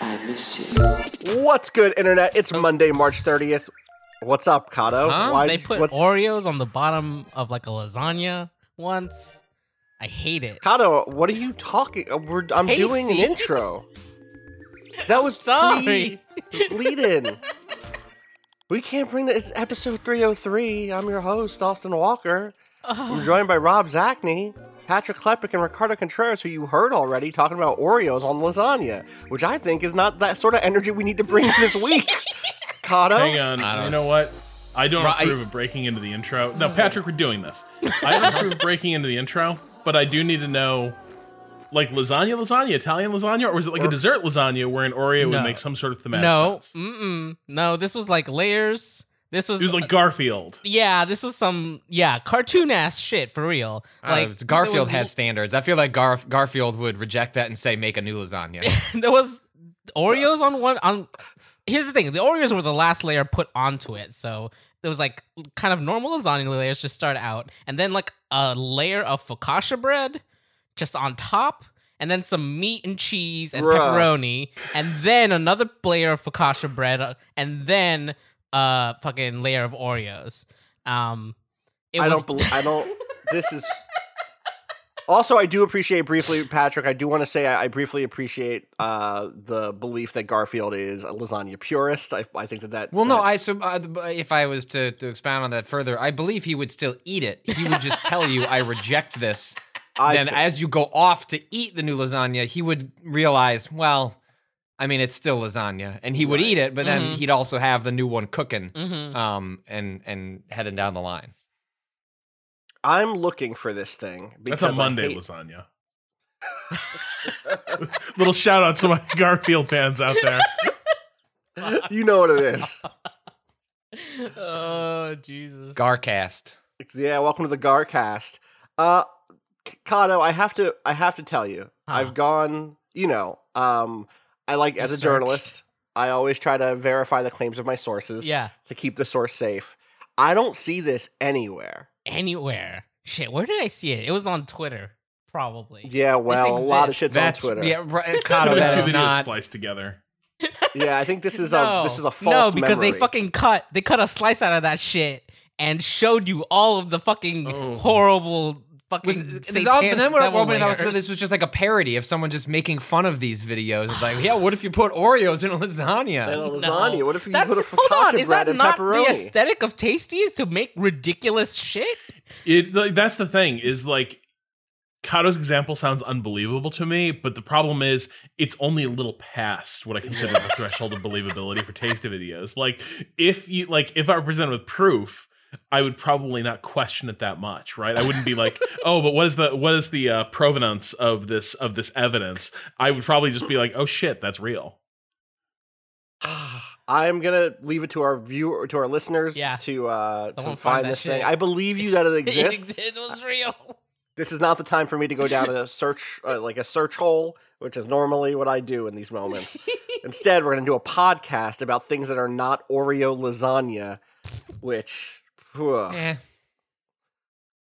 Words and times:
I 0.00 0.16
miss 0.26 0.74
you. 0.78 1.42
What's 1.42 1.70
good, 1.70 1.94
internet? 1.96 2.34
It's 2.34 2.52
Monday, 2.52 2.90
March 2.90 3.22
30th. 3.22 3.68
What's 4.22 4.46
up, 4.46 4.72
Cado? 4.72 5.10
Huh? 5.10 5.30
Why 5.32 5.46
they 5.46 5.58
put 5.58 5.80
what's... 5.80 5.92
Oreos 5.92 6.46
on 6.46 6.58
the 6.58 6.66
bottom 6.66 7.26
of 7.34 7.50
like 7.50 7.66
a 7.66 7.70
lasagna 7.70 8.50
once. 8.76 9.42
I 10.00 10.06
hate 10.06 10.44
it. 10.44 10.60
Cado, 10.62 11.06
what 11.08 11.28
are 11.28 11.34
you 11.34 11.52
talking? 11.52 12.10
Uh, 12.10 12.16
we're, 12.16 12.46
I'm 12.54 12.66
Tasty. 12.66 12.86
doing 12.86 13.10
an 13.10 13.16
intro. 13.18 13.84
That 15.08 15.22
was 15.22 15.36
sorry. 15.40 16.20
Bleed 16.70 16.98
in. 16.98 17.36
we 18.70 18.80
can't 18.80 19.10
bring 19.10 19.26
that. 19.26 19.36
It's 19.36 19.52
episode 19.54 20.00
303. 20.00 20.92
I'm 20.92 21.08
your 21.08 21.20
host, 21.20 21.60
Austin 21.60 21.94
Walker. 21.94 22.52
I'm 22.84 23.22
joined 23.24 23.46
by 23.48 23.56
Rob 23.56 23.86
Zacny, 23.88 24.54
Patrick 24.86 25.18
Klepek, 25.18 25.52
and 25.52 25.62
Ricardo 25.62 25.96
Contreras, 25.96 26.42
who 26.42 26.48
you 26.48 26.66
heard 26.66 26.92
already 26.92 27.30
talking 27.30 27.56
about 27.56 27.78
Oreos 27.78 28.24
on 28.24 28.36
lasagna, 28.40 29.06
which 29.28 29.44
I 29.44 29.58
think 29.58 29.82
is 29.82 29.94
not 29.94 30.18
that 30.20 30.36
sort 30.38 30.54
of 30.54 30.60
energy 30.62 30.90
we 30.90 31.04
need 31.04 31.18
to 31.18 31.24
bring 31.24 31.44
this 31.58 31.74
week. 31.74 32.06
Cado? 32.82 33.18
Hang 33.18 33.38
on. 33.38 33.62
I 33.62 33.76
don't- 33.76 33.84
You 33.86 33.90
know 33.90 34.06
what? 34.06 34.32
I 34.74 34.88
don't 34.88 35.04
Right. 35.04 35.22
approve 35.22 35.40
of 35.40 35.50
breaking 35.50 35.84
into 35.84 36.00
the 36.00 36.12
intro. 36.12 36.52
No, 36.54 36.66
mm-hmm. 36.68 36.76
Patrick, 36.76 37.04
we're 37.06 37.12
doing 37.12 37.42
this. 37.42 37.64
I 38.04 38.18
don't 38.18 38.34
approve 38.34 38.52
of 38.52 38.58
breaking 38.60 38.92
into 38.92 39.08
the 39.08 39.18
intro, 39.18 39.58
but 39.84 39.94
I 39.96 40.04
do 40.04 40.22
need 40.24 40.40
to 40.40 40.48
know, 40.48 40.92
like 41.72 41.90
lasagna, 41.90 42.36
lasagna, 42.38 42.70
Italian 42.70 43.12
lasagna, 43.12 43.46
or 43.46 43.52
was 43.54 43.66
it 43.66 43.72
like 43.72 43.82
a 43.84 43.88
dessert 43.88 44.22
lasagna 44.22 44.70
where 44.70 44.84
an 44.84 44.92
Oreo 44.92 45.24
No. 45.30 45.38
would 45.38 45.44
make 45.44 45.58
some 45.58 45.74
sort 45.76 45.92
of 45.92 46.00
thematic 46.00 46.22
no, 46.22 46.52
sense? 46.60 46.72
mm-mm, 46.74 47.36
no. 47.48 47.76
This 47.76 47.94
was 47.94 48.08
like 48.08 48.28
layers. 48.28 49.04
This 49.32 49.48
was, 49.48 49.60
It 49.60 49.64
was 49.66 49.74
like 49.74 49.88
Garfield. 49.88 50.60
yeah. 50.64 51.04
This 51.04 51.22
was 51.22 51.36
some 51.36 51.80
yeah 51.88 52.18
cartoon 52.18 52.70
ass 52.70 52.98
shit 52.98 53.30
for 53.30 53.46
real. 53.46 53.84
Like 54.02 54.28
Uh, 54.30 54.34
Garfield 54.46 54.86
was, 54.88 54.90
has 54.90 55.10
standards. 55.10 55.54
I 55.54 55.60
feel 55.60 55.76
like 55.76 55.92
Gar- 55.92 56.20
Garfield 56.28 56.76
would 56.76 56.98
reject 56.98 57.34
that 57.34 57.46
and 57.46 57.56
say, 57.56 57.76
"Make 57.76 57.96
a 57.96 58.02
new 58.02 58.16
lasagna." 58.22 58.62
there 59.00 59.10
was 59.12 59.40
Oreos 59.96 60.40
on 60.40 60.60
one 60.60 60.78
on. 60.82 61.06
Here's 61.66 61.86
the 61.86 61.92
thing: 61.92 62.10
the 62.10 62.18
Oreos 62.18 62.52
were 62.52 62.62
the 62.62 62.72
last 62.74 63.04
layer 63.04 63.24
put 63.24 63.48
onto 63.54 63.94
it, 63.96 64.12
so 64.14 64.50
there 64.82 64.88
was 64.88 64.98
like 64.98 65.22
kind 65.54 65.72
of 65.72 65.80
normal 65.80 66.18
lasagna 66.18 66.48
layers 66.48 66.80
just 66.82 66.94
start 66.96 67.16
out, 67.16 67.52
and 67.68 67.78
then 67.78 67.92
like 67.92 68.12
a 68.32 68.54
layer 68.56 69.02
of 69.02 69.24
focaccia 69.24 69.80
bread 69.80 70.22
just 70.74 70.96
on 70.96 71.14
top, 71.14 71.64
and 72.00 72.10
then 72.10 72.22
some 72.24 72.58
meat 72.58 72.84
and 72.86 72.98
cheese 72.98 73.54
and 73.54 73.64
Bruh. 73.64 73.78
pepperoni, 73.78 74.48
and 74.74 74.92
then 75.02 75.30
another 75.32 75.68
layer 75.84 76.12
of 76.12 76.22
focaccia 76.22 76.72
bread, 76.74 77.00
uh, 77.00 77.14
and 77.36 77.66
then 77.66 78.14
a 78.52 78.96
fucking 79.02 79.42
layer 79.42 79.64
of 79.64 79.72
Oreos. 79.72 80.44
Um, 80.86 81.34
it 81.92 82.00
I 82.00 82.08
was 82.08 82.22
don't 82.22 82.26
believe. 82.26 82.52
I 82.52 82.62
don't. 82.62 82.90
This 83.32 83.52
is. 83.52 83.64
Also, 85.08 85.36
I 85.36 85.46
do 85.46 85.62
appreciate 85.64 86.02
briefly, 86.02 86.44
Patrick. 86.46 86.86
I 86.86 86.92
do 86.92 87.08
want 87.08 87.22
to 87.22 87.26
say 87.26 87.46
I, 87.46 87.64
I 87.64 87.68
briefly 87.68 88.04
appreciate 88.04 88.68
uh, 88.78 89.28
the 89.34 89.72
belief 89.72 90.12
that 90.12 90.24
Garfield 90.24 90.72
is 90.72 91.02
a 91.02 91.08
lasagna 91.08 91.58
purist. 91.58 92.12
I, 92.12 92.24
I 92.34 92.46
think 92.46 92.60
that 92.62 92.70
that. 92.72 92.92
well, 92.92 93.04
no, 93.04 93.18
I 93.20 93.36
that's- 93.36 93.42
so 93.44 93.58
uh, 93.60 94.06
if 94.08 94.30
I 94.30 94.46
was 94.46 94.64
to 94.66 94.92
to 94.92 95.08
expound 95.08 95.44
on 95.44 95.50
that 95.50 95.66
further, 95.66 96.00
I 96.00 96.10
believe 96.12 96.44
he 96.44 96.54
would 96.54 96.70
still 96.70 96.94
eat 97.04 97.24
it. 97.24 97.40
He 97.44 97.64
would 97.68 97.80
just 97.80 98.04
tell 98.06 98.28
you, 98.28 98.44
"I 98.44 98.60
reject 98.60 99.18
this." 99.18 99.56
I 99.98 100.16
then, 100.16 100.26
see. 100.28 100.34
as 100.34 100.60
you 100.60 100.68
go 100.68 100.88
off 100.92 101.26
to 101.28 101.40
eat 101.54 101.74
the 101.74 101.82
new 101.82 101.96
lasagna, 101.96 102.46
he 102.46 102.62
would 102.62 102.92
realize, 103.04 103.70
well, 103.72 104.19
I 104.80 104.86
mean, 104.86 105.00
it's 105.02 105.14
still 105.14 105.40
lasagna, 105.40 106.00
and 106.02 106.16
he 106.16 106.24
would 106.26 106.40
eat 106.40 106.56
it, 106.58 106.74
but 106.74 106.86
then 106.86 107.02
Mhm. 107.12 107.14
he'd 107.16 107.30
also 107.30 107.58
have 107.58 107.84
the 107.84 107.92
new 107.92 108.06
one 108.06 108.26
cooking, 108.26 108.70
Mhm. 108.70 109.14
um, 109.14 109.62
and 109.68 110.00
and 110.06 110.42
heading 110.50 110.74
down 110.74 110.94
the 110.94 111.00
line. 111.02 111.34
I'm 112.82 113.12
looking 113.12 113.54
for 113.54 113.72
this 113.74 113.94
thing. 113.94 114.30
That's 114.30 114.42
because 114.42 114.62
a 114.62 114.68
I 114.68 114.70
Monday 114.72 115.08
hate- 115.08 115.18
lasagna. 115.18 115.66
Little 118.16 118.32
shout 118.32 118.62
out 118.62 118.76
to 118.76 118.88
my 118.88 119.02
Garfield 119.16 119.68
fans 119.68 120.00
out 120.00 120.16
there. 120.22 120.40
You 121.90 122.04
know 122.04 122.20
what 122.20 122.30
it 122.30 122.40
is. 122.40 122.64
oh 124.36 125.14
Jesus. 125.16 125.74
Garcast. 125.74 126.56
Yeah, 126.94 127.18
welcome 127.18 127.44
to 127.44 127.48
the 127.50 127.58
Garcast. 127.58 128.38
Uh 128.78 129.04
K- 129.66 129.76
Cado, 129.84 130.22
I 130.22 130.30
have 130.30 130.54
to 130.54 130.74
I 130.86 130.94
have 130.94 131.16
to 131.16 131.22
tell 131.22 131.46
you. 131.46 131.70
Huh. 131.86 131.96
I've 131.96 132.14
gone, 132.14 132.76
you 132.94 133.08
know, 133.08 133.40
um 133.54 134.08
I 134.50 134.54
like 134.56 134.76
as 134.76 134.90
a 134.90 134.94
Researched. 134.94 135.02
journalist, 135.02 135.62
I 135.96 136.10
always 136.10 136.38
try 136.38 136.56
to 136.56 136.76
verify 136.76 137.22
the 137.22 137.30
claims 137.30 137.58
of 137.58 137.66
my 137.66 137.74
sources 137.74 138.26
Yeah. 138.26 138.48
to 138.66 138.74
keep 138.74 138.96
the 138.96 139.04
source 139.04 139.32
safe. 139.32 139.76
I 140.18 140.34
don't 140.34 140.56
see 140.56 140.80
this 140.80 141.08
anywhere. 141.20 141.88
anywhere. 142.06 142.84
Shit, 143.04 143.32
where 143.32 143.46
did 143.46 143.62
I 143.62 143.68
see 143.68 143.92
it? 143.92 144.06
It 144.06 144.10
was 144.12 144.26
on 144.26 144.46
Twitter, 144.46 144.92
probably. 145.32 145.82
Yeah, 145.88 146.16
well, 146.16 146.54
a 146.54 146.60
lot 146.60 146.84
of 146.84 146.90
exists. 146.90 146.98
shit's 147.00 147.14
That's 147.14 147.44
on 147.44 147.52
Twitter. 147.54 147.68
yeah, 147.68 147.82
right, 147.84 148.04
Could 148.16 148.24
Cado, 148.24 148.46
have 148.48 148.54
been 148.56 148.70
two 148.74 148.78
is 148.80 148.84
videos 148.86 148.92
not. 148.92 149.24
spliced 149.24 149.52
together. 149.52 150.02
Yeah, 150.74 150.96
I 150.98 151.04
think 151.04 151.22
this 151.24 151.40
is 151.40 151.50
no, 151.52 151.80
a 151.80 151.82
this 151.82 151.98
is 151.98 152.04
a 152.04 152.10
false 152.12 152.54
no 152.54 152.60
because 152.60 152.78
they 152.78 152.92
fucking 152.92 153.30
cut 153.32 153.66
they 153.72 153.80
cut 153.80 153.98
a 153.98 154.06
slice 154.06 154.40
out 154.40 154.52
of 154.52 154.62
that 154.62 154.78
shit 154.78 155.28
and 155.58 155.82
showed 155.82 156.28
you 156.28 156.42
all 156.50 156.78
of 156.78 156.90
the 156.90 157.00
fucking 157.00 157.46
Oh. 157.52 157.74
horrible 157.76 158.62
fucking. 158.90 159.08
Was, 159.08 159.32
this 159.32 159.46
satanic 159.46 159.92
but 159.92 159.98
then 159.98 160.12
what, 160.12 160.20
devil 160.20 160.44
what 160.44 160.60
I 160.60 160.68
was 160.68 160.80
layers. 160.80 160.92
this 160.92 161.08
was 161.08 161.18
just 161.18 161.30
like 161.30 161.42
a 161.42 161.46
parody 161.46 161.96
of 161.96 162.04
someone 162.04 162.28
just 162.30 162.48
making 162.48 162.80
fun 162.80 163.06
of 163.06 163.20
these 163.20 163.42
videos. 163.42 163.84
It's 163.84 164.02
like, 164.02 164.22
yeah, 164.22 164.34
what 164.34 164.52
if 164.52 164.62
you 164.62 164.70
put 164.70 164.92
Oreos 164.92 165.44
in 165.44 165.50
a 165.50 165.54
and 165.54 165.62
a 165.62 165.66
lasagna? 165.66 166.28
lasagna. 166.28 166.98
No. 166.98 167.06
What 167.06 167.16
if 167.16 167.26
you 167.26 167.32
That's, 167.32 167.48
put 167.48 167.58
a 167.58 167.62
hold 167.62 168.06
on, 168.06 168.14
focaccia 168.14 168.20
is 168.20 168.26
that 168.28 168.48
and 168.48 168.58
not 168.58 168.76
pepperoni? 168.76 169.06
the 169.06 169.10
aesthetic 169.12 169.62
of 169.62 169.76
Tasty? 169.76 170.16
Is 170.16 170.34
to 170.34 170.46
make 170.46 170.72
ridiculous 170.76 171.54
shit? 171.54 171.98
It 172.44 172.74
like 172.74 172.94
that's 172.94 173.16
the 173.16 173.26
thing 173.26 173.58
is 173.58 173.86
like 173.86 174.20
Cado's 175.02 175.36
example 175.36 175.74
sounds 175.76 176.02
unbelievable 176.02 176.70
to 176.72 176.84
me, 176.84 177.10
but 177.10 177.34
the 177.34 177.42
problem 177.42 177.82
is 177.82 178.10
it's 178.36 178.56
only 178.60 178.84
a 178.84 178.88
little 178.88 179.14
past 179.14 179.86
what 179.86 179.96
I 179.96 180.00
consider 180.00 180.32
the 180.32 180.40
threshold 180.56 180.92
of 180.92 181.00
believability 181.00 181.60
for 181.60 181.72
taste 181.72 182.02
videos. 182.02 182.56
Like 182.56 182.82
if 183.16 183.48
you 183.48 183.66
like 183.66 183.92
if 183.94 184.10
I 184.10 184.16
were 184.16 184.22
presented 184.22 184.52
with 184.52 184.66
proof, 184.66 185.26
I 185.72 185.82
would 185.82 185.96
probably 185.96 186.42
not 186.42 186.62
question 186.62 187.08
it 187.08 187.18
that 187.20 187.40
much, 187.40 187.76
right? 187.78 187.96
I 187.96 188.02
wouldn't 188.06 188.24
be 188.24 188.34
like, 188.34 188.58
"Oh, 188.84 189.02
but 189.02 189.12
what 189.14 189.26
is 189.26 189.36
the 189.36 189.54
what 189.56 189.74
is 189.74 189.90
the 189.90 190.08
uh, 190.08 190.24
provenance 190.24 190.92
of 190.94 191.26
this 191.26 191.54
of 191.54 191.74
this 191.74 191.90
evidence?" 191.96 192.50
I 192.78 192.90
would 192.90 193.04
probably 193.04 193.30
just 193.30 193.48
be 193.48 193.56
like, 193.56 193.72
"Oh 193.74 193.86
shit, 193.86 194.20
that's 194.20 194.38
real." 194.40 194.78
I'm 196.88 197.20
gonna 197.20 197.54
leave 197.62 197.84
it 197.84 197.90
to 197.90 198.02
our 198.02 198.18
viewer 198.18 198.66
to 198.66 198.76
our 198.78 198.88
listeners 198.88 199.36
Yeah. 199.36 199.56
to 199.58 199.86
uh 199.88 200.32
to 200.32 200.42
find, 200.42 200.58
find 200.58 200.84
that 200.84 200.90
this 200.90 201.02
thing. 201.02 201.22
I 201.22 201.36
believe 201.36 201.78
you 201.78 201.92
that 201.92 202.06
it 202.06 202.14
exists. 202.16 202.78
it 202.78 202.96
was 202.96 203.24
real. 203.24 203.54
this 204.16 204.32
is 204.32 204.40
not 204.40 204.58
the 204.58 204.64
time 204.64 204.86
for 204.86 204.98
me 204.98 205.06
to 205.06 205.14
go 205.14 205.28
down 205.28 205.48
a 205.54 205.66
search 205.66 206.20
uh, 206.26 206.40
like 206.40 206.58
a 206.58 206.64
search 206.64 206.96
hole, 206.96 207.36
which 207.60 207.76
is 207.76 207.86
normally 207.86 208.34
what 208.34 208.48
I 208.48 208.60
do 208.60 208.86
in 208.88 208.94
these 208.96 209.10
moments. 209.12 209.56
Instead, 210.04 210.44
we're 210.44 210.54
gonna 210.54 210.66
do 210.66 210.74
a 210.74 210.80
podcast 210.80 211.62
about 211.62 211.88
things 211.88 212.08
that 212.08 212.18
are 212.18 212.28
not 212.28 212.68
Oreo 212.68 213.16
lasagna, 213.18 214.00
which. 214.60 215.19
Phew. 215.54 215.86
Eh. 215.94 216.14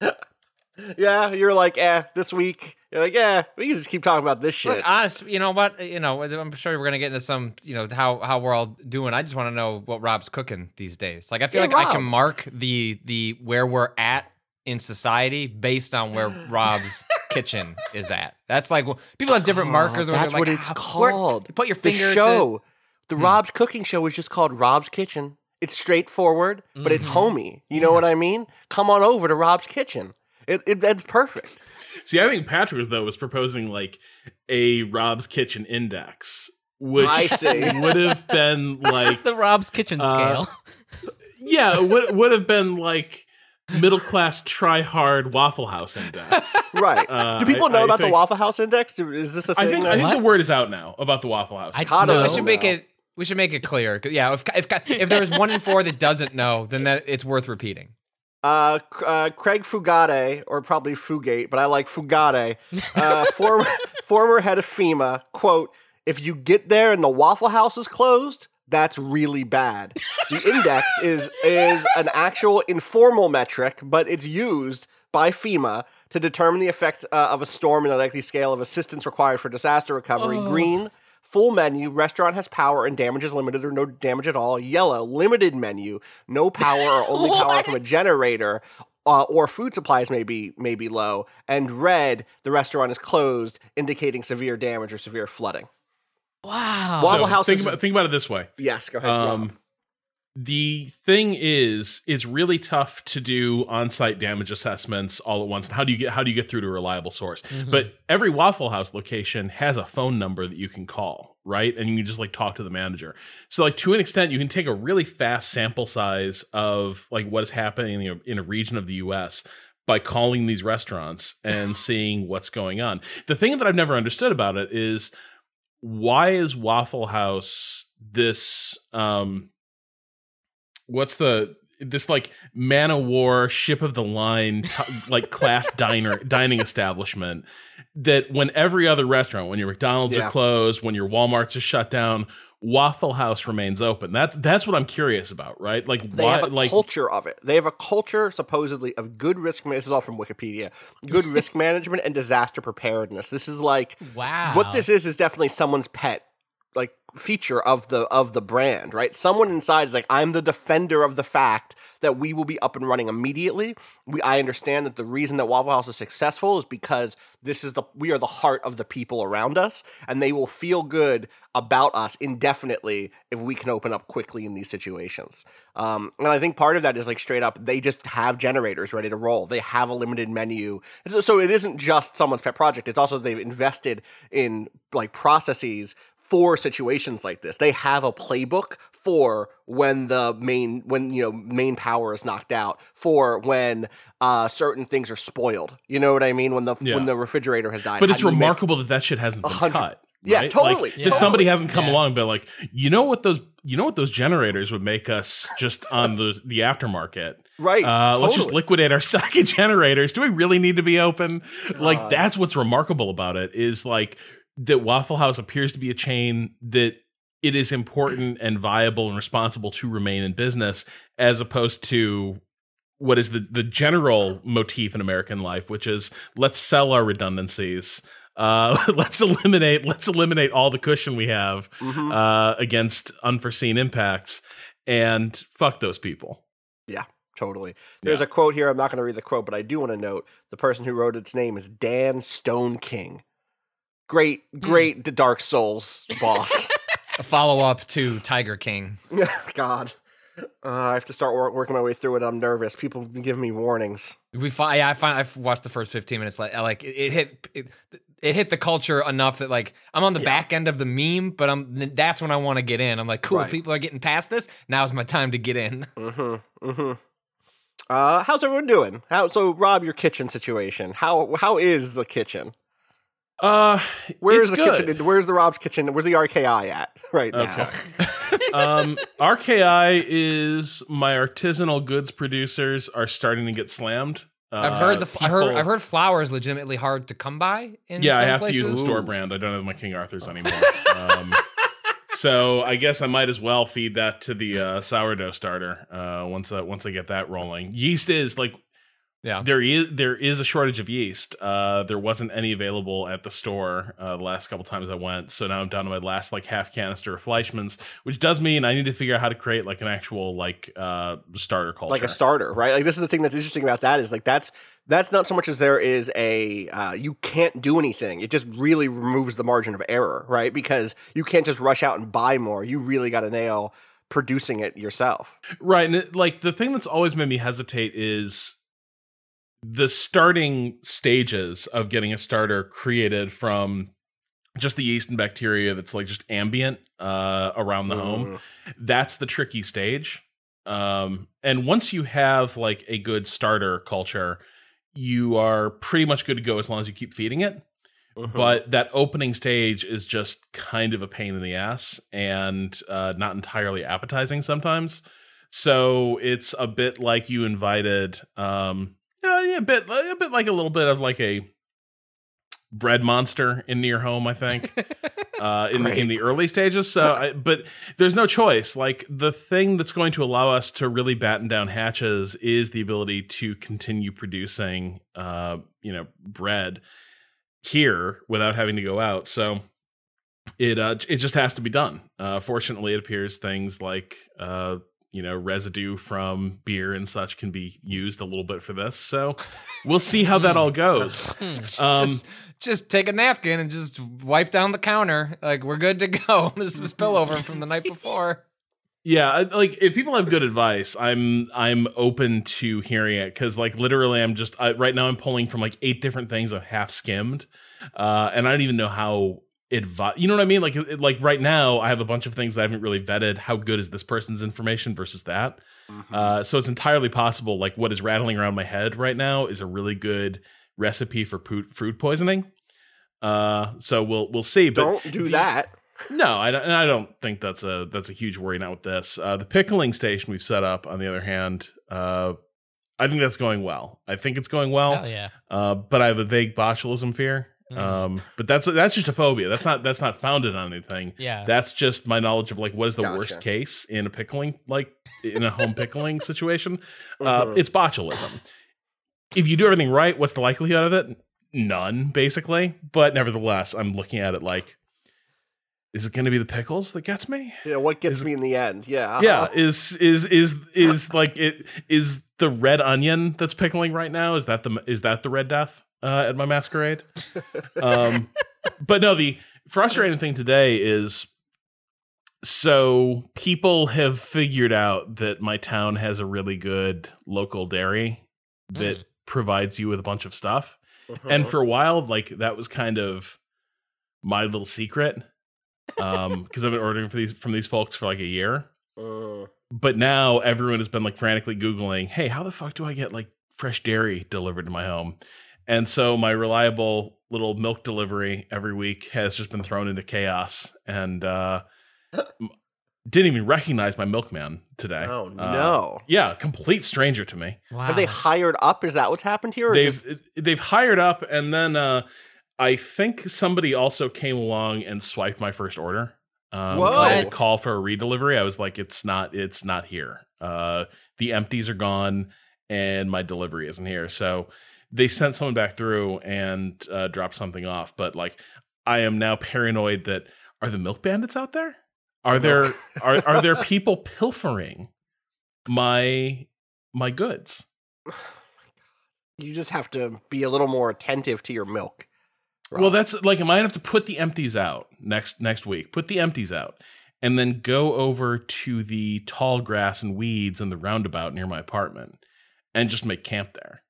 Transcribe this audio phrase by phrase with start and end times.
[0.98, 2.76] Yeah, you're like, eh, this week.
[2.92, 4.76] You're like, yeah, we can just keep talking about this shit.
[4.76, 5.82] Look, honest, you know what?
[5.82, 8.76] You know, I'm sure we're gonna get into some, you know, how how we're all
[8.86, 9.14] doing.
[9.14, 11.30] I just want to know what Rob's cooking these days.
[11.32, 14.30] Like, I feel Yeah, like I can mark the the where we're at
[14.66, 18.36] in society based on where Rob's kitchen is at.
[18.46, 18.84] That's like
[19.16, 20.08] people have different Oh, markers.
[20.08, 21.46] that's like, what it's "Ah, where-" called.
[21.48, 22.06] you put your finger.
[22.08, 22.62] the show.
[23.08, 25.38] The Rob's Cooking Show is just called Rob's Kitchen.
[25.60, 27.62] It's straightforward, but it's homey.
[27.70, 28.46] You know what I mean?
[28.68, 30.12] Come on over to Rob's Kitchen.
[30.46, 31.60] It, it that's perfect.
[32.04, 33.98] See, I think Patrick though was proposing like
[34.48, 37.58] a Rob's Kitchen Index, which I see.
[37.80, 41.10] would have been like the Rob's Kitchen Uh, scale.
[41.38, 43.26] yeah, would would have been like
[43.80, 46.54] middle class try hard Waffle House Index.
[46.74, 47.08] Right.
[47.08, 48.98] Uh, Do people know I about the Waffle House Index?
[48.98, 49.66] Is this a thing?
[49.66, 51.72] I think I think the word is out now about the Waffle House.
[51.74, 52.18] I Cotto no.
[52.18, 52.86] We Oh, should make it.
[53.16, 54.00] We should make it clear.
[54.10, 57.48] Yeah, if if if there's one in four that doesn't know, then that it's worth
[57.48, 57.88] repeating.
[58.42, 62.56] Uh, uh, Craig Fugate, or probably Fugate, but I like Fugate,
[62.94, 63.64] uh, former,
[64.04, 65.72] former head of FEMA, quote,
[66.04, 69.94] if you get there and the Waffle House is closed, that's really bad.
[70.30, 76.60] The index is, is an actual informal metric, but it's used by FEMA to determine
[76.60, 79.94] the effect uh, of a storm and the likely scale of assistance required for disaster
[79.94, 80.36] recovery.
[80.36, 80.90] Green,
[81.36, 84.58] Full menu, restaurant has power and damage is limited or no damage at all.
[84.58, 88.62] Yellow, limited menu, no power or only power from a generator.
[89.04, 93.58] Uh, or food supplies may be may be low, and red, the restaurant is closed,
[93.76, 95.68] indicating severe damage or severe flooding.
[96.42, 97.02] wow.
[97.04, 98.48] Waffle So House think is- about think about it this way.
[98.58, 99.08] Yes, go ahead.
[99.10, 99.28] Rob.
[99.28, 99.58] Um,
[100.38, 105.68] the thing is, it's really tough to do on-site damage assessments all at once.
[105.68, 107.42] How do you get how do you get through to a reliable source?
[107.70, 111.74] But every Waffle House location has a phone number that you can call, right?
[111.74, 113.14] And you can just like talk to the manager.
[113.48, 117.26] So like to an extent, you can take a really fast sample size of like
[117.30, 119.42] what is happening in a, in a region of the U.S.
[119.86, 123.00] by calling these restaurants and seeing what's going on.
[123.26, 125.12] The thing that I've never understood about it is
[125.80, 129.48] why is Waffle House this um
[130.86, 136.16] what's the this like man of war ship of the line t- like class diner
[136.16, 137.44] dining establishment
[137.94, 140.26] that when every other restaurant when your McDonald's Yeah.
[140.26, 142.26] are closed when your Walmart's are shut down
[142.62, 146.44] Waffle House remains open that's that's what I'm curious about right like they why have
[146.44, 147.38] a like culture of it.
[147.44, 149.66] They have a culture supposedly of good risk.
[149.66, 150.70] ma- This is all from Wikipedia.
[151.04, 153.28] Good risk management and disaster preparedness.
[153.28, 154.52] This is like wow.
[154.54, 156.22] what this is is definitely someone's pet
[156.76, 159.14] like feature of the of the brand right?
[159.14, 162.76] Someone inside is like i'm the defender of the fact that we will be up
[162.76, 163.74] and running immediately.
[164.06, 167.72] We i understand that the reason that waffle house is successful is because this is
[167.72, 171.28] the we are the heart of the people around us and they will feel good
[171.54, 175.46] about us indefinitely if we can open up quickly in these situations.
[175.74, 178.92] Um, and i think part of that is like straight up they just have generators
[178.92, 179.46] ready to roll.
[179.46, 180.80] They have a limited menu.
[181.06, 182.88] So, so it isn't just someone's pet project.
[182.88, 185.96] It's also they've invested in like processes
[186.28, 187.56] for situations like this.
[187.58, 192.50] They have a playbook for when the main when you know main power is knocked
[192.52, 193.88] out, for when
[194.20, 195.76] uh certain things are spoiled.
[195.86, 196.54] You know what I mean?
[196.54, 196.96] When the Yeah.
[196.96, 198.00] when the refrigerator has died.
[198.00, 201.04] but it's do make- remarkable that that shit hasn't been hundred- cut Yeah, totally, like,
[201.04, 201.92] that somebody hasn't come Yeah.
[201.92, 205.08] along and been like you know what those you know what those generators would make
[205.08, 207.84] us just on the the aftermarket right.
[207.84, 210.12] Uh, Let's just liquidate our stock of generators.
[210.12, 211.42] Do we really need to be open?
[211.78, 212.10] Like God.
[212.10, 214.16] that's what's remarkable about it is like
[214.56, 216.96] that Waffle House appears to be a chain that
[217.42, 220.84] it is important and viable and responsible to remain in business,
[221.18, 222.40] as opposed to
[222.98, 228.00] what is the the general motif in American life, which is let's sell our redundancies.
[228.36, 232.12] Uh, let's eliminate let's eliminate all the cushion we have Mhm.
[232.12, 234.40] uh, against unforeseen impacts,
[234.86, 236.44] and fuck those people.
[236.88, 237.04] Yeah,
[237.36, 237.74] totally.
[238.02, 238.24] There's Yeah.
[238.24, 238.68] a quote here.
[238.70, 240.84] I'm not going to read the quote, but I do want to note the person
[240.86, 243.22] who wrote its name is Dan Stone King.
[244.08, 244.58] Great, Hmm.
[244.60, 246.68] great the Dark Souls boss.
[247.18, 248.98] A follow up to Tiger King.
[249.54, 249.92] God.
[250.38, 252.22] Uh, I have to start wor- working my way through it.
[252.22, 252.76] I'm nervous.
[252.76, 254.16] People have been giving me warnings.
[254.34, 256.38] We find, yeah, I find I've watched the first 15 minutes.
[256.38, 257.66] Like, like it, it hit, it,
[258.22, 261.30] it hit the culture enough that like I'm on the back end of the meme,
[261.30, 262.98] but I'm that's when I want to get in.
[262.98, 263.50] I'm like, cool, Right.
[263.50, 264.46] people are getting past this.
[264.68, 265.86] Now's my time to get in.
[265.96, 266.66] Mm-hmm.
[266.68, 266.92] Mm-hmm.
[267.88, 269.02] Uh, how's everyone doing?
[269.08, 269.84] How so, Rob?
[269.84, 270.92] Your kitchen situation.
[270.92, 272.52] How how is the kitchen?
[273.40, 273.78] Uh,
[274.20, 274.86] Where's it's the good.
[274.86, 275.04] kitchen?
[275.04, 275.92] Where's the Rob's kitchen?
[275.92, 277.52] Where's the RKI at right now?
[277.52, 277.70] Okay.
[278.54, 284.24] um, RKI is my artisanal goods producers are starting to get slammed.
[284.52, 287.72] Uh, I've heard the I heard I've heard flour is legitimately hard to come by.
[287.88, 288.62] In Yeah, I have places.
[288.62, 289.34] to use the store brand.
[289.34, 290.52] I don't have my King Arthur's anymore.
[290.96, 291.34] um,
[292.14, 296.26] so I guess I might as well feed that to the uh, sourdough starter uh,
[296.28, 297.72] once I, once I get that rolling.
[297.74, 298.54] Yeast is like
[299.22, 299.42] Yeah.
[299.42, 301.34] there is there is a shortage of yeast.
[301.40, 305.32] Uh, there wasn't any available at the store uh, the last couple times I went,
[305.32, 308.64] so now I'm down to my last like half canister of Fleischmann's, which does mean
[308.64, 311.90] I need to figure out how to create like an actual like uh, starter culture,
[311.90, 312.72] like a starter, right?
[312.72, 314.52] Like this is the thing that's interesting about that is like that's
[314.86, 318.20] that's not so much as there is a uh, you can't do anything.
[318.20, 320.52] It just really removes the margin of error, right?
[320.52, 322.64] Because you can't just rush out and buy more.
[322.64, 323.74] You really got to nail
[324.08, 325.38] producing it yourself.
[325.60, 325.86] Right.
[325.86, 328.55] And it, like the thing that's always made me hesitate is
[329.62, 333.90] the starting stages of getting a starter created from
[334.58, 338.38] just the yeast and bacteria that's like just ambient uh, around the home.
[338.78, 340.22] That's the tricky stage.
[340.64, 344.38] Um, and once you have like a good starter culture,
[344.94, 347.62] you are pretty much good to go as long as you keep feeding it.
[348.16, 348.36] Mm-hmm.
[348.36, 353.12] But that opening stage is just kind of a pain in the ass and uh,
[353.16, 355.02] not entirely appetizing sometimes.
[355.50, 360.46] So it's a bit like you invited, um, uh, yeah, a bit, a bit like
[360.46, 361.48] a little bit of like a
[362.72, 364.26] bread monster in near home.
[364.26, 364.72] I think
[365.40, 366.90] uh, in the, in the early stages.
[366.90, 368.76] So, I, but there's no choice.
[368.76, 372.80] Like the thing that's going to allow us to really batten down hatches is the
[372.80, 376.80] ability to continue producing, uh, you know, bread
[377.62, 379.26] here without having to go out.
[379.26, 379.60] So
[380.58, 382.02] it uh, it just has to be done.
[382.18, 384.78] Uh, fortunately, it appears things like uh,
[385.16, 388.96] you know residue from beer and such can be used a little bit for this.
[388.96, 389.36] So
[389.86, 391.34] we'll see how that all goes.
[391.78, 392.26] Um, just,
[392.60, 395.36] just take a napkin and just wipe down the counter.
[395.40, 396.52] Like we're good to go.
[396.56, 398.44] There's some spillover from the night before.
[399.04, 403.76] Yeah, like if people have good advice, I'm I'm open to hearing it because like
[403.76, 406.90] literally, I'm just I, right now I'm pulling from like eight different things I've half
[406.90, 407.46] skimmed,
[407.94, 410.14] uh, and I don't even know how advice.
[410.16, 410.60] You know what I mean?
[410.62, 413.00] Like it- like right now, I have a bunch of things that I haven't really
[413.00, 413.36] vetted.
[413.38, 415.58] How good is this person's information versus that?
[416.12, 417.58] Uh, so it's entirely possible.
[417.58, 420.40] Like what is rattling around my head right now is a really good
[420.76, 422.50] recipe for pu- fruit poisoning.
[423.22, 424.68] Uh, so we'll we'll see.
[424.70, 425.68] But Don't do the- that.
[426.10, 428.58] no, I don't, and I don't think that's a that's a huge worry.
[428.58, 429.18] Not with this.
[429.18, 432.34] Uh, the pickling station we've set up, on the other hand, uh,
[432.98, 434.00] I think that's going well.
[434.06, 435.28] I think it's going well, Hell yeah.
[435.50, 437.48] uh, but I have a vague botulism fear.
[437.72, 437.78] Mm.
[437.78, 439.48] Um, but that's that's just a phobia.
[439.48, 441.14] That's not that's not founded on anything.
[441.18, 441.44] Yeah.
[441.44, 443.18] That's just my knowledge of like what is the Gotcha.
[443.18, 444.92] worst case in a pickling like
[445.24, 446.78] in a home pickling situation.
[447.20, 447.58] Uh, Mhm.
[447.58, 448.30] it's botulism.
[449.34, 451.16] If you do everything right, what's the likelihood of it?
[451.52, 452.74] None, basically.
[452.92, 454.76] But nevertheless, I'm looking at it like,
[455.94, 457.52] is it going to be the pickles that gets me?
[457.64, 458.86] Yeah, what gets Is- me in the end?
[458.86, 459.08] Yeah.
[459.08, 459.20] uh-huh.
[459.22, 464.34] Yeah, is is is is like it is the red onion that's pickling right now?
[464.34, 467.02] Is that the is that the red death uh, at my masquerade?
[467.82, 468.28] um,
[468.84, 469.38] but no, the
[469.68, 471.26] frustrating thing today is
[472.44, 478.22] so people have figured out that my town has a really good local dairy
[478.70, 479.04] that Mm.
[479.26, 480.78] provides you with a bunch of stuff.
[481.10, 481.28] Uh-huh.
[481.28, 483.38] And for a while, like that was kind of
[484.22, 485.22] my little secret.
[486.00, 488.66] Um, because I've been ordering for these from these folks for like a year.
[488.98, 492.92] Uh, But now everyone has been like frantically Googling, hey, how the fuck do I
[492.94, 495.16] get like fresh dairy delivered to my home?
[495.66, 500.72] And so my reliable little milk delivery every week has just been thrown into chaos
[500.86, 501.62] and uh
[503.08, 505.04] didn't even recognize my milkman today.
[505.08, 506.00] oh Uh, no.
[506.08, 507.58] yeah, complete stranger to me.
[507.70, 507.84] Wow.
[507.86, 508.84] Have they hired up?
[508.84, 509.70] Is that what's happened here?
[509.70, 512.02] Or They've just- they've hired up and then uh
[512.58, 516.14] I think somebody also came along and swiped my first order.
[516.52, 518.38] Um, I had to call for a redelivery.
[518.38, 520.26] I was like, it's not, it's not here.
[520.40, 520.86] Uh,
[521.18, 522.28] the empties are gone
[522.70, 524.08] and my delivery isn't here.
[524.08, 524.48] So
[524.90, 527.96] they sent someone back through and uh, dropped something off.
[527.96, 528.40] But like,
[528.86, 530.26] I am now paranoid that
[530.62, 531.76] are the milk bandits out there?
[532.24, 532.72] Are there
[533.02, 534.88] are are there people pilfering
[535.68, 536.46] my
[536.94, 537.66] my goods?
[539.38, 542.05] you just have to be a little more attentive to your milk.
[542.70, 545.92] Well, that's like am I might have to put the empties out next next week.
[545.92, 546.82] Put the empties out,
[547.22, 551.58] and then go over to the tall grass and weeds and the roundabout near my
[551.58, 552.18] apartment,
[552.74, 553.82] and just make camp there.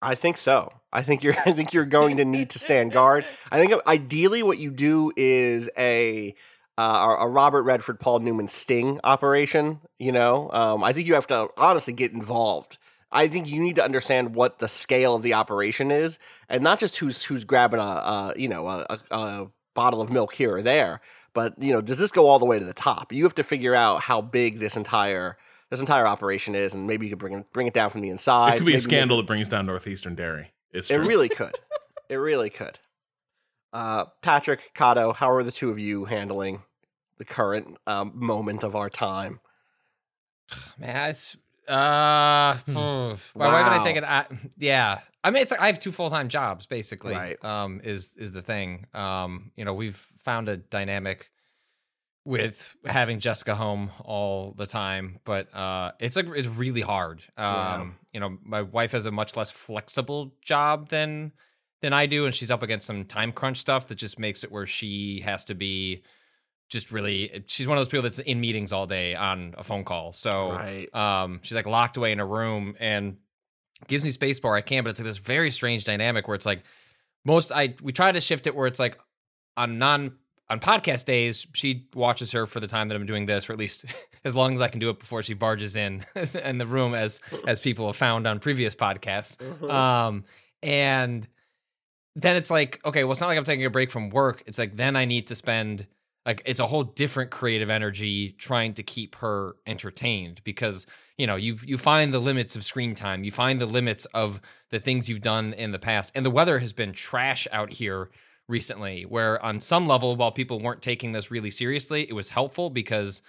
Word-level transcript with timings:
I 0.00 0.14
think 0.14 0.36
so. 0.36 0.72
I 0.92 1.02
think 1.02 1.24
you're. 1.24 1.34
I 1.46 1.52
think 1.52 1.72
you're 1.72 1.86
going 1.86 2.18
to 2.18 2.24
need 2.24 2.50
to 2.50 2.58
stand 2.58 2.92
guard. 2.92 3.24
I 3.50 3.58
think 3.58 3.74
ideally, 3.86 4.42
what 4.42 4.58
you 4.58 4.70
do 4.70 5.12
is 5.16 5.68
a 5.76 6.34
uh, 6.78 7.16
a 7.20 7.28
Robert 7.28 7.62
Redford, 7.62 8.00
Paul 8.00 8.20
Newman 8.20 8.48
sting 8.48 9.00
operation. 9.02 9.80
You 9.98 10.12
know, 10.12 10.50
um, 10.52 10.84
I 10.84 10.92
think 10.92 11.06
you 11.06 11.14
have 11.14 11.26
to 11.28 11.48
honestly 11.56 11.94
get 11.94 12.12
involved. 12.12 12.78
I 13.14 13.28
think 13.28 13.48
you 13.48 13.62
need 13.62 13.76
to 13.76 13.84
understand 13.84 14.34
what 14.34 14.58
the 14.58 14.68
scale 14.68 15.14
of 15.14 15.22
the 15.22 15.34
operation 15.34 15.90
is, 15.90 16.18
and 16.48 16.62
not 16.62 16.80
just 16.80 16.98
who's 16.98 17.22
who's 17.22 17.44
grabbing 17.44 17.80
a, 17.80 17.82
a 17.82 18.34
you 18.36 18.48
know 18.48 18.66
a, 18.66 18.86
a, 18.90 18.98
a 19.10 19.50
bottle 19.74 20.00
of 20.00 20.10
milk 20.10 20.34
here 20.34 20.56
or 20.56 20.62
there, 20.62 21.00
but 21.32 21.54
you 21.62 21.72
know 21.72 21.80
does 21.80 21.98
this 21.98 22.10
go 22.10 22.28
all 22.28 22.38
the 22.38 22.44
way 22.44 22.58
to 22.58 22.64
the 22.64 22.74
top? 22.74 23.12
You 23.12 23.22
have 23.22 23.36
to 23.36 23.44
figure 23.44 23.74
out 23.74 24.00
how 24.00 24.20
big 24.20 24.58
this 24.58 24.76
entire 24.76 25.38
this 25.70 25.80
entire 25.80 26.06
operation 26.06 26.54
is, 26.54 26.74
and 26.74 26.86
maybe 26.86 27.06
you 27.06 27.10
could 27.10 27.20
bring 27.20 27.34
it 27.34 27.52
bring 27.52 27.68
it 27.68 27.72
down 27.72 27.88
from 27.90 28.00
the 28.00 28.10
inside. 28.10 28.54
it 28.54 28.56
could 28.58 28.66
be 28.66 28.72
a 28.72 28.74
maybe 28.74 28.82
make 28.82 28.82
scandal 28.82 29.16
that 29.18 29.26
brings 29.26 29.48
down 29.48 29.66
Northeastern 29.66 30.16
Dairy. 30.16 30.52
It's 30.72 30.90
it 30.90 30.98
really 30.98 31.28
could. 31.28 31.54
It 32.10 32.16
really 32.16 32.50
could. 32.50 32.80
Uh, 33.72 34.04
Patrick, 34.20 34.74
Cado, 34.74 35.14
how 35.14 35.30
are 35.30 35.42
the 35.42 35.50
two 35.50 35.70
of 35.70 35.78
you 35.78 36.04
handling 36.04 36.62
the 37.16 37.24
current 37.24 37.78
um, 37.86 38.12
moment 38.14 38.62
of 38.62 38.76
our 38.76 38.90
time? 38.90 39.40
Man, 40.78 41.10
it's 41.10 41.36
Uh, 41.68 42.56
Hmm. 42.66 42.76
oof. 42.76 43.32
my 43.36 43.46
wife 43.46 43.66
and 43.66 43.74
I 43.74 43.82
take 43.82 43.96
it. 43.96 44.04
I, 44.04 44.26
yeah, 44.58 45.00
I 45.22 45.30
mean, 45.30 45.42
it's 45.42 45.52
I 45.52 45.66
have 45.66 45.80
two 45.80 45.92
full 45.92 46.10
time 46.10 46.28
jobs 46.28 46.66
basically. 46.66 47.14
Right. 47.14 47.42
Um, 47.44 47.80
is 47.82 48.12
is 48.16 48.32
the 48.32 48.42
thing. 48.42 48.86
Um, 48.94 49.52
you 49.56 49.64
know, 49.64 49.74
we've 49.74 49.96
found 49.96 50.48
a 50.48 50.56
dynamic 50.56 51.30
with 52.26 52.74
having 52.86 53.20
Jessica 53.20 53.54
home 53.54 53.90
all 54.02 54.52
the 54.56 54.66
time, 54.66 55.18
but 55.24 55.54
uh, 55.54 55.92
it's 56.00 56.16
a 56.16 56.32
it's 56.32 56.48
really 56.48 56.80
hard. 56.80 57.22
Um, 57.36 57.96
you 58.12 58.20
know, 58.20 58.38
my 58.42 58.62
wife 58.62 58.92
has 58.92 59.06
a 59.06 59.10
much 59.10 59.36
less 59.36 59.50
flexible 59.50 60.34
job 60.42 60.88
than 60.88 61.32
than 61.82 61.92
I 61.92 62.06
do, 62.06 62.24
and 62.24 62.34
she's 62.34 62.50
up 62.50 62.62
against 62.62 62.86
some 62.86 63.04
time 63.04 63.32
crunch 63.32 63.58
stuff 63.58 63.88
that 63.88 63.96
just 63.96 64.18
makes 64.18 64.42
it 64.42 64.50
where 64.50 64.66
she 64.66 65.20
has 65.20 65.44
to 65.44 65.54
be 65.54 66.02
just 66.74 66.92
really 66.92 67.42
she's 67.46 67.66
one 67.66 67.78
of 67.78 67.80
those 67.80 67.88
people 67.88 68.02
that's 68.02 68.18
in 68.18 68.38
meetings 68.38 68.70
all 68.74 68.86
day 68.86 69.14
on 69.14 69.54
a 69.56 69.64
phone 69.64 69.84
call. 69.84 70.12
So 70.12 70.50
Right. 70.50 70.94
um 70.94 71.40
she's 71.42 71.54
like 71.56 71.66
locked 71.66 71.96
away 71.96 72.12
in 72.12 72.20
a 72.20 72.26
room 72.26 72.76
and 72.78 73.16
gives 73.88 74.04
me 74.04 74.10
space 74.10 74.38
bar 74.40 74.54
I 74.54 74.60
can, 74.60 74.84
but 74.84 74.90
it's 74.90 75.00
like 75.00 75.06
this 75.06 75.16
very 75.18 75.50
strange 75.50 75.84
dynamic 75.84 76.28
where 76.28 76.34
it's 76.34 76.44
like 76.46 76.62
most 77.24 77.50
I 77.50 77.74
we 77.82 77.92
try 77.92 78.12
to 78.12 78.20
shift 78.20 78.46
it 78.46 78.54
where 78.54 78.66
it's 78.66 78.78
like 78.78 79.00
on 79.56 79.78
non 79.78 80.16
on 80.50 80.60
podcast 80.60 81.06
days, 81.06 81.46
she 81.54 81.88
watches 81.94 82.32
her 82.32 82.44
for 82.44 82.60
the 82.60 82.66
time 82.66 82.88
that 82.88 82.96
I'm 82.96 83.06
doing 83.06 83.24
this, 83.24 83.48
or 83.48 83.54
at 83.54 83.58
least 83.58 83.86
as 84.24 84.36
long 84.36 84.52
as 84.52 84.60
I 84.60 84.68
can 84.68 84.78
do 84.78 84.90
it 84.90 84.98
before 84.98 85.22
she 85.22 85.32
barges 85.32 85.74
in 85.74 86.04
in 86.44 86.58
the 86.58 86.66
room, 86.66 86.94
as 86.94 87.22
as 87.46 87.62
people 87.62 87.86
have 87.86 87.96
found 87.96 88.26
on 88.26 88.40
previous 88.40 88.74
podcasts. 88.74 89.40
Um, 89.70 90.24
and 90.62 91.26
then 92.16 92.36
it's 92.36 92.50
like, 92.50 92.80
okay, 92.84 93.04
well, 93.04 93.12
it's 93.12 93.20
not 93.20 93.28
like 93.28 93.38
I'm 93.38 93.44
taking 93.44 93.64
a 93.64 93.70
break 93.70 93.90
from 93.90 94.10
work. 94.10 94.42
It's 94.46 94.58
like 94.58 94.76
then 94.76 94.96
I 94.96 95.04
need 95.06 95.28
to 95.28 95.34
spend 95.34 95.86
like 96.26 96.42
it's 96.44 96.60
a 96.60 96.66
whole 96.66 96.84
different 96.84 97.30
creative 97.30 97.70
energy 97.70 98.30
trying 98.38 98.74
to 98.74 98.82
keep 98.82 99.16
her 99.16 99.56
entertained 99.66 100.40
because 100.44 100.86
you 101.18 101.26
know 101.26 101.36
you 101.36 101.58
you 101.64 101.78
find 101.78 102.12
the 102.12 102.20
limits 102.20 102.56
of 102.56 102.64
screen 102.64 102.94
time, 102.94 103.24
you 103.24 103.30
find 103.30 103.60
the 103.60 103.66
limits 103.66 104.04
of 104.06 104.40
the 104.70 104.80
things 104.80 105.08
you've 105.08 105.20
done 105.20 105.52
in 105.52 105.72
the 105.72 105.78
past, 105.78 106.12
and 106.14 106.24
the 106.24 106.30
weather 106.30 106.58
has 106.58 106.72
been 106.72 106.92
trash 106.92 107.46
out 107.52 107.72
here 107.72 108.10
recently. 108.48 109.04
Where 109.04 109.42
on 109.44 109.60
some 109.60 109.86
level, 109.86 110.16
while 110.16 110.32
people 110.32 110.60
weren't 110.60 110.82
taking 110.82 111.12
this 111.12 111.30
really 111.30 111.50
seriously, 111.50 112.08
it 112.08 112.14
was 112.14 112.30
helpful 112.30 112.70
because 112.70 113.22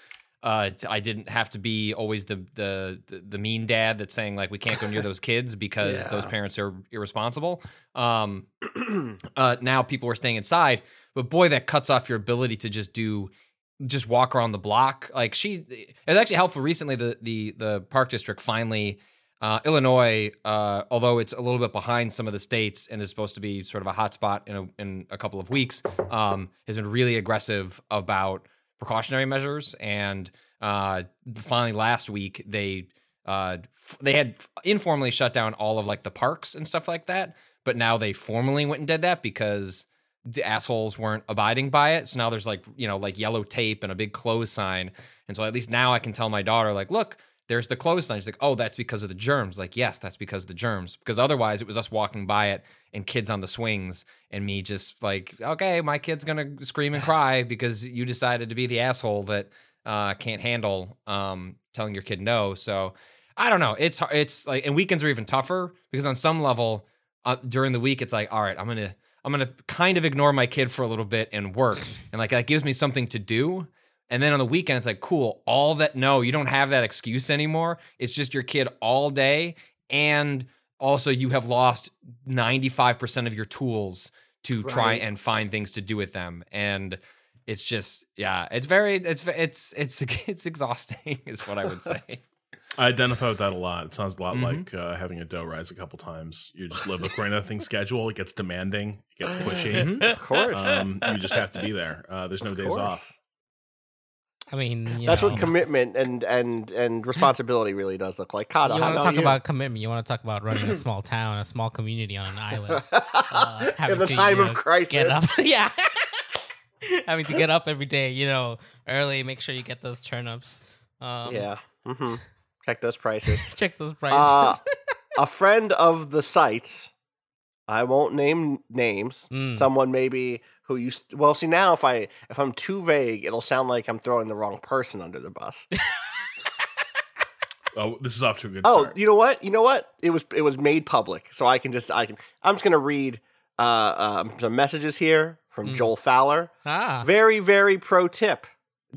uh, 0.46 0.70
I 0.88 1.00
didn't 1.02 1.28
have 1.30 1.50
to 1.50 1.60
be 1.60 1.94
always 1.94 2.26
the, 2.26 2.46
the 2.54 3.02
the 3.08 3.20
the 3.28 3.38
mean 3.38 3.66
dad 3.66 3.98
that's 3.98 4.14
saying 4.14 4.36
like 4.38 4.52
we 4.52 4.60
can't 4.60 4.80
go 4.80 4.88
near 4.88 5.02
those 5.02 5.20
kids 5.20 5.56
because 5.68 6.04
Yeah. 6.04 6.08
those 6.10 6.26
parents 6.26 6.58
are 6.60 6.74
irresponsible. 6.92 7.62
Um, 7.96 8.46
uh, 9.36 9.58
now 9.62 9.82
people 9.82 10.10
are 10.10 10.16
staying 10.16 10.36
inside, 10.38 10.82
but 11.16 11.30
boy, 11.30 11.50
that 11.50 11.66
cuts 11.68 11.90
off 11.90 12.08
your 12.10 12.18
ability 12.18 12.58
to 12.58 12.70
just 12.70 12.94
do 12.94 13.30
just 13.86 14.08
walk 14.08 14.36
around 14.36 14.52
the 14.52 14.58
block. 14.60 15.10
Like 15.14 15.34
she, 15.34 15.66
it's 16.08 16.18
actually 16.20 16.38
helpful 16.38 16.62
recently. 16.62 16.96
The 16.96 17.18
the 17.22 17.56
the 17.58 17.82
park 17.82 18.10
district 18.10 18.40
finally. 18.42 19.00
Uh, 19.42 19.60
Illinois, 19.66 20.32
uh, 20.46 20.84
although 20.90 21.20
it's 21.20 21.34
a 21.34 21.42
little 21.42 21.60
bit 21.60 21.74
behind 21.74 22.12
some 22.14 22.26
of 22.26 22.32
the 22.34 22.40
states 22.40 22.88
and 22.88 23.02
is 23.02 23.10
supposed 23.10 23.36
to 23.36 23.42
be 23.42 23.64
sort 23.64 23.86
of 23.86 23.88
a 23.88 23.92
hotspot 23.92 24.48
in 24.48 24.56
a, 24.56 24.82
in 24.82 25.06
a 25.12 25.18
couple 25.18 25.42
of 25.42 25.50
weeks, 25.50 25.84
um, 26.10 26.50
has 26.66 26.78
been 26.78 26.88
really 26.90 27.18
aggressive 27.18 27.82
about 27.92 28.48
precautionary 28.78 29.26
measures. 29.26 29.76
And 29.80 30.30
uh, 30.62 31.04
finally, 31.36 31.72
last 31.72 32.10
week 32.10 32.44
they 32.48 32.88
uh, 33.26 33.58
f- 33.62 33.98
they 34.02 34.14
had 34.14 34.36
informally 34.64 35.12
shut 35.12 35.34
down 35.34 35.54
all 35.56 35.80
of 35.80 35.88
like 35.88 36.04
the 36.04 36.12
parks 36.12 36.56
and 36.56 36.66
stuff 36.66 36.88
like 36.88 37.08
that, 37.08 37.36
but 37.64 37.76
now 37.76 37.98
they 37.98 38.14
formally 38.14 38.66
went 38.66 38.80
and 38.80 38.88
did 38.88 39.02
that 39.02 39.24
because 39.24 39.88
the 40.24 40.44
assholes 40.44 40.98
weren't 40.98 41.24
abiding 41.30 41.70
by 41.70 41.92
it. 41.92 42.08
So 42.08 42.18
now 42.18 42.30
there's 42.30 42.48
like 42.48 42.64
you 42.76 42.88
know 42.88 42.98
like 42.98 43.20
yellow 43.20 43.44
tape 43.44 43.84
and 43.84 43.92
a 43.92 43.96
big 43.96 44.14
close 44.14 44.52
sign, 44.52 44.92
and 45.28 45.36
so 45.36 45.44
at 45.44 45.54
least 45.54 45.70
now 45.70 45.94
I 45.94 46.00
can 46.00 46.14
tell 46.14 46.30
my 46.30 46.42
daughter 46.42 46.74
like, 46.74 46.92
look. 46.92 47.18
There's 47.48 47.68
the 47.68 47.76
close 47.76 48.08
sign. 48.08 48.18
She's 48.18 48.28
like, 48.28 48.38
oh, 48.42 48.56
that's 48.56 48.78
because 48.78 49.04
of 49.04 49.10
the 49.10 49.16
germs. 49.16 49.60
Like, 49.60 49.78
yes, 49.78 50.00
that's 50.00 50.18
because 50.18 50.44
of 50.44 50.48
the 50.48 50.54
germs. 50.56 50.98
Because 50.98 51.20
otherwise, 51.20 51.62
it 51.62 51.68
was 51.68 51.78
us 51.78 51.92
walking 51.92 52.26
by 52.26 52.48
it 52.48 52.64
and 52.94 53.06
kids 53.06 53.30
on 53.30 53.42
the 53.42 53.48
swings, 53.48 54.06
and 54.32 54.46
me 54.46 54.62
just 54.62 55.04
like, 55.04 55.36
okay, 55.42 55.82
my 55.82 55.98
kid's 55.98 56.24
gonna 56.24 56.66
scream 56.66 56.94
and 56.94 57.04
cry 57.04 57.44
because 57.54 57.86
you 57.86 58.06
decided 58.06 58.50
to 58.50 58.56
be 58.56 58.68
the 58.68 58.80
asshole 58.80 59.24
that 59.24 59.50
uh, 59.86 60.14
can't 60.16 60.42
handle 60.42 60.98
um, 61.06 61.56
telling 61.74 61.94
your 61.94 62.04
kid 62.04 62.22
no. 62.22 62.54
So 62.56 62.94
I 63.38 63.50
don't 63.50 63.60
know. 63.60 63.76
It's 63.78 64.02
it's 64.12 64.48
like, 64.48 64.66
and 64.66 64.76
weekends 64.76 65.04
are 65.04 65.10
even 65.10 65.26
tougher 65.26 65.74
because 65.92 66.06
on 66.06 66.16
some 66.16 66.42
level 66.42 66.88
uh, 67.26 67.36
during 67.48 67.72
the 67.74 67.80
week, 67.80 68.02
it's 68.02 68.14
like, 68.14 68.32
all 68.32 68.42
right, 68.42 68.58
I'm 68.58 68.68
gonna 68.68 68.96
I'm 69.24 69.32
gonna 69.32 69.50
kind 69.68 69.98
of 69.98 70.06
ignore 70.06 70.32
my 70.34 70.48
kid 70.48 70.72
for 70.72 70.84
a 70.84 70.88
little 70.88 71.06
bit 71.06 71.30
and 71.32 71.56
work, 71.56 71.80
and 72.12 72.20
like 72.20 72.30
that 72.30 72.48
gives 72.48 72.64
me 72.64 72.74
something 72.74 73.08
to 73.08 73.20
do. 73.20 73.68
And 74.10 74.22
then 74.22 74.34
on 74.34 74.40
the 74.40 74.46
weekend, 74.46 74.78
it's 74.78 74.86
like, 74.86 75.00
cool, 75.02 75.42
all 75.46 75.76
that, 75.76 75.96
no, 75.96 76.22
you 76.22 76.32
don't 76.32 76.46
have 76.48 76.70
that 76.70 76.84
excuse 76.84 77.30
anymore. 77.30 77.80
It's 78.00 78.14
just 78.14 78.34
your 78.34 78.44
kid 78.44 78.68
all 78.82 79.10
day. 79.10 79.56
And 79.90 80.46
also, 80.80 81.10
you 81.12 81.30
have 81.30 81.48
lost 81.48 81.90
95% 82.28 83.28
of 83.28 83.34
your 83.34 83.46
tools 83.46 84.12
to 84.44 84.62
try 84.64 84.94
and 84.94 85.20
find 85.20 85.50
things 85.50 85.72
to 85.72 85.82
do 85.82 85.98
with 85.98 86.14
them. 86.14 86.44
And 86.52 86.98
it's 87.48 87.64
just, 87.64 88.06
yeah, 88.16 88.48
it's 88.52 88.68
very, 88.68 88.96
it's, 88.98 89.28
it's, 89.28 89.74
it's, 89.76 90.02
it's 90.28 90.46
exhausting, 90.46 91.20
is 91.26 91.48
what 91.48 91.58
I 91.58 91.66
would 91.66 91.82
say. 91.82 92.02
I 92.78 92.88
identify 92.88 93.30
with 93.30 93.38
that 93.38 93.54
a 93.54 93.58
lot. 93.58 93.86
It 93.86 93.94
sounds 93.94 94.18
a 94.18 94.22
lot 94.22 94.36
Mhm. 94.36 94.42
like 94.44 94.74
uh, 94.74 94.96
having 94.98 95.20
a 95.22 95.26
dough 95.26 95.46
rise 95.46 95.72
a 95.72 95.76
couple 95.76 95.98
times. 95.98 96.52
You 96.56 96.68
just 96.68 96.88
live 96.88 97.02
according 97.04 97.32
to 97.32 97.40
that 97.40 97.46
thing's 97.48 97.64
schedule. 97.64 98.10
It 98.10 98.18
gets 98.18 98.34
demanding. 98.34 99.02
It 99.18 99.24
gets 99.24 99.36
pushy. 99.36 100.04
Of 100.04 100.20
course. 100.20 100.68
Um, 100.68 101.00
you 101.10 101.18
just 101.18 101.34
have 101.36 101.52
to 101.52 101.62
be 101.62 101.72
there. 101.72 102.04
Uh, 102.10 102.28
there's 102.28 102.44
no 102.44 102.52
Of 102.52 102.58
days 102.58 102.68
course. 102.68 102.80
off. 102.82 103.15
I 104.52 104.56
mean, 104.58 104.86
That's 105.06 105.24
know, 105.24 105.30
what 105.30 105.40
commitment 105.40 105.96
and 105.98 106.24
and 106.24 106.70
and 106.70 107.06
responsibility 107.06 107.74
really 107.74 107.98
does 107.98 108.20
look 108.20 108.34
like. 108.34 108.48
Cado, 108.50 108.76
you 108.76 108.82
want 108.82 109.00
to 109.00 109.04
talk 109.04 109.16
you? 109.16 109.20
about 109.22 109.44
commitment. 109.44 109.82
You 109.82 109.90
want 109.90 110.06
to 110.06 110.08
talk 110.08 110.24
about 110.24 110.44
running 110.44 110.70
a 110.70 110.76
small 110.76 111.02
town, 111.02 111.40
a 111.40 111.44
small 111.44 111.72
community 111.72 112.16
on 112.16 112.28
an 112.28 112.38
island. 112.38 112.84
uh, 112.92 113.72
in 113.90 113.98
the 113.98 114.06
to, 114.06 114.16
time 114.16 114.38
you 114.38 114.44
of 114.44 114.54
crisis. 114.54 114.92
Get 114.92 115.08
up, 115.08 115.24
yeah. 115.40 115.72
having 117.08 117.26
to 117.26 117.34
get 117.34 117.50
up 117.50 117.68
every 117.68 117.88
day, 117.88 118.12
you 118.12 118.28
know, 118.28 118.58
early. 118.88 119.24
Make 119.24 119.42
sure 119.42 119.56
you 119.56 119.64
get 119.64 119.82
those 119.82 120.02
turnips. 120.02 120.60
Um, 121.02 121.34
Yeah. 121.34 121.58
Mm-hmm. 121.86 122.16
Check 122.66 122.82
those 122.82 122.98
prices. 122.98 123.54
Check 123.56 123.78
those 123.78 123.94
prices. 123.94 124.20
Uh, 124.20 124.56
a 125.18 125.26
friend 125.26 125.72
of 125.72 126.12
the 126.12 126.24
sites. 126.24 126.94
I 127.68 127.84
won't 127.84 128.14
name 128.14 128.60
names. 128.70 129.28
Mm. 129.32 129.58
Someone 129.58 129.92
maybe 129.92 130.42
who 130.64 130.76
used. 130.76 131.14
well, 131.14 131.34
see 131.36 131.48
now 131.48 131.74
if 131.74 131.84
I 131.84 132.08
if 132.30 132.38
I'm 132.40 132.52
too 132.54 132.84
vague, 132.84 133.26
it'll 133.26 133.42
sound 133.42 133.70
like 133.70 133.88
I'm 133.88 134.00
throwing 134.00 134.28
the 134.28 134.36
wrong 134.36 134.60
person 134.62 135.02
under 135.02 135.20
the 135.20 135.30
bus. 135.32 135.68
Oh, 137.78 137.98
this 138.00 138.16
is 138.16 138.24
off 138.24 138.40
to 138.40 138.48
a 138.48 138.50
good 138.52 138.62
oh, 138.64 138.84
start. 138.84 138.96
you 138.98 139.06
know 139.06 139.16
what? 139.16 139.44
You 139.44 139.52
know 139.52 139.62
what? 139.62 139.92
It 140.02 140.12
was 140.12 140.26
it 140.34 140.44
was 140.44 140.58
made 140.58 140.86
public, 140.86 141.28
so 141.34 141.46
I 141.46 141.58
can 141.58 141.74
just 141.74 141.92
I 141.92 142.06
can. 142.06 142.16
I'm 142.42 142.56
just 142.56 142.64
gonna 142.64 142.78
read 142.78 143.20
uh, 143.60 143.94
um, 143.98 144.32
some 144.40 144.56
messages 144.56 144.96
here 144.96 145.40
from 145.50 145.68
Mm. 145.68 145.76
Joel 145.76 145.98
Fowler. 145.98 146.52
ah, 146.66 147.04
Very 147.06 147.40
very 147.40 147.78
pro 147.78 148.08
tip: 148.08 148.48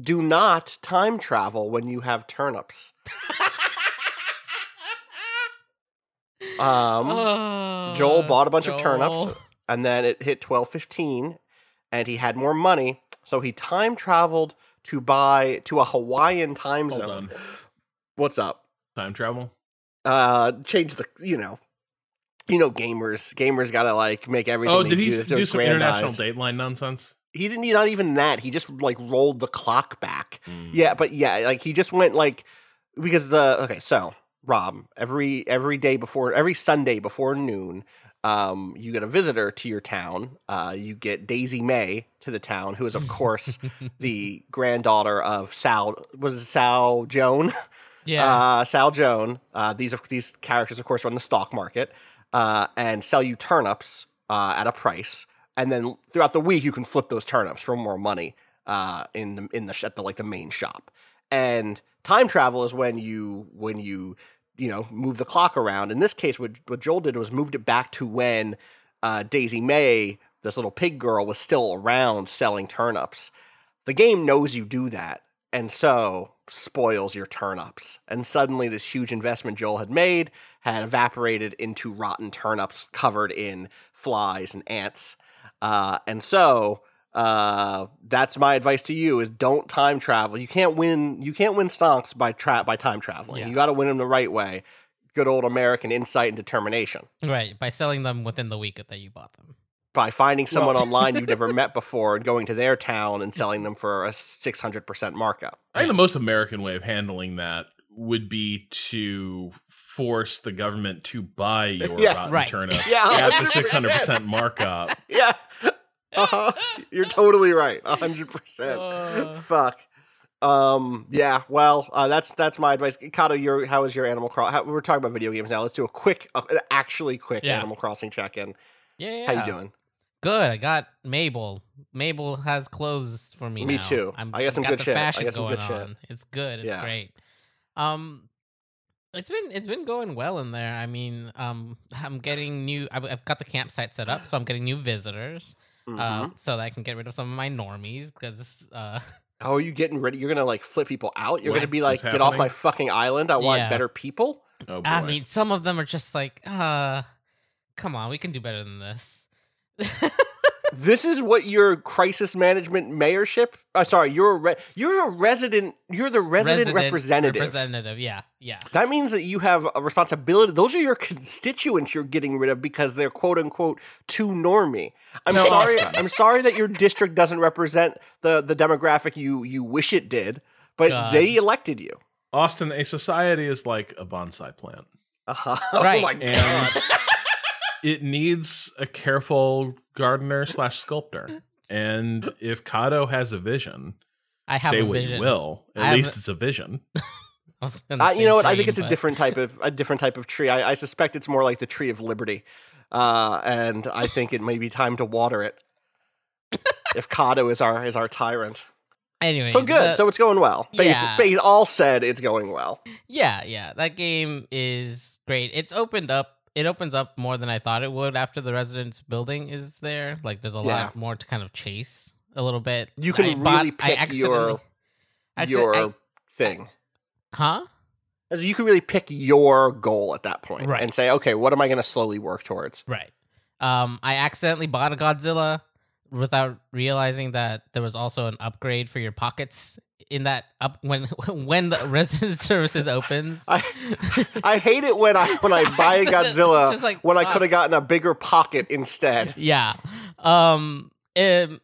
Do 0.01 0.23
not 0.23 0.79
time 0.81 1.19
travel 1.19 1.71
when 1.71 1.89
you 1.89 2.03
have 2.03 2.29
turnips. 2.29 2.93
Um, 6.59 7.09
Oh, 7.11 7.95
Joel 7.97 8.23
bought 8.23 8.47
a 8.47 8.51
bunch 8.51 8.69
of 8.69 8.79
turnips, 8.81 9.35
and 9.69 9.85
then 9.85 10.05
it 10.05 10.23
hit 10.23 10.41
twelve 10.41 10.69
fifteen, 10.69 11.39
and 11.91 12.07
he 12.07 12.17
had 12.17 12.37
more 12.37 12.55
money, 12.55 13.03
so 13.25 13.41
he 13.41 13.53
time 13.53 13.97
traveled 13.97 14.55
to 14.85 15.01
buy 15.01 15.61
to 15.65 15.81
a 15.81 15.85
Hawaiian 15.85 16.55
time 16.55 16.91
Hold 16.91 17.01
zone. 17.03 17.11
on. 17.11 17.31
What's 18.17 18.39
up? 18.39 18.65
Time 18.97 19.13
travel. 19.13 19.53
Uh, 20.05 20.53
change 20.65 20.95
the 20.95 21.05
you 21.21 21.37
know, 21.37 21.59
you 22.49 22.59
know, 22.59 22.71
gamers 22.71 23.35
gamers 23.35 23.73
gotta 23.73 23.95
like 23.95 24.29
make 24.29 24.49
everything. 24.49 24.75
Oh, 24.75 24.83
did 24.83 24.99
he 24.99 25.11
do, 25.11 25.25
do 25.25 25.47
some 25.47 25.61
international 25.61 26.11
dateline 26.11 26.57
nonsense? 26.57 27.15
He 27.33 27.47
didn't 27.49 27.61
need 27.63 27.75
not 27.75 27.89
even 27.89 28.15
that. 28.15 28.41
He 28.41 28.51
just 28.51 28.71
like 28.71 28.99
rolled 28.99 29.41
the 29.41 29.49
clock 29.49 30.01
back. 30.01 30.41
Hmm. 30.45 30.71
Yeah, 30.73 30.95
but 30.95 31.13
yeah, 31.13 31.39
like 31.39 31.63
he 31.63 31.73
just 31.73 31.93
went 31.93 32.15
like 32.15 32.45
because 33.01 33.29
the 33.29 33.63
okay, 33.65 33.81
so 33.81 34.15
Rob, 34.45 34.85
every 34.97 35.47
every 35.47 35.79
day 35.79 35.97
before 35.97 36.33
every 36.33 36.55
Sunday 36.55 36.99
before 36.99 37.35
noon, 37.35 37.85
um, 38.25 38.75
you 38.77 38.93
get 38.93 39.03
a 39.03 39.07
visitor 39.07 39.51
to 39.51 39.69
your 39.69 39.81
town. 39.81 40.39
Uh, 40.49 40.75
you 40.77 40.95
get 40.95 41.27
Daisy 41.27 41.61
Mae 41.61 42.07
to 42.21 42.31
the 42.31 42.39
town, 42.39 42.75
who 42.75 42.87
is 42.87 42.95
of 42.95 43.09
course 43.09 43.59
the 44.01 44.43
granddaughter 44.51 45.21
of 45.21 45.55
Sal. 45.55 45.95
Was 46.17 46.35
it 46.35 46.45
Sal 46.45 47.07
Joan? 47.07 47.53
Yeah. 48.05 48.25
Uh, 48.25 48.65
Sal 48.65 48.91
Joan. 48.91 49.39
Uh, 49.53 49.75
these 49.75 49.93
are 49.93 50.01
these 50.09 50.35
characters, 50.37 50.79
of 50.79 50.87
course, 50.87 51.05
run 51.05 51.13
the 51.13 51.21
stock 51.21 51.53
market 51.53 51.93
uh, 52.33 52.69
and 52.75 53.05
sell 53.05 53.23
you 53.23 53.37
turnips 53.37 54.07
uh, 54.31 54.55
at 54.57 54.67
a 54.67 54.73
price, 54.73 55.27
and 55.59 55.71
then 55.71 55.95
throughout 56.11 56.33
the 56.33 56.41
week 56.41 56.65
you 56.65 56.73
can 56.73 56.85
flip 56.85 57.11
those 57.11 57.27
turnips 57.27 57.61
for 57.61 57.77
more 57.77 57.99
money 57.99 58.35
uh, 58.67 59.05
in 59.13 59.35
the 59.35 59.49
in 59.53 59.67
the 59.67 59.79
at 59.85 59.95
the 59.95 60.03
like 60.03 60.17
the 60.17 60.23
main 60.23 60.49
shop. 60.49 60.91
And 61.31 61.81
time 62.09 62.27
travel 62.27 62.65
is 62.65 62.73
when 62.73 62.97
you 62.97 63.47
when 63.53 63.79
you 63.79 64.17
you 64.57 64.69
know 64.69 64.87
move 64.91 65.19
the 65.19 65.27
clock 65.27 65.57
around. 65.57 65.93
In 65.93 65.99
this 65.99 66.15
case, 66.15 66.39
what 66.39 66.53
what 66.67 66.81
Joel 66.81 67.01
did 67.01 67.17
was 67.17 67.31
moved 67.31 67.55
it 67.55 67.67
back 67.67 67.93
to 67.93 68.07
when 68.07 68.57
uh, 69.03 69.25
Daisy 69.25 69.61
Mae, 69.61 70.19
this 70.43 70.57
little 70.57 70.71
pig 70.71 70.99
girl, 70.99 71.27
was 71.27 71.39
still 71.39 71.75
around 71.75 72.31
selling 72.31 72.67
turnips. 72.67 73.31
The 73.85 73.93
game 73.93 74.25
knows 74.25 74.55
you 74.55 74.65
do 74.65 74.89
that, 74.89 75.21
and 75.53 75.71
so 75.71 76.33
spoils 76.49 77.15
your 77.15 77.27
turnips. 77.27 77.99
And 78.09 78.27
suddenly, 78.27 78.69
this 78.69 78.95
huge 78.95 79.13
investment 79.13 79.59
Joel 79.59 79.77
had 79.77 79.91
made 79.91 80.31
had 80.61 80.83
evaporated 80.83 81.53
into 81.55 81.93
rotten 81.93 82.31
turnips 82.31 82.87
covered 82.93 83.33
in 83.33 83.69
flies 83.93 84.55
and 84.55 84.63
ants. 84.67 85.17
Uh, 85.61 85.99
and 86.07 86.23
so, 86.23 86.81
uh, 87.15 87.87
that's 88.07 88.39
my 88.39 88.55
advice 88.55 88.83
to 88.83 88.93
you: 88.95 89.21
is 89.21 89.29
don't 89.29 89.69
time 89.69 89.99
travel. 90.01 90.39
You 90.39 90.49
can't 90.49 90.77
win. 90.77 91.23
You 91.23 91.33
can't 91.33 91.55
win 91.55 91.69
stonks 91.69 92.17
by 92.17 92.33
tra- 92.33 92.65
by 92.65 92.77
time 92.77 93.01
traveling. 93.01 93.41
Yeah. 93.43 93.49
You 93.49 93.55
got 93.55 93.67
to 93.67 93.73
win 93.73 93.89
them 93.89 93.99
the 93.99 94.07
right 94.07 94.31
way. 94.31 94.63
Good 95.15 95.27
old 95.27 95.45
American 95.45 95.91
insight 95.91 96.29
and 96.29 96.37
determination 96.37 97.07
Right, 97.25 97.59
by 97.59 97.71
selling 97.71 98.05
them 98.05 98.23
within 98.23 98.51
the 98.51 98.59
week 98.59 98.81
that 98.89 98.99
you 99.01 99.11
bought 99.11 99.33
them. 99.33 99.57
by 99.93 100.11
finding 100.13 100.47
someone 100.47 100.75
Well- 100.77 100.85
online 100.85 101.17
you've 101.17 101.29
never 101.29 101.53
met 101.53 101.75
before 101.75 102.15
and 102.15 102.25
going 102.25 102.47
to 102.47 102.55
their 102.55 102.77
town 102.77 103.21
and 103.21 103.35
selling 103.35 103.65
them 103.65 103.75
for 103.75 104.05
a 104.07 104.11
600% 104.11 105.15
markup. 105.15 105.59
I 105.75 105.79
think 105.81 105.89
the 105.89 105.95
most 105.95 106.15
American 106.15 106.63
way 106.63 106.77
of 106.77 106.85
handling 106.85 107.37
that 107.37 107.67
would 107.97 108.29
be 108.29 108.69
to 108.71 109.51
force 109.67 110.39
the 110.39 110.53
government 110.53 111.03
to 111.05 111.23
buy 111.23 111.67
your 111.69 111.89
Yes. 112.01 112.15
rotten 112.17 112.33
Right. 112.33 112.47
turnips 112.49 112.87
Yeah, 112.91 113.29
at 113.33 113.41
the 113.41 113.47
six 113.47 113.73
hundred 113.73 113.91
percent 113.91 114.25
markup. 114.25 114.91
Yeah. 115.09 115.33
Uh-huh. 116.17 116.53
You're 116.91 117.05
totally 117.05 117.53
right. 117.53 117.83
100%. 117.85 118.61
Uh. 118.79 119.41
Fuck. 119.43 119.81
Um 120.41 121.07
yeah, 121.11 121.43
well, 121.49 121.89
uh, 121.93 122.07
that's 122.07 122.33
that's 122.35 122.61
my 122.61 122.73
advice. 122.75 122.97
Cado, 122.97 123.41
your 123.43 123.67
how 123.67 123.83
is 123.83 123.97
your 123.97 124.07
Animal 124.07 124.29
Crossing? 124.29 124.69
We're 124.69 124.81
talking 124.81 124.99
about 124.99 125.11
video 125.13 125.33
games 125.33 125.51
now. 125.51 125.63
Let's 125.63 125.75
do 125.75 125.85
a 125.85 125.89
quick 125.89 126.31
uh, 126.33 126.43
an 126.49 126.61
actually 126.71 127.19
quick 127.19 127.43
Yeah. 127.43 127.59
Animal 127.59 127.75
Crossing 127.75 128.09
check-in. 128.11 128.55
Yeah, 128.99 129.17
yeah. 129.17 129.27
How 129.27 129.33
you 129.45 129.53
doing? 129.53 129.73
Good. 130.21 130.51
I 130.51 130.57
got 130.57 130.87
Mabel. 131.03 131.65
Mabel 131.93 132.37
has 132.37 132.69
clothes 132.69 133.35
for 133.37 133.51
me. 133.51 133.67
Me 133.67 133.79
now. 133.79 133.83
too. 133.89 134.15
I'm, 134.17 134.33
I 134.33 134.45
got 134.45 134.55
some 134.55 134.63
got 134.63 134.71
good 134.71 134.81
shit. 134.83 134.97
I 134.97 135.11
got 135.25 135.35
some 135.35 135.49
good 135.49 135.61
shit. 135.61 135.71
on. 135.73 135.97
It's 136.09 136.23
good. 136.23 136.61
It's 136.61 136.69
Yeah. 136.69 136.83
great. 136.83 137.11
Um, 137.77 138.29
it's 139.15 139.29
been 139.29 139.51
it's 139.51 139.67
been 139.67 139.85
going 139.87 140.15
well 140.15 140.39
in 140.39 140.53
there. 140.53 140.75
I 140.75 140.87
mean, 140.87 141.33
um, 141.35 141.79
I'm 142.01 142.19
getting 142.19 142.65
new. 142.65 142.87
I've, 142.93 143.05
I've 143.05 143.25
got 143.25 143.41
the 143.41 143.45
campsite 143.45 143.93
set 143.93 144.09
up, 144.09 144.25
so 144.25 144.37
I'm 144.37 144.45
getting 144.45 144.63
new 144.63 144.77
visitors. 144.77 145.57
Mhm. 145.89 145.99
Um, 146.01 146.33
so 146.37 146.57
that 146.57 146.63
I 146.63 146.71
can 146.71 146.83
get 146.83 146.97
rid 146.97 147.07
of 147.07 147.15
some 147.15 147.31
of 147.31 147.37
my 147.37 147.49
normies 147.49 148.13
because 148.13 148.69
uh, 148.73 149.01
oh, 149.41 149.55
are 149.55 149.61
you 149.61 149.73
getting 149.73 150.01
ready? 150.01 150.19
You're 150.19 150.29
going 150.29 150.37
to 150.39 150.45
like 150.45 150.63
flip 150.65 150.87
people 150.89 151.13
out? 151.17 151.43
You're 151.43 151.53
What 151.53 151.59
going 151.61 151.67
to 151.67 151.71
be 151.71 151.81
like, 151.81 152.03
get 152.03 152.21
off 152.21 152.37
my 152.37 152.49
fucking 152.49 152.91
island. 152.91 153.31
I 153.31 153.37
want 153.37 153.61
Yeah. 153.61 153.71
better 153.71 153.89
people. 153.89 154.43
Oh 154.69 154.83
boy. 154.83 154.91
I 154.91 155.03
mean, 155.03 155.25
some 155.25 155.51
of 155.53 155.63
them 155.63 155.79
are 155.81 155.85
just 155.85 156.15
like, 156.15 156.41
uh, 156.47 157.03
come 157.77 157.97
on, 157.97 158.11
we 158.11 158.19
can 158.19 158.33
do 158.33 158.41
better 158.41 158.63
than 158.65 158.81
this. 158.81 159.27
this 160.73 161.05
is 161.05 161.23
what 161.23 161.45
your 161.47 161.77
crisis 161.77 162.37
management 162.37 162.91
mayorship. 162.91 163.49
Uh, 163.75 163.85
sorry, 163.85 164.11
you're 164.11 164.33
a 164.33 164.39
re- 164.39 164.57
you're 164.75 165.07
a 165.07 165.11
resident. 165.11 165.75
You're 165.91 166.11
the 166.11 166.21
resident, 166.21 166.75
representative. 166.75 167.41
Representative, 167.41 167.99
yeah, 167.99 168.23
yeah. 168.41 168.59
that 168.73 168.89
means 168.89 169.13
that 169.13 169.23
you 169.23 169.39
have 169.39 169.67
a 169.75 169.81
responsibility. 169.83 170.53
Those 170.53 170.75
are 170.75 170.81
your 170.81 170.95
constituents 170.95 171.95
you're 171.95 172.05
getting 172.05 172.39
rid 172.39 172.51
of 172.51 172.61
because 172.61 172.95
they're 172.95 173.11
quote 173.11 173.39
unquote 173.39 173.81
too 174.07 174.29
normy. 174.29 174.93
I'm 175.27 175.35
No, 175.35 175.47
sorry. 175.47 175.75
Austin. 175.75 175.93
I'm 175.97 176.09
sorry 176.09 176.43
that 176.43 176.57
your 176.57 176.69
district 176.69 177.15
doesn't 177.15 177.41
represent 177.41 177.97
the 178.23 178.41
the 178.41 178.57
demographic 178.57 179.17
you 179.17 179.45
you 179.45 179.65
wish 179.65 179.93
it 179.93 180.09
did, 180.09 180.41
but 180.77 180.91
God. 180.91 181.15
they 181.15 181.37
elected 181.37 181.81
you. 181.81 181.99
Austin, 182.33 182.73
a 182.73 182.85
society 182.85 183.47
is 183.47 183.65
like 183.65 183.95
a 183.97 184.05
bonsai 184.05 184.57
plant. 184.57 184.87
Uh-huh. 185.27 185.57
Right. 185.83 185.99
Oh 185.99 186.03
my 186.03 186.13
And 186.13 186.23
god. 186.37 186.83
It 187.85 188.03
needs 188.03 188.73
a 188.79 188.87
careful 188.87 189.75
gardener 189.95 190.47
slash 190.47 190.79
sculptor. 190.79 191.43
And 191.71 192.29
if 192.41 192.65
Cado 192.65 193.09
has 193.09 193.33
a 193.33 193.39
vision, 193.39 193.95
I 194.47 194.59
have 194.59 194.71
say 194.71 194.81
a 194.81 194.85
what 194.85 194.95
vision. 194.99 195.15
you 195.17 195.21
will. 195.21 195.65
At 195.77 195.83
have 195.85 195.95
least 195.97 196.17
a- 196.17 196.19
it's 196.19 196.29
a 196.29 196.35
vision. 196.35 196.81
I 197.61 197.65
was 197.65 197.81
Uh, 197.91 198.15
you 198.17 198.25
know 198.25 198.37
what? 198.37 198.47
I 198.47 198.55
think 198.55 198.67
dream, 198.67 198.69
it's 198.71 198.79
a 198.79 198.89
different 198.89 199.17
type 199.19 199.37
of 199.37 199.59
a 199.63 199.71
different 199.71 200.01
type 200.01 200.17
of 200.17 200.27
tree. 200.29 200.49
I, 200.49 200.71
I 200.71 200.75
suspect 200.75 201.17
it's 201.17 201.29
more 201.29 201.43
like 201.43 201.59
the 201.59 201.67
tree 201.67 201.91
of 201.91 202.01
liberty, 202.01 202.45
uh, 202.93 203.41
and 203.45 203.87
I 203.93 204.07
think 204.07 204.33
it 204.33 204.41
may 204.41 204.59
be 204.59 204.69
time 204.71 204.97
to 204.99 205.05
water 205.05 205.43
it. 205.43 205.57
if 206.97 207.09
Cado 207.09 207.51
is 207.51 207.61
our 207.61 207.85
is 207.85 207.97
our 207.97 208.07
tyrant, 208.09 208.65
Anyways, 209.21 209.53
so 209.53 209.61
good. 209.61 209.69
the- 209.77 209.97
so 209.97 210.07
it's 210.09 210.19
going 210.19 210.39
well. 210.41 210.69
Basi- 210.73 210.85
Yeah. 210.87 211.17
basi- 211.19 211.39
all 211.43 211.67
said, 211.67 212.05
it's 212.05 212.21
going 212.21 212.53
well. 212.53 212.81
yeah, 213.09 213.43
yeah, 213.45 213.73
that 213.75 213.97
game 213.97 214.47
is 214.53 215.19
great. 215.27 215.51
It's 215.53 215.73
opened 215.73 216.11
up. 216.13 216.38
It 216.59 216.67
opens 216.67 216.93
up 216.93 217.17
more 217.17 217.37
than 217.37 217.49
I 217.49 217.61
thought 217.61 217.85
it 217.85 217.93
would 217.93 218.17
after 218.17 218.41
the 218.41 218.53
residence 218.53 219.01
building 219.01 219.49
is 219.49 219.79
there. 219.79 220.19
Like, 220.25 220.41
there's 220.41 220.57
a 220.57 220.59
Yeah. 220.59 220.65
lot 220.85 220.97
more 220.97 221.15
to 221.15 221.25
kind 221.27 221.43
of 221.43 221.53
chase 221.53 222.19
a 222.35 222.43
little 222.43 222.59
bit. 222.61 222.91
You 222.97 223.13
can 223.13 223.27
I 223.27 223.29
really 223.29 223.71
bought- 223.71 223.79
pick 223.79 224.13
your 224.13 224.61
your 225.47 225.77
I- 225.77 225.93
thing. 226.37 226.69
huh? 227.33 227.65
As 228.31 228.43
You 228.43 228.55
can 228.57 228.65
really 228.65 228.81
pick 228.81 229.07
your 229.09 229.71
goal 229.71 230.15
at 230.15 230.25
that 230.25 230.43
point 230.43 230.67
Right. 230.67 230.83
and 230.83 230.93
say, 230.93 231.11
okay, 231.11 231.35
what 231.35 231.53
am 231.53 231.61
I 231.61 231.69
going 231.69 231.77
to 231.79 231.83
slowly 231.85 232.19
work 232.19 232.43
towards? 232.43 232.83
Right. 232.89 233.11
Um, 233.61 233.99
I 234.03 234.17
accidentally 234.17 234.67
bought 234.67 234.93
a 234.93 234.97
Godzilla 234.97 235.61
without 236.11 236.59
realizing 236.73 237.33
that 237.33 237.63
there 237.73 237.83
was 237.83 237.95
also 237.95 238.27
an 238.27 238.37
upgrade 238.41 238.91
for 238.91 238.99
your 238.99 239.13
pockets 239.13 239.79
in 240.11 240.25
that 240.25 240.45
up 240.61 240.79
when 240.83 241.05
when 241.29 241.71
the 241.71 241.87
resident 241.89 242.39
services 242.41 242.89
opens. 242.89 243.45
I 243.49 243.63
I 244.43 244.59
hate 244.59 244.85
it 244.85 244.97
when 244.97 245.17
I 245.17 245.37
when 245.41 245.53
I 245.53 245.65
buy 245.77 245.97
a 245.97 246.05
Godzilla 246.05 246.71
Just 246.71 246.83
like, 246.83 246.99
when 247.05 247.19
I 247.19 247.25
could 247.31 247.43
have 247.43 247.51
gotten 247.51 247.75
a 247.75 247.81
bigger 247.81 248.15
pocket 248.15 248.69
instead. 248.71 249.35
yeah. 249.37 249.75
Um. 250.19 250.91
um, 251.19 251.61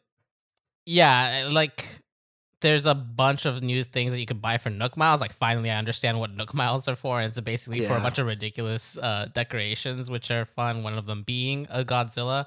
yeah. 0.86 1.48
Like, 1.50 1.84
there's 2.60 2.86
a 2.86 2.94
bunch 2.94 3.46
of 3.46 3.62
new 3.62 3.82
things 3.82 4.12
that 4.12 4.20
you 4.20 4.26
could 4.26 4.40
buy 4.42 4.58
for 4.58 4.70
Nook 4.70 4.96
Miles. 4.96 5.20
Like, 5.20 5.32
finally, 5.32 5.70
I 5.70 5.76
understand 5.76 6.18
what 6.20 6.34
Nook 6.34 6.54
Miles 6.54 6.88
are 6.88 6.96
for. 6.96 7.20
And 7.20 7.28
it's 7.28 7.40
basically 7.40 7.80
for 7.82 7.96
a 7.96 8.00
bunch 8.00 8.18
of 8.18 8.26
ridiculous 8.26 8.96
uh, 8.98 9.28
decorations, 9.32 10.10
which 10.10 10.30
are 10.30 10.44
fun. 10.44 10.82
One 10.82 10.96
of 10.96 11.06
them 11.06 11.22
being 11.22 11.66
a 11.70 11.84
Godzilla, 11.84 12.46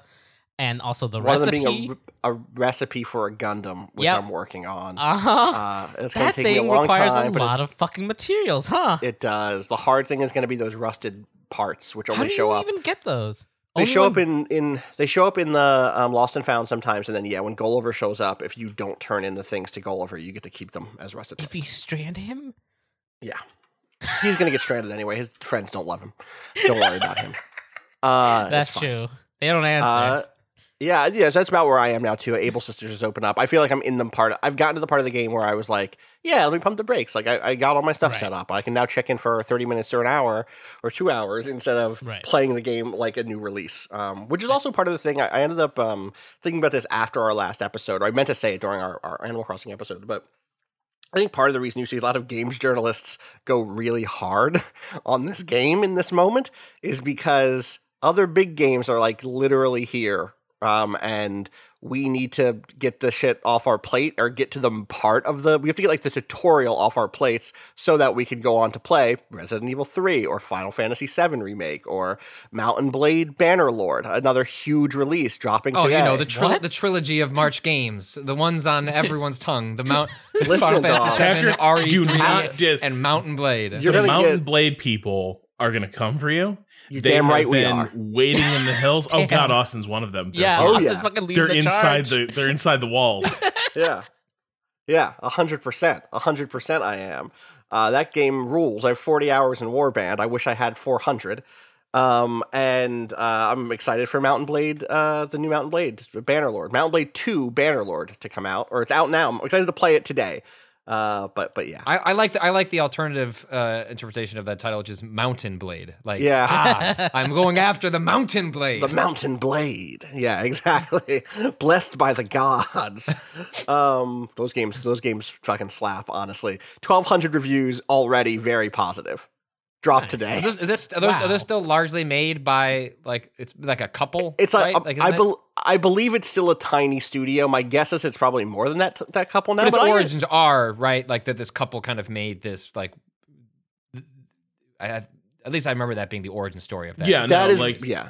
and 0.58 0.80
also 0.82 1.06
the 1.08 1.18
One 1.20 1.26
recipe. 1.38 1.58
of 1.58 1.64
them 1.64 1.72
being 1.76 1.96
a, 2.24 2.32
a 2.32 2.40
recipe 2.54 3.04
for 3.04 3.26
a 3.26 3.32
Gundam, 3.32 3.88
which 3.94 4.04
Yep. 4.04 4.18
I'm 4.18 4.28
working 4.28 4.66
on. 4.66 4.98
uh-huh. 4.98 5.30
Uh, 5.30 5.88
it's 5.98 5.98
going 5.98 6.08
to 6.08 6.18
that 6.18 6.34
take 6.34 6.44
me 6.44 6.52
a 6.52 6.54
thing 6.60 6.68
long 6.68 6.80
requires 6.82 7.12
time, 7.14 7.34
a 7.34 7.38
lot 7.38 7.60
of 7.60 7.70
fucking 7.72 8.06
materials, 8.06 8.66
huh? 8.66 8.98
it 9.02 9.20
does. 9.20 9.68
The 9.68 9.76
hard 9.76 10.06
thing 10.06 10.20
is 10.22 10.32
going 10.32 10.42
to 10.42 10.48
be 10.48 10.56
those 10.56 10.74
rusted 10.74 11.24
parts, 11.50 11.94
which 11.94 12.08
How 12.08 12.14
only 12.14 12.28
do 12.28 12.34
show 12.34 12.48
you 12.52 12.52
up. 12.58 12.66
even 12.68 12.80
get 12.82 13.02
those? 13.02 13.46
They 13.76 13.82
Only 13.82 13.92
show 13.92 14.02
when- 14.02 14.10
up 14.12 14.18
in, 14.18 14.46
in 14.46 14.82
they 14.96 15.06
show 15.06 15.26
up 15.28 15.38
in 15.38 15.52
the 15.52 15.92
um, 15.94 16.12
Lost 16.12 16.34
and 16.34 16.44
Found 16.44 16.66
sometimes, 16.66 17.08
and 17.08 17.14
then 17.14 17.24
yeah, 17.24 17.38
when 17.40 17.54
Gulliver 17.54 17.92
shows 17.92 18.20
up, 18.20 18.42
if 18.42 18.58
you 18.58 18.68
don't 18.68 18.98
turn 18.98 19.24
in 19.24 19.34
the 19.34 19.44
things 19.44 19.70
to 19.72 19.80
Gulliver, 19.80 20.18
you 20.18 20.32
get 20.32 20.42
to 20.42 20.50
keep 20.50 20.72
them 20.72 20.88
as 20.98 21.14
rusted. 21.14 21.38
If 21.38 21.44
parts. 21.46 21.54
you 21.54 21.62
strand 21.62 22.16
him, 22.16 22.54
Yeah, 23.20 23.38
he's 24.22 24.36
gonna 24.36 24.50
get 24.50 24.62
stranded 24.62 24.90
anyway. 24.90 25.16
His 25.16 25.28
friends 25.40 25.70
don't 25.70 25.86
love 25.86 26.00
him. 26.00 26.12
Don't 26.66 26.80
worry 26.80 26.96
about 26.96 27.20
him. 27.20 27.32
Uh, 28.00 28.48
that's 28.48 28.78
true. 28.78 29.08
They 29.40 29.48
don't 29.48 29.64
answer. 29.64 29.86
Uh, 29.88 30.22
yeah, 30.80 31.06
yeah, 31.06 31.28
so 31.30 31.40
that's 31.40 31.48
about 31.48 31.66
where 31.66 31.78
I 31.78 31.88
am 31.88 32.02
now 32.02 32.14
too. 32.14 32.36
Able 32.36 32.60
Sisters 32.60 32.90
has 32.90 33.02
opened 33.02 33.24
up. 33.26 33.36
I 33.38 33.46
feel 33.46 33.60
like 33.60 33.72
I'm 33.72 33.82
in 33.82 33.96
the 33.98 34.04
part. 34.06 34.38
I've 34.42 34.54
gotten 34.56 34.76
to 34.76 34.80
the 34.80 34.86
part 34.86 35.00
of 35.00 35.04
the 35.04 35.10
game 35.10 35.32
where 35.32 35.42
I 35.44 35.54
was 35.54 35.68
like, 35.68 35.98
yeah, 36.22 36.44
let 36.46 36.52
me 36.52 36.60
pump 36.60 36.76
the 36.76 36.84
brakes. 36.84 37.14
Like 37.16 37.26
I, 37.26 37.40
I 37.50 37.54
got 37.56 37.74
all 37.76 37.82
my 37.82 37.92
stuff 37.92 38.12
Right. 38.12 38.20
set 38.20 38.32
up. 38.32 38.52
I 38.52 38.62
can 38.62 38.74
now 38.74 38.86
check 38.86 39.10
in 39.10 39.18
for 39.18 39.42
30 39.42 39.66
minutes 39.66 39.92
or 39.92 40.00
an 40.00 40.06
hour 40.06 40.46
or 40.84 40.90
two 40.90 41.10
hours 41.10 41.48
instead 41.48 41.76
of 41.76 42.00
Right. 42.02 42.22
playing 42.22 42.54
the 42.54 42.60
game 42.60 42.92
like 42.94 43.16
a 43.16 43.24
new 43.24 43.40
release. 43.40 43.88
Um, 43.90 44.28
which 44.28 44.44
is 44.44 44.50
also 44.50 44.70
part 44.70 44.86
of 44.86 44.92
the 44.92 44.98
thing. 44.98 45.20
I, 45.20 45.26
I 45.26 45.40
ended 45.40 45.58
up 45.58 45.78
um, 45.80 46.12
thinking 46.42 46.60
about 46.60 46.72
this 46.72 46.86
after 46.90 47.22
our 47.22 47.34
last 47.34 47.60
episode. 47.60 48.02
Or 48.02 48.06
I 48.06 48.10
meant 48.12 48.28
to 48.28 48.34
say 48.34 48.54
it 48.54 48.60
during 48.60 48.80
our, 48.80 49.00
our 49.02 49.24
Animal 49.24 49.42
Crossing 49.44 49.72
episode, 49.72 50.06
but 50.06 50.28
I 51.12 51.16
think 51.18 51.32
part 51.32 51.48
of 51.48 51.54
the 51.54 51.60
reason 51.60 51.80
you 51.80 51.86
see 51.86 51.96
a 51.96 52.00
lot 52.02 52.16
of 52.16 52.28
games 52.28 52.58
journalists 52.58 53.18
go 53.46 53.60
really 53.62 54.04
hard 54.04 54.62
on 55.06 55.24
this 55.24 55.42
game 55.42 55.82
in 55.82 55.94
this 55.94 56.12
moment 56.12 56.50
is 56.82 57.00
because 57.00 57.80
other 58.02 58.26
big 58.26 58.54
games 58.54 58.88
are 58.88 59.00
like 59.00 59.24
literally 59.24 59.84
here. 59.84 60.34
Um, 60.60 60.96
and 61.00 61.48
we 61.80 62.08
need 62.08 62.32
to 62.32 62.60
get 62.80 62.98
the 62.98 63.12
shit 63.12 63.40
off 63.44 63.68
our 63.68 63.78
plate 63.78 64.14
or 64.18 64.28
get 64.30 64.50
to 64.50 64.58
the 64.58 64.68
part 64.88 65.24
of 65.26 65.44
the 65.44 65.56
we 65.60 65.68
have 65.68 65.76
to 65.76 65.82
get 65.82 65.88
like 65.88 66.02
the 66.02 66.10
tutorial 66.10 66.76
off 66.76 66.96
our 66.96 67.06
plates 67.06 67.52
so 67.76 67.96
that 67.96 68.16
we 68.16 68.24
can 68.24 68.40
go 68.40 68.56
on 68.56 68.72
to 68.72 68.80
play 68.80 69.16
Resident 69.30 69.70
Evil 69.70 69.84
3 69.84 70.26
or 70.26 70.40
Final 70.40 70.72
Fantasy 70.72 71.06
7 71.06 71.40
remake 71.40 71.86
or 71.86 72.18
Mountain 72.50 72.90
Blade 72.90 73.38
Bannerlord, 73.38 74.12
another 74.12 74.42
huge 74.42 74.96
release 74.96 75.36
dropping 75.36 75.76
Oh, 75.76 75.84
today. 75.84 75.98
you 75.98 76.04
know 76.04 76.16
the 76.16 76.24
tri- 76.24 76.58
the 76.58 76.68
trilogy 76.68 77.20
of 77.20 77.32
March 77.32 77.62
games, 77.62 78.18
the 78.20 78.34
ones 78.34 78.66
on 78.66 78.88
everyone's 78.88 79.38
tongue. 79.38 79.76
The 79.76 79.84
Mount 79.84 80.10
Listen, 80.34 80.58
Final. 80.58 80.82
Fantasy 80.82 81.10
Seven, 81.16 81.54
Patrick, 81.54 81.90
do 81.90 82.04
RE3, 82.06 82.18
not 82.18 82.82
and 82.82 83.00
Mountain 83.00 83.36
Blade. 83.36 83.74
You're 83.80 83.92
the 83.92 84.02
Mountain 84.02 84.36
get- 84.38 84.44
Blade 84.44 84.78
people 84.78 85.42
are 85.60 85.70
going 85.70 85.82
to 85.82 85.88
come 85.88 86.18
for 86.18 86.30
you. 86.30 86.58
You 86.90 87.00
They 87.00 87.10
damn 87.10 87.24
have 87.24 87.32
right 87.32 87.48
we 87.48 87.58
been 87.62 87.76
are. 87.76 87.90
waiting 87.94 88.42
in 88.42 88.64
the 88.66 88.72
hills. 88.72 89.08
oh 89.12 89.26
God, 89.26 89.50
Austin's 89.50 89.86
one 89.88 90.02
of 90.02 90.12
them. 90.12 90.32
They're, 90.32 90.42
yeah, 90.42 90.58
Oh, 90.60 90.74
Austin's 90.74 90.92
yeah. 90.94 91.00
fucking 91.02 91.26
leading 91.26 91.36
they're 91.44 91.48
the 91.52 91.58
inside 91.58 92.06
charge. 92.06 92.10
the 92.10 92.26
they're 92.34 92.48
inside 92.48 92.80
the 92.80 92.86
walls. 92.88 93.40
yeah. 93.76 94.02
Yeah, 94.86 95.12
a 95.20 95.28
hundred 95.28 95.62
percent. 95.62 96.04
A 96.12 96.18
hundred 96.18 96.50
percent 96.50 96.82
I 96.82 96.96
am. 96.96 97.30
Uh, 97.70 97.90
that 97.90 98.12
game 98.14 98.48
rules. 98.48 98.84
I 98.86 98.88
have 98.88 98.98
40 98.98 99.30
hours 99.30 99.60
in 99.60 99.68
Warband. 99.68 100.20
I 100.20 100.26
wish 100.26 100.46
I 100.46 100.54
had 100.54 100.78
400. 100.78 101.42
Um, 101.92 102.42
and 102.52 103.12
uh, 103.12 103.16
I'm 103.52 103.70
excited 103.72 104.08
for 104.08 104.20
Mountain 104.22 104.46
Blade, 104.46 104.84
uh, 104.84 105.26
the 105.26 105.38
new 105.38 105.50
Mountain 105.50 105.68
Blade, 105.70 105.96
Bannerlord. 106.14 106.72
Mountain 106.72 106.90
Blade 106.92 107.12
2 107.14 107.50
Bannerlord 107.50 108.16
to 108.20 108.28
come 108.30 108.46
out, 108.46 108.68
or 108.70 108.80
it's 108.82 108.90
out 108.92 109.10
now. 109.10 109.28
I'm 109.30 109.40
excited 109.44 109.66
to 109.66 109.72
play 109.72 109.94
it 109.96 110.04
today. 110.06 110.42
Uh, 110.88 111.28
but 111.34 111.54
but 111.54 111.68
yeah, 111.68 111.82
I, 111.86 111.98
I 111.98 112.12
like 112.12 112.32
the 112.32 112.42
I 112.42 112.48
like 112.48 112.70
the 112.70 112.80
alternative 112.80 113.44
uh, 113.50 113.84
interpretation 113.90 114.38
of 114.38 114.46
that 114.46 114.58
title, 114.58 114.78
which 114.78 114.88
is 114.88 115.02
Mountain 115.02 115.58
Blade. 115.58 115.94
Like, 116.02 116.22
Yeah. 116.22 116.46
ah, 116.50 117.10
I'm 117.12 117.28
going 117.30 117.58
after 117.58 117.90
the 117.90 118.00
Mountain 118.00 118.52
Blade. 118.52 118.82
the 118.82 118.88
Mountain 118.88 119.36
Blade. 119.36 120.08
Yeah, 120.14 120.42
exactly. 120.48 121.24
Blessed 121.58 121.98
by 121.98 122.14
the 122.14 122.24
gods. 122.24 123.12
um, 123.68 124.30
those 124.36 124.54
games, 124.54 124.82
those 124.82 125.02
games 125.02 125.28
fucking 125.42 125.68
slap. 125.68 126.08
Honestly, 126.08 126.58
twelve 126.80 127.04
hundred 127.04 127.34
reviews 127.34 127.82
already, 127.90 128.38
very 128.38 128.70
positive. 128.70 129.28
Drop 129.80 130.08
today. 130.08 130.38
Are 130.38 130.40
those, 130.40 130.62
are 130.62 130.66
this, 130.66 130.92
are, 130.92 131.00
those, 131.00 131.14
are 131.22 131.28
those 131.28 131.40
still 131.40 131.60
largely 131.62 132.02
made 132.02 132.42
by 132.42 132.94
like 133.04 133.30
it's 133.38 133.54
like 133.58 133.80
a 133.80 133.86
couple? 133.86 134.34
It's 134.38 134.52
like, 134.52 134.74
right? 134.74 134.84
like 134.84 134.98
I, 134.98 135.10
isn't 135.10 135.26
it- 135.28 135.36
I 135.56 135.76
believe 135.76 136.14
it's 136.14 136.28
still 136.28 136.50
a 136.50 136.58
tiny 136.58 136.98
studio. 136.98 137.46
My 137.46 137.62
guess 137.62 137.92
is 137.92 138.04
it's 138.04 138.16
probably 138.16 138.44
more 138.44 138.68
than 138.68 138.78
that 138.78 139.00
that 139.12 139.30
couple 139.30 139.54
now. 139.54 139.62
but 139.62 139.68
its 139.68 139.76
but 139.78 139.86
I- 139.86 139.90
origins 139.90 140.24
are 140.24 140.72
right, 140.72 141.08
like 141.08 141.24
that. 141.24 141.36
This 141.36 141.50
couple 141.52 141.80
kind 141.80 142.00
of 142.00 142.10
made 142.10 142.42
this 142.42 142.74
like. 142.74 142.92
I 144.80 144.88
at 145.44 145.52
least 145.52 145.66
I 145.66 145.70
remember 145.70 145.94
that 145.96 146.10
being 146.10 146.22
the 146.22 146.28
origin 146.28 146.60
story 146.60 146.90
of 146.90 146.96
that. 146.96 147.08
Yeah, 147.08 147.26
that 147.26 147.46
no, 147.46 147.52
is 147.52 147.60
like 147.60 147.84
yeah. 147.84 148.08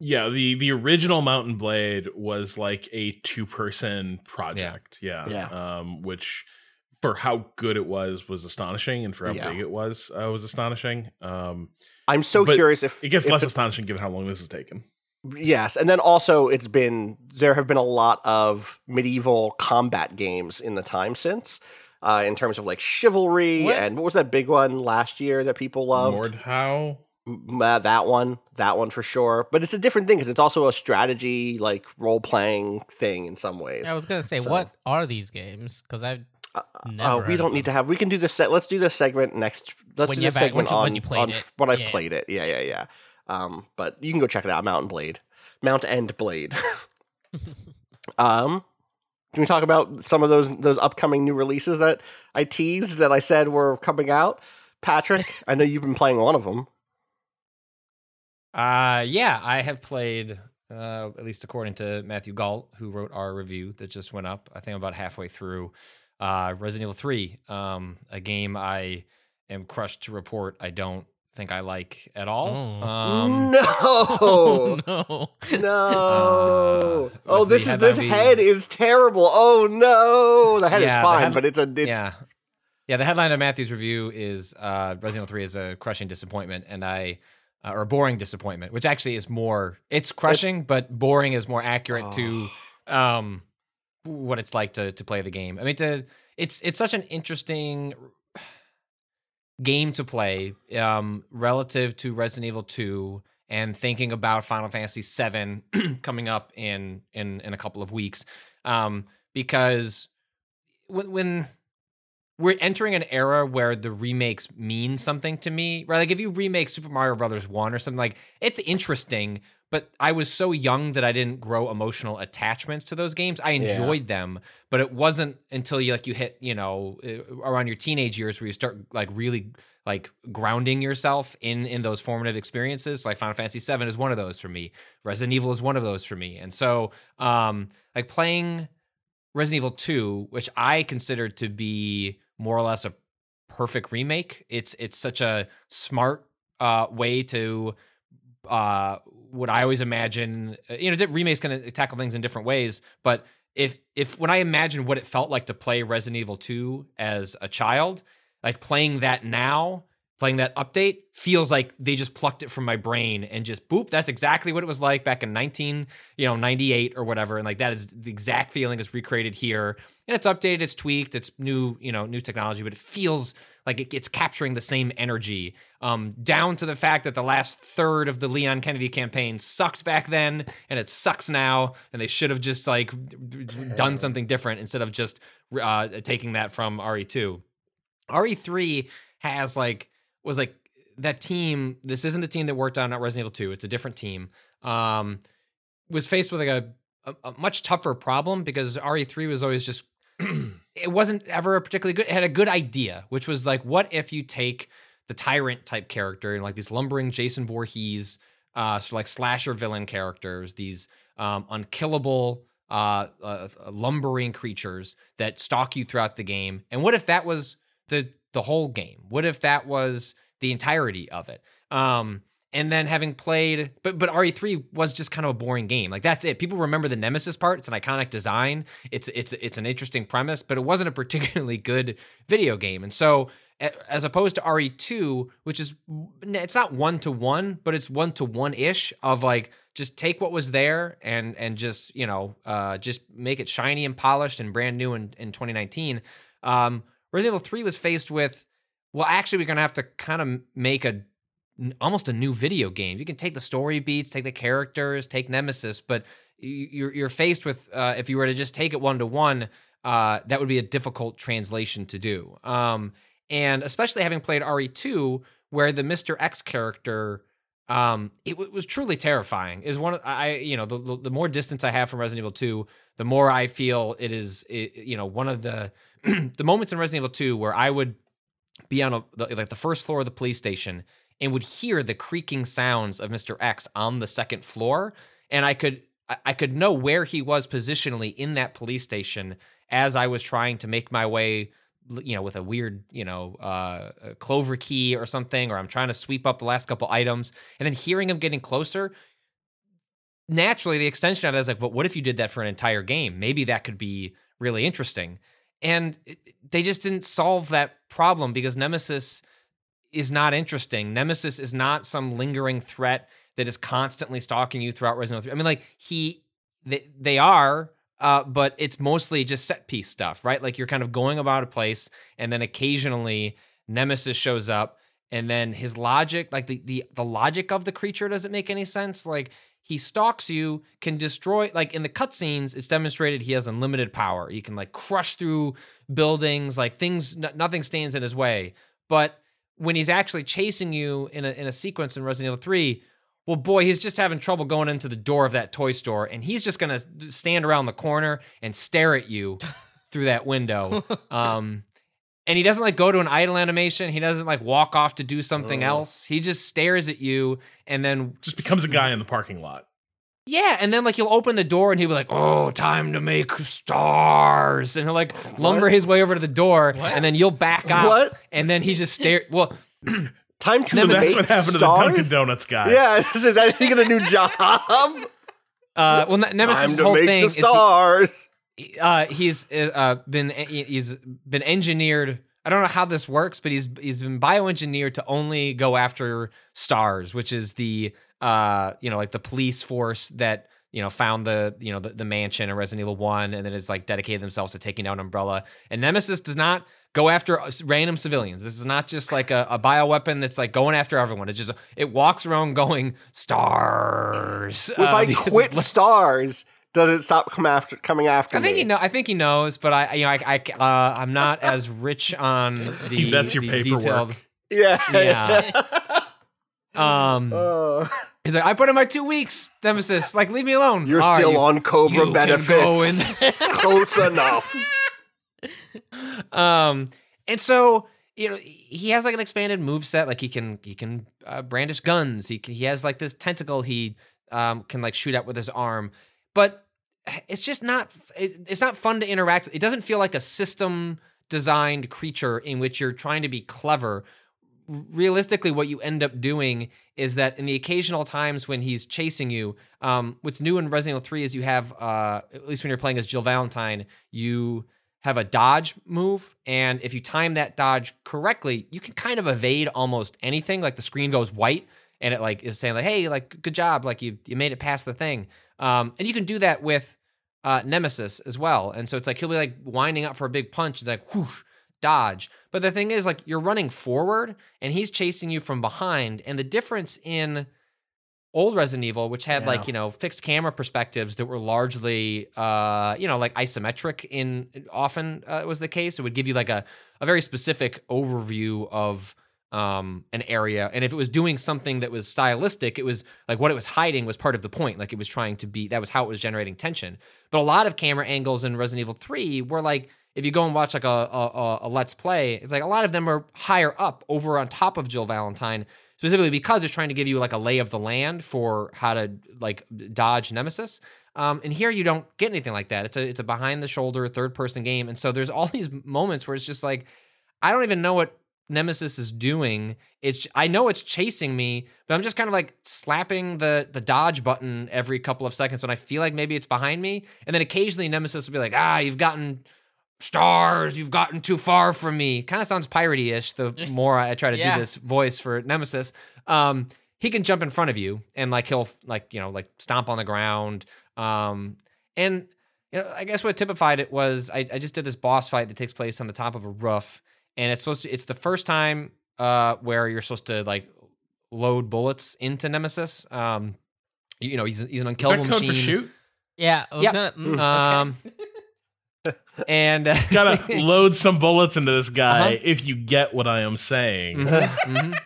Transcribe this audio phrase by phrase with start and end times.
[0.00, 0.28] yeah.
[0.28, 4.98] The the original Mountain Blade was like a two person project.
[5.02, 5.78] Yeah, Yeah.
[5.78, 6.44] Um, which
[7.02, 9.48] for how good it was was astonishing, and for how Yeah.
[9.48, 11.10] big it was uh, was astonishing.
[11.22, 11.70] Um,
[12.06, 14.48] I'm so curious if it gets if less the- astonishing given how long this has
[14.48, 14.84] taken.
[15.36, 20.60] Yes, and then also it's been there have been a lot of medieval combat games
[20.60, 21.58] in the time since,
[22.02, 23.76] uh, in terms of like chivalry What?
[23.76, 26.34] and what was that big one last year that people loved?
[26.34, 26.98] Mordhau.
[27.26, 29.48] M- uh, that one, that one for sure.
[29.52, 33.36] But it's a different thing because it's also a strategy like role playing thing in
[33.36, 33.88] some ways.
[33.88, 35.82] I was gonna say, So- what are these games?
[35.82, 36.24] Because I've Uh,
[36.86, 37.08] never.
[37.10, 37.88] Oh, heard we of don't need to have.
[37.88, 38.32] We can do this.
[38.32, 39.74] Se- let's do this segment next.
[39.96, 41.52] Let's When do you're this back- segment when on when you played on it.
[41.56, 41.90] when I've Yeah.
[41.90, 42.24] played it.
[42.28, 42.86] Yeah, yeah, yeah.
[43.26, 44.64] Um, but you can go check it out.
[44.64, 45.20] Mountain Blade,
[45.62, 46.54] Mount End Blade.
[48.18, 48.64] um,
[49.34, 52.00] can we talk about some of those those upcoming new releases that
[52.34, 54.40] I teased that I said were coming out?
[54.80, 56.66] Patrick, I know you've been playing one of them.
[58.54, 60.38] Uh, yeah, I have played,
[60.70, 64.48] uh, at least according to Matthew Gault, who wrote our review that just went up.
[64.54, 65.72] I think I'm about halfway through.
[66.20, 69.04] Uh, Resident Evil 3, um, a game I
[69.48, 72.48] am crushed to report I don't think I like at all.
[72.82, 72.86] Oh.
[72.88, 74.78] Um, no, Oh
[75.52, 75.58] no!
[75.60, 77.10] no.
[77.14, 79.28] Uh, oh, this the is this headline head is terrible.
[79.30, 82.12] Oh no, the head Yeah, is fine, head- but it's a it's yeah.
[82.88, 86.64] Yeah, the headline of Matthew's review is uh, Resident Evil 3 is a crushing disappointment,
[86.68, 87.18] and I,
[87.62, 91.62] uh, or a boring disappointment, which actually is more, it's crushing, but boring is more
[91.62, 92.48] accurate to
[92.86, 93.42] um,
[94.08, 95.58] what it's like to to play the game.
[95.58, 96.04] I mean, to
[96.36, 97.94] it's it's such an interesting
[99.62, 105.62] game to play um, relative to Resident Evil 2 and thinking about Final Fantasy 7
[106.02, 108.24] coming up in in in a couple of weeks
[108.64, 110.08] um, because
[110.86, 111.48] when, when
[112.38, 116.30] we're entering an era where the remakes mean something to me right like if you
[116.30, 119.40] remake Super Mario Brothers 1 or something like it's interesting
[119.70, 123.40] but I was so young that I didn't grow emotional attachments to those games.
[123.40, 127.66] I enjoyed them, but it wasn't until you like you hit, you know, uh, around
[127.66, 129.52] your teenage years where you start like really
[129.84, 133.04] like grounding yourself in in those formative experiences.
[133.04, 134.72] Like Final Fantasy 7 is one of those for me.
[135.04, 136.38] Resident Evil is one of those for me.
[136.38, 138.68] And so um like playing
[139.34, 142.94] Resident Evil 2, which I consider to be more or less a
[143.48, 144.44] perfect remake.
[144.48, 146.26] It's it's such a smart
[146.60, 147.74] uh way to
[148.46, 148.98] uh
[149.30, 152.82] what I always imagine, uh, you know, remakes kind of tackle things in different ways,
[153.02, 156.86] but if if when I imagine what it felt like to play Resident Evil 2
[156.98, 158.02] as a child,
[158.42, 159.84] like playing that now,
[160.18, 163.88] playing that update feels like they just plucked it from my brain and just boop,
[163.88, 167.44] that's exactly what it was like back in 19, you know, 98 or whatever and
[167.44, 169.76] like that is the exact feeling is recreated here.
[170.08, 173.80] And it's updated, it's tweaked, it's new, you know, new technology, but it feels like
[173.80, 178.08] it, it's capturing the same energy um, down to the fact that the last third
[178.08, 182.30] of the Leon Kennedy campaign sucked back then and it sucks now, and they should
[182.30, 182.92] have just like
[183.76, 185.20] done something different instead of just
[185.60, 187.40] uh, taking that from RE2.
[188.10, 189.90] RE3 has like
[190.28, 190.54] was like
[190.98, 191.78] that team.
[191.82, 193.52] This isn't the team that worked on Resident Evil 2.
[193.52, 194.30] It's a different team.
[194.62, 195.20] Um,
[195.90, 199.84] was faced with like a, a, a much tougher problem because RE3 was always just
[200.20, 202.06] it wasn't ever a particularly good.
[202.06, 204.68] It had a good idea, which was like, what if you take
[205.08, 208.18] the tyrant type character and like these lumbering Jason Voorhees,
[208.54, 215.40] uh, sort of like slasher villain characters, these um, unkillable, uh, uh, lumbering creatures that
[215.40, 216.64] stalk you throughout the game.
[216.70, 217.56] And what if that was
[217.88, 219.04] the the whole game?
[219.08, 221.42] What if that was the entirety of it?
[221.70, 225.90] Um, and then having played, but but RE3 was just kind of a boring game.
[225.90, 226.38] Like that's it.
[226.38, 227.58] People remember the Nemesis part.
[227.58, 228.64] It's an iconic design.
[228.90, 232.84] It's it's it's an interesting premise, but it wasn't a particularly good video game.
[232.84, 233.28] And so,
[233.60, 235.74] as opposed to RE2, which is
[236.22, 240.20] it's not one to one, but it's one to one ish of like just take
[240.20, 244.40] what was there and and just you know uh, just make it shiny and polished
[244.40, 246.00] and brand new in in 2019.
[246.42, 246.82] Um,
[247.18, 248.44] Resident Evil 3 was faced with
[248.92, 251.02] well, actually, we're gonna have to kind of make a
[251.80, 252.98] almost a new video game.
[252.98, 256.06] You can take the story beats, take the characters, take Nemesis, but
[256.38, 259.48] you're you're faced with uh, if you were to just take it one to one,
[259.84, 262.38] uh, that would be a difficult translation to do.
[262.44, 262.92] Um,
[263.28, 266.16] and especially having played RE2, where the Mr.
[266.18, 267.24] X character,
[267.68, 269.62] um, it was truly terrifying.
[269.62, 272.32] Is one of I, you know, the, the more distance I have from Resident Evil
[272.32, 276.72] 2, the more I feel it is, it, you know, one of the the moments
[276.72, 277.96] in Resident Evil 2 where I would
[278.68, 280.84] be on a the, like the first floor of the police station
[281.20, 283.36] and would hear the creaking sounds of Mr.
[283.40, 284.94] X on the second floor,
[285.30, 285.82] and I could
[286.24, 289.36] I could know where he was positionally in that police station
[289.70, 291.50] as I was trying to make my way,
[292.02, 295.88] you know, with a weird, you know, uh, clover key or something, or I'm trying
[295.88, 298.92] to sweep up the last couple items, and then hearing him getting closer.
[300.28, 302.48] Naturally, the extension of that is like, but what if you did that for an
[302.48, 303.18] entire game?
[303.18, 305.18] Maybe that could be really interesting.
[305.62, 305.96] And
[306.50, 309.22] they just didn't solve that problem because Nemesis
[309.92, 310.92] is not interesting.
[310.92, 315.32] Nemesis is not some lingering threat that is constantly stalking you throughout Resident Evil 3.
[315.32, 316.24] I mean, like he,
[316.64, 320.42] they, they are, uh, but it's mostly just set piece stuff, right?
[320.42, 324.78] Like you're kind of going about a place, and then occasionally Nemesis shows up,
[325.10, 328.64] and then his logic, like the the the logic of the creature, doesn't make any
[328.64, 329.04] sense.
[329.04, 329.30] Like
[329.62, 331.50] he stalks you, can destroy.
[331.52, 334.30] Like in the cutscenes, it's demonstrated he has unlimited power.
[334.30, 335.54] He can like crush through
[335.92, 337.16] buildings, like things.
[337.16, 338.54] N- nothing stands in his way.
[338.88, 339.18] But
[339.56, 342.82] when he's actually chasing you in a in a sequence in Resident Evil Three,
[343.28, 346.24] well, boy, he's just having trouble going into the door of that toy store, and
[346.24, 346.78] he's just gonna
[347.10, 349.38] stand around the corner and stare at you
[349.92, 350.82] through that window.
[351.10, 351.64] Um,
[352.26, 353.90] and he doesn't like go to an idle animation.
[353.92, 356.04] He doesn't like walk off to do something else.
[356.04, 359.66] He just stares at you, and then Just becomes a guy in the parking lot.
[360.26, 363.00] yeah, and then like he'll open the door and he'll be like, "Oh, time to
[363.00, 367.30] make stars," and he'll like lumber his way over to the door, and then you'll
[367.30, 368.18] back out, What?
[368.32, 369.22] and then he just stare.
[369.30, 369.52] Well,
[370.40, 371.78] Time to So make that's what happened to the stars?
[371.94, 372.72] Dunkin' Donuts guy.
[372.72, 374.30] Yeah, is that he get a new job?
[374.38, 378.28] uh, well, Nemesis' whole make thing the is he- stars.
[378.80, 380.96] uh, he's uh, been he's
[381.28, 382.20] been engineered.
[382.44, 386.30] I don't know how this works, but he's he's been bioengineered to only go after
[386.54, 391.26] stars, which is the uh you know like the police force that you know found
[391.26, 394.20] the you know the, the mansion in Resident Evil One, and then is like dedicated
[394.22, 395.44] themselves to taking down Umbrella.
[395.70, 398.42] And Nemesis does not go after uh, random civilians.
[398.42, 401.28] This is not just like a, a bioweapon that's like going after everyone.
[401.28, 404.68] It's just it walks around going stars.
[404.70, 408.54] If Uh, I quit it's- stars, does it stop come after coming after I think
[408.54, 408.60] me?
[408.60, 408.78] he know.
[408.80, 412.14] I think he knows, but I, you know, I, I uh, I'm not as rich
[412.14, 412.88] on the.
[412.90, 413.80] He vets your the paperwork.
[413.82, 414.16] detailed-
[414.50, 414.80] Yeah.
[414.92, 416.00] Yeah.
[416.74, 417.86] Um, Uh,
[418.24, 420.14] he's like, I put in my two weeks, Nemesis.
[420.14, 420.86] Like, leave me alone.
[420.86, 422.48] you're All right, still you- on Cobra you can benefits.
[422.48, 424.54] go in- Close enough.
[426.32, 426.88] Um,
[427.26, 427.86] and so
[428.18, 430.08] you know, he has like an expanded move set.
[430.08, 432.26] Like he can he can uh, brandish guns.
[432.26, 433.96] He can, he has like this tentacle he
[434.32, 435.92] um can like shoot at with his arm,
[436.34, 436.66] but
[437.28, 439.48] it's just not it, it's not fun to interact.
[439.52, 440.98] It doesn't feel like a system
[441.28, 444.04] designed creature in which you're trying to be clever.
[444.66, 449.30] Realistically, what you end up doing is that in the occasional times when he's chasing
[449.30, 452.68] you, um, what's new in Resident Evil 3 is you have, uh, at least when
[452.68, 454.66] you're playing as Jill Valentine, you
[455.02, 456.34] have a dodge move.
[456.46, 460.60] And if you time that dodge correctly, you can kind of evade almost anything.
[460.60, 461.68] Like the screen goes white
[462.00, 464.58] and it like is saying like, hey, like good job, like you you made it
[464.58, 465.28] past the thing.
[465.58, 466.96] Um, and you can do that with
[467.44, 468.70] uh, Nemesis as well.
[468.70, 470.80] And so it's like he'll be like winding up for a big punch.
[470.80, 471.42] It's like whoosh,
[471.80, 472.30] dodge.
[472.50, 476.22] But the thing is, like you're running forward and he's chasing you from behind.
[476.26, 477.46] And the difference in
[478.34, 479.48] old Resident Evil, which had Yeah.
[479.48, 484.48] like you know fixed camera perspectives that were largely uh you know like isometric in
[484.70, 485.98] often uh, was the case.
[485.98, 486.64] It would give you like a
[487.00, 489.14] a very specific overview of
[489.50, 493.40] um an area and if it was doing something that was stylistic it was like
[493.40, 495.68] what it was hiding was part of the point like it was trying to be
[495.68, 496.98] that was how it was generating tension
[497.30, 500.44] but a lot of camera angles in Resident Evil 3 were like if you go
[500.44, 503.08] and watch like a, a, a- a let's play it's like a lot of them
[503.08, 505.64] are higher up over on top of Jill Valentine
[505.98, 508.94] specifically because it's trying to give you like a lay of the land for how
[508.94, 510.80] to like dodge nemesis.
[511.14, 512.86] Um, and here you don't get anything like that.
[512.86, 514.88] It's a it's a behind the shoulder third person game.
[514.88, 516.86] And so there's all these moments where it's just like
[517.42, 518.16] i don't even know what
[518.48, 519.76] nemesis is doing.
[520.00, 523.80] It's i know it's chasing me but i'm just kind of like slapping the the
[523.80, 527.04] dodge button every couple of seconds when i feel like maybe it's behind me.
[527.26, 529.44] And then occasionally nemesis will be like ah you've gotten
[530.00, 534.30] stars you've gotten too far from me kind of sounds piratey-ish the more i try
[534.30, 534.54] to Yeah.
[534.54, 535.92] do this voice for nemesis
[536.26, 536.68] um
[537.00, 539.88] he can jump in front of you and like he'll like you know like stomp
[539.88, 540.64] on the ground
[540.96, 541.56] um
[541.96, 542.28] and
[542.72, 545.48] you know i guess what typified it was i, I just did this boss fight
[545.48, 547.02] that takes place on the top of a roof
[547.36, 550.68] and it's supposed to it's the first time uh where you're supposed to like
[551.32, 553.56] load bullets into nemesis um
[554.20, 555.90] you know he's, he's an unkillable machine for shoot?
[556.36, 556.92] Yeah, I was Yeah.
[556.92, 557.12] gonna.
[557.12, 557.76] mm, okay.
[557.76, 557.96] um
[559.46, 562.42] and uh, Gotta load some bullets into this guy Uh-huh.
[562.42, 564.18] if you get what I am saying.
[564.18, 564.96] Mhm.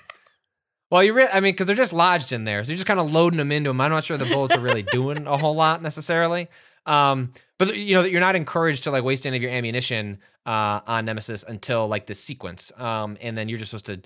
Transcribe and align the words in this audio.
Well, 0.90 1.02
you 1.02 1.14
re- 1.14 1.28
I 1.32 1.40
mean, 1.40 1.52
because 1.54 1.66
they're 1.66 1.76
just 1.76 1.92
lodged 1.94 2.32
in 2.32 2.44
there, 2.44 2.62
so 2.62 2.70
you're 2.70 2.76
just 2.76 2.86
kind 2.86 3.00
of 3.00 3.12
loading 3.12 3.38
them 3.38 3.50
into 3.50 3.70
them. 3.70 3.80
I'm 3.80 3.90
not 3.90 4.04
sure 4.04 4.18
the 4.18 4.26
bullets 4.26 4.54
are 4.54 4.60
really 4.60 4.82
doing 4.82 5.26
a 5.26 5.38
whole 5.38 5.54
lot 5.54 5.80
necessarily. 5.82 6.48
Um, 6.84 7.32
but 7.58 7.74
you 7.76 7.94
know, 7.94 8.02
you're 8.02 8.20
not 8.20 8.36
encouraged 8.36 8.84
to 8.84 8.90
like 8.90 9.02
waste 9.04 9.24
any 9.26 9.36
of 9.36 9.42
your 9.42 9.52
ammunition 9.52 10.18
uh, 10.44 10.80
on 10.86 11.04
Nemesis 11.06 11.44
until 11.44 11.88
like 11.88 12.06
the 12.06 12.14
sequence, 12.14 12.72
um, 12.76 13.16
and 13.22 13.38
then 13.38 13.48
you're 13.48 13.58
just 13.58 13.70
supposed 13.70 13.86
to 13.86 14.02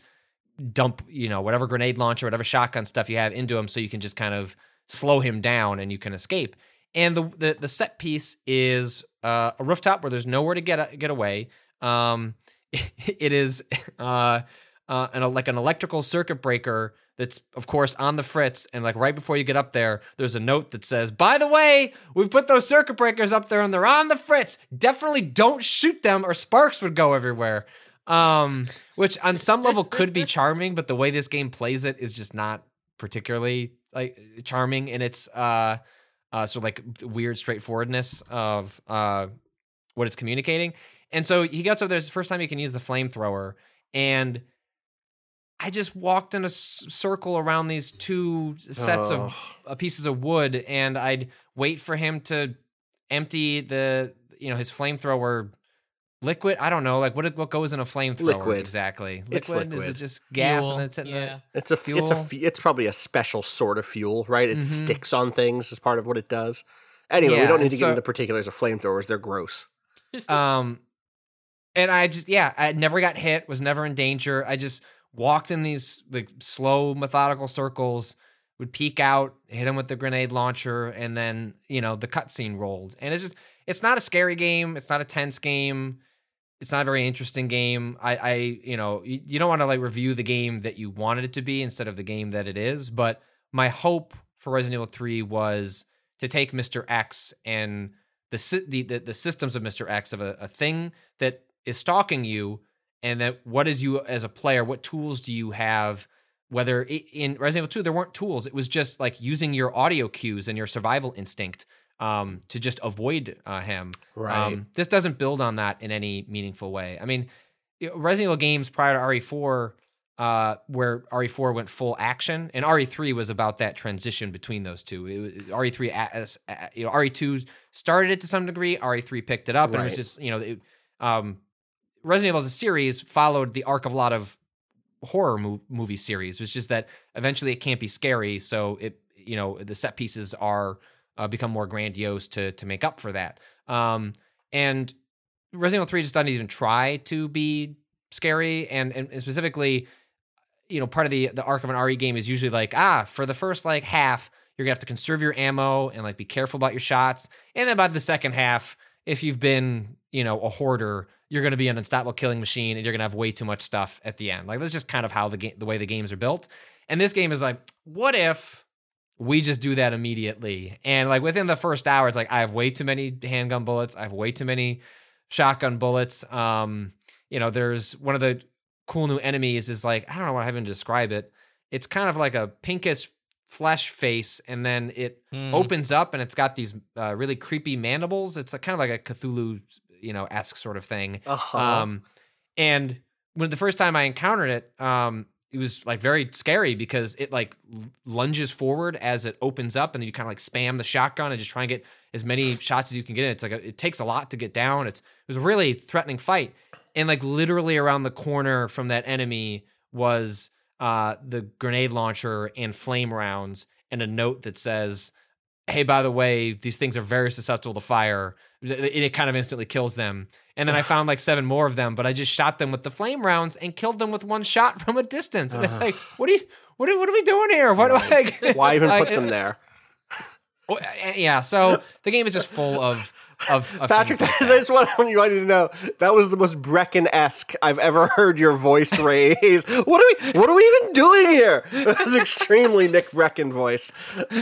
dump, 0.72 1.03
you 1.09 1.28
know, 1.28 1.40
whatever 1.40 1.66
grenade 1.66 1.99
launcher, 1.99 2.26
whatever 2.26 2.44
shotgun 2.44 2.84
stuff 2.84 3.11
you 3.11 3.16
have 3.16 3.32
into 3.32 3.57
him, 3.59 3.66
so 3.66 3.80
you 3.80 3.88
can 3.88 4.01
just 4.01 4.14
kind 4.16 4.34
of 4.34 4.55
slow 4.88 5.18
him 5.20 5.40
down 5.40 5.80
and 5.80 5.90
you 5.90 5.99
can 5.99 6.12
escape. 6.12 6.55
And 6.94 7.16
the 7.16 7.22
the, 7.36 7.57
the 7.59 7.68
set 7.68 7.99
piece 7.99 8.36
is 8.47 9.05
uh, 9.27 9.51
a 9.59 9.64
rooftop 9.64 10.05
where 10.05 10.11
there's 10.11 10.27
nowhere 10.27 10.55
to 10.55 10.61
get 10.61 10.99
get 10.99 11.11
away. 11.11 11.49
Um, 11.83 12.35
it 12.72 13.33
is 13.33 13.64
uh, 13.99 14.41
uh, 14.89 15.09
an, 15.12 15.35
like 15.35 15.49
an 15.49 15.59
electrical 15.59 16.03
circuit 16.03 16.41
breaker 16.41 16.95
that's 17.16 17.41
of 17.57 17.66
course 17.66 17.95
on 17.97 18.14
the 18.14 18.22
fritz. 18.22 18.68
And 18.72 18.85
like 18.85 18.95
right 18.95 19.14
before 19.14 19.37
you 19.37 19.43
get 19.43 19.57
up 19.57 19.72
there 19.72 20.01
there's 20.16 20.37
a 20.37 20.41
note 20.41 20.70
that 20.70 20.85
says 20.85 21.11
by 21.11 21.39
the 21.39 21.49
way 21.49 21.93
we've 22.14 22.31
put 22.31 22.47
those 22.47 22.68
circuit 22.68 22.97
breakers 22.97 23.33
up 23.33 23.49
there 23.49 23.62
and 23.62 23.74
they're 23.74 23.87
on 23.87 24.09
the 24.09 24.16
fritz. 24.16 24.59
Definitely 24.77 25.22
don't 25.22 25.62
shoot 25.62 26.05
them 26.05 26.24
or 26.24 26.33
sparks 26.33 26.81
would 26.81 26.95
go 26.95 27.14
everywhere. 27.14 27.66
Um 28.07 28.66
which 28.95 29.18
on 29.24 29.39
some 29.39 29.62
level 29.62 29.83
could 29.83 30.12
be 30.12 30.24
charming 30.24 30.77
but 30.77 30.87
the 30.87 30.95
way 30.95 31.11
this 31.11 31.27
game 31.27 31.51
plays 31.51 31.85
it 31.85 31.99
is 31.99 32.12
just 32.12 32.33
not 32.33 32.62
particularly 32.97 33.72
like 33.93 34.18
charming 34.45 34.87
in 34.87 35.03
its 35.03 35.27
uh 35.29 35.79
uh 36.33 36.47
sort 36.47 36.59
of 36.61 36.64
like 36.64 36.83
weird 37.03 37.39
straightforwardness 37.39 38.22
of 38.31 38.81
uh 38.89 39.27
what 39.95 40.07
it's 40.07 40.16
communicating. 40.16 40.74
And 41.12 41.27
so 41.27 41.43
he 41.45 41.62
gets 41.62 41.81
up 41.83 41.89
there 41.89 41.97
it's 41.97 42.07
the 42.07 42.12
first 42.12 42.29
time 42.29 42.41
he 42.41 42.49
can 42.49 42.59
use 42.59 42.72
the 42.72 42.79
flamethrower 42.79 43.55
and 43.95 44.43
I 45.59 45.70
just 45.70 45.97
walked 45.97 46.35
in 46.35 46.43
a 46.43 46.47
s- 46.47 46.85
circle 46.89 47.39
around 47.39 47.68
these 47.68 47.91
two 47.91 48.57
sets 48.59 49.11
of 49.11 49.35
uh, 49.66 49.74
pieces 49.74 50.05
of 50.05 50.22
wood, 50.22 50.57
and 50.57 50.99
I'd 50.99 51.31
wait 51.55 51.81
for 51.81 51.97
him 51.97 52.20
to 52.22 52.55
empty 53.11 53.62
the, 53.62 54.12
you 54.39 54.51
know, 54.51 54.57
his 54.57 54.70
flamethrower 54.70 55.51
liquid. 56.23 56.57
I 56.59 56.71
don't 56.71 56.85
know, 56.85 56.99
like 57.01 57.14
what 57.14 57.37
what 57.37 57.51
goes 57.51 57.73
in 57.73 57.81
a 57.81 57.85
flamethrower 57.85 58.21
Liquid. 58.39 58.59
exactly? 58.61 59.23
It's 59.31 59.49
liquid. 59.49 59.73
Is 59.75 59.89
it 59.89 59.95
just 59.95 60.23
gas 60.33 60.64
Fuel, 60.64 60.77
and 60.79 60.85
it's 60.85 60.99
in 60.99 61.07
yeah. 61.07 61.41
It's 61.55 61.71
a 61.71 61.75
it's 61.75 62.11
a 62.11 62.25
Fuel. 62.25 62.47
it's 62.47 62.61
probably 62.61 62.87
a 62.87 62.93
special 62.93 63.43
sort 63.43 63.79
of 63.79 63.87
fuel, 63.87 64.25
right? 64.29 64.49
It 64.49 64.59
Mhm. 64.59 64.62
sticks 64.85 65.12
on 65.12 65.33
things 65.33 65.73
as 65.73 65.79
part 65.79 65.99
of 65.99 66.07
what 66.07 66.17
it 66.19 66.29
does. 66.29 66.64
Anyway, 67.11 67.41
we 67.41 67.47
don't 67.47 67.59
need 67.59 67.64
and 67.67 67.71
to 67.71 67.77
get 67.77 67.85
into 67.91 67.97
the 67.97 68.03
particulars 68.03 68.49
of 68.49 68.55
flamethrowers. 68.55 69.07
They're 69.07 69.19
gross. 69.19 69.67
um, 70.29 70.81
and 71.75 71.91
I 71.91 72.07
just 72.09 72.29
yeah, 72.29 72.53
I 72.57 72.73
never 72.73 73.01
got 73.01 73.17
hit, 73.17 73.49
was 73.49 73.61
never 73.62 73.85
in 73.87 73.95
danger. 73.95 74.45
I 74.47 74.57
just 74.57 74.83
walked 75.12 75.51
in 75.51 75.62
these 75.62 76.03
like 76.11 76.29
slow 76.41 76.95
methodical 76.95 77.49
circles. 77.49 78.17
Would 78.59 78.73
peek 78.73 79.01
out, 79.01 79.35
hit 79.49 79.69
him 79.69 79.77
with 79.77 79.89
the 79.89 79.97
grenade 79.97 80.33
launcher, 80.33 80.87
and 80.87 81.14
then 81.14 81.53
you 81.69 81.83
know 81.83 81.95
the 81.95 82.09
cutscene 82.09 82.57
rolled. 82.59 82.97
And 83.01 83.12
it's 83.12 83.23
just 83.23 83.35
it's 83.67 83.83
not 83.83 83.99
a 83.99 84.01
scary 84.01 84.35
game. 84.35 84.77
It's 84.77 84.91
not 84.91 85.01
a 85.01 85.05
tense 85.05 85.39
game. 85.39 85.99
It's 86.61 86.73
not 86.73 86.83
a 86.83 86.85
very 86.85 87.07
interesting 87.07 87.49
game. 87.49 87.99
I, 88.01 88.17
I 88.17 88.35
you 88.35 88.77
know, 88.77 89.03
you, 89.05 89.21
you 89.27 89.39
don't 89.39 89.49
want 89.49 89.61
to 89.61 89.67
like 89.67 89.81
review 89.81 90.14
the 90.14 90.23
game 90.23 90.61
that 90.61 90.79
you 90.79 90.91
wanted 90.91 91.25
it 91.25 91.33
to 91.35 91.43
be 91.43 91.62
instead 91.62 91.89
of 91.89 91.97
the 91.97 92.03
game 92.03 92.31
that 92.31 92.47
it 92.47 92.57
is. 92.57 92.91
But 92.91 93.21
my 93.53 93.69
hope 93.69 94.14
for 94.39 94.53
Resident 94.53 94.75
Evil 94.75 94.87
3 94.87 95.23
was 95.23 95.85
to 96.21 96.29
take 96.29 96.53
Mr. 96.53 96.85
X 96.89 97.35
and 97.45 97.91
the 98.31 98.64
the 98.69 98.83
the, 98.83 98.99
the 98.99 99.14
systems 99.14 99.55
of 99.55 99.62
Mr. 99.62 99.89
X 99.91 100.12
of 100.12 100.21
a, 100.21 100.37
a 100.41 100.49
thing 100.49 100.93
that 101.19 101.43
is 101.67 101.77
stalking 101.77 102.25
you, 102.25 102.61
and 103.03 103.21
that 103.21 103.41
what 103.45 103.69
is 103.69 103.83
you 103.83 104.01
as 104.05 104.25
a 104.25 104.29
player? 104.29 104.64
What 104.64 104.83
tools 104.83 105.21
do 105.21 105.33
you 105.33 105.51
have? 105.51 106.09
Whether 106.49 106.87
i- 106.89 107.05
in 107.12 107.35
Resident 107.35 107.64
Evil 107.64 107.69
2 107.69 107.83
there 107.83 107.93
weren't 107.93 108.14
tools, 108.14 108.47
it 108.47 108.55
was 108.55 108.69
just 108.69 108.99
like 109.01 109.21
using 109.21 109.53
your 109.53 109.77
audio 109.77 110.09
cues 110.09 110.49
and 110.49 110.57
your 110.57 110.67
survival 110.69 111.12
instinct 111.17 111.67
um, 112.01 112.42
to 112.49 112.61
just 112.61 112.78
avoid 112.82 113.36
uh, 113.47 113.61
him. 113.61 113.92
Right. 114.14 114.36
Um, 114.36 114.66
this 114.74 114.86
doesn't 114.86 115.18
build 115.18 115.40
on 115.40 115.57
that 115.57 115.80
in 115.80 115.90
any 115.90 116.26
meaningful 116.28 116.72
way. 116.72 116.99
I 117.01 117.05
mean, 117.05 117.28
Resident 117.94 118.26
Evil 118.26 118.36
games 118.36 118.68
prior 118.68 118.94
to 118.94 119.01
RE4, 119.01 119.72
uh, 120.18 120.55
where 120.66 121.01
RE4 121.12 121.55
went 121.55 121.68
full 121.68 121.97
action, 121.99 122.51
and 122.55 122.64
RE3 122.64 123.14
was 123.14 123.30
about 123.30 123.59
that 123.59 123.76
transition 123.76 124.30
between 124.30 124.62
those 124.62 124.82
two. 124.82 125.07
It 125.07 125.18
was, 125.18 125.32
RE3, 125.72 125.88
a- 125.90 126.16
as- 126.16 126.38
you 126.74 126.84
know, 126.84 126.90
RE2 126.90 127.47
started 127.72 128.11
it 128.11 128.20
to 128.22 128.26
some 128.26 128.47
degree. 128.47 128.76
RE3 128.78 129.26
picked 129.26 129.49
it 129.49 129.57
up, 129.57 129.74
and 129.74 129.82
it 129.82 129.84
was 129.84 129.97
just 129.97 130.20
you 130.20 130.30
know, 130.30 130.38
it, 130.38 130.61
um, 131.01 131.38
Resident 132.03 132.30
Evil 132.30 132.40
as 132.40 132.47
a 132.47 132.51
series 132.51 133.01
followed 133.01 133.53
the 133.53 133.64
arc 133.64 133.84
of 133.84 133.92
a 133.92 133.97
lot 133.97 134.12
of 134.12 134.36
horror 135.03 135.36
mo- 135.36 135.61
movie 135.68 135.97
series. 135.97 136.40
It's 136.40 136.53
just 136.53 136.68
that 136.70 136.88
eventually 137.14 137.53
it 137.53 137.57
can't 137.57 137.80
be 137.80 137.88
scary, 137.88 138.38
so 138.38 138.78
it 138.80 139.01
you 139.16 139.36
know 139.36 139.59
the 139.59 139.74
set 139.74 139.97
pieces 139.97 140.32
are 140.34 140.78
uh, 141.19 141.29
become 141.29 141.51
more 141.51 141.67
grandiose 141.67 142.29
to 142.29 142.53
to 142.53 142.67
make 142.67 142.85
up 142.85 143.01
for 143.01 143.12
that. 143.12 143.41
Um, 143.69 144.12
and 144.53 144.93
Resident 145.53 145.83
Evil 145.83 145.89
Three 145.89 146.03
just 146.03 146.14
doesn't 146.14 146.29
even 146.29 146.47
try 146.47 146.99
to 147.05 147.29
be 147.29 147.77
scary, 148.11 148.69
and 148.69 148.93
and, 148.93 149.23
specifically, 149.23 149.89
you 150.69 150.81
know, 150.81 150.87
part 150.87 151.07
of 151.07 151.11
the 151.11 151.29
the 151.29 151.43
arc 151.43 151.64
of 151.64 151.71
an 151.71 151.77
RE 151.77 151.97
game 151.97 152.17
is 152.17 152.29
usually 152.29 152.51
like 152.51 152.75
ah 152.77 153.05
for 153.05 153.27
the 153.27 153.35
first 153.35 153.64
like 153.64 153.85
half 153.85 154.31
you're 154.57 154.64
gonna 154.64 154.73
have 154.73 154.79
to 154.81 154.87
conserve 154.87 155.21
your 155.21 155.37
ammo 155.39 155.91
and 155.91 156.03
like 156.03 156.17
be 156.17 156.25
careful 156.25 156.59
about 156.59 156.73
your 156.73 156.81
shots, 156.81 157.29
and 157.55 157.69
then 157.69 157.77
by 157.77 157.89
the 157.89 158.01
second 158.01 158.33
half, 158.33 158.77
if 159.05 159.23
you've 159.23 159.41
been 159.41 159.97
you 160.12 160.25
know 160.25 160.41
a 160.41 160.49
hoarder. 160.49 161.09
You're 161.29 161.43
going 161.43 161.51
to 161.51 161.57
be 161.57 161.67
an 161.67 161.77
unstoppable 161.77 162.12
killing 162.12 162.39
machine, 162.39 162.77
and 162.77 162.87
you're 162.87 162.93
going 162.93 163.01
to 163.01 163.05
have 163.05 163.17
way 163.17 163.33
too 163.33 163.45
much 163.45 163.61
stuff 163.61 164.01
at 164.05 164.17
the 164.17 164.31
end. 164.31 164.47
Like 164.47 164.61
that's 164.61 164.71
just 164.71 164.87
kind 164.87 165.05
of 165.05 165.11
how 165.11 165.27
the 165.27 165.37
game, 165.37 165.55
the 165.59 165.67
way 165.67 165.77
the 165.77 165.85
games 165.85 166.12
are 166.12 166.17
built. 166.17 166.47
And 166.89 167.01
this 167.01 167.12
game 167.12 167.33
is 167.33 167.43
like, 167.43 167.61
what 167.85 168.14
if 168.14 168.66
we 169.19 169.41
just 169.41 169.61
do 169.61 169.75
that 169.77 169.93
immediately. 169.93 170.79
And 170.85 171.09
like 171.09 171.23
within 171.23 171.47
the 171.47 171.57
first 171.57 171.87
hour, 171.89 172.07
it's 172.09 172.17
like 172.17 172.31
I 172.31 172.41
have 172.41 172.53
way 172.53 172.71
too 172.71 172.85
many 172.85 173.17
handgun 173.23 173.64
bullets. 173.64 173.97
I 173.97 174.03
have 174.03 174.12
way 174.12 174.33
too 174.33 174.45
many 174.45 174.81
shotgun 175.31 175.79
bullets. 175.79 176.25
Um, 176.33 176.93
you 177.31 177.41
know, 177.41 177.51
there's 177.51 177.97
one 177.99 178.14
of 178.14 178.21
the 178.21 178.43
cool 178.87 179.07
new 179.09 179.19
enemies 179.19 179.69
is 179.69 179.85
like 179.85 180.11
I 180.11 180.17
don't 180.19 180.27
know 180.27 180.39
how 180.41 180.49
even 180.49 180.64
to 180.64 180.71
describe 180.71 181.12
it. 181.12 181.33
It's 181.71 181.87
kind 181.87 182.09
of 182.09 182.17
like 182.17 182.35
a 182.35 182.49
pinkish 182.49 183.11
flesh 183.47 183.91
face, 183.91 184.41
and 184.49 184.64
then 184.67 184.93
it 184.97 185.23
Hmm. 185.33 185.55
opens 185.55 185.91
up, 185.93 186.14
and 186.14 186.23
it's 186.23 186.35
got 186.35 186.55
these 186.57 186.75
uh, 186.97 187.14
really 187.14 187.37
creepy 187.37 187.77
mandibles. 187.77 188.37
It's 188.37 188.55
a, 188.55 188.59
kind 188.59 188.75
of 188.75 188.79
like 188.79 188.91
a 188.91 188.99
Cthulhu, 188.99 189.61
you 190.01 190.12
know, 190.12 190.27
esque 190.31 190.57
sort 190.57 190.77
of 190.77 190.85
thing. 190.85 191.21
Uh-huh. 191.27 191.59
Um, 191.59 192.03
and 192.57 193.01
when 193.35 193.51
the 193.51 193.57
first 193.57 193.79
time 193.79 193.97
I 193.97 194.03
encountered 194.03 194.51
it, 194.51 194.73
um, 194.81 195.27
it 195.53 195.59
was 195.59 195.86
like 195.86 196.01
very 196.01 196.28
scary 196.32 196.74
because 196.74 197.14
it 197.16 197.32
like 197.32 197.57
lunges 198.05 198.51
forward 198.51 198.97
as 198.97 199.26
it 199.26 199.36
opens 199.40 199.76
up, 199.76 199.94
and 199.94 200.03
you 200.05 200.12
kind 200.12 200.26
of 200.26 200.30
like 200.30 200.38
spam 200.38 200.76
the 200.76 200.84
shotgun 200.84 201.32
and 201.32 201.38
just 201.38 201.51
try 201.51 201.62
and 201.62 201.68
get 201.68 201.84
as 202.12 202.24
many 202.24 202.57
shots 202.57 202.90
as 202.90 202.97
you 202.97 203.03
can 203.03 203.14
get 203.14 203.24
in. 203.24 203.30
It's 203.30 203.42
like 203.42 203.53
a, 203.53 203.68
it 203.68 203.78
takes 203.78 204.01
a 204.01 204.05
lot 204.05 204.30
to 204.30 204.36
get 204.36 204.53
down. 204.53 204.86
It's 204.86 205.01
it 205.01 205.28
was 205.28 205.36
a 205.36 205.40
really 205.40 205.72
threatening 205.74 206.18
fight, 206.18 206.55
and 206.94 207.09
like 207.09 207.22
literally 207.22 207.76
around 207.76 208.03
the 208.03 208.11
corner 208.11 208.68
from 208.68 208.88
that 208.88 209.05
enemy 209.07 209.66
was 209.92 210.51
uh, 210.80 211.16
the 211.26 211.42
grenade 211.59 211.92
launcher 211.92 212.51
and 212.57 212.74
flame 212.74 213.14
rounds, 213.14 213.66
and 213.90 214.03
a 214.03 214.07
note 214.07 214.42
that 214.42 214.59
says, 214.59 215.12
"Hey, 215.68 215.84
by 215.84 216.03
the 216.03 216.11
way, 216.11 216.53
these 216.53 216.76
things 216.76 216.97
are 216.97 217.03
very 217.03 217.30
susceptible 217.30 217.74
to 217.74 217.80
fire." 217.80 218.34
And 218.62 218.72
it 218.72 219.12
kind 219.12 219.30
of 219.30 219.36
instantly 219.36 219.64
kills 219.64 219.94
them. 219.94 220.28
And 220.57 220.66
then 220.68 220.74
I 220.74 220.82
found 220.82 221.07
like 221.07 221.20
seven 221.20 221.44
more 221.44 221.66
of 221.66 221.76
them, 221.76 221.94
but 221.94 222.07
I 222.07 222.14
just 222.14 222.32
shot 222.32 222.59
them 222.59 222.72
with 222.72 222.82
the 222.82 222.90
flame 222.90 223.24
rounds 223.24 223.57
and 223.57 223.76
killed 223.76 223.98
them 223.98 224.11
with 224.11 224.24
one 224.24 224.42
shot 224.42 224.80
from 224.84 224.96
a 224.96 225.02
distance. 225.02 225.54
And 225.54 225.64
it's 225.64 225.76
uh-huh. 225.76 225.86
like, 225.86 225.94
what 226.16 226.28
are 226.28 226.32
you, 226.32 226.40
what 226.76 226.88
are, 226.88 226.98
what 226.98 227.09
are 227.09 227.12
we 227.12 227.22
doing 227.22 227.50
here? 227.50 227.74
What 227.74 227.88
do 227.88 227.96
I? 227.96 228.52
Why 228.54 228.76
even 228.76 228.88
like, 228.88 229.04
put 229.04 229.14
them 229.14 229.28
there? 229.28 229.59
Yeah. 231.14 231.42
So 231.42 231.80
the 232.02 232.11
game 232.11 232.26
is 232.26 232.32
just 232.32 232.48
full 232.48 232.80
of 232.80 233.12
of, 233.51 233.78
of 233.80 233.89
Patrick, 233.89 234.20
like 234.20 234.30
I 234.43 234.59
just 234.59 234.70
want 234.70 234.89
you 234.99 235.18
wanted 235.18 235.34
to 235.34 235.45
know 235.45 235.68
that 235.99 236.14
was 236.14 236.30
the 236.30 236.37
most 236.37 236.55
Breckon 236.61 237.07
esque 237.12 237.55
I've 237.62 237.78
ever 237.78 238.09
heard 238.09 238.39
your 238.39 238.55
voice 238.57 238.99
raise. 238.99 239.64
what 239.64 240.01
are 240.01 240.32
we? 240.32 240.39
What 240.41 240.49
are 240.49 240.55
we 240.55 240.62
even 240.82 240.93
doing 240.93 241.28
here? 241.28 241.64
That 241.87 242.05
was 242.05 242.14
extremely 242.14 242.89
Nick 242.89 243.11
Breckon 243.11 243.53
voice. 243.53 243.93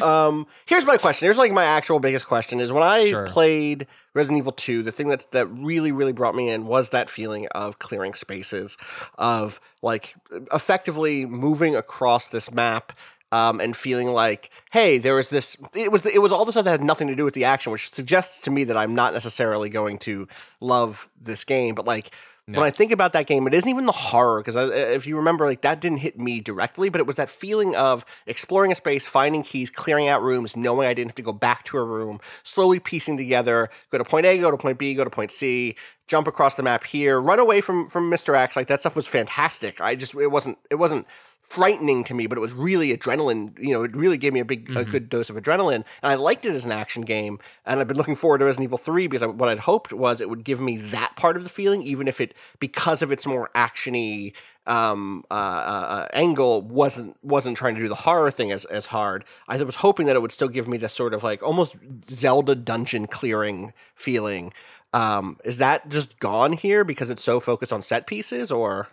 Um, 0.01 0.47
here's 0.67 0.87
my 0.87 0.97
question. 0.97 1.27
Here's 1.27 1.37
like 1.37 1.53
my 1.53 1.65
actual 1.65 1.99
biggest 2.01 2.27
question: 2.27 2.61
is 2.61 2.73
when 2.73 2.83
I 2.83 3.09
Sure. 3.09 3.27
played 3.27 3.87
Resident 4.15 4.39
Evil 4.39 4.53
2, 4.53 4.83
the 4.83 4.93
thing 4.93 5.09
that 5.09 5.31
that 5.33 5.47
really 5.49 5.93
really 5.93 6.13
brought 6.13 6.35
me 6.35 6.49
in 6.49 6.67
was 6.67 6.91
that 6.91 7.11
feeling 7.11 7.47
of 7.49 7.79
clearing 7.81 8.15
spaces, 8.15 8.79
of 9.19 9.61
like 9.83 10.15
effectively 10.53 11.27
moving 11.27 11.77
across 11.77 12.29
this 12.29 12.51
map 12.53 12.93
um, 13.35 13.61
and 13.61 13.77
feeling 13.77 14.07
like, 14.07 14.51
hey, 14.71 14.99
there 14.99 15.17
was 15.17 15.29
this. 15.29 15.57
It 15.75 15.91
was 15.91 16.07
it 16.07 16.23
was 16.23 16.31
all 16.31 16.45
the 16.45 16.53
stuff 16.53 16.65
that 16.67 16.71
had 16.71 16.85
nothing 16.85 17.09
to 17.09 17.17
do 17.17 17.25
with 17.25 17.35
the 17.35 17.45
action, 17.45 17.73
which 17.73 17.93
suggests 17.93 18.43
to 18.43 18.51
me 18.53 18.63
that 18.65 18.77
I'm 18.77 18.95
not 18.95 19.13
necessarily 19.13 19.69
going 19.71 19.99
to 20.01 20.29
love 20.61 21.11
this 21.21 21.43
game. 21.43 21.75
But 21.75 21.85
like 21.85 22.15
when 22.47 22.63
I 22.63 22.71
think 22.71 22.93
about 22.93 23.15
that 23.15 23.27
game, 23.27 23.47
it 23.49 23.55
isn't 23.55 23.69
even 23.69 23.87
the 23.87 23.93
horror 23.93 24.41
because 24.41 24.55
if 24.55 25.07
you 25.07 25.17
remember, 25.17 25.47
like 25.47 25.63
that 25.63 25.81
didn't 25.81 25.99
hit 25.99 26.17
me 26.17 26.41
directly, 26.41 26.91
but 26.91 27.01
it 27.01 27.09
was 27.09 27.17
that 27.17 27.29
feeling 27.29 27.75
of 27.75 28.05
exploring 28.27 28.71
a 28.71 28.77
space, 28.77 29.05
finding 29.05 29.43
keys, 29.43 29.69
clearing 29.69 30.07
out 30.07 30.23
rooms, 30.23 30.55
knowing 30.57 30.87
I 30.87 30.95
didn't 30.95 31.11
have 31.11 31.17
to 31.17 31.23
go 31.23 31.33
back 31.33 31.65
to 31.65 31.79
a 31.79 31.85
room, 31.85 32.21
slowly 32.45 32.79
piecing 32.79 33.17
together, 33.17 33.69
go 33.91 33.99
to 33.99 34.05
point 34.05 34.27
A, 34.27 34.39
go 34.39 34.53
to 34.53 34.57
point 34.57 34.79
B, 34.79 34.95
go 34.95 35.03
to 35.03 35.11
point 35.11 35.33
C, 35.33 35.75
jump 36.07 36.29
across 36.29 36.55
the 36.55 36.63
map 36.63 36.85
here, 36.85 37.21
run 37.21 37.41
away 37.41 37.61
from 37.61 37.89
from 37.89 38.11
Mr. 38.11 38.37
X. 38.37 38.55
Like 38.55 38.69
that 38.69 38.81
stuff 38.81 38.95
was 38.95 39.09
fantastic. 39.09 39.81
I 39.81 39.97
just 39.97 40.15
it 40.15 40.31
wasn't 40.31 40.59
it 40.71 40.77
wasn't 40.77 41.07
frightening 41.45 42.03
to 42.05 42.15
me, 42.15 42.27
but 42.27 42.37
it 42.37 42.41
was 42.41 42.53
really 42.53 42.97
adrenaline. 42.97 43.57
You 43.59 43.73
know, 43.73 43.85
it 43.85 43.95
really 43.95 44.19
gave 44.19 44.33
me 44.33 44.41
a 44.41 44.45
big, 44.45 44.67
mm-hmm. 44.67 44.77
a 44.79 44.85
good 44.85 45.09
dose 45.09 45.31
of 45.31 45.37
adrenaline, 45.37 45.75
and 45.77 45.85
I 46.03 46.15
liked 46.15 46.45
it 46.45 46.53
as 46.53 46.65
an 46.65 46.73
action 46.73 47.03
game. 47.03 47.39
And 47.65 47.81
I've 47.81 47.89
been 47.89 47.97
looking 47.97 48.17
forward 48.17 48.39
to 48.39 48.45
Resident 48.45 48.69
Evil 48.69 48.79
Three 48.79 49.07
because 49.07 49.23
I, 49.23 49.27
what 49.27 49.49
I'd 49.49 49.61
hoped 49.61 49.93
was 49.93 50.21
it 50.21 50.29
would 50.29 50.45
give 50.45 50.61
me 50.61 50.79
that 50.79 51.15
part 51.17 51.37
of 51.37 51.43
the 51.43 51.49
feeling, 51.49 51.83
even 51.83 52.09
if 52.09 52.21
it 52.21 52.35
because 52.59 53.03
of 53.03 53.13
its 53.13 53.27
more 53.27 53.51
actiony 53.55 54.33
um, 54.67 55.25
uh, 55.31 55.35
uh, 55.35 55.37
uh 55.37 56.09
angle 56.15 56.63
wasn't 56.63 57.17
wasn't 57.23 57.57
trying 57.57 57.75
to 57.75 57.81
do 57.83 57.89
the 57.89 57.95
horror 57.95 58.31
thing 58.31 58.51
as 58.51 58.65
as 58.65 58.87
hard. 58.87 59.25
I 59.47 59.63
was 59.63 59.77
hoping 59.77 60.07
that 60.07 60.17
it 60.17 60.23
would 60.23 60.33
still 60.33 60.49
give 60.49 60.67
me 60.67 60.79
this 60.79 60.93
sort 60.93 61.15
of 61.15 61.23
like 61.23 61.43
almost 61.43 61.77
Zelda 62.09 62.55
dungeon 62.55 63.07
clearing 63.07 63.73
feeling. 63.95 64.53
Um, 64.95 65.39
is 65.45 65.59
that 65.59 65.89
just 65.89 66.21
gone 66.21 66.53
here 66.53 66.85
because 66.85 67.11
it's 67.11 67.25
so 67.25 67.41
focused 67.41 67.73
on 67.73 67.83
set 67.83 68.07
pieces, 68.07 68.53
or? 68.53 68.89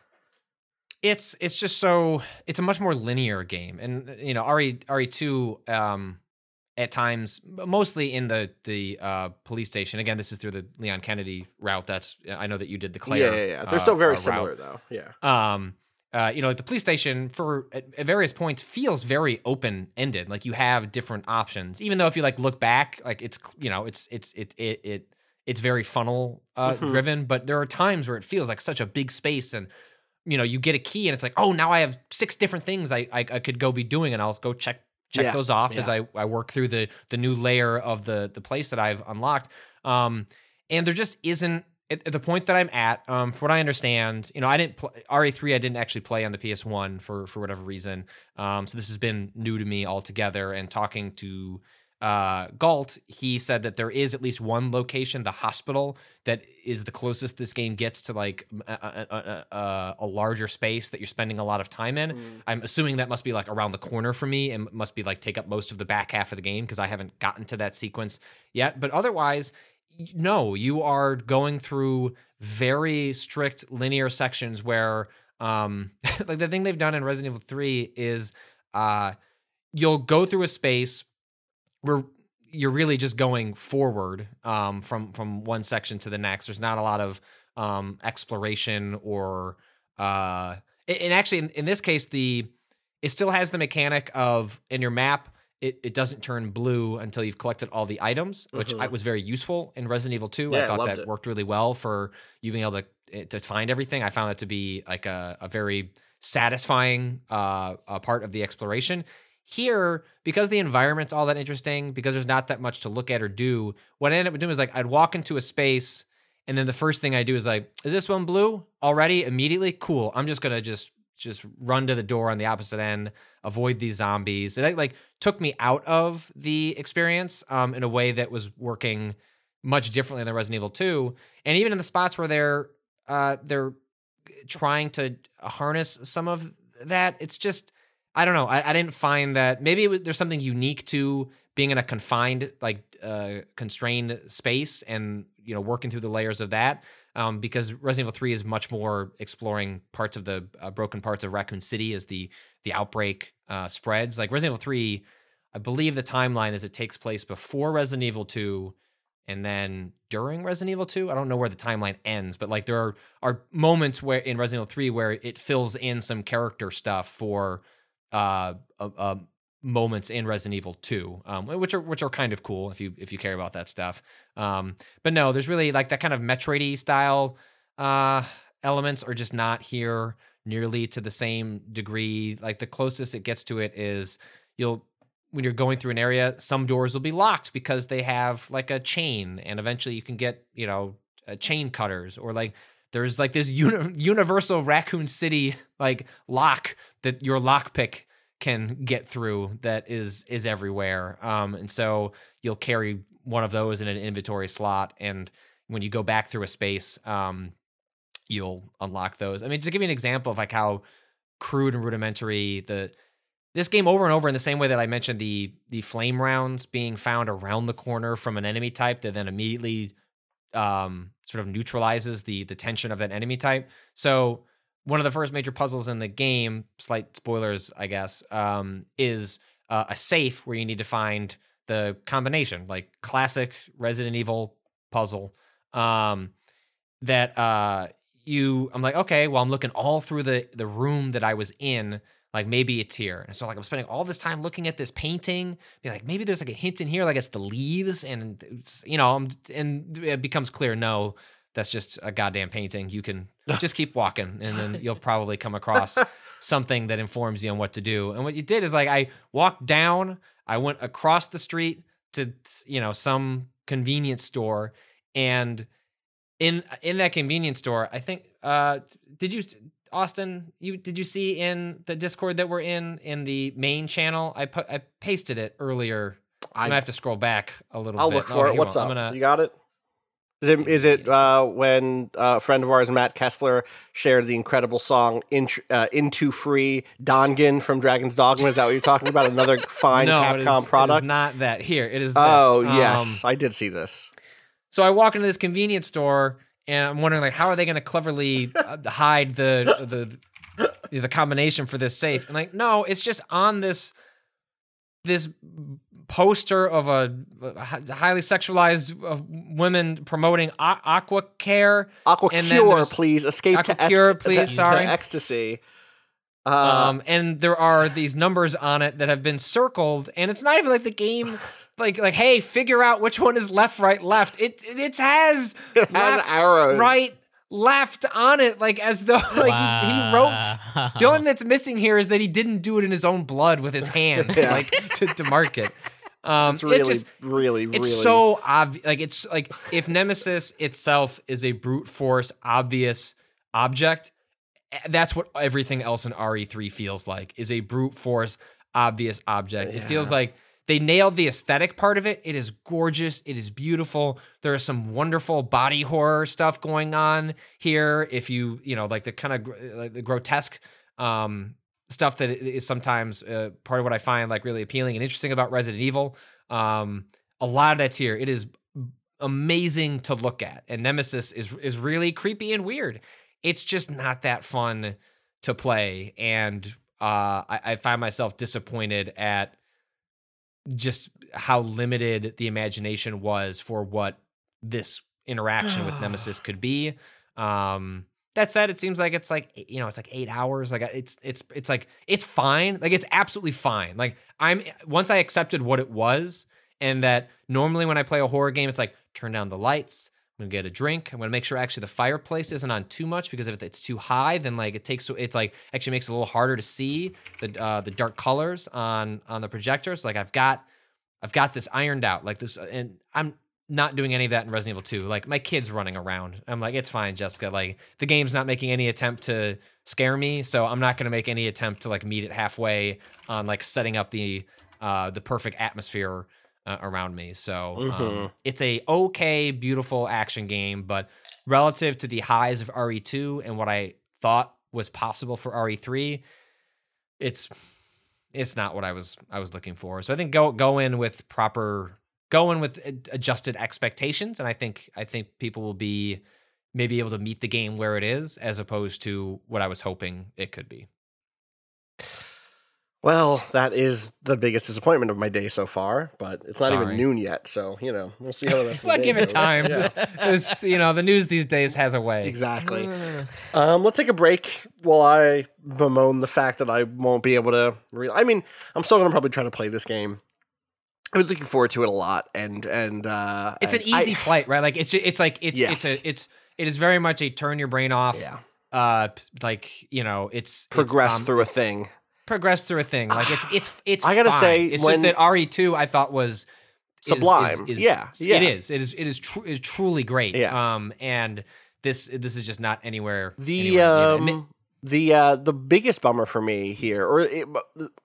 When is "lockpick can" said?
197.39-198.83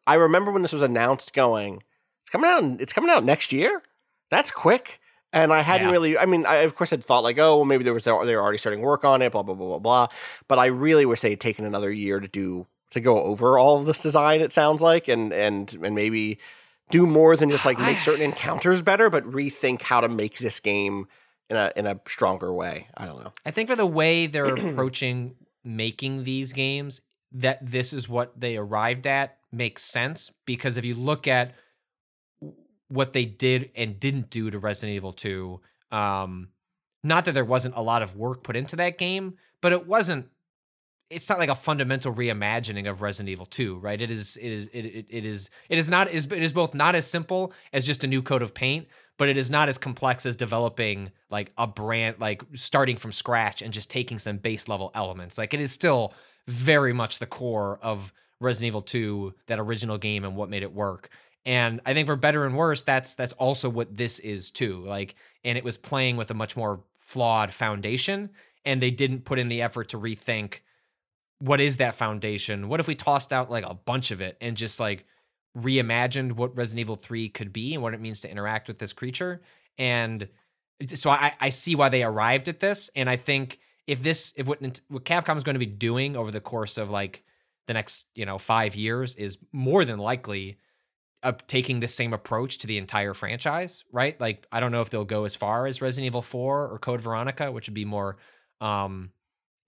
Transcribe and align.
I 0.06 0.14
remember 0.14 0.50
when 0.50 0.62
this 0.62 0.72
was 0.72 0.82
announced, 0.82 1.32
going, 1.34 1.82
it's 2.22 2.30
coming 2.30 2.50
out. 2.50 2.80
It's 2.80 2.92
coming 2.92 3.10
out 3.10 3.24
next 3.24 3.52
year. 3.52 3.82
That's 4.30 4.50
quick. 4.50 4.98
And 5.32 5.52
I 5.52 5.60
hadn't 5.60 5.88
Yeah. 5.88 5.92
really. 5.92 6.16
I 6.18 6.24
mean, 6.24 6.46
I 6.46 6.56
of 6.58 6.74
course 6.74 6.88
had 6.90 7.04
thought 7.04 7.22
like, 7.22 7.36
oh, 7.38 7.56
well, 7.56 7.64
maybe 7.66 7.84
there 7.84 7.92
was 7.92 8.04
they 8.04 8.10
were 8.12 8.40
already 8.42 8.58
starting 8.58 8.80
work 8.80 9.04
on 9.04 9.20
it, 9.22 9.32
blah 9.32 9.42
blah 9.42 9.54
blah 9.54 9.66
blah 9.66 9.78
blah. 9.78 10.06
But 10.48 10.58
I 10.58 10.66
really 10.66 11.04
wish 11.04 11.20
they 11.20 11.30
had 11.30 11.40
taken 11.40 11.64
another 11.66 11.90
year 11.92 12.18
to 12.20 12.28
do 12.28 12.66
to 12.90 13.00
go 13.00 13.22
over 13.22 13.58
all 13.58 13.78
of 13.78 13.86
this 13.86 14.02
design. 14.02 14.40
It 14.40 14.52
sounds 14.52 14.82
like, 14.82 15.08
and 15.08 15.32
and 15.32 15.72
and 15.82 15.94
maybe 15.94 16.38
do 16.90 17.06
more 17.06 17.36
than 17.36 17.50
just 17.50 17.64
like 17.64 17.78
make 17.78 18.00
certain 18.00 18.22
encounters 18.32 18.82
better, 18.82 19.10
but 19.10 19.24
rethink 19.24 19.82
how 19.82 20.00
to 20.00 20.08
make 20.08 20.38
this 20.38 20.60
game 20.60 21.06
in 21.48 21.56
a 21.56 21.72
in 21.76 21.86
a 21.86 22.00
stronger 22.06 22.52
way. 22.52 22.88
I 22.96 23.06
don't 23.06 23.22
know. 23.22 23.32
I 23.44 23.50
think 23.50 23.68
for 23.68 23.76
the 23.76 23.86
way 23.86 24.26
they're 24.26 24.54
approaching 24.54 25.36
making 25.64 26.24
these 26.24 26.52
games, 26.52 27.00
that 27.32 27.64
this 27.64 27.92
is 27.92 28.08
what 28.08 28.38
they 28.40 28.56
arrived 28.56 29.06
at 29.06 29.38
makes 29.52 29.82
sense 29.82 30.32
because 30.44 30.76
if 30.76 30.84
you 30.84 30.94
look 30.94 31.26
at 31.26 31.54
what 32.88 33.12
they 33.12 33.24
did 33.24 33.70
and 33.74 33.98
didn't 33.98 34.30
do 34.30 34.50
to 34.50 34.58
Resident 34.58 34.94
Evil 34.94 35.12
2, 35.12 35.60
um, 35.90 36.48
not 37.02 37.24
that 37.24 37.32
there 37.32 37.44
wasn't 37.44 37.74
a 37.76 37.82
lot 37.82 38.02
of 38.02 38.16
work 38.16 38.42
put 38.42 38.56
into 38.56 38.76
that 38.76 38.98
game, 38.98 39.34
but 39.60 39.72
it 39.72 39.86
wasn't 39.86 40.28
it's 41.08 41.28
not 41.28 41.38
like 41.38 41.48
a 41.48 41.54
fundamental 41.54 42.12
reimagining 42.12 42.88
of 42.88 43.00
Resident 43.00 43.30
Evil 43.30 43.46
2, 43.46 43.78
right? 43.78 44.00
It 44.00 44.10
is 44.10 44.36
it 44.36 44.50
is 44.50 44.68
it, 44.72 44.84
it, 44.84 45.06
it 45.08 45.24
is 45.24 45.50
it 45.68 45.78
is 45.78 45.88
not 45.88 46.10
is 46.10 46.26
it 46.26 46.42
is 46.42 46.52
both 46.52 46.74
not 46.74 46.94
as 46.94 47.08
simple 47.08 47.52
as 47.72 47.86
just 47.86 48.02
a 48.02 48.06
new 48.06 48.22
coat 48.22 48.42
of 48.42 48.54
paint, 48.54 48.88
but 49.18 49.28
it 49.28 49.36
is 49.36 49.50
not 49.50 49.68
as 49.68 49.78
complex 49.78 50.26
as 50.26 50.34
developing 50.36 51.12
like 51.30 51.52
a 51.56 51.66
brand 51.66 52.16
like 52.18 52.42
starting 52.54 52.96
from 52.96 53.12
scratch 53.12 53.62
and 53.62 53.72
just 53.72 53.90
taking 53.90 54.18
some 54.18 54.38
base 54.38 54.68
level 54.68 54.90
elements. 54.94 55.38
Like 55.38 55.54
it 55.54 55.60
is 55.60 55.72
still 55.72 56.12
very 56.48 56.92
much 56.92 57.18
the 57.18 57.26
core 57.26 57.78
of 57.82 58.12
Resident 58.40 58.68
Evil 58.68 58.82
2, 58.82 59.34
that 59.46 59.58
original 59.58 59.98
game 59.98 60.24
and 60.24 60.36
what 60.36 60.50
made 60.50 60.62
it 60.62 60.72
work. 60.72 61.08
And 61.44 61.80
I 61.86 61.94
think 61.94 62.06
for 62.06 62.16
better 62.16 62.44
and 62.44 62.56
worse, 62.56 62.82
that's 62.82 63.14
that's 63.14 63.32
also 63.34 63.68
what 63.68 63.96
this 63.96 64.18
is 64.18 64.50
too. 64.50 64.84
Like, 64.84 65.14
and 65.44 65.56
it 65.56 65.62
was 65.62 65.78
playing 65.78 66.16
with 66.16 66.30
a 66.32 66.34
much 66.34 66.56
more 66.56 66.80
flawed 66.98 67.52
foundation, 67.52 68.30
and 68.64 68.82
they 68.82 68.90
didn't 68.90 69.24
put 69.24 69.38
in 69.38 69.46
the 69.46 69.62
effort 69.62 69.90
to 69.90 69.98
rethink 69.98 70.60
what 71.38 71.60
is 71.60 71.76
that 71.78 71.94
foundation. 71.94 72.68
What 72.68 72.80
if 72.80 72.88
we 72.88 72.94
tossed 72.94 73.32
out 73.32 73.50
like 73.50 73.64
a 73.64 73.74
bunch 73.74 74.10
of 74.10 74.20
it 74.20 74.36
and 74.40 74.56
just 74.56 74.80
like 74.80 75.04
reimagined 75.56 76.32
what 76.32 76.56
Resident 76.56 76.80
Evil 76.80 76.96
3 76.96 77.28
could 77.28 77.52
be 77.52 77.74
and 77.74 77.82
what 77.82 77.94
it 77.94 78.00
means 78.00 78.20
to 78.20 78.30
interact 78.30 78.68
with 78.68 78.78
this 78.78 78.92
creature? 78.92 79.42
And 79.78 80.28
so 80.94 81.10
I, 81.10 81.32
I 81.40 81.50
see 81.50 81.74
why 81.74 81.88
they 81.88 82.02
arrived 82.02 82.48
at 82.48 82.60
this, 82.60 82.90
and 82.94 83.08
I 83.08 83.16
think 83.16 83.58
if 83.86 84.02
this 84.02 84.34
if 84.36 84.46
what, 84.46 84.60
what 84.88 85.04
Capcom 85.04 85.36
is 85.36 85.44
going 85.44 85.54
to 85.54 85.60
be 85.60 85.66
doing 85.66 86.16
over 86.16 86.30
the 86.30 86.40
course 86.40 86.76
of 86.76 86.90
like 86.90 87.24
the 87.66 87.74
next 87.74 88.06
you 88.14 88.26
know 88.26 88.38
five 88.38 88.74
years 88.74 89.14
is 89.14 89.38
more 89.52 89.84
than 89.84 89.98
likely 89.98 90.58
uh, 91.22 91.32
taking 91.46 91.80
the 91.80 91.88
same 91.88 92.12
approach 92.12 92.58
to 92.58 92.66
the 92.66 92.78
entire 92.78 93.14
franchise, 93.14 93.84
right? 93.90 94.20
Like 94.20 94.46
I 94.52 94.60
don't 94.60 94.72
know 94.72 94.82
if 94.82 94.90
they'll 94.90 95.04
go 95.04 95.24
as 95.24 95.34
far 95.34 95.66
as 95.66 95.80
Resident 95.80 96.06
Evil 96.06 96.22
4 96.22 96.68
or 96.68 96.78
Code 96.78 97.00
Veronica, 97.00 97.50
which 97.50 97.68
would 97.68 97.74
be 97.74 97.84
more 97.84 98.18
um 98.60 99.10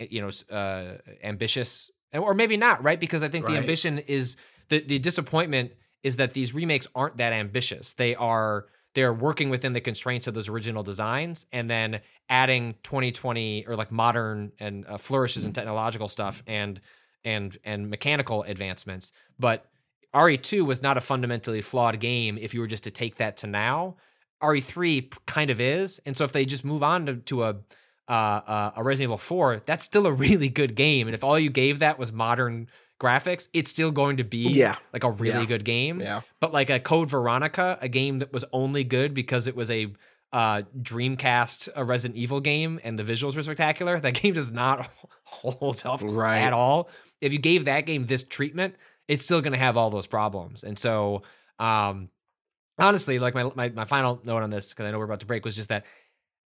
you 0.00 0.20
know 0.20 0.30
uh 0.56 0.98
ambitious 1.22 1.90
or 2.12 2.34
maybe 2.34 2.56
not, 2.56 2.82
right? 2.82 2.98
Because 2.98 3.22
I 3.22 3.28
think 3.28 3.46
Right. 3.46 3.54
the 3.54 3.58
ambition 3.60 3.98
is 3.98 4.36
the 4.68 4.80
the 4.80 4.98
disappointment 4.98 5.72
is 6.02 6.16
that 6.16 6.32
these 6.32 6.54
remakes 6.54 6.86
aren't 6.94 7.16
that 7.18 7.32
ambitious. 7.32 7.94
They 7.94 8.14
are 8.14 8.66
they're 8.94 9.12
working 9.12 9.50
within 9.50 9.74
the 9.74 9.80
constraints 9.80 10.26
of 10.26 10.34
those 10.34 10.48
original 10.48 10.82
designs 10.82 11.46
and 11.52 11.68
then 11.68 12.00
adding 12.28 12.74
2020 12.82 13.66
or 13.66 13.76
like 13.76 13.92
modern 13.92 14.52
and 14.58 14.86
uh, 14.86 14.96
flourishes 14.96 15.44
and 15.44 15.54
technological 15.54 16.08
stuff 16.08 16.42
and 16.46 16.80
and 17.24 17.58
and 17.64 17.90
mechanical 17.90 18.42
advancements. 18.44 19.12
But 19.38 19.66
RE2 20.14 20.64
was 20.64 20.82
not 20.82 20.96
a 20.96 21.00
fundamentally 21.02 21.60
flawed 21.60 22.00
game 22.00 22.38
if 22.38 22.54
you 22.54 22.60
were 22.60 22.66
just 22.66 22.84
to 22.84 22.90
take 22.90 23.16
that 23.16 23.36
to 23.38 23.46
now. 23.46 23.96
RE3 24.42 25.12
kind 25.26 25.50
of 25.50 25.60
is, 25.60 26.00
and 26.06 26.16
so 26.16 26.24
if 26.24 26.32
they 26.32 26.44
just 26.44 26.64
move 26.64 26.82
on 26.82 27.06
to, 27.06 27.16
to 27.16 27.44
a 27.44 27.56
uh, 28.08 28.12
uh, 28.12 28.70
a 28.76 28.82
Resident 28.82 29.08
Evil 29.08 29.18
4, 29.18 29.60
that's 29.66 29.84
still 29.84 30.06
a 30.06 30.12
really 30.26 30.48
good 30.48 30.74
game. 30.74 31.06
And 31.08 31.14
if 31.14 31.22
all 31.24 31.38
you 31.38 31.50
gave 31.50 31.80
that 31.80 31.98
was 31.98 32.12
modern 32.12 32.68
graphics, 33.00 33.48
it's 33.52 33.70
still 33.70 33.90
going 33.92 34.16
to 34.16 34.24
be 34.24 34.48
Yeah. 34.50 34.76
like 34.92 35.04
a 35.04 35.10
really 35.10 35.40
Yeah. 35.40 35.44
good 35.46 35.64
game. 35.64 36.00
Yeah. 36.00 36.22
But 36.40 36.52
like 36.52 36.68
a 36.70 36.80
Code 36.80 37.08
Veronica, 37.10 37.78
a 37.80 37.88
game 37.88 38.18
that 38.20 38.32
was 38.32 38.44
only 38.52 38.82
good 38.84 39.14
because 39.14 39.46
it 39.46 39.54
was 39.54 39.70
a 39.70 39.92
uh, 40.32 40.60
Dreamcast 40.78 41.68
a 41.74 41.84
Resident 41.84 42.18
Evil 42.18 42.40
game 42.40 42.80
and 42.84 42.98
the 42.98 43.02
visuals 43.02 43.34
were 43.36 43.42
spectacular. 43.42 43.98
That 44.00 44.12
game 44.20 44.34
does 44.34 44.50
not 44.52 44.90
hold 45.24 45.82
up 45.86 46.00
Right. 46.02 46.40
at 46.40 46.52
all. 46.52 46.90
If 47.20 47.32
you 47.32 47.38
gave 47.38 47.64
that 47.66 47.86
game 47.86 48.06
this 48.06 48.24
treatment, 48.24 48.74
it's 49.06 49.24
still 49.24 49.40
going 49.40 49.52
to 49.54 49.58
have 49.58 49.76
all 49.76 49.88
those 49.90 50.06
problems. 50.06 50.64
And 50.64 50.78
so, 50.78 51.22
um, 51.58 52.10
honestly, 52.78 53.18
like 53.18 53.34
my 53.34 53.50
my, 53.54 53.68
my 53.70 53.84
final 53.84 54.20
note 54.24 54.42
on 54.42 54.50
this 54.50 54.70
because 54.70 54.86
I 54.86 54.90
know 54.90 54.98
we're 54.98 55.04
about 55.06 55.20
to 55.20 55.26
break 55.26 55.44
was 55.44 55.56
just 55.56 55.68
that 55.70 55.84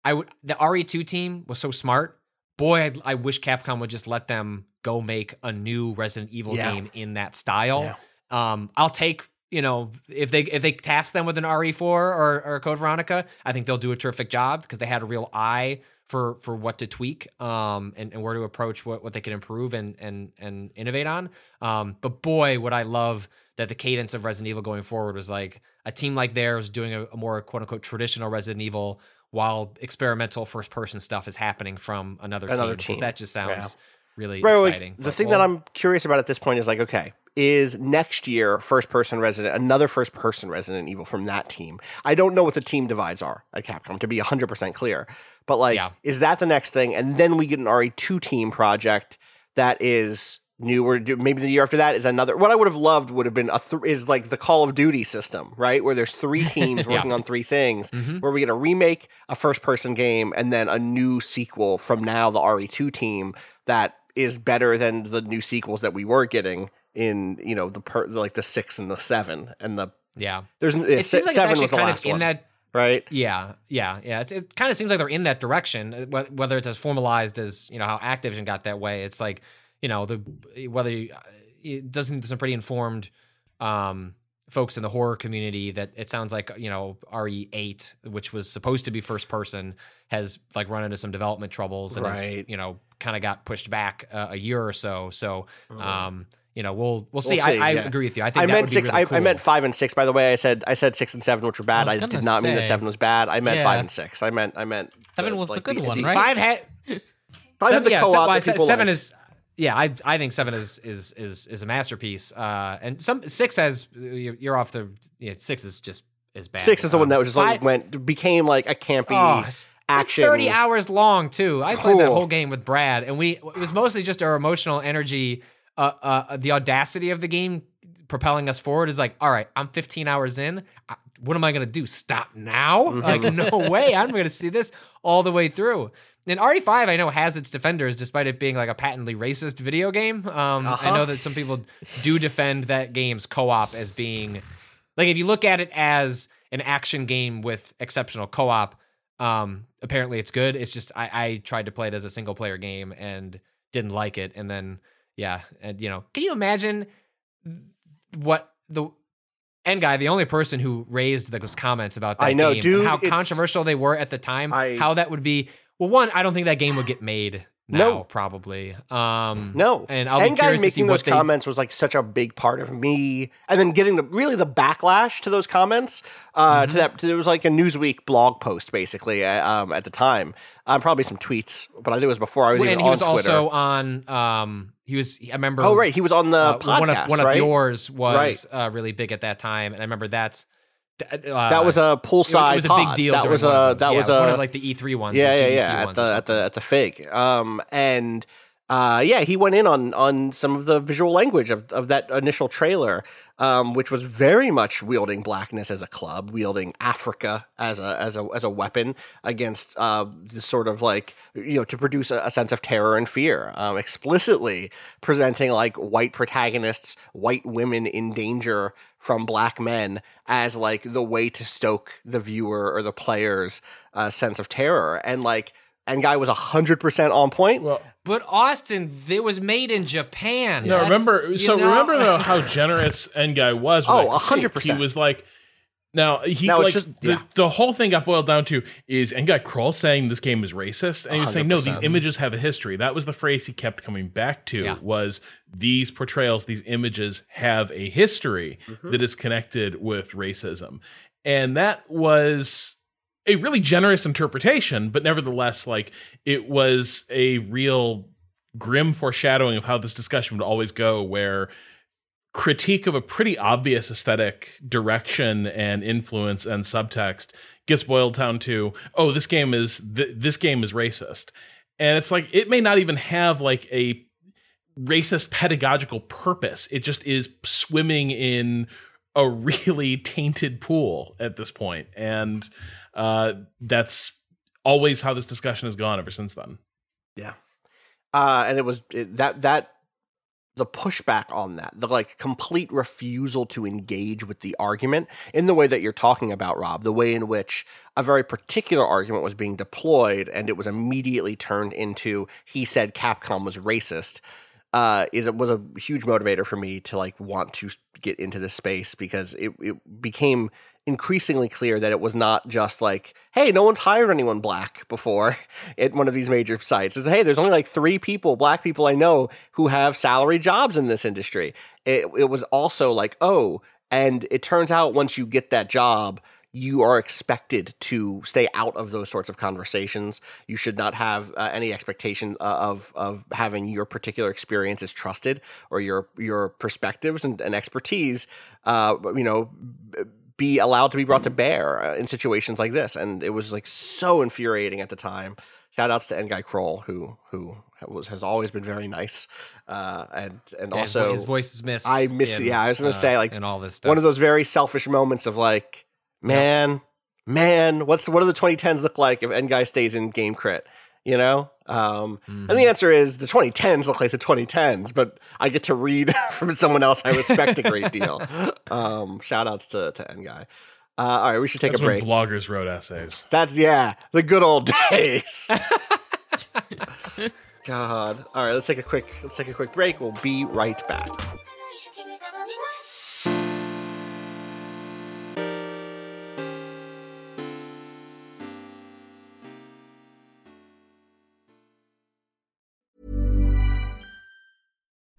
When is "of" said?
24.14-24.24, 54.64-54.74, 74.70-74.76, 93.16-93.22, 127.10-127.20, 172.60-172.70, 186.90-187.08, 187.32-187.36, 194.30-194.38, 200.56-200.64, 201.50-201.72, 201.72-201.88, 210.66-210.82, 212.50-212.60, 224.40-224.48, 259.56-259.64, 262.86-262.94, 316.08-316.14, 328.76-328.90, 329.28-329.36, 332.44-332.92, 332.94-333.26, 353.98-354.02, 355.26-355.36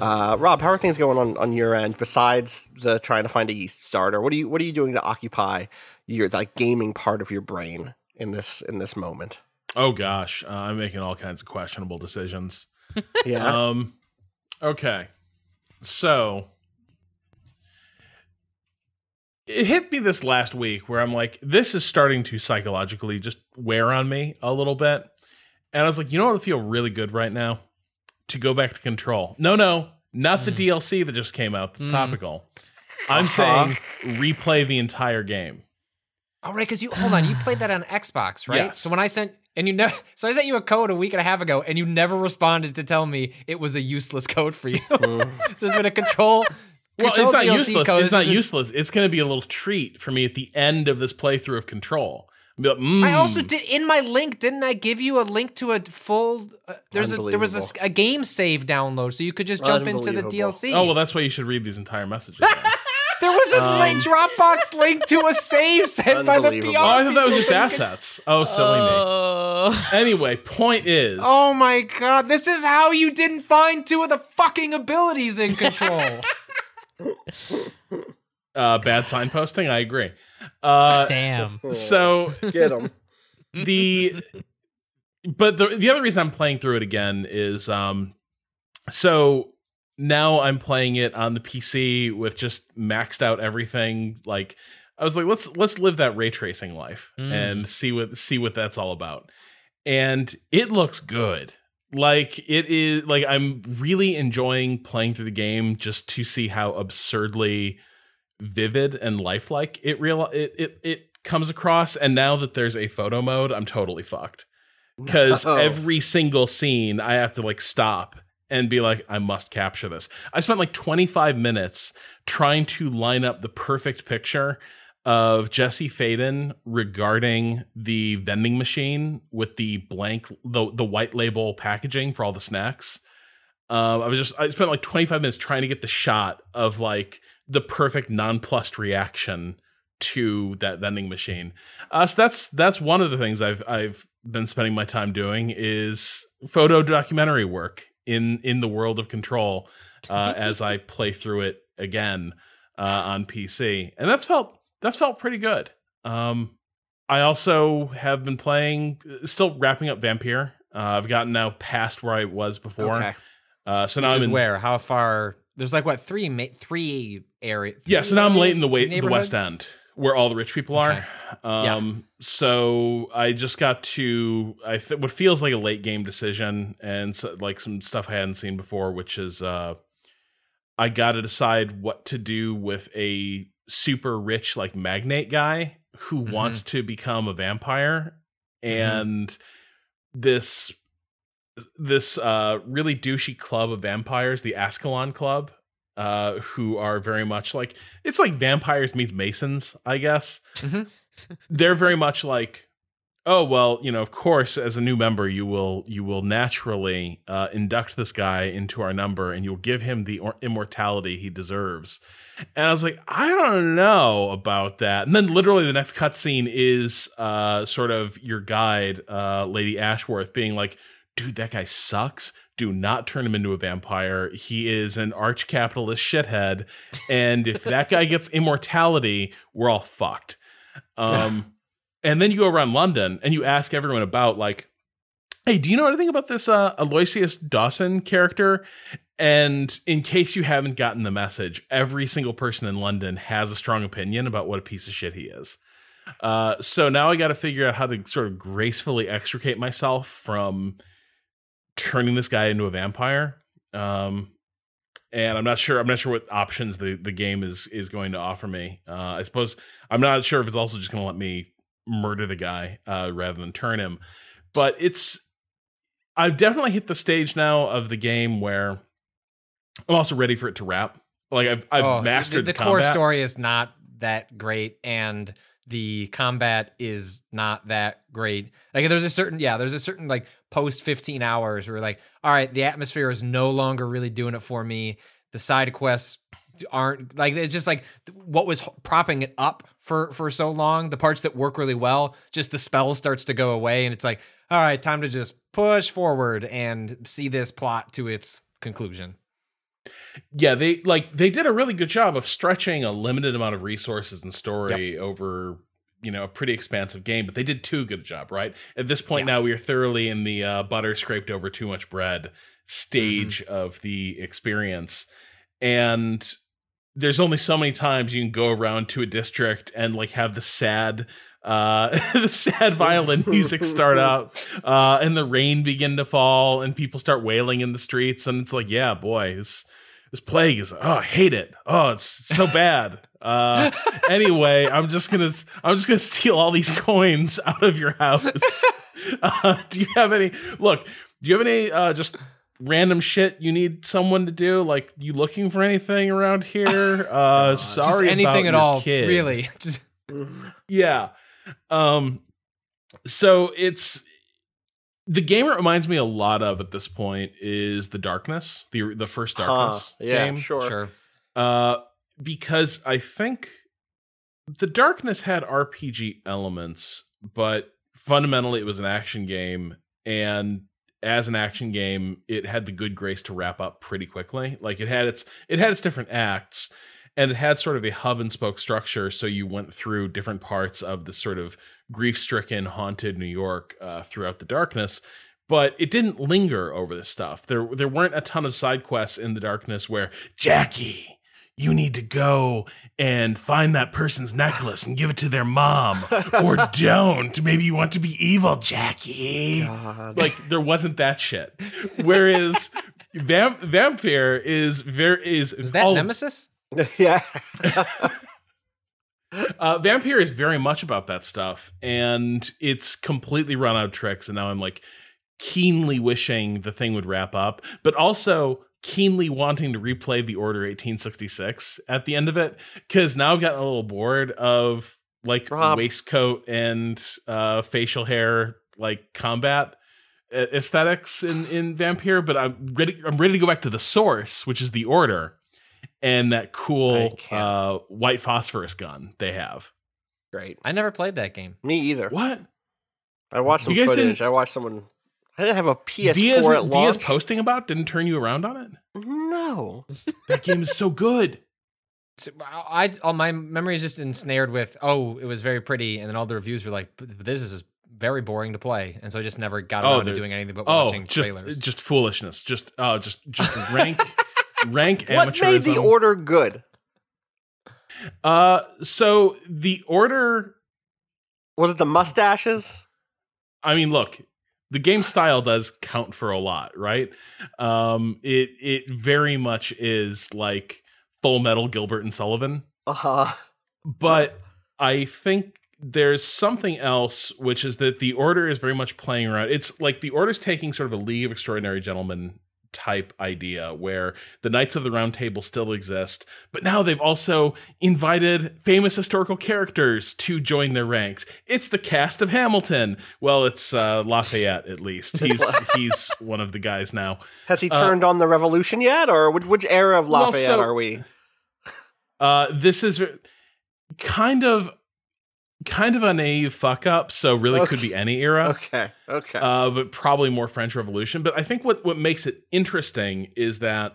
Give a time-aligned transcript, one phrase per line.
[0.00, 1.96] Uh, Rob, how are things going on on your end?
[1.96, 4.92] Besides the trying to find a yeast starter, what are you what are you doing
[4.92, 5.66] to occupy
[6.06, 9.40] your like gaming part of your brain in this in this moment?
[9.74, 12.66] Oh gosh, uh, I'm making all kinds of questionable decisions.
[13.26, 13.92] Yeah, Um,
[14.62, 15.08] okay,
[15.82, 16.46] so
[19.46, 23.36] it hit me this last week where I'm like, this is starting to psychologically just
[23.54, 25.04] wear on me a little bit,
[25.74, 27.60] and I was like, you know what would feel really good right now?
[28.28, 29.36] To go back to control.
[29.38, 30.56] No, no, not the hmm.
[30.56, 31.74] DLC that just came out.
[31.74, 31.92] That's hmm.
[31.92, 32.44] topical.
[33.08, 33.28] I'm uh-huh.
[33.28, 33.76] saying
[34.18, 35.62] replay the entire game.
[36.42, 38.56] Oh right, because you hold on, you played that on Xbox, right?
[38.66, 38.78] Yes.
[38.78, 41.12] So when I sent and you never, so I sent you a code a week
[41.12, 44.26] and a half ago, and you never responded to tell me it was a useless
[44.26, 44.80] code for you.
[44.88, 45.20] Hmm.
[45.56, 46.44] so there's been a control.
[46.98, 47.86] Well, control it's not DLC useless.
[47.86, 48.00] code.
[48.00, 48.70] It's This not is a- useless.
[48.70, 51.58] It's going to be a little treat for me at the end of this playthrough
[51.58, 52.30] of Control.
[52.58, 54.38] I'll like, mm, I also did in my link.
[54.38, 56.48] Didn't I give you a link to a full?
[56.66, 60.10] Uh, there's a there was a game save download, so you could just jump into
[60.12, 60.72] the DLC.
[60.74, 62.40] Oh well, that's why you should read these entire messages.
[63.20, 66.72] there was a Um, link, Dropbox link to a save sent by the Unbelievable.
[66.72, 66.78] PR.
[66.78, 68.20] oh, I thought that was just so you could- assets.
[68.26, 68.86] Oh, silly me.
[68.90, 69.88] Oh.
[69.92, 74.18] Anyway, point is, Oh my god, this is how you didn't find two of the
[74.18, 76.00] fucking abilities in control.
[78.56, 79.68] uh, bad signposting.
[79.68, 80.10] I agree.
[80.62, 81.60] Uh, Damn.
[81.70, 82.90] so Get them.
[83.54, 84.22] the
[85.36, 88.14] but the the other reason I'm playing through it again is um
[88.90, 89.50] so
[89.98, 94.56] now I'm playing it on the PC with just maxed out everything like
[94.98, 97.32] I was like let's let's live that ray tracing life Mm.
[97.32, 99.30] and see what see what that's all about.
[99.84, 101.54] And it looks good.
[101.92, 106.72] Like it is like I'm really enjoying playing through the game just to see how
[106.74, 107.78] absurdly
[108.40, 112.88] vivid and lifelike it real it it it comes across and now that there's a
[112.88, 114.46] photo mode i'm totally fucked.
[115.02, 118.16] Because every single scene i have to like stop
[118.48, 120.08] and be like i must capture this.
[120.32, 121.92] I spent like 25 minutes
[122.26, 124.58] trying to line up the perfect picture
[125.04, 132.12] of jesse faden regarding the vending machine with the blank the, the white label packaging
[132.12, 133.00] for all the snacks.
[133.68, 136.78] Um, I was just I spent like 25 minutes trying to get the shot of
[136.78, 139.58] like the perfect nonplussed reaction
[139.98, 141.52] to that vending machine.
[141.90, 145.52] Uh, so that's that's one of the things I've I've been spending my time doing
[145.54, 149.68] is photo documentary work in in the world of Control
[150.10, 152.32] uh, as I play through it again
[152.78, 155.70] uh, on PC, and that's felt that's felt pretty good.
[156.04, 156.56] Um,
[157.08, 160.54] I also have been playing, still wrapping up Vampire.
[160.74, 162.96] Uh, I've gotten now past where I was before.
[162.96, 163.14] Okay.
[163.64, 164.58] Uh, so now Which I'm in, where?
[164.58, 165.36] How far?
[165.56, 167.74] There's like what three ma- three area.
[167.86, 169.34] Yeah, so now I'm late in the three wait the West?
[169.34, 170.92] End where all the rich people are.
[170.92, 171.06] Okay.
[171.42, 176.74] Um so I just got to I th- what feels like a late game decision
[176.82, 179.74] and so, like some stuff I hadn't seen before which is uh
[180.78, 186.24] I got to decide what to do with a super rich like magnate guy who
[186.26, 186.30] Mhm.
[186.32, 188.18] wants to become a vampire
[188.62, 189.36] and
[190.12, 190.72] this
[191.78, 195.50] this uh really douchey club of vampires, the Ascalon Club,
[195.96, 200.40] uh, who are very much like it's like vampires meets Masons, I guess.
[200.56, 200.90] Mhm.
[201.50, 202.68] They're very much like,
[203.24, 207.22] oh well, you know, of course, as a new member, you will you will naturally
[207.26, 211.30] uh, induct this guy into our number, and you'll give him the or- immortality he
[211.30, 212.00] deserves.
[212.54, 215.06] And I was like, I don't know about that.
[215.06, 220.34] And then literally the next cutscene is uh, sort of your guide, uh, Lady Ashworth,
[220.34, 220.76] being like,
[221.16, 222.32] dude, that guy sucks.
[222.56, 224.30] Do not turn him into a vampire.
[224.32, 226.66] He is an arch capitalist shithead.
[227.10, 230.36] And if that guy gets immortality, we're all fucked.
[230.96, 231.54] Um,
[232.02, 234.70] and then you go around London and you ask everyone about, like,
[235.44, 238.64] hey, do you know anything about this uh, Aloysius Dawson character?
[239.18, 243.56] And in case you haven't gotten the message, every single person in London has a
[243.56, 245.56] strong opinion about what a piece of shit he is.
[246.20, 250.06] Uh, so now I got to figure out how to sort of gracefully extricate myself
[250.06, 250.76] from
[251.76, 253.36] turning this guy into a vampire.
[253.72, 254.32] Um,
[255.12, 255.78] and I'm not sure.
[255.78, 258.80] I'm not sure what options the, the game is is going to offer me.
[258.88, 259.56] Uh, I suppose
[259.90, 261.52] I'm not sure if it's also just going to let me
[261.86, 263.98] murder the guy uh, rather than turn him.
[264.52, 265.20] But it's
[266.16, 268.80] I've definitely hit the stage now of the game where
[269.88, 270.98] I'm also ready for it to wrap.
[271.30, 275.32] Like I've I've Oh, mastered the, the, the core story is not that great, and
[275.66, 278.52] the combat is not that great.
[278.74, 280.26] Like there's a certain yeah, there's a certain like
[280.56, 284.40] post 15 hours we're like, all right, the atmosphere is no longer really doing it
[284.40, 284.96] for me.
[285.32, 286.16] The side quests
[286.72, 287.84] aren't like it's just like
[288.14, 290.88] what was propping it up for for so long.
[290.88, 294.02] The parts that work really well, just the spell starts to go away, and it's
[294.02, 294.18] like,
[294.50, 299.16] all right, time to just push forward and see this plot to its conclusion.
[300.32, 303.62] yeah they like they did a really good job of stretching a limited amount of
[303.62, 305.58] resources and story over
[306.06, 308.54] you know a pretty expansive game but they did too good a job right?
[308.76, 311.90] At this point now we are thoroughly in the uh, butter scraped over too much
[311.90, 312.30] bread
[312.66, 315.06] stage of the experience.
[315.60, 316.26] And
[316.94, 320.34] there's only so many times you can go around to a district and like have
[320.34, 321.06] the sad
[321.42, 324.34] uh the sad violin music start up
[324.64, 328.26] uh and the rain begin to fall and people start wailing in the streets.
[328.26, 329.34] And it's like yeah boy
[330.16, 331.52] this plague is oh i hate it.
[331.66, 333.00] Oh it's so bad.
[333.20, 333.70] Uh
[334.08, 335.28] anyway i'm just gonna
[335.62, 338.26] i'm just gonna steal all these coins out of your house.
[339.22, 340.84] Uh, do you have any look
[341.22, 342.16] do you have any uh just
[342.58, 344.62] random shit you need someone to do?
[344.62, 347.06] Like you looking for anything around here?
[347.12, 349.06] Uh sorry anything at all, kid.
[349.06, 349.48] really.
[350.66, 351.10] Yeah.
[351.70, 352.20] Um
[353.06, 354.02] so it's
[355.06, 358.94] the game it reminds me a lot of at this point is the darkness the
[358.94, 360.60] the first Huh, darkness yeah, game sure.
[360.62, 360.88] sure.
[361.36, 361.76] uh
[362.22, 363.48] because i think
[364.46, 370.62] the darkness had rpg elements but fundamentally it was an action game and
[371.02, 374.80] as an action game it had the good grace to wrap up pretty quickly like
[374.80, 376.70] it had its it had its different acts
[377.16, 380.40] and it had sort of a hub and spoke structure so you went through different
[380.40, 381.56] parts of the sort of
[381.92, 385.00] grief-stricken haunted new york uh, throughout the darkness
[385.48, 389.16] but it didn't linger over this stuff there there weren't a ton of side quests
[389.18, 391.18] in the darkness where jackie
[391.58, 392.66] you need to go
[392.98, 395.98] and find that person's necklace and give it to their mom
[396.44, 400.18] or don't maybe you want to be evil jackie God.
[400.18, 401.58] like there wasn't that shit
[402.04, 402.70] whereas
[403.14, 406.50] Vamp- vampire is very is Is that all- Nemesis?
[406.98, 407.20] yeah.
[409.58, 414.28] uh, Vampire is very much about that stuff, and it's completely run out of tricks.
[414.28, 414.82] And now I'm like
[415.38, 420.60] keenly wishing the thing would wrap up, but also keenly wanting to replay the Order
[420.60, 425.50] 1866 at the end of it because now I've gotten a little bored of like
[425.50, 425.76] Rob.
[425.78, 429.76] waistcoat and uh, facial hair like combat
[430.32, 432.22] aesthetics in in Vampire.
[432.22, 433.00] But I'm ready.
[433.04, 435.34] I'm ready to go back to the source, which is the Order.
[436.02, 439.72] And that cool uh, white phosphorus gun they have.
[440.32, 440.58] Great.
[440.64, 441.56] I never played that game.
[441.62, 442.08] Me either.
[442.10, 442.40] What?
[443.32, 444.18] I watched some You guys footage.
[444.18, 444.84] didn't- I watched someone.
[445.38, 448.56] I didn't have a PS4 Diaz, at Diaz posting about didn't turn you around on
[448.56, 448.70] it.
[449.06, 449.84] No.
[450.28, 451.40] That game is so good.
[452.18, 456.08] So, I, all my memory is just ensnared with, oh, it was very pretty, and
[456.08, 457.62] then all the reviews were like, this is
[457.94, 460.54] very boring to play, and so I just never got Oh, around to doing anything
[460.54, 461.58] but Oh, watching just trailers.
[461.58, 462.42] just foolishness.
[462.42, 464.00] Just oh, just just rank
[464.72, 466.62] rank What made the order good?
[468.22, 470.54] Uh, so the order.
[471.56, 472.82] Was it the mustaches?
[473.62, 474.20] I mean, look,
[474.70, 477.10] the game style does count for a lot, right?
[477.58, 480.82] Um, it it very much is like
[481.22, 482.64] Full Metal Gilbert and Sullivan.
[482.86, 483.32] Uh huh.
[483.84, 484.40] but
[484.78, 489.50] I think there's something else, which is that the order is very much playing around.
[489.50, 492.38] It's like the order's taking sort of a League of Extraordinary Gentlemen
[492.76, 494.12] type idea where
[494.42, 499.36] the Knights of the Round Table still exist, but now they've also invited famous historical
[499.36, 501.24] characters to join their ranks.
[501.46, 502.98] It's the cast of Hamilton.
[503.20, 505.18] Well, it's uh, Lafayette at least.
[505.26, 505.42] He's
[505.74, 507.18] he's one of the guys now.
[507.48, 510.46] Has he turned on the revolution yet, or which, which era of Uh, Well, Lafayette
[510.46, 511.02] so- are we?
[512.20, 513.02] Uh, this is
[513.98, 514.70] kind of
[515.64, 518.48] kind of a naive fuck up, so really could be any era.
[518.50, 518.92] Okay.
[519.08, 519.38] Okay.
[519.38, 521.22] Uh, but probably more French Revolution.
[521.22, 523.94] But I think what what makes it interesting is that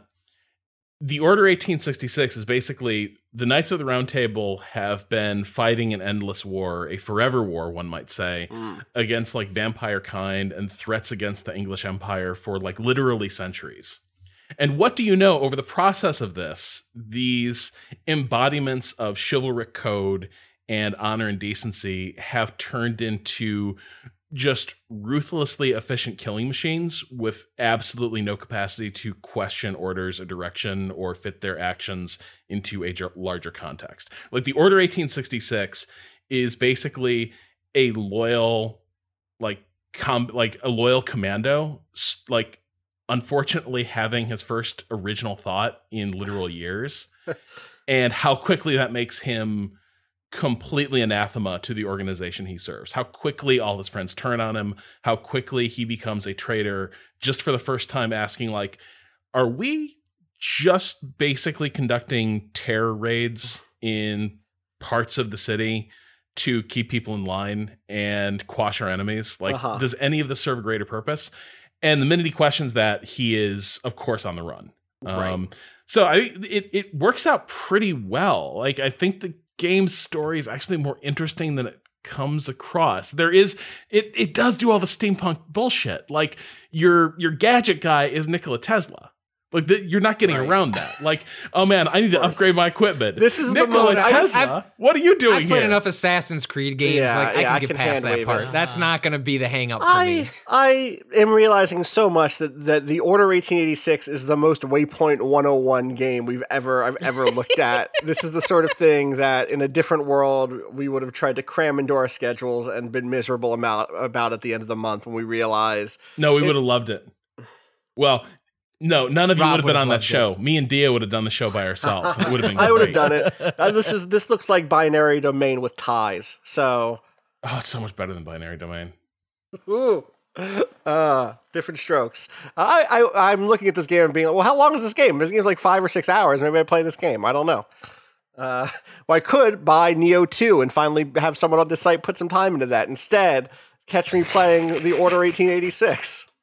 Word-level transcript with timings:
the 1.04 1.20
Order 1.20 1.44
1866 1.44 2.38
is 2.38 2.46
basically 2.46 3.16
the 3.34 3.46
Knights 3.48 3.72
of 3.72 3.80
the 3.80 3.86
Round 3.86 4.08
Table 4.08 4.60
have 4.74 5.10
been 5.10 5.44
fighting 5.46 5.94
an 5.96 6.02
endless 6.02 6.46
war, 6.46 6.88
a 6.90 6.98
forever 6.98 7.42
war, 7.42 7.72
one 7.72 7.88
might 7.88 8.12
say, 8.12 8.48
Mm. 8.52 8.84
against 8.94 9.34
like 9.34 9.50
vampire 9.50 10.00
kind 10.00 10.52
and 10.52 10.72
threats 10.72 11.12
against 11.12 11.46
the 11.46 11.56
English 11.56 11.86
Empire 11.86 12.36
for 12.36 12.60
like 12.60 12.80
literally 12.80 13.30
centuries. 13.30 14.00
And 14.60 14.78
what 14.78 14.96
do 14.96 15.04
you 15.04 15.16
know 15.16 15.40
over 15.40 15.56
the 15.56 15.64
process 15.64 16.22
of 16.22 16.34
this? 16.36 16.84
These 16.94 17.72
embodiments 18.06 18.92
of 18.94 19.18
chivalric 19.18 19.74
code 19.74 20.30
and 20.72 20.96
honor 20.96 21.28
and 21.28 21.38
decency 21.38 22.16
have 22.18 22.56
turned 22.56 23.02
into 23.02 23.76
just 24.32 24.76
ruthlessly 24.90 25.72
efficient 25.72 26.18
killing 26.18 26.48
machines 26.48 27.04
with 27.12 27.48
absolutely 27.60 28.22
no 28.22 28.38
capacity 28.38 28.90
to 28.90 29.14
question 29.16 29.76
orders 29.76 30.18
or 30.18 30.24
direction 30.24 30.90
or 30.90 31.14
fit 31.14 31.42
their 31.42 31.60
actions 31.60 32.18
into 32.48 32.86
a 32.86 32.96
larger 33.18 33.52
context. 33.52 34.10
Like 34.32 34.46
the 34.46 34.54
Order 34.54 34.78
1866 34.78 35.88
is 36.30 36.56
basically 36.56 37.34
a 37.76 37.92
loyal 37.92 38.82
like 39.42 39.62
com 39.92 40.30
like 40.34 40.58
a 40.64 40.70
loyal 40.70 41.02
commando 41.02 41.82
like 42.30 42.62
unfortunately 43.10 43.84
having 43.84 44.28
his 44.28 44.42
first 44.42 44.86
original 44.90 45.36
thought 45.36 45.82
in 45.92 46.12
literal 46.12 46.50
years 46.50 47.10
and 47.90 48.14
how 48.14 48.36
quickly 48.38 48.78
that 48.78 48.94
makes 48.94 49.20
him 49.20 49.78
completely 50.32 51.02
anathema 51.02 51.60
to 51.60 51.74
the 51.74 51.86
organization 51.86 52.46
he 52.46 52.58
serves. 52.58 52.94
How 52.94 53.04
quickly 53.04 53.60
all 53.60 53.78
his 53.78 53.90
friends 53.90 54.14
turn 54.14 54.40
on 54.40 54.56
him 54.56 54.76
how 55.04 55.16
quickly 55.18 55.68
he 55.68 55.84
becomes 55.86 56.26
a 56.26 56.34
traitor 56.34 56.92
just 57.20 57.42
for 57.42 57.52
the 57.52 57.60
first 57.60 57.90
time 57.90 58.14
asking 58.14 58.52
like 58.52 58.78
are 59.34 59.48
we 59.48 59.94
just 60.40 61.18
basically 61.18 61.70
conducting 61.70 62.50
terror 62.54 62.94
raids 62.94 63.62
in 63.82 64.40
parts 64.80 65.18
of 65.18 65.30
the 65.32 65.38
city 65.38 65.90
to 66.38 66.64
keep 66.64 66.90
people 66.90 67.14
in 67.14 67.26
line 67.26 67.78
and 67.90 68.48
quash 68.48 68.82
our 68.82 68.90
enemies? 68.90 69.38
Like 69.42 69.56
Uh-huh. 69.56 69.78
does 69.78 69.96
any 70.00 70.20
of 70.22 70.28
this 70.30 70.40
serve 70.40 70.60
a 70.60 70.62
greater 70.62 70.86
purpose? 70.86 71.30
And 71.84 72.02
the 72.02 72.06
minute 72.06 72.26
he 72.26 72.32
questions 72.32 72.74
that 72.74 73.04
he 73.04 73.36
is 73.36 73.80
of 73.84 73.96
course 73.96 74.26
on 74.26 74.36
the 74.36 74.44
run. 74.44 74.72
Right. 75.04 75.32
um 75.32 75.50
so 75.86 76.06
i 76.06 76.16
it, 76.42 76.70
it 76.72 76.96
works 76.96 77.26
out 77.28 77.48
pretty 77.50 77.92
well. 77.92 78.58
Like 78.58 78.80
i 78.80 78.90
think 78.90 79.20
the 79.20 79.34
game's 79.62 79.96
story 79.96 80.40
is 80.40 80.48
actually 80.48 80.78
more 80.78 80.98
interesting 81.04 81.54
than 81.54 81.68
it 81.68 81.80
comes 82.04 82.50
across. 82.50 83.12
There 83.12 83.32
is 83.32 83.60
it 83.92 84.12
it 84.16 84.34
does 84.34 84.56
do 84.56 84.72
all 84.72 84.80
the 84.80 84.88
steampunk 84.88 85.40
bullshit. 85.48 86.10
Like 86.10 86.38
your 86.72 87.14
your 87.20 87.30
gadget 87.30 87.80
guy 87.80 88.06
is 88.06 88.28
nikola 88.28 88.58
tesla 88.58 89.11
Like 89.54 89.68
the, 89.68 89.84
you're 89.86 90.00
not 90.00 90.18
getting 90.18 90.38
Right. 90.38 90.48
around 90.48 90.76
that. 90.76 91.02
Like, 91.02 91.26
oh 91.52 91.66
man, 91.66 91.88
I 91.90 92.00
need 92.00 92.12
to 92.12 92.22
upgrade 92.22 92.56
my 92.56 92.68
equipment. 92.68 93.20
This 93.20 93.38
is 93.38 93.48
the 93.50 93.54
Nikola 93.56 93.94
moment 93.96 93.98
Tesla. 94.00 94.40
I've- 94.58 94.68
what 94.78 94.96
are 94.96 95.00
you 95.00 95.18
doing 95.18 95.44
I've 95.44 95.48
played 95.48 95.58
here? 95.60 95.68
enough 95.68 95.86
Assassin's 95.86 96.46
Creed 96.46 96.78
games. 96.78 96.96
Yeah, 96.96 97.18
like 97.18 97.36
I 97.36 97.42
yeah, 97.42 97.48
can 97.48 97.56
I 97.56 97.60
get 97.60 97.68
can 97.68 97.76
past 97.78 98.02
that 98.04 98.14
wave 98.14 98.26
part. 98.26 98.42
it. 98.44 98.52
That's 98.54 98.74
uh-huh. 98.74 98.80
not 98.80 99.04
going 99.04 99.14
to 99.14 99.20
be 99.20 99.38
the 99.38 99.48
hang 99.50 99.72
up 99.74 99.82
for 99.82 99.88
I 99.90 100.06
me. 100.06 100.30
I 100.48 101.00
am 101.16 101.30
realizing 101.32 101.84
so 101.84 102.10
much 102.10 102.38
that, 102.38 102.64
that 102.66 102.88
the 102.88 103.02
Order 103.02 103.28
1886 103.28 104.08
is 104.08 104.26
the 104.26 104.38
most 104.38 104.62
Waypoint 104.62 105.22
101 105.22 105.90
game 105.96 106.26
we've 106.26 106.44
ever 106.50 106.84
I've 106.84 106.98
ever 107.02 107.26
looked 107.30 107.60
at. 107.60 107.92
this 108.04 108.24
is 108.24 108.32
the 108.32 108.42
sort 108.42 108.64
of 108.64 108.72
thing 108.72 109.18
that 109.18 109.50
in 109.50 109.62
a 109.62 109.68
different 109.68 110.06
world 110.06 110.54
we 110.74 110.88
would 110.88 111.02
have 111.02 111.12
tried 111.12 111.36
to 111.36 111.44
cram 111.44 111.78
into 111.78 111.94
our 111.94 112.08
schedules 112.08 112.68
and 112.68 112.92
been 112.92 113.10
miserable 113.10 113.54
about 113.54 113.90
about 114.02 114.32
at 114.32 114.42
the 114.42 114.54
end 114.54 114.62
of 114.62 114.68
the 114.70 114.76
month 114.78 115.06
when 115.06 115.14
we 115.16 115.24
realize 115.24 115.98
no, 116.18 116.34
we 116.36 116.42
would 116.42 116.56
have 116.56 116.64
loved 116.64 116.90
it. 116.90 117.06
Well, 117.98 118.26
no, 118.82 119.08
none 119.08 119.32
of 119.32 119.38
you 119.38 119.44
would 119.46 119.58
have 119.58 119.66
been 119.66 119.76
on 119.76 119.88
that 119.88 119.94
loved 119.96 120.04
it. 120.04 120.08
show. 120.08 120.36
Me 120.38 120.58
and 120.58 120.68
Dia 120.68 120.92
would 120.92 121.02
have 121.02 121.12
done 121.12 121.24
the 121.24 121.30
show 121.30 121.50
by 121.50 121.68
ourselves. 121.68 122.18
It 122.18 122.30
would 122.30 122.42
have 122.44 122.52
been. 122.52 122.60
I 122.60 122.72
would 122.72 122.82
have 122.82 122.94
done 122.94 123.12
it. 123.12 123.34
Uh, 123.60 123.72
this 123.72 123.94
is 123.94 124.08
this 124.10 124.30
looks 124.30 124.50
like 124.50 124.68
binary 124.68 125.22
domain 125.22 125.62
with 125.62 125.76
ties. 125.78 126.40
So 126.44 127.00
Oh, 127.44 127.58
it's 127.58 127.70
so 127.70 127.80
much 127.80 127.96
better 127.96 128.14
than 128.14 128.24
binary 128.24 128.58
domain. 128.58 128.94
Ooh. 129.70 130.06
Uh, 130.86 131.34
different 131.54 131.78
strokes. 131.80 132.28
I, 132.56 132.86
I 133.14 133.32
I'm 133.32 133.48
looking 133.48 133.68
at 133.68 133.76
this 133.76 133.88
game 133.88 134.06
and 134.06 134.14
being 134.14 134.28
like, 134.28 134.36
well, 134.36 134.44
how 134.46 134.58
long 134.58 134.74
is 134.76 134.82
this 134.82 134.94
game? 134.94 135.18
This 135.18 135.30
game's 135.32 135.46
like 135.46 135.60
five 135.60 135.84
or 135.84 135.90
six 135.90 136.08
hours. 136.10 136.42
Maybe 136.42 136.58
I 136.60 136.64
play 136.64 136.84
this 136.84 136.96
game. 136.96 137.26
I 137.26 137.32
don't 137.34 137.46
know. 137.46 137.66
Uh, 138.38 138.68
well, 139.08 139.18
I 139.18 139.20
could 139.20 139.66
buy 139.66 139.94
Nioh 139.94 140.30
2 140.30 140.62
and 140.62 140.72
finally 140.72 141.12
have 141.18 141.38
someone 141.38 141.60
on 141.60 141.68
this 141.68 141.82
site 141.82 142.02
put 142.04 142.18
some 142.18 142.30
time 142.30 142.54
into 142.54 142.66
that. 142.68 142.88
Instead, 142.88 143.50
catch 143.88 144.14
me 144.14 144.24
playing 144.24 144.68
the 144.84 144.94
Order 144.94 145.18
1886. 145.20 146.28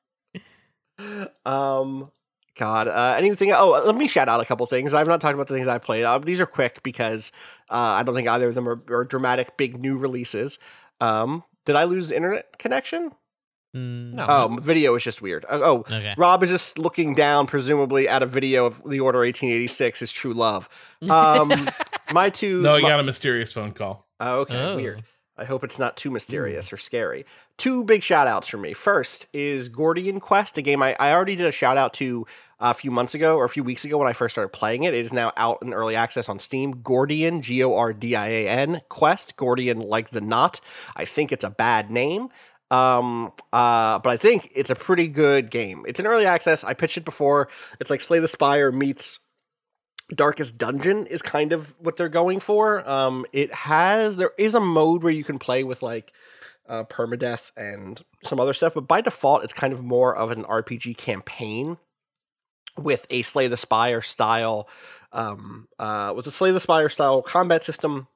Um, 1.47 2.11
God, 2.59 2.89
uh, 2.89 3.15
anything? 3.17 3.53
Oh, 3.53 3.83
let 3.87 3.95
me 3.97 4.09
shout 4.09 4.29
out 4.29 4.41
a 4.41 4.45
couple 4.45 4.67
things. 4.67 4.93
I've 4.93 5.07
not 5.07 5.21
talked 5.21 5.35
about 5.35 5.47
the 5.49 5.55
things 5.55 5.69
I 5.69 5.79
played. 5.79 6.05
Uh, 6.05 6.19
these 6.19 6.41
are 6.41 6.47
quick 6.47 6.83
because 6.83 7.33
uh, 7.71 7.75
I 7.75 8.03
don't 8.03 8.15
think 8.15 8.29
either 8.29 8.49
of 8.49 8.55
them 8.55 8.69
are, 8.69 8.83
are 8.91 9.05
dramatic, 9.05 9.57
big 9.57 9.81
new 9.81 9.97
releases. 9.97 10.59
Um, 11.01 11.45
did 11.65 11.77
I 11.77 11.85
lose 11.85 12.11
internet 12.13 12.59
connection? 12.59 13.13
Mm, 13.77 14.15
No. 14.15 14.27
Oh, 14.29 14.57
video 14.61 14.95
is 14.97 15.05
just 15.05 15.21
weird. 15.23 15.45
Oh, 15.49 15.63
oh, 15.63 15.79
Okay. 15.81 16.15
Rob 16.17 16.43
is 16.43 16.51
just 16.51 16.79
looking 16.79 17.15
down, 17.15 17.47
presumably 17.47 18.09
at 18.09 18.23
a 18.23 18.27
video 18.27 18.67
of 18.67 18.83
the 18.89 19.01
Order 19.01 19.19
1886 19.21 20.03
is 20.03 20.11
True 20.11 20.33
Love. 20.35 20.69
Um, 21.09 21.69
my 22.13 22.31
two. 22.31 22.61
No, 22.63 22.75
I 22.77 22.81
my- 22.81 22.89
got 22.89 23.01
a 23.01 23.05
mysterious 23.05 23.53
phone 23.53 23.73
call. 23.73 24.07
Oh, 24.21 24.41
okay, 24.41 24.57
Oh. 24.61 24.77
weird. 24.77 25.05
I 25.39 25.45
hope 25.45 25.63
it's 25.63 25.79
not 25.79 25.97
too 25.97 26.11
mysterious 26.11 26.73
or 26.73 26.77
scary. 26.77 27.25
Two 27.57 27.85
big 27.85 28.03
shout 28.03 28.27
outs 28.27 28.49
for 28.49 28.59
me. 28.59 28.73
First 28.73 29.29
is 29.33 29.69
Gordian 29.69 30.21
Quest, 30.21 30.59
a 30.59 30.63
game 30.63 30.83
I, 30.83 30.97
I 30.99 31.13
already 31.13 31.37
did 31.37 31.47
a 31.47 31.53
shout 31.53 31.77
out 31.77 31.95
to 31.95 32.27
a 32.61 32.75
few 32.75 32.91
months 32.91 33.15
ago 33.15 33.37
or 33.37 33.45
a 33.45 33.49
few 33.49 33.63
weeks 33.63 33.85
ago 33.85 33.99
when 33.99 34.09
I 34.09 34.13
first 34.13 34.35
started 34.35 34.53
playing 34.53 34.83
it. 34.83 34.95
It 34.95 35.05
is 35.05 35.13
now 35.13 35.33
out 35.37 35.63
in 35.63 35.73
early 35.73 35.95
access 35.95 36.29
on 36.29 36.39
Steam. 36.39 36.83
Gordian, 36.83 37.41
G 37.41 37.63
O 37.63 37.75
R 37.75 37.93
D 37.93 38.17
I 38.17 38.29
A 38.29 38.49
N, 38.49 38.81
Quest, 38.89 39.37
Gordian 39.37 39.79
like 39.79 40.11
the 40.11 40.21
knot. 40.21 40.61
I 40.97 41.05
think 41.05 41.33
it's 41.33 41.45
a 41.45 41.51
bad 41.51 41.91
name. 41.91 42.29
Um, 42.71 43.33
uh, 43.53 43.99
but 44.01 44.11
I 44.11 44.17
think 44.17 44.51
it's 44.55 44.71
a 44.71 44.75
pretty 44.75 45.09
good 45.09 45.51
game. 45.51 45.85
It's 45.87 46.01
in 46.01 46.07
early 46.07 46.27
access. 46.27 46.65
I 46.65 46.75
pitched 46.75 46.99
it 46.99 47.05
before. 47.05 47.49
It's 47.81 47.91
like 47.91 48.01
Slay 48.01 48.19
the 48.19 48.29
Spire 48.29 48.71
meets 48.71 49.21
Darkest 50.15 50.57
Dungeon 50.57 51.07
is 51.07 51.21
kind 51.21 51.53
of 51.53 51.75
what 51.79 51.97
they're 51.97 52.09
going 52.09 52.41
for. 52.41 52.89
Um, 52.89 53.27
it 53.33 53.53
has 53.53 54.17
there 54.17 54.33
is 54.39 54.55
a 54.55 54.61
mode 54.61 55.03
where 55.03 55.13
you 55.13 55.25
can 55.25 55.39
play 55.39 55.65
with 55.65 55.83
like 55.83 56.13
uh, 56.69 56.85
permadeath 56.85 57.51
and 57.57 58.03
some 58.25 58.41
other 58.41 58.55
stuff, 58.55 58.75
but 58.75 58.89
by 58.89 59.01
default, 59.01 59.45
it's 59.45 59.55
kind 59.55 59.73
of 59.73 59.83
more 59.83 60.17
of 60.17 60.31
an 60.31 60.45
RPG 60.45 60.97
campaign 60.97 61.79
with 62.77 63.07
a 63.11 63.23
Slay 63.23 63.49
the 63.49 63.57
Spire 63.57 64.03
style, 64.03 64.69
um, 65.13 65.69
uh, 65.79 66.13
with 66.17 66.27
a 66.27 66.31
Slay 66.31 66.53
the 66.53 66.61
Spire 66.61 66.89
style 66.89 67.23
combat 67.23 67.65
system 67.65 68.07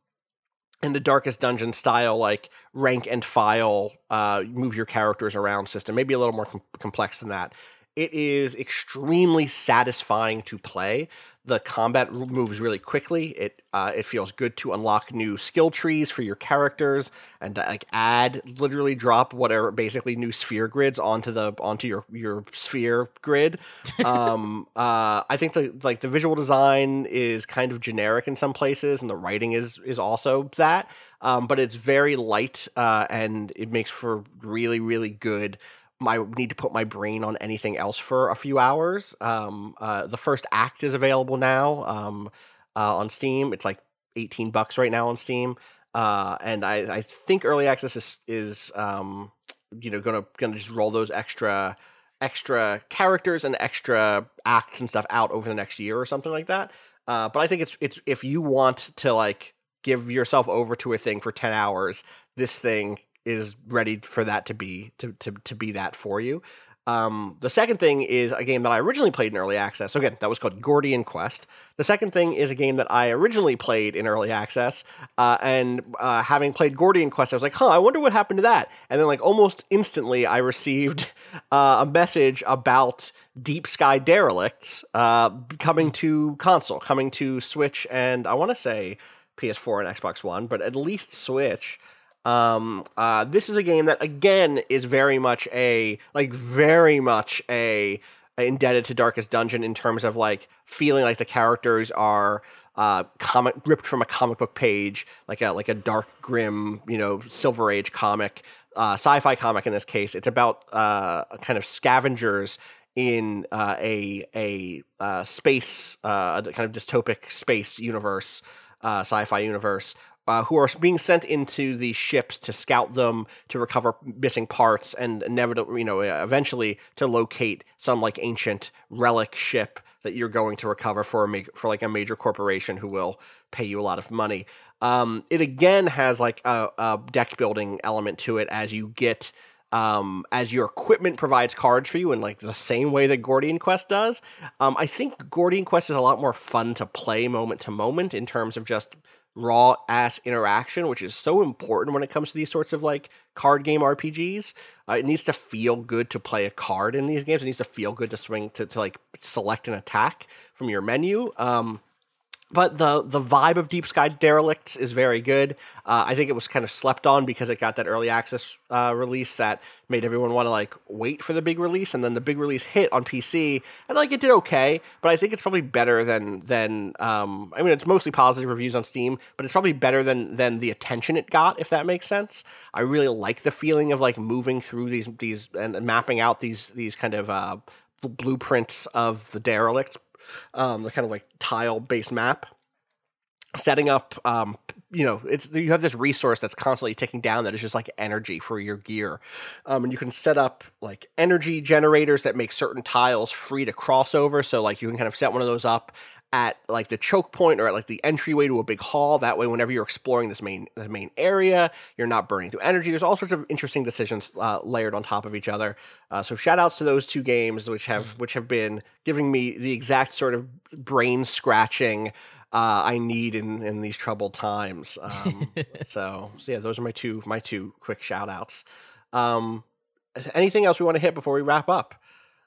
and 0.83 0.95
the 0.95 1.01
Darkest 1.01 1.41
Dungeon 1.41 1.73
style, 1.73 2.17
like 2.17 2.51
rank 2.73 3.07
and 3.11 3.25
file, 3.25 3.93
uh, 4.11 4.43
move 4.47 4.75
your 4.75 4.87
characters 4.87 5.37
around 5.37 5.69
system. 5.69 5.95
Maybe 5.95 6.15
a 6.15 6.19
little 6.19 6.35
more 6.35 6.47
com- 6.47 6.63
complex 6.79 7.19
than 7.19 7.29
that. 7.29 7.55
It 7.95 8.13
is 8.15 8.55
extremely 8.57 9.47
satisfying 9.47 10.43
to 10.43 10.59
play. 10.59 11.09
The 11.45 11.59
combat 11.59 12.15
moves 12.15 12.61
really 12.61 12.79
quickly. 12.79 13.31
It 13.31 13.63
uh, 13.73 13.91
it 13.97 14.07
feels 14.07 14.31
good 14.31 14.57
to 14.59 14.73
unlock 14.75 15.13
new 15.13 15.37
skill 15.37 15.71
trees 15.71 16.09
for 16.11 16.23
your 16.23 16.37
characters 16.37 17.11
and 17.41 17.57
to, 17.57 17.63
like 17.63 17.85
add, 17.93 18.43
literally 18.61 18.95
drop 18.95 19.35
whatever 19.35 19.73
basically 19.73 20.15
new 20.15 20.31
sphere 20.31 20.69
grids 20.69 21.01
onto 21.01 21.33
the 21.33 21.53
onto 21.61 21.89
your 21.89 22.05
your 22.13 22.45
sphere 22.53 23.09
grid. 23.23 23.59
Um, 24.05 24.67
uh, 24.75 25.23
I 25.29 25.37
think 25.37 25.53
the 25.53 25.75
like 25.83 26.01
the 26.01 26.09
visual 26.09 26.35
design 26.35 27.07
is 27.07 27.47
kind 27.47 27.73
of 27.73 27.81
generic 27.81 28.27
in 28.29 28.37
some 28.37 28.53
places, 28.53 29.01
and 29.01 29.11
the 29.11 29.17
writing 29.17 29.53
is 29.53 29.79
is 29.85 29.99
also 29.99 30.51
that. 30.57 30.91
Um, 31.21 31.47
but 31.47 31.61
it's 31.61 31.77
very 31.77 32.17
light, 32.17 32.67
uh, 32.77 33.07
and 33.09 33.53
it 33.55 33.71
makes 33.71 33.91
for 33.91 34.25
really 34.43 34.81
really 34.81 35.11
good 35.11 35.59
I 36.09 36.19
need 36.37 36.51
to 36.51 36.57
put 36.57 36.73
my 36.73 36.85
brain 36.85 37.25
on 37.25 37.37
anything 37.39 37.77
else 37.77 37.99
for 37.99 38.31
a 38.31 38.37
few 38.37 38.59
hours. 38.59 39.15
Um, 39.21 39.75
uh, 39.81 40.07
the 40.07 40.17
first 40.17 40.47
act 40.53 40.83
is 40.83 40.95
available 40.95 41.37
now 41.37 41.85
um, 41.85 42.31
uh, 42.77 42.97
on 42.97 43.09
Steam. 43.09 43.53
It's 43.53 43.65
like 43.65 43.79
18 44.17 44.51
bucks 44.51 44.79
right 44.79 44.91
now 44.91 45.09
on 45.09 45.17
Steam. 45.17 45.57
Uh, 45.95 46.37
and 46.41 46.65
I, 46.65 46.97
I 46.97 47.03
think 47.03 47.45
early 47.45 47.67
access 47.67 47.97
is, 47.97 48.19
is 48.27 48.73
um, 48.75 49.31
you 49.79 49.91
know, 49.91 50.01
gonna 50.01 50.25
gonna 50.39 50.55
just 50.57 50.71
roll 50.71 50.91
those 50.91 51.11
extra 51.11 51.77
extra 52.21 52.81
characters 52.89 53.45
and 53.45 53.57
extra 53.59 54.27
acts 54.47 54.81
and 54.81 54.89
stuff 54.89 55.05
out 55.11 55.31
over 55.33 55.49
the 55.49 55.55
next 55.55 55.79
year 55.79 55.99
or 55.99 56.07
something 56.07 56.33
like 56.33 56.47
that. 56.47 56.71
Uh, 57.07 57.29
but 57.29 57.41
I 57.41 57.47
think 57.47 57.63
it's 57.63 57.77
it's 57.81 58.01
if 58.07 58.25
you 58.25 58.41
want 58.41 58.91
to 58.97 59.13
like 59.13 59.55
give 59.83 60.11
yourself 60.11 60.49
over 60.49 60.77
to 60.77 60.93
a 60.93 60.99
thing 60.99 61.21
for 61.21 61.33
10 61.33 61.53
hours, 61.53 62.05
this 62.37 62.59
thing 62.59 62.99
is 63.25 63.57
ready 63.69 63.99
for 63.99 64.25
that 64.25 64.47
to 64.47 64.55
be 64.55 64.93
to 64.99 65.13
to, 65.21 65.33
to 65.45 65.55
be 65.55 65.73
that 65.73 65.97
for 65.97 66.21
you. 66.21 66.43
Um, 66.87 67.37
the 67.41 67.51
second 67.51 67.79
thing 67.79 68.03
is 68.03 68.33
a 68.33 68.43
game 68.43 68.65
that 68.65 68.73
I 68.73 68.79
originally 68.79 69.13
played 69.13 69.33
in 69.33 69.39
early 69.39 69.57
access. 69.57 69.95
Again, 69.95 70.17
that 70.19 70.29
was 70.29 70.41
called 70.41 70.61
Gordian 70.61 71.05
Quest. 71.05 71.47
The 71.77 71.85
second 71.85 72.13
thing 72.13 72.33
is 72.33 72.51
a 72.51 72.57
game 72.57 72.77
that 72.77 72.91
I 72.91 73.11
originally 73.11 73.55
played 73.55 73.95
in 73.95 74.09
early 74.09 74.33
access, 74.33 74.83
uh, 75.17 75.39
and 75.41 75.95
uh, 76.01 76.23
having 76.23 76.53
played 76.53 76.77
Gordian 76.77 77.11
Quest, 77.11 77.33
I 77.33 77.37
was 77.37 77.43
like, 77.43 77.53
"Huh, 77.53 77.69
I 77.69 77.79
wonder 77.79 78.01
what 78.01 78.13
happened 78.13 78.39
to 78.39 78.43
that." 78.43 78.69
And 78.91 79.01
then, 79.01 79.07
like 79.07 79.23
almost 79.23 79.65
instantly, 79.71 80.27
I 80.27 80.39
received 80.39 81.13
uh, 81.53 81.79
a 81.81 81.87
message 81.87 82.43
about 82.49 83.13
Deep 83.41 83.69
Sky 83.69 84.01
Derelicts 84.01 84.85
uh, 84.93 85.31
coming 85.61 85.93
to 85.93 86.35
console, 86.37 86.81
coming 86.81 87.13
to 87.13 87.41
Switch, 87.41 87.87
and 87.93 88.27
I 88.27 88.35
want 88.35 88.51
to 88.51 88.57
say 88.57 88.99
PS4 89.37 89.87
and 89.87 89.97
Xbox 89.97 90.25
One, 90.25 90.49
but 90.49 90.61
at 90.61 90.75
least 90.75 91.15
Switch. 91.15 91.79
Um, 92.25 92.85
uh, 92.97 93.25
this 93.25 93.49
is 93.49 93.57
a 93.57 93.63
game 93.63 93.87
that 93.87 94.03
again 94.03 94.61
is 94.69 94.85
very 94.85 95.19
much 95.19 95.49
a 95.53 95.99
like 96.15 96.33
very 96.33 97.01
much 97.01 97.43
a 97.51 98.01
indebted 98.39 98.85
to 98.87 98.95
Darkest 98.95 99.31
Dungeon 99.31 99.65
in 99.65 99.75
terms 99.75 100.05
of 100.05 100.17
like 100.17 100.49
feeling 100.65 101.05
like 101.05 101.19
the 101.19 101.25
characters 101.25 101.91
are 101.91 102.43
uh 102.75 103.05
comic 103.19 103.55
ripped 103.67 103.87
from 103.87 104.01
a 104.03 104.07
comic 104.07 104.39
book 104.39 104.55
page, 104.55 105.07
like 105.29 105.43
a 105.43 105.51
like 105.51 105.69
a 105.69 105.75
dark 105.75 106.09
grim, 106.23 106.81
you 106.89 106.97
know, 106.97 107.21
silver 107.29 107.71
age 107.71 107.93
comic, 107.93 108.43
uh 108.77 108.95
sci-fi 108.95 109.35
comic 109.35 109.67
in 109.67 109.73
this 109.73 109.85
case. 109.85 110.15
It's 110.15 110.27
about 110.29 110.65
uh 110.73 111.25
kind 111.43 111.59
of 111.59 111.65
scavengers 111.65 112.59
in 112.95 113.47
uh, 113.53 113.77
a 113.79 114.27
a 114.35 114.83
uh, 115.01 115.25
space 115.25 115.97
uh, 116.05 116.43
a 116.45 116.53
kind 116.53 116.69
of 116.69 116.73
dystopic 116.73 117.31
space 117.31 117.79
universe, 117.79 118.43
uh, 118.83 119.01
sci-fi 119.01 119.41
universe, 119.41 119.95
uh, 120.27 120.45
who 120.45 120.57
are 120.57 120.69
being 120.81 120.99
sent 120.99 121.25
into 121.25 121.77
these 121.77 121.97
ships 121.97 122.39
to 122.39 122.53
scout 122.53 122.95
them, 122.95 123.27
to 123.49 123.59
recover 123.59 123.95
missing 124.05 124.47
parts, 124.47 124.95
and 124.95 125.23
inevitably, 125.23 125.81
you 125.81 125.85
know, 125.85 126.01
eventually 126.01 126.79
to 126.97 127.07
locate 127.07 127.65
some 127.77 128.01
like 128.01 128.19
ancient 128.23 128.71
relic 128.91 129.35
ship 129.35 129.81
that 130.03 130.15
you're 130.15 130.29
going 130.29 130.57
to 130.57 130.69
recover 130.69 131.05
for 131.05 131.25
a 131.25 131.29
ma- 131.29 131.39
for 131.55 131.69
like 131.69 131.83
a 131.83 131.89
major 131.89 132.17
corporation 132.17 132.77
who 132.77 132.89
will 132.89 133.21
pay 133.51 133.65
you 133.65 133.81
a 133.81 133.83
lot 133.83 133.99
of 133.99 134.11
money. 134.11 134.47
Um, 134.81 135.25
it 135.31 135.41
again 135.41 135.87
has 135.87 136.19
like 136.19 136.41
a, 136.45 136.69
a 136.77 137.01
deck 137.11 137.37
building 137.37 137.81
element 137.85 138.19
to 138.21 138.39
it 138.39 138.49
as 138.51 138.73
you 138.73 138.89
get 138.89 139.33
um, 139.73 140.25
as 140.31 140.53
your 140.53 140.67
equipment 140.67 141.17
provides 141.17 141.55
cards 141.55 141.89
for 141.89 141.99
you 141.99 142.13
in 142.13 142.21
like 142.21 142.41
the 142.41 142.53
same 142.53 142.93
way 142.93 143.07
that 143.07 143.19
Gordian 143.19 143.59
Quest 143.59 143.89
does. 143.89 144.21
Um, 144.61 144.77
I 144.79 144.87
think 144.87 145.31
Gordian 145.31 145.65
Quest 145.65 145.89
is 145.89 145.97
a 145.97 146.01
lot 146.01 146.21
more 146.21 146.35
fun 146.35 146.75
to 146.75 146.87
play 146.87 147.27
moment 147.27 147.63
to 147.63 147.71
moment 147.71 148.13
in 148.13 148.27
terms 148.27 148.57
of 148.57 148.67
just 148.67 148.95
raw 149.35 149.77
ass 149.89 150.21
interaction, 150.25 150.89
which 150.89 151.03
is 151.03 151.15
so 151.15 151.43
important 151.43 151.95
when 151.95 152.03
it 152.03 152.11
comes 152.11 152.31
to 152.31 152.37
these 152.37 152.51
sorts 152.51 152.73
of 152.73 152.83
like 152.83 153.09
card 153.35 153.65
game 153.65 153.81
RPGs. 153.81 154.55
Uh, 154.89 154.93
it 154.95 155.07
needs 155.07 155.25
to 155.25 155.33
feel 155.33 155.77
good 155.77 156.11
to 156.11 156.21
play 156.21 156.47
a 156.47 156.51
card 156.51 156.95
in 156.95 157.07
these 157.07 157.25
games. 157.25 157.43
It 157.43 157.47
needs 157.47 157.59
to 157.59 157.65
feel 157.65 157.93
good 157.93 158.11
to 158.11 158.17
swing 158.17 158.51
to, 158.51 158.67
to 158.67 158.79
like 158.79 158.99
select 159.21 159.69
an 159.69 159.75
attack 159.75 160.27
from 160.55 160.69
your 160.69 160.83
menu. 160.83 161.33
Um, 161.37 161.81
but 162.53 162.79
the 162.79 163.03
the 163.03 163.21
vibe 163.21 163.57
of 163.57 163.69
Deep 163.69 163.87
Sky 163.87 164.09
Derelicts 164.09 164.77
is 164.77 164.93
very 164.93 165.21
good. 165.21 165.53
Uh, 165.87 166.05
I 166.07 166.15
think 166.15 166.29
it 166.29 166.35
was 166.35 166.47
kind 166.47 166.65
of 166.65 166.71
slept 166.71 167.07
on 167.07 167.25
because 167.25 167.51
it 167.51 167.59
got 167.59 167.77
that 167.77 167.87
early 167.87 168.09
access 168.09 168.57
uh, 168.71 168.93
release 168.95 169.37
that 169.37 169.63
made 169.89 170.05
everyone 170.05 170.33
want 170.33 170.47
to 170.47 170.51
like 170.51 170.75
wait 170.89 171.23
for 171.23 171.33
the 171.33 171.43
big 171.43 171.59
release, 171.59 171.95
and 171.95 172.05
then 172.05 172.15
the 172.15 172.21
big 172.21 172.39
release 172.39 172.65
hit 172.65 172.93
on 172.93 173.05
PC, 173.05 173.63
and 173.89 173.97
like 173.97 174.13
it 174.13 174.21
did 174.21 174.31
okay. 174.31 174.81
But 175.01 175.11
I 175.11 175.17
think 175.17 175.33
it's 175.33 175.43
probably 175.43 175.63
better 175.63 176.05
than 176.05 176.41
than 176.41 176.93
um, 177.01 177.53
I 177.57 177.63
mean, 177.63 177.73
it's 177.73 177.87
mostly 177.87 178.13
positive 178.13 178.51
reviews 178.51 178.75
on 178.75 178.85
Steam, 178.85 179.19
but 179.37 179.45
it's 179.45 179.53
probably 179.53 179.73
better 179.73 180.03
than 180.03 180.37
than 180.37 180.59
the 180.59 180.71
attention 180.71 181.17
it 181.17 181.31
got, 181.31 181.59
if 181.59 181.71
that 181.71 181.87
makes 181.87 182.07
sense. 182.07 182.45
I 182.75 182.83
really 182.83 183.09
like 183.09 183.43
the 183.43 183.51
feeling 183.51 183.93
of 183.93 184.01
like 184.01 184.19
moving 184.19 184.61
through 184.61 184.91
these 184.91 185.09
these 185.19 185.49
and, 185.59 185.81
mapping 185.83 186.21
out 186.21 186.41
these 186.41 186.69
these 186.69 186.97
kind 186.97 187.15
of 187.15 187.31
uh, 187.31 187.57
blueprints 188.09 188.87
of 188.87 189.31
the 189.33 189.41
derelict 189.41 189.97
um, 190.55 190.83
the 190.83 190.91
kind 190.91 191.05
of 191.05 191.11
like 191.11 191.27
tile 191.39 191.81
based 191.81 192.13
map 192.13 192.47
setting 193.57 193.89
up 193.89 194.19
um, 194.25 194.57
you 194.91 195.05
know 195.05 195.21
it's 195.29 195.51
you 195.53 195.71
have 195.71 195.83
this 195.83 195.95
resource 195.95 196.39
that's 196.39 196.55
constantly 196.55 196.95
ticking 196.95 197.21
down 197.21 197.45
that 197.45 197.55
is 197.55 197.61
just 197.61 197.75
like 197.75 197.91
energy 197.99 198.39
for 198.39 198.61
your 198.61 198.77
gear. 198.77 199.21
Um, 199.67 199.85
and 199.85 199.93
you 199.93 199.99
can 199.99 200.11
set 200.11 200.37
up 200.37 200.65
like 200.81 201.07
energy 201.17 201.61
generators 201.61 202.23
that 202.23 202.37
make 202.37 202.53
certain 202.53 202.83
tiles 202.83 203.31
free 203.31 203.65
to 203.65 203.73
cross 203.73 204.15
over. 204.15 204.43
So 204.43 204.63
like 204.63 204.83
you 204.83 204.89
can 204.89 204.97
kind 204.97 205.09
of 205.09 205.17
set 205.17 205.33
one 205.33 205.41
of 205.41 205.49
those 205.49 205.65
up 205.65 205.93
at 206.33 206.57
like 206.69 206.89
the 206.89 206.97
choke 206.97 207.31
point 207.31 207.61
or 207.61 207.67
at 207.67 207.75
like 207.75 207.87
the 207.87 208.03
entryway 208.03 208.49
to 208.49 208.59
a 208.59 208.65
big 208.65 208.81
hall. 208.81 209.19
That 209.19 209.37
way, 209.37 209.47
whenever 209.47 209.71
you're 209.71 209.83
exploring 209.83 210.29
this 210.29 210.41
main 210.41 210.67
the 210.75 210.89
main 210.89 211.11
area, 211.17 211.71
you're 211.97 212.07
not 212.07 212.29
burning 212.29 212.51
through 212.51 212.61
energy. 212.61 212.91
There's 212.91 213.03
all 213.03 213.17
sorts 213.17 213.33
of 213.33 213.45
interesting 213.49 213.85
decisions 213.85 214.33
uh, 214.39 214.61
layered 214.63 214.95
on 214.95 215.03
top 215.03 215.27
of 215.27 215.35
each 215.35 215.49
other. 215.49 215.77
Uh, 216.11 216.23
so 216.23 216.35
shout 216.35 216.59
outs 216.59 216.79
to 216.79 216.85
those 216.85 217.07
two 217.07 217.23
games, 217.23 217.69
which 217.69 217.87
have 217.87 218.19
which 218.19 218.33
have 218.33 218.49
been 218.49 218.83
giving 219.05 219.31
me 219.31 219.57
the 219.59 219.73
exact 219.73 220.15
sort 220.15 220.35
of 220.35 220.49
brain 220.73 221.25
scratching 221.25 222.13
uh, 222.53 222.83
I 222.85 222.99
need 222.99 223.35
in 223.35 223.63
in 223.63 223.81
these 223.81 223.97
troubled 223.97 224.35
times. 224.35 224.99
Um, 225.01 225.53
so, 225.87 226.31
so 226.37 226.53
yeah, 226.53 226.59
those 226.59 226.79
are 226.79 226.83
my 226.83 226.93
two 226.93 227.23
my 227.27 227.39
two 227.39 227.75
quick 227.81 228.03
shout 228.03 228.29
outs. 228.29 228.65
Um, 229.13 229.65
anything 230.35 230.65
else 230.65 230.79
we 230.81 230.87
want 230.87 230.97
to 230.97 231.01
hit 231.01 231.15
before 231.15 231.35
we 231.35 231.43
wrap 231.43 231.69
up? 231.69 231.95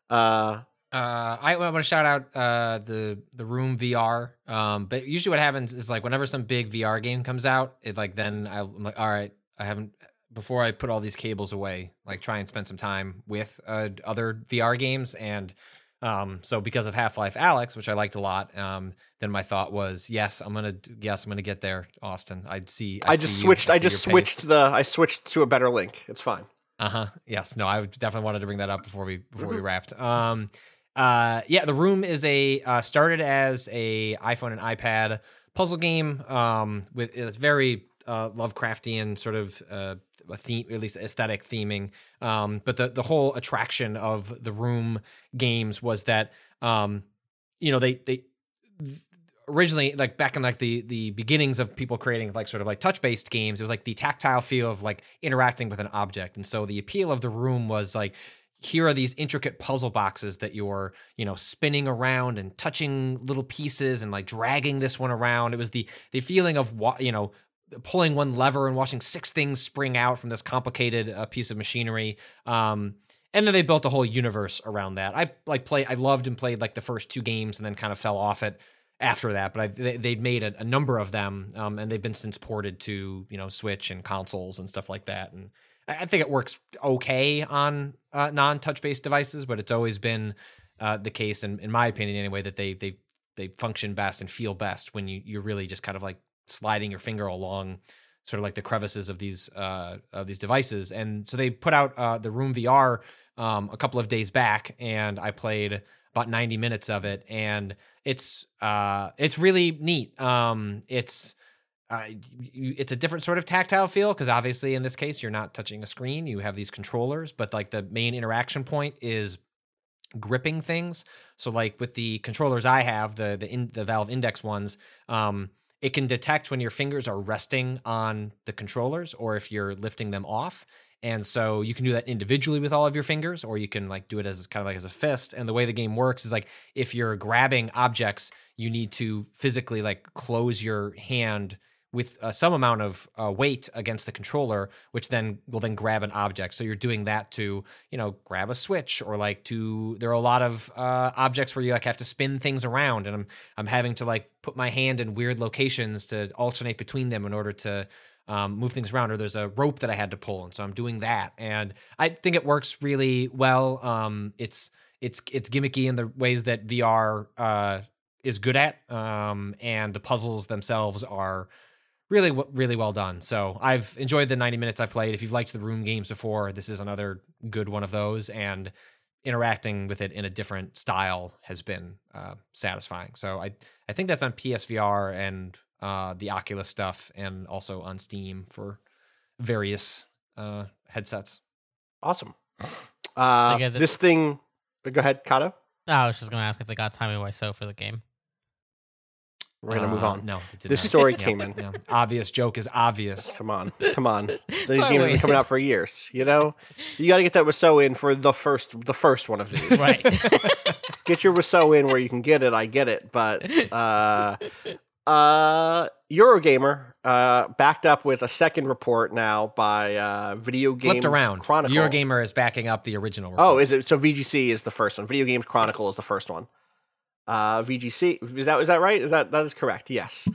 Uh, 0.09 0.61
Uh, 0.93 1.37
I 1.41 1.55
want 1.57 1.75
to 1.75 1.83
shout 1.83 2.05
out 2.05 2.35
uh, 2.35 2.79
the 2.79 3.19
the 3.33 3.45
Room 3.45 3.77
VR. 3.77 4.31
Um, 4.47 4.85
but 4.85 5.05
usually 5.07 5.31
what 5.31 5.39
happens 5.39 5.73
is 5.73 5.89
like 5.89 6.03
whenever 6.03 6.25
some 6.25 6.43
big 6.43 6.71
VR 6.71 7.01
game 7.01 7.23
comes 7.23 7.45
out, 7.45 7.75
it 7.83 7.97
like 7.97 8.15
then 8.15 8.47
I'm 8.49 8.83
like, 8.83 8.99
all 8.99 9.09
right, 9.09 9.33
I 9.57 9.65
haven't 9.65 9.91
before 10.31 10.63
I 10.63 10.71
put 10.71 10.89
all 10.89 10.99
these 10.99 11.15
cables 11.15 11.53
away, 11.53 11.91
like 12.05 12.21
try 12.21 12.37
and 12.39 12.47
spend 12.47 12.67
some 12.67 12.77
time 12.77 13.23
with 13.27 13.59
uh, 13.67 13.89
other 14.03 14.41
VR 14.49 14.77
games. 14.77 15.15
And 15.15 15.53
um, 16.01 16.39
so 16.43 16.61
because 16.61 16.87
of 16.87 16.93
Half 16.95 17.17
Life 17.17 17.35
Alyx, 17.35 17.75
which 17.75 17.89
I 17.89 17.93
liked 17.93 18.15
a 18.15 18.19
lot, 18.21 18.55
um, 18.57 18.93
then 19.19 19.31
my 19.31 19.43
thought 19.43 19.73
was, 19.73 20.09
yes, 20.09 20.41
I'm 20.41 20.53
gonna 20.53 20.75
yes, 21.01 21.25
I'm 21.25 21.29
gonna 21.31 21.41
get 21.41 21.61
there, 21.61 21.87
Austin. 22.01 22.45
I'd 22.47 22.69
see. 22.69 23.01
I, 23.05 23.15
just 23.17 23.35
see 23.35 23.41
you. 23.41 23.47
switched. 23.47 23.69
I, 23.69 23.77
see 23.77 23.83
just 23.83 24.03
switched 24.03 24.37
pace. 24.39 24.45
the. 24.45 24.69
I 24.73 24.83
switched 24.83 25.25
to 25.33 25.41
a 25.41 25.45
better 25.45 25.69
link. 25.69 26.05
It's 26.07 26.21
fine. 26.21 26.45
Uh 26.79 26.89
huh. 26.89 27.05
Yes. 27.25 27.55
No. 27.57 27.65
I 27.67 27.85
definitely 27.85 28.25
wanted 28.25 28.39
to 28.39 28.45
bring 28.45 28.57
that 28.59 28.69
up 28.69 28.83
before 28.83 29.05
we 29.05 29.17
before 29.17 29.47
Mm-hmm. 29.47 29.55
we 29.55 29.61
wrapped. 29.61 29.93
Um. 29.99 30.49
Uh. 30.95 31.41
Yeah. 31.47 31.65
The 31.65 31.73
room 31.73 32.03
is 32.03 32.23
a 32.25 32.61
uh, 32.61 32.81
started 32.81 33.21
as 33.21 33.67
a 33.71 34.15
iPhone 34.17 34.51
and 34.51 34.61
iPad 34.61 35.19
puzzle 35.53 35.77
game. 35.77 36.23
Um. 36.27 36.83
With 36.93 37.15
it's 37.15 37.37
very 37.37 37.85
uh, 38.07 38.29
Lovecraftian 38.31 39.17
sort 39.17 39.35
of 39.35 39.61
uh 39.69 39.95
a 40.27 40.37
theme, 40.37 40.65
at 40.71 40.79
least 40.79 40.97
aesthetic 40.97 41.43
theming. 41.45 41.91
Um. 42.21 42.61
But 42.63 42.77
the 42.77 42.89
the 42.89 43.03
whole 43.03 43.33
attraction 43.35 43.97
of 43.97 44.43
the 44.43 44.51
room 44.51 44.99
games 45.35 45.81
was 45.83 46.03
that 46.03 46.31
um, 46.61 47.03
you 47.59 47.71
know 47.71 47.79
they 47.79 47.95
they 47.95 48.23
originally 49.47 49.93
like 49.93 50.17
back 50.17 50.35
in 50.35 50.41
like 50.41 50.57
the 50.57 50.81
the 50.81 51.11
beginnings 51.11 51.59
of 51.59 51.75
people 51.75 51.97
creating 51.97 52.33
like 52.33 52.47
sort 52.47 52.61
of 52.61 52.67
like 52.67 52.79
touch 52.79 52.99
based 53.01 53.29
games 53.29 53.59
it 53.59 53.63
was 53.63 53.69
like 53.69 53.83
the 53.83 53.93
tactile 53.93 54.41
feel 54.41 54.71
of 54.71 54.81
like 54.81 55.03
interacting 55.21 55.69
with 55.69 55.79
an 55.79 55.87
object 55.93 56.35
and 56.35 56.45
so 56.45 56.65
the 56.65 56.79
appeal 56.79 57.11
of 57.11 57.21
the 57.21 57.29
room 57.29 57.67
was 57.67 57.93
like 57.93 58.15
here 58.59 58.87
are 58.87 58.93
these 58.93 59.13
intricate 59.15 59.59
puzzle 59.59 59.89
boxes 59.89 60.37
that 60.37 60.55
you're 60.55 60.93
you 61.17 61.25
know 61.25 61.35
spinning 61.35 61.87
around 61.87 62.39
and 62.39 62.57
touching 62.57 63.19
little 63.25 63.43
pieces 63.43 64.01
and 64.01 64.11
like 64.11 64.25
dragging 64.25 64.79
this 64.79 64.99
one 64.99 65.11
around 65.11 65.53
it 65.53 65.57
was 65.57 65.71
the 65.71 65.87
the 66.11 66.21
feeling 66.21 66.57
of 66.57 66.73
wa- 66.73 66.97
you 66.99 67.11
know 67.11 67.31
pulling 67.83 68.15
one 68.15 68.35
lever 68.35 68.67
and 68.67 68.75
watching 68.75 69.01
six 69.01 69.31
things 69.31 69.61
spring 69.61 69.97
out 69.97 70.19
from 70.19 70.29
this 70.29 70.41
complicated 70.41 71.09
uh, 71.09 71.25
piece 71.25 71.51
of 71.51 71.57
machinery 71.57 72.17
um 72.45 72.95
and 73.35 73.45
then 73.45 73.53
they 73.53 73.63
built 73.63 73.83
a 73.83 73.89
whole 73.89 74.05
universe 74.05 74.61
around 74.65 74.95
that. 74.95 75.15
I 75.15 75.31
like 75.45 75.65
play. 75.65 75.85
I 75.85 75.95
loved 75.95 76.25
and 76.25 76.37
played 76.37 76.61
like 76.61 76.73
the 76.73 76.81
first 76.81 77.11
two 77.11 77.21
games, 77.21 77.59
and 77.59 77.65
then 77.65 77.75
kind 77.75 77.91
of 77.91 77.99
fell 77.99 78.17
off 78.17 78.43
it 78.43 78.59
after 79.01 79.33
that. 79.33 79.53
But 79.53 79.61
I, 79.61 79.67
they, 79.67 79.97
they'd 79.97 80.21
made 80.21 80.41
a, 80.41 80.57
a 80.57 80.63
number 80.63 80.97
of 80.97 81.11
them, 81.11 81.49
um, 81.53 81.77
and 81.77 81.91
they've 81.91 82.01
been 82.01 82.13
since 82.13 82.37
ported 82.37 82.79
to 82.81 83.27
you 83.29 83.37
know 83.37 83.49
Switch 83.49 83.91
and 83.91 84.05
consoles 84.05 84.57
and 84.57 84.69
stuff 84.69 84.89
like 84.89 85.05
that. 85.05 85.33
And 85.33 85.49
I 85.85 86.05
think 86.05 86.21
it 86.21 86.29
works 86.29 86.59
okay 86.81 87.43
on 87.43 87.95
uh, 88.15 88.31
non-touch 88.31 88.81
based 88.81 89.03
devices, 89.03 89.45
but 89.45 89.59
it's 89.59 89.71
always 89.71 89.99
been 89.99 90.33
uh, 90.79 90.97
the 90.97 91.11
case, 91.11 91.43
in, 91.43 91.59
in 91.59 91.71
my 91.71 91.87
opinion, 91.87 92.17
anyway, 92.17 92.41
that 92.41 92.55
they 92.55 92.73
they 92.73 92.97
they 93.35 93.49
function 93.49 93.93
best 93.93 94.21
and 94.21 94.31
feel 94.31 94.53
best 94.53 94.95
when 94.95 95.07
you 95.07 95.21
you're 95.23 95.41
really 95.41 95.67
just 95.67 95.83
kind 95.83 95.95
of 95.95 96.03
like 96.03 96.17
sliding 96.47 96.89
your 96.89 96.99
finger 96.99 97.27
along 97.27 97.79
sort 98.25 98.39
of 98.39 98.43
like 98.43 98.55
the 98.55 98.61
crevices 98.61 99.09
of 99.09 99.19
these 99.19 99.49
uh, 99.55 99.97
of 100.11 100.27
these 100.27 100.39
devices. 100.39 100.91
And 100.91 101.27
so 101.27 101.37
they 101.37 101.49
put 101.49 101.73
out 101.73 101.93
uh, 101.97 102.17
the 102.17 102.31
Room 102.31 102.53
VR 102.53 102.99
um, 103.37 103.69
a 103.71 103.77
couple 103.77 103.99
of 103.99 104.07
days 104.07 104.31
back, 104.31 104.75
and 104.79 105.19
I 105.19 105.31
played 105.31 105.81
about 106.11 106.29
90 106.29 106.57
minutes 106.57 106.89
of 106.89 107.05
it, 107.05 107.23
and 107.29 107.75
it's 108.03 108.45
uh, 108.61 109.11
it's 109.17 109.37
really 109.37 109.77
neat. 109.79 110.19
Um, 110.19 110.81
it's 110.87 111.34
uh, 111.89 112.05
it's 112.53 112.91
a 112.91 112.95
different 112.95 113.23
sort 113.23 113.37
of 113.37 113.45
tactile 113.45 113.87
feel 113.87 114.13
because 114.13 114.29
obviously 114.29 114.73
in 114.73 114.83
this 114.83 114.95
case 114.95 115.21
you're 115.21 115.31
not 115.31 115.53
touching 115.53 115.83
a 115.83 115.85
screen; 115.85 116.25
you 116.27 116.39
have 116.39 116.55
these 116.55 116.71
controllers, 116.71 117.31
but 117.31 117.53
like 117.53 117.69
the 117.69 117.83
main 117.83 118.15
interaction 118.15 118.63
point 118.63 118.95
is 119.01 119.37
gripping 120.19 120.61
things. 120.61 121.05
So 121.37 121.51
like 121.51 121.79
with 121.79 121.93
the 121.93 122.19
controllers 122.19 122.65
I 122.65 122.81
have, 122.81 123.15
the 123.15 123.37
the 123.39 123.49
in, 123.49 123.69
the 123.73 123.83
Valve 123.83 124.09
Index 124.09 124.43
ones, 124.43 124.77
um, 125.07 125.51
it 125.81 125.91
can 125.91 126.07
detect 126.07 126.49
when 126.49 126.59
your 126.59 126.71
fingers 126.71 127.07
are 127.07 127.19
resting 127.19 127.79
on 127.85 128.31
the 128.45 128.53
controllers 128.53 129.13
or 129.13 129.35
if 129.35 129.51
you're 129.51 129.75
lifting 129.75 130.11
them 130.11 130.25
off. 130.25 130.65
And 131.03 131.23
so 131.23 131.61
you 131.61 131.75
can 131.75 131.85
do 131.85 131.91
that 131.91 132.07
individually 132.07 132.59
with 132.59 132.73
all 132.73 132.87
of 132.87 132.95
your 132.95 133.03
fingers, 133.03 133.43
or 133.43 133.59
you 133.59 133.67
can 133.67 133.87
like 133.87 134.07
do 134.07 134.17
it 134.17 134.25
as 134.25 134.47
kind 134.47 134.61
of 134.61 134.65
like 134.65 134.77
as 134.77 134.85
a 134.85 134.89
fist. 134.89 135.33
And 135.33 135.47
the 135.47 135.53
way 135.53 135.65
the 135.65 135.73
game 135.73 135.95
works 135.95 136.25
is 136.25 136.31
like 136.31 136.47
if 136.73 136.95
you're 136.95 137.15
grabbing 137.15 137.69
objects, 137.75 138.31
you 138.57 138.71
need 138.71 138.91
to 138.93 139.23
physically 139.33 139.83
like 139.83 140.11
close 140.15 140.63
your 140.63 140.95
hand 140.97 141.57
with 141.95 142.21
uh, 142.21 142.29
some 142.29 142.51
amount 142.51 142.81
of 142.81 143.07
uh, 143.17 143.31
weight 143.31 143.69
against 143.73 144.05
the 144.05 144.11
controller, 144.11 144.69
which 144.91 145.07
then 145.07 145.39
will 145.47 145.61
then 145.61 145.75
grab 145.75 146.03
an 146.03 146.11
object. 146.11 146.53
So 146.53 146.65
you're 146.65 146.75
doing 146.75 147.05
that 147.05 147.31
to, 147.31 147.63
you 147.89 147.97
know, 147.97 148.17
grab 148.25 148.49
a 148.49 148.55
switch 148.55 149.01
or 149.01 149.15
like 149.15 149.45
to. 149.45 149.95
There 149.99 150.09
are 150.09 150.13
a 150.13 150.19
lot 150.19 150.41
of 150.41 150.69
uh, 150.75 151.11
objects 151.15 151.55
where 151.55 151.63
you 151.63 151.71
like 151.71 151.85
have 151.85 151.97
to 151.97 152.03
spin 152.03 152.37
things 152.37 152.65
around, 152.65 153.07
and 153.07 153.15
I'm 153.15 153.27
I'm 153.55 153.67
having 153.67 153.95
to 153.95 154.05
like 154.05 154.29
put 154.41 154.57
my 154.57 154.69
hand 154.69 154.99
in 154.99 155.13
weird 155.13 155.39
locations 155.39 156.07
to 156.07 156.29
alternate 156.35 156.77
between 156.77 157.09
them 157.09 157.25
in 157.25 157.33
order 157.33 157.53
to 157.53 157.87
um, 158.27 158.57
move 158.57 158.73
things 158.73 158.91
around. 158.91 159.11
Or 159.11 159.17
there's 159.17 159.37
a 159.37 159.47
rope 159.47 159.79
that 159.79 159.89
I 159.89 159.95
had 159.95 160.11
to 160.11 160.17
pull, 160.17 160.43
and 160.43 160.53
so 160.53 160.65
I'm 160.65 160.73
doing 160.73 160.99
that, 160.99 161.31
and 161.37 161.73
I 161.97 162.09
think 162.09 162.35
it 162.35 162.45
works 162.45 162.81
really 162.81 163.29
well. 163.29 163.79
Um, 163.81 164.33
it's 164.37 164.69
it's 164.99 165.21
it's 165.31 165.47
gimmicky 165.47 165.87
in 165.87 165.95
the 165.95 166.07
ways 166.07 166.43
that 166.43 166.67
VR 166.67 167.27
uh, 167.37 167.79
is 168.21 168.39
good 168.39 168.57
at, 168.57 168.79
um, 168.91 169.55
and 169.61 169.93
the 169.93 170.01
puzzles 170.01 170.47
themselves 170.47 171.01
are 171.03 171.47
really 172.09 172.31
really 172.31 172.75
well 172.75 172.91
done. 172.91 173.21
So 173.21 173.57
I've 173.61 173.95
enjoyed 173.99 174.29
the 174.29 174.35
90 174.35 174.57
minutes 174.57 174.79
I've 174.79 174.91
played. 174.91 175.13
If 175.13 175.21
you've 175.21 175.31
liked 175.31 175.53
the 175.53 175.59
room 175.59 175.83
games 175.83 176.09
before, 176.09 176.51
this 176.51 176.69
is 176.69 176.79
another 176.79 177.21
good 177.49 177.69
one 177.69 177.83
of 177.83 177.91
those 177.91 178.29
and 178.29 178.71
interacting 179.23 179.87
with 179.87 180.01
it 180.01 180.11
in 180.11 180.23
a 180.23 180.29
different 180.29 180.77
style 180.77 181.33
has 181.41 181.61
been 181.63 181.95
uh, 182.13 182.35
satisfying. 182.53 183.11
So 183.15 183.39
I 183.39 183.51
I 183.89 183.93
think 183.93 184.07
that's 184.07 184.23
on 184.23 184.33
PSVR 184.33 185.13
and 185.13 185.57
uh, 185.81 186.13
the 186.13 186.31
Oculus 186.31 186.67
stuff 186.67 187.11
and 187.15 187.47
also 187.47 187.81
on 187.81 187.97
Steam 187.97 188.45
for 188.49 188.79
various 189.39 190.05
uh, 190.37 190.65
headsets. 190.87 191.41
Awesome. 192.01 192.35
Uh, 193.15 193.69
this 193.69 193.97
thing. 193.97 194.39
Go 194.89 194.99
ahead, 194.99 195.23
Cado. 195.25 195.53
I 195.87 196.07
was 196.07 196.19
just 196.19 196.31
gonna 196.31 196.43
ask 196.43 196.61
if 196.61 196.67
they 196.67 196.75
got 196.75 196.93
Tommy 196.93 197.15
Wiseau 197.15 197.53
for 197.53 197.65
the 197.65 197.73
game. 197.73 198.03
We're 199.65 199.75
gonna 199.75 199.87
move 199.87 200.03
Uh, 200.03 200.09
on. 200.11 200.25
No, 200.25 200.37
it 200.53 200.59
did 200.59 200.69
This 200.69 200.83
not. 200.83 200.89
story 200.89 201.11
Yeah, 201.13 201.17
came 201.17 201.41
in. 201.41 201.53
yeah. 201.57 201.71
Obvious 201.89 202.29
joke 202.31 202.57
is 202.57 202.69
obvious. 202.73 203.31
Come 203.35 203.49
on, 203.49 203.71
come 203.93 204.05
on. 204.07 204.27
These 204.47 204.67
why 204.77 204.89
games 204.89 205.01
have 205.01 205.09
been 205.11 205.17
coming 205.19 205.35
out 205.35 205.47
for 205.47 205.57
years. 205.57 206.09
You 206.13 206.23
know, 206.25 206.55
you 206.97 207.07
got 207.07 207.17
to 207.17 207.23
get 207.23 207.33
that 207.33 207.45
Rousseau 207.45 207.79
in 207.79 207.95
for 207.95 208.13
the 208.15 208.31
first, 208.33 208.79
the 208.85 208.93
first 208.93 209.27
one 209.29 209.41
of 209.41 209.49
these. 209.49 209.79
Right. 209.79 210.01
get 211.05 211.23
your 211.23 211.33
Rousseau 211.33 211.73
in 211.73 211.87
where 211.87 211.97
you 211.97 212.09
can 212.09 212.21
get 212.21 212.43
it. 212.43 212.53
I 212.53 212.65
get 212.67 212.87
it, 212.89 213.11
but 213.11 213.49
uh, 213.71 214.37
uh, 215.07 215.87
Eurogamer 216.11 216.93
uh, 217.03 217.47
backed 217.57 217.85
up 217.85 218.05
with 218.05 218.21
a 218.21 218.27
second 218.27 218.67
report 218.67 219.13
now 219.13 219.53
by 219.55 219.95
uh, 219.97 220.35
Video 220.35 220.73
Games 220.73 220.93
Flipped 220.93 221.05
around. 221.05 221.39
Chronicle. 221.39 221.75
Eurogamer 221.75 222.23
is 222.23 222.33
backing 222.33 222.67
up 222.67 222.83
the 222.83 222.95
original. 222.97 223.31
Report. 223.31 223.47
Oh, 223.47 223.57
is 223.57 223.71
it? 223.71 223.87
So 223.87 223.97
VGC 223.99 224.49
is 224.49 224.63
the 224.63 224.71
first 224.71 224.97
one. 224.97 225.07
Video 225.07 225.25
Games 225.25 225.45
Chronicle 225.45 225.85
Yes. 225.85 225.91
is 225.93 225.95
the 225.97 226.01
first 226.03 226.29
one. 226.29 226.47
Uh, 227.27 227.61
VGC. 227.63 228.37
Is 228.37 228.45
that 228.45 228.59
is 228.61 228.67
that 228.67 228.81
right? 228.81 229.01
Is 229.01 229.11
that 229.11 229.31
that 229.31 229.45
is 229.45 229.53
correct? 229.53 229.89
Yes. 229.89 230.27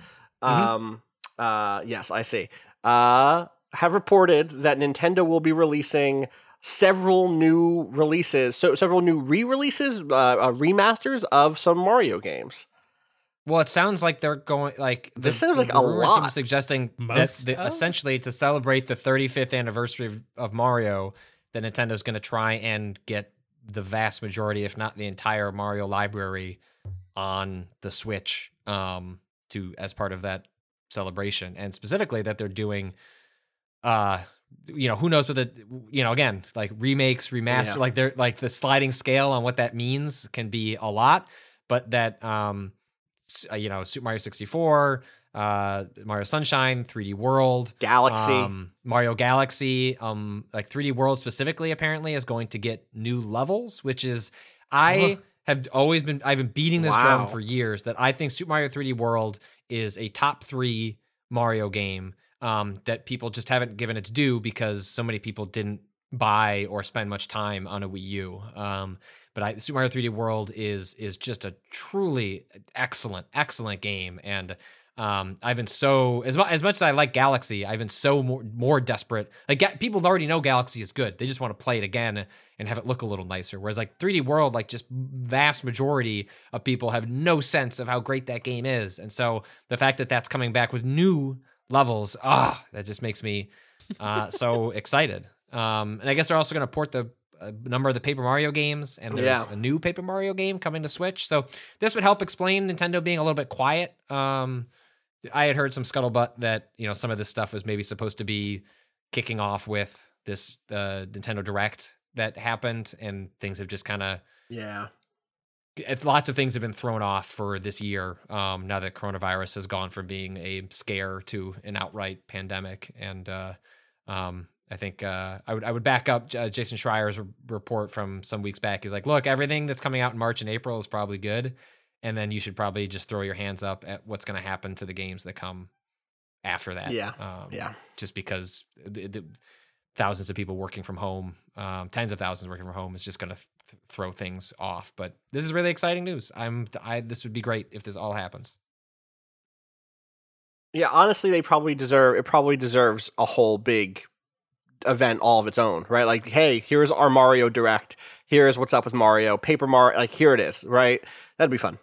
Um. 0.43 1.03
Uh. 1.39 1.83
Yes, 1.85 2.11
I 2.11 2.23
see. 2.23 2.49
Uh. 2.85 3.47
Have 3.75 3.95
reported 3.95 4.51
that 4.63 4.79
Nintendo 4.81 5.25
will 5.25 5.39
be 5.39 5.53
releasing 5.53 6.27
several 6.61 7.29
new 7.31 7.87
releases, 7.93 8.57
so 8.57 8.75
several 8.75 9.01
new 9.01 9.21
re-releases, 9.21 10.01
uh, 10.01 10.05
uh, 10.15 10.53
remasters 10.53 11.23
of 11.31 11.57
some 11.57 11.79
Mario 11.79 12.19
games. 12.19 12.67
Well, 13.47 13.61
it 13.61 13.69
sounds 13.69 14.03
like 14.03 14.19
they're 14.21 14.35
going 14.37 14.75
like 14.77 15.13
This 15.15 15.39
the- 15.39 15.47
sounds 15.47 15.57
the 15.57 15.63
like 15.63 15.73
a 15.75 15.79
rumors 15.81 16.09
seem 16.13 16.23
lot. 16.23 16.33
suggesting 16.33 16.91
Most 16.99 17.47
that, 17.47 17.57
that 17.59 17.67
essentially 17.69 18.19
to 18.19 18.33
celebrate 18.33 18.89
the 18.89 18.97
35th 18.97 19.57
anniversary 19.57 20.07
of, 20.07 20.23
of 20.37 20.53
Mario, 20.53 21.15
that 21.53 21.63
Nintendo's 21.63 22.03
going 22.03 22.15
to 22.15 22.21
try 22.21 22.55
and 22.55 22.99
get 23.07 23.33
the 23.65 23.83
vast 23.83 24.21
majority, 24.21 24.65
if 24.65 24.77
not 24.77 24.97
the 24.97 25.07
entire 25.07 25.53
Mario 25.53 25.87
library, 25.87 26.59
on 27.21 27.67
the 27.83 27.91
Switch 27.91 28.51
um, 28.67 29.21
to 29.51 29.75
as 29.77 29.93
part 29.93 30.13
of 30.13 30.23
that 30.23 30.49
celebration, 30.89 31.55
and 31.57 31.75
specifically 31.75 32.23
that 32.23 32.39
they're 32.39 32.49
doing, 32.49 32.95
uh, 33.85 34.19
you 34.67 34.89
know, 34.89 34.97
who 34.97 35.09
knows 35.09 35.29
what 35.29 35.37
the 35.37 35.51
you 35.91 36.03
know 36.03 36.13
again 36.13 36.43
like 36.57 36.71
remakes, 36.79 37.29
remaster, 37.29 37.75
Yeah. 37.75 37.81
like 37.85 37.95
they're 37.95 38.13
like 38.17 38.39
the 38.39 38.49
sliding 38.49 38.93
scale 38.93 39.31
on 39.33 39.43
what 39.43 39.57
that 39.57 39.75
means 39.75 40.29
can 40.33 40.49
be 40.49 40.77
a 40.81 40.91
lot, 40.91 41.29
but 41.69 41.91
that 41.91 42.23
um 42.25 42.73
uh, 43.53 43.55
you 43.55 43.69
know, 43.69 43.85
Super 43.85 44.03
Mario 44.05 44.19
64, 44.19 45.05
uh, 45.35 45.85
Mario 46.05 46.25
Sunshine, 46.25 46.83
3D 46.83 47.15
World, 47.15 47.73
Galaxy. 47.79 48.33
um, 48.33 48.73
Mario 48.83 49.15
Galaxy, 49.15 49.97
um, 49.99 50.47
like 50.53 50.69
3D 50.69 50.93
World 50.97 51.21
specifically, 51.21 51.71
apparently 51.71 52.15
is 52.15 52.25
going 52.25 52.49
to 52.49 52.59
get 52.59 52.89
new 52.93 53.21
levels, 53.21 53.85
which 53.85 54.05
is 54.05 54.33
I 54.73 55.19
have 55.47 55.67
always 55.73 56.03
been 56.03 56.21
I've 56.25 56.39
been 56.39 56.49
beating 56.49 56.83
this 56.83 56.93
Wow. 56.93 57.03
drum 57.03 57.27
for 57.29 57.41
years 57.41 57.85
that 57.85 57.97
I 58.01 58.13
think 58.13 58.31
Super 58.31 58.49
Mario 58.51 58.69
3D 58.69 58.97
World 58.97 59.39
is 59.69 59.97
a 59.99 60.09
top 60.09 60.45
three 60.45 60.99
Mario 61.31 61.69
game 61.69 62.15
um, 62.41 62.77
that 62.85 63.07
people 63.07 63.31
just 63.31 63.49
haven't 63.49 63.77
given 63.77 63.97
its 63.97 64.11
due 64.11 64.41
because 64.41 64.87
so 64.89 65.03
many 65.03 65.19
people 65.19 65.47
didn't 65.47 65.81
buy 66.13 66.67
or 66.69 66.83
spend 66.83 67.09
much 67.11 67.29
time 67.29 67.67
on 67.69 67.83
a 67.83 67.89
Wii 67.89 68.01
U. 68.03 68.43
Um, 68.57 68.99
but 69.35 69.43
I, 69.45 69.55
Super 69.57 69.77
Mario 69.77 69.89
3D 69.91 70.09
World 70.11 70.51
is 70.55 70.95
is 70.95 71.17
just 71.17 71.45
a 71.45 71.55
truly 71.71 72.47
excellent, 72.75 73.27
excellent 73.33 73.81
game, 73.81 74.19
and 74.25 74.57
um, 75.01 75.37
I've 75.43 75.57
been 75.57 75.67
so 75.67 76.21
as, 76.23 76.37
mu- 76.37 76.45
as 76.45 76.63
much 76.63 76.77
as 76.77 76.83
I 76.83 76.91
like 76.91 77.13
Galaxy, 77.13 77.65
I've 77.65 77.79
been 77.79 77.89
so 77.89 78.23
more, 78.23 78.43
more 78.55 78.81
desperate. 78.81 79.31
Like 79.49 79.59
ga- 79.59 79.77
people 79.79 80.05
already 80.07 80.27
know 80.27 80.41
Galaxy 80.41 80.83
is 80.83 80.93
good; 80.93 81.17
they 81.19 81.27
just 81.27 81.41
want 81.41 81.59
to 81.59 81.65
play 81.65 81.79
it 81.79 81.85
again 81.85 82.27
and 82.59 82.69
have 82.69 82.77
it 82.79 82.87
look 82.87 83.03
a 83.03 83.07
little 83.07 83.25
nicer. 83.25 83.59
Whereas 83.59 83.79
like 83.79 83.97
3D 83.99 84.25
World, 84.25 84.53
like 84.55 84.69
just 84.69 84.85
vast 84.91 85.65
majority 85.65 86.29
of 86.53 86.65
people 86.65 86.91
have 86.91 87.09
no 87.09 87.41
sense 87.41 87.81
of 87.81 87.89
how 87.89 88.01
great 88.01 88.27
that 88.27 88.45
game 88.45 88.67
is, 88.67 88.99
and 88.99 89.11
so 89.11 89.43
the 89.69 89.77
fact 89.77 89.99
that 89.99 90.09
that's 90.09 90.29
coming 90.29 90.53
back 90.53 90.73
with 90.73 90.85
new 90.85 91.39
levels, 91.71 92.17
ah, 92.23 92.63
that 92.73 92.85
just 92.85 93.01
makes 93.01 93.23
me 93.23 93.49
uh, 93.99 94.29
so 94.31 94.71
excited. 94.81 95.27
Um, 95.53 95.99
and 96.01 96.11
I 96.11 96.15
guess 96.15 96.29
they're 96.29 96.37
also 96.37 96.55
going 96.55 96.67
to 96.67 96.71
port 96.71 96.93
the 96.93 97.11
a 97.43 97.53
number 97.53 97.89
of 97.89 97.95
the 97.95 98.01
Paper 98.03 98.21
Mario 98.23 98.51
games, 98.53 98.99
and 98.99 99.15
there's 99.17 99.25
Yeah. 99.25 99.51
a 99.51 99.57
new 99.57 99.79
Paper 99.79 100.03
Mario 100.03 100.35
game 100.35 100.59
coming 100.59 100.83
to 100.83 100.91
Switch. 100.91 101.27
So 101.27 101.47
this 101.79 101.95
would 101.95 102.05
help 102.05 102.21
explain 102.21 102.69
Nintendo 102.69 103.03
being 103.03 103.17
a 103.17 103.23
little 103.23 103.33
bit 103.35 103.49
quiet. 103.49 103.95
Um, 104.11 104.67
I 105.33 105.47
had 105.47 105.57
heard 105.57 105.75
some 105.75 105.83
scuttlebutt 105.83 106.39
that 106.39 106.71
you 106.77 106.87
know 106.87 106.95
some 106.95 107.11
of 107.11 107.19
this 107.19 107.29
stuff 107.29 107.53
was 107.53 107.67
maybe 107.67 107.83
supposed 107.83 108.19
to 108.19 108.25
be 108.25 108.63
kicking 109.13 109.41
off 109.41 109.67
with 109.69 110.05
this 110.25 110.59
uh, 110.71 111.07
Nintendo 111.11 111.45
Direct 111.45 111.95
that 112.15 112.37
happened, 112.39 112.95
and 113.01 113.31
things 113.41 113.59
have 113.59 113.69
just 113.69 113.85
kind 113.85 114.03
of 114.03 114.21
yeah. 114.49 114.89
lots 116.05 116.29
of 116.29 116.37
things 116.37 116.55
have 116.55 116.61
been 116.61 116.73
thrown 116.73 117.03
off 117.03 117.27
for 117.27 117.59
this 117.59 117.81
year 117.81 118.19
um, 118.29 118.67
now 118.67 118.81
that 118.81 118.95
coronavirus 118.95 119.55
has 119.57 119.67
gone 119.67 119.91
from 119.91 120.07
being 120.07 120.37
a 120.37 120.67
scare 120.71 121.21
to 121.27 121.55
an 121.65 121.77
outright 121.77 122.27
pandemic 122.27 122.93
and 122.99 123.29
uh, 123.29 123.53
um, 124.09 124.49
I 124.71 124.77
think 124.77 125.03
uh, 125.03 125.39
I 125.47 125.55
would 125.55 125.65
I 125.65 125.73
would 125.73 125.83
back 125.83 126.09
up 126.09 126.33
uh, 126.35 126.49
Jason 126.49 126.77
Schreier's 126.77 127.19
report 127.49 127.91
from 127.91 128.23
some 128.23 128.43
weeks 128.43 128.61
back. 128.61 128.85
He's 128.85 128.93
like, 128.93 129.07
look, 129.07 129.27
everything 129.27 129.67
that's 129.67 129.81
coming 129.81 130.01
out 130.01 130.13
in 130.13 130.19
March 130.19 130.43
and 130.43 130.51
April 130.51 130.79
is 130.79 130.87
probably 130.87 131.19
good, 131.19 131.57
and 132.03 132.17
then 132.17 132.31
you 132.31 132.41
should 132.41 132.57
probably 132.57 132.87
just 132.89 133.09
throw 133.09 133.23
your 133.23 133.35
hands 133.35 133.63
up 133.63 133.85
at 133.87 134.07
what's 134.07 134.25
going 134.25 134.41
to 134.41 134.47
happen 134.47 134.75
to 134.77 134.87
the 134.87 134.93
games 134.93 135.25
that 135.25 135.35
come 135.35 135.69
after 136.45 136.75
that. 136.75 136.93
Yeah. 136.93 137.13
um, 137.19 137.49
Yeah. 137.51 137.75
just 137.97 138.15
because 138.15 138.65
the, 138.87 139.07
the 139.07 139.25
thousands 139.97 140.31
of 140.31 140.37
people 140.37 140.57
working 140.57 140.83
from 140.83 140.97
home, 140.97 141.37
um, 141.57 141.89
tens 141.91 142.13
of 142.13 142.19
thousands 142.19 142.49
working 142.49 142.65
from 142.65 142.75
home 142.75 142.95
is 142.95 143.05
just 143.05 143.19
going 143.19 143.29
to 143.31 143.37
th- 143.37 143.81
throw 143.89 144.13
things 144.13 144.53
off. 144.59 144.93
But 144.97 145.17
this 145.33 145.45
is 145.45 145.53
really 145.53 145.71
exciting 145.71 146.05
news. 146.05 146.33
I'm 146.35 146.67
I 146.83 147.01
this 147.01 147.25
would 147.25 147.33
be 147.35 147.43
great 147.43 147.67
if 147.73 147.83
this 147.83 147.97
all 147.97 148.13
happens. 148.15 148.59
Yeah, 150.73 150.89
honestly, 150.91 151.31
they 151.31 151.43
probably 151.43 151.75
deserve 151.75 152.17
it. 152.17 152.23
Probably 152.25 152.57
deserves 152.57 153.11
a 153.19 153.25
whole 153.25 153.59
big 153.59 154.03
event 154.87 155.21
all 155.21 155.41
of 155.41 155.47
its 155.47 155.59
own, 155.59 155.85
right? 155.89 156.05
Like, 156.05 156.27
hey, 156.29 156.61
here's 156.61 156.93
our 156.93 157.11
Mario 157.11 157.49
Direct. 157.49 157.97
Here's 158.27 158.57
what's 158.57 158.73
up 158.73 158.85
with 158.85 158.95
Mario. 158.95 159.37
Paper 159.37 159.67
Mario, 159.67 159.99
like 159.99 160.11
here 160.13 160.33
it 160.33 160.41
is, 160.41 160.65
right? 160.65 161.03
That'd 161.37 161.51
be 161.51 161.57
fun. 161.59 161.79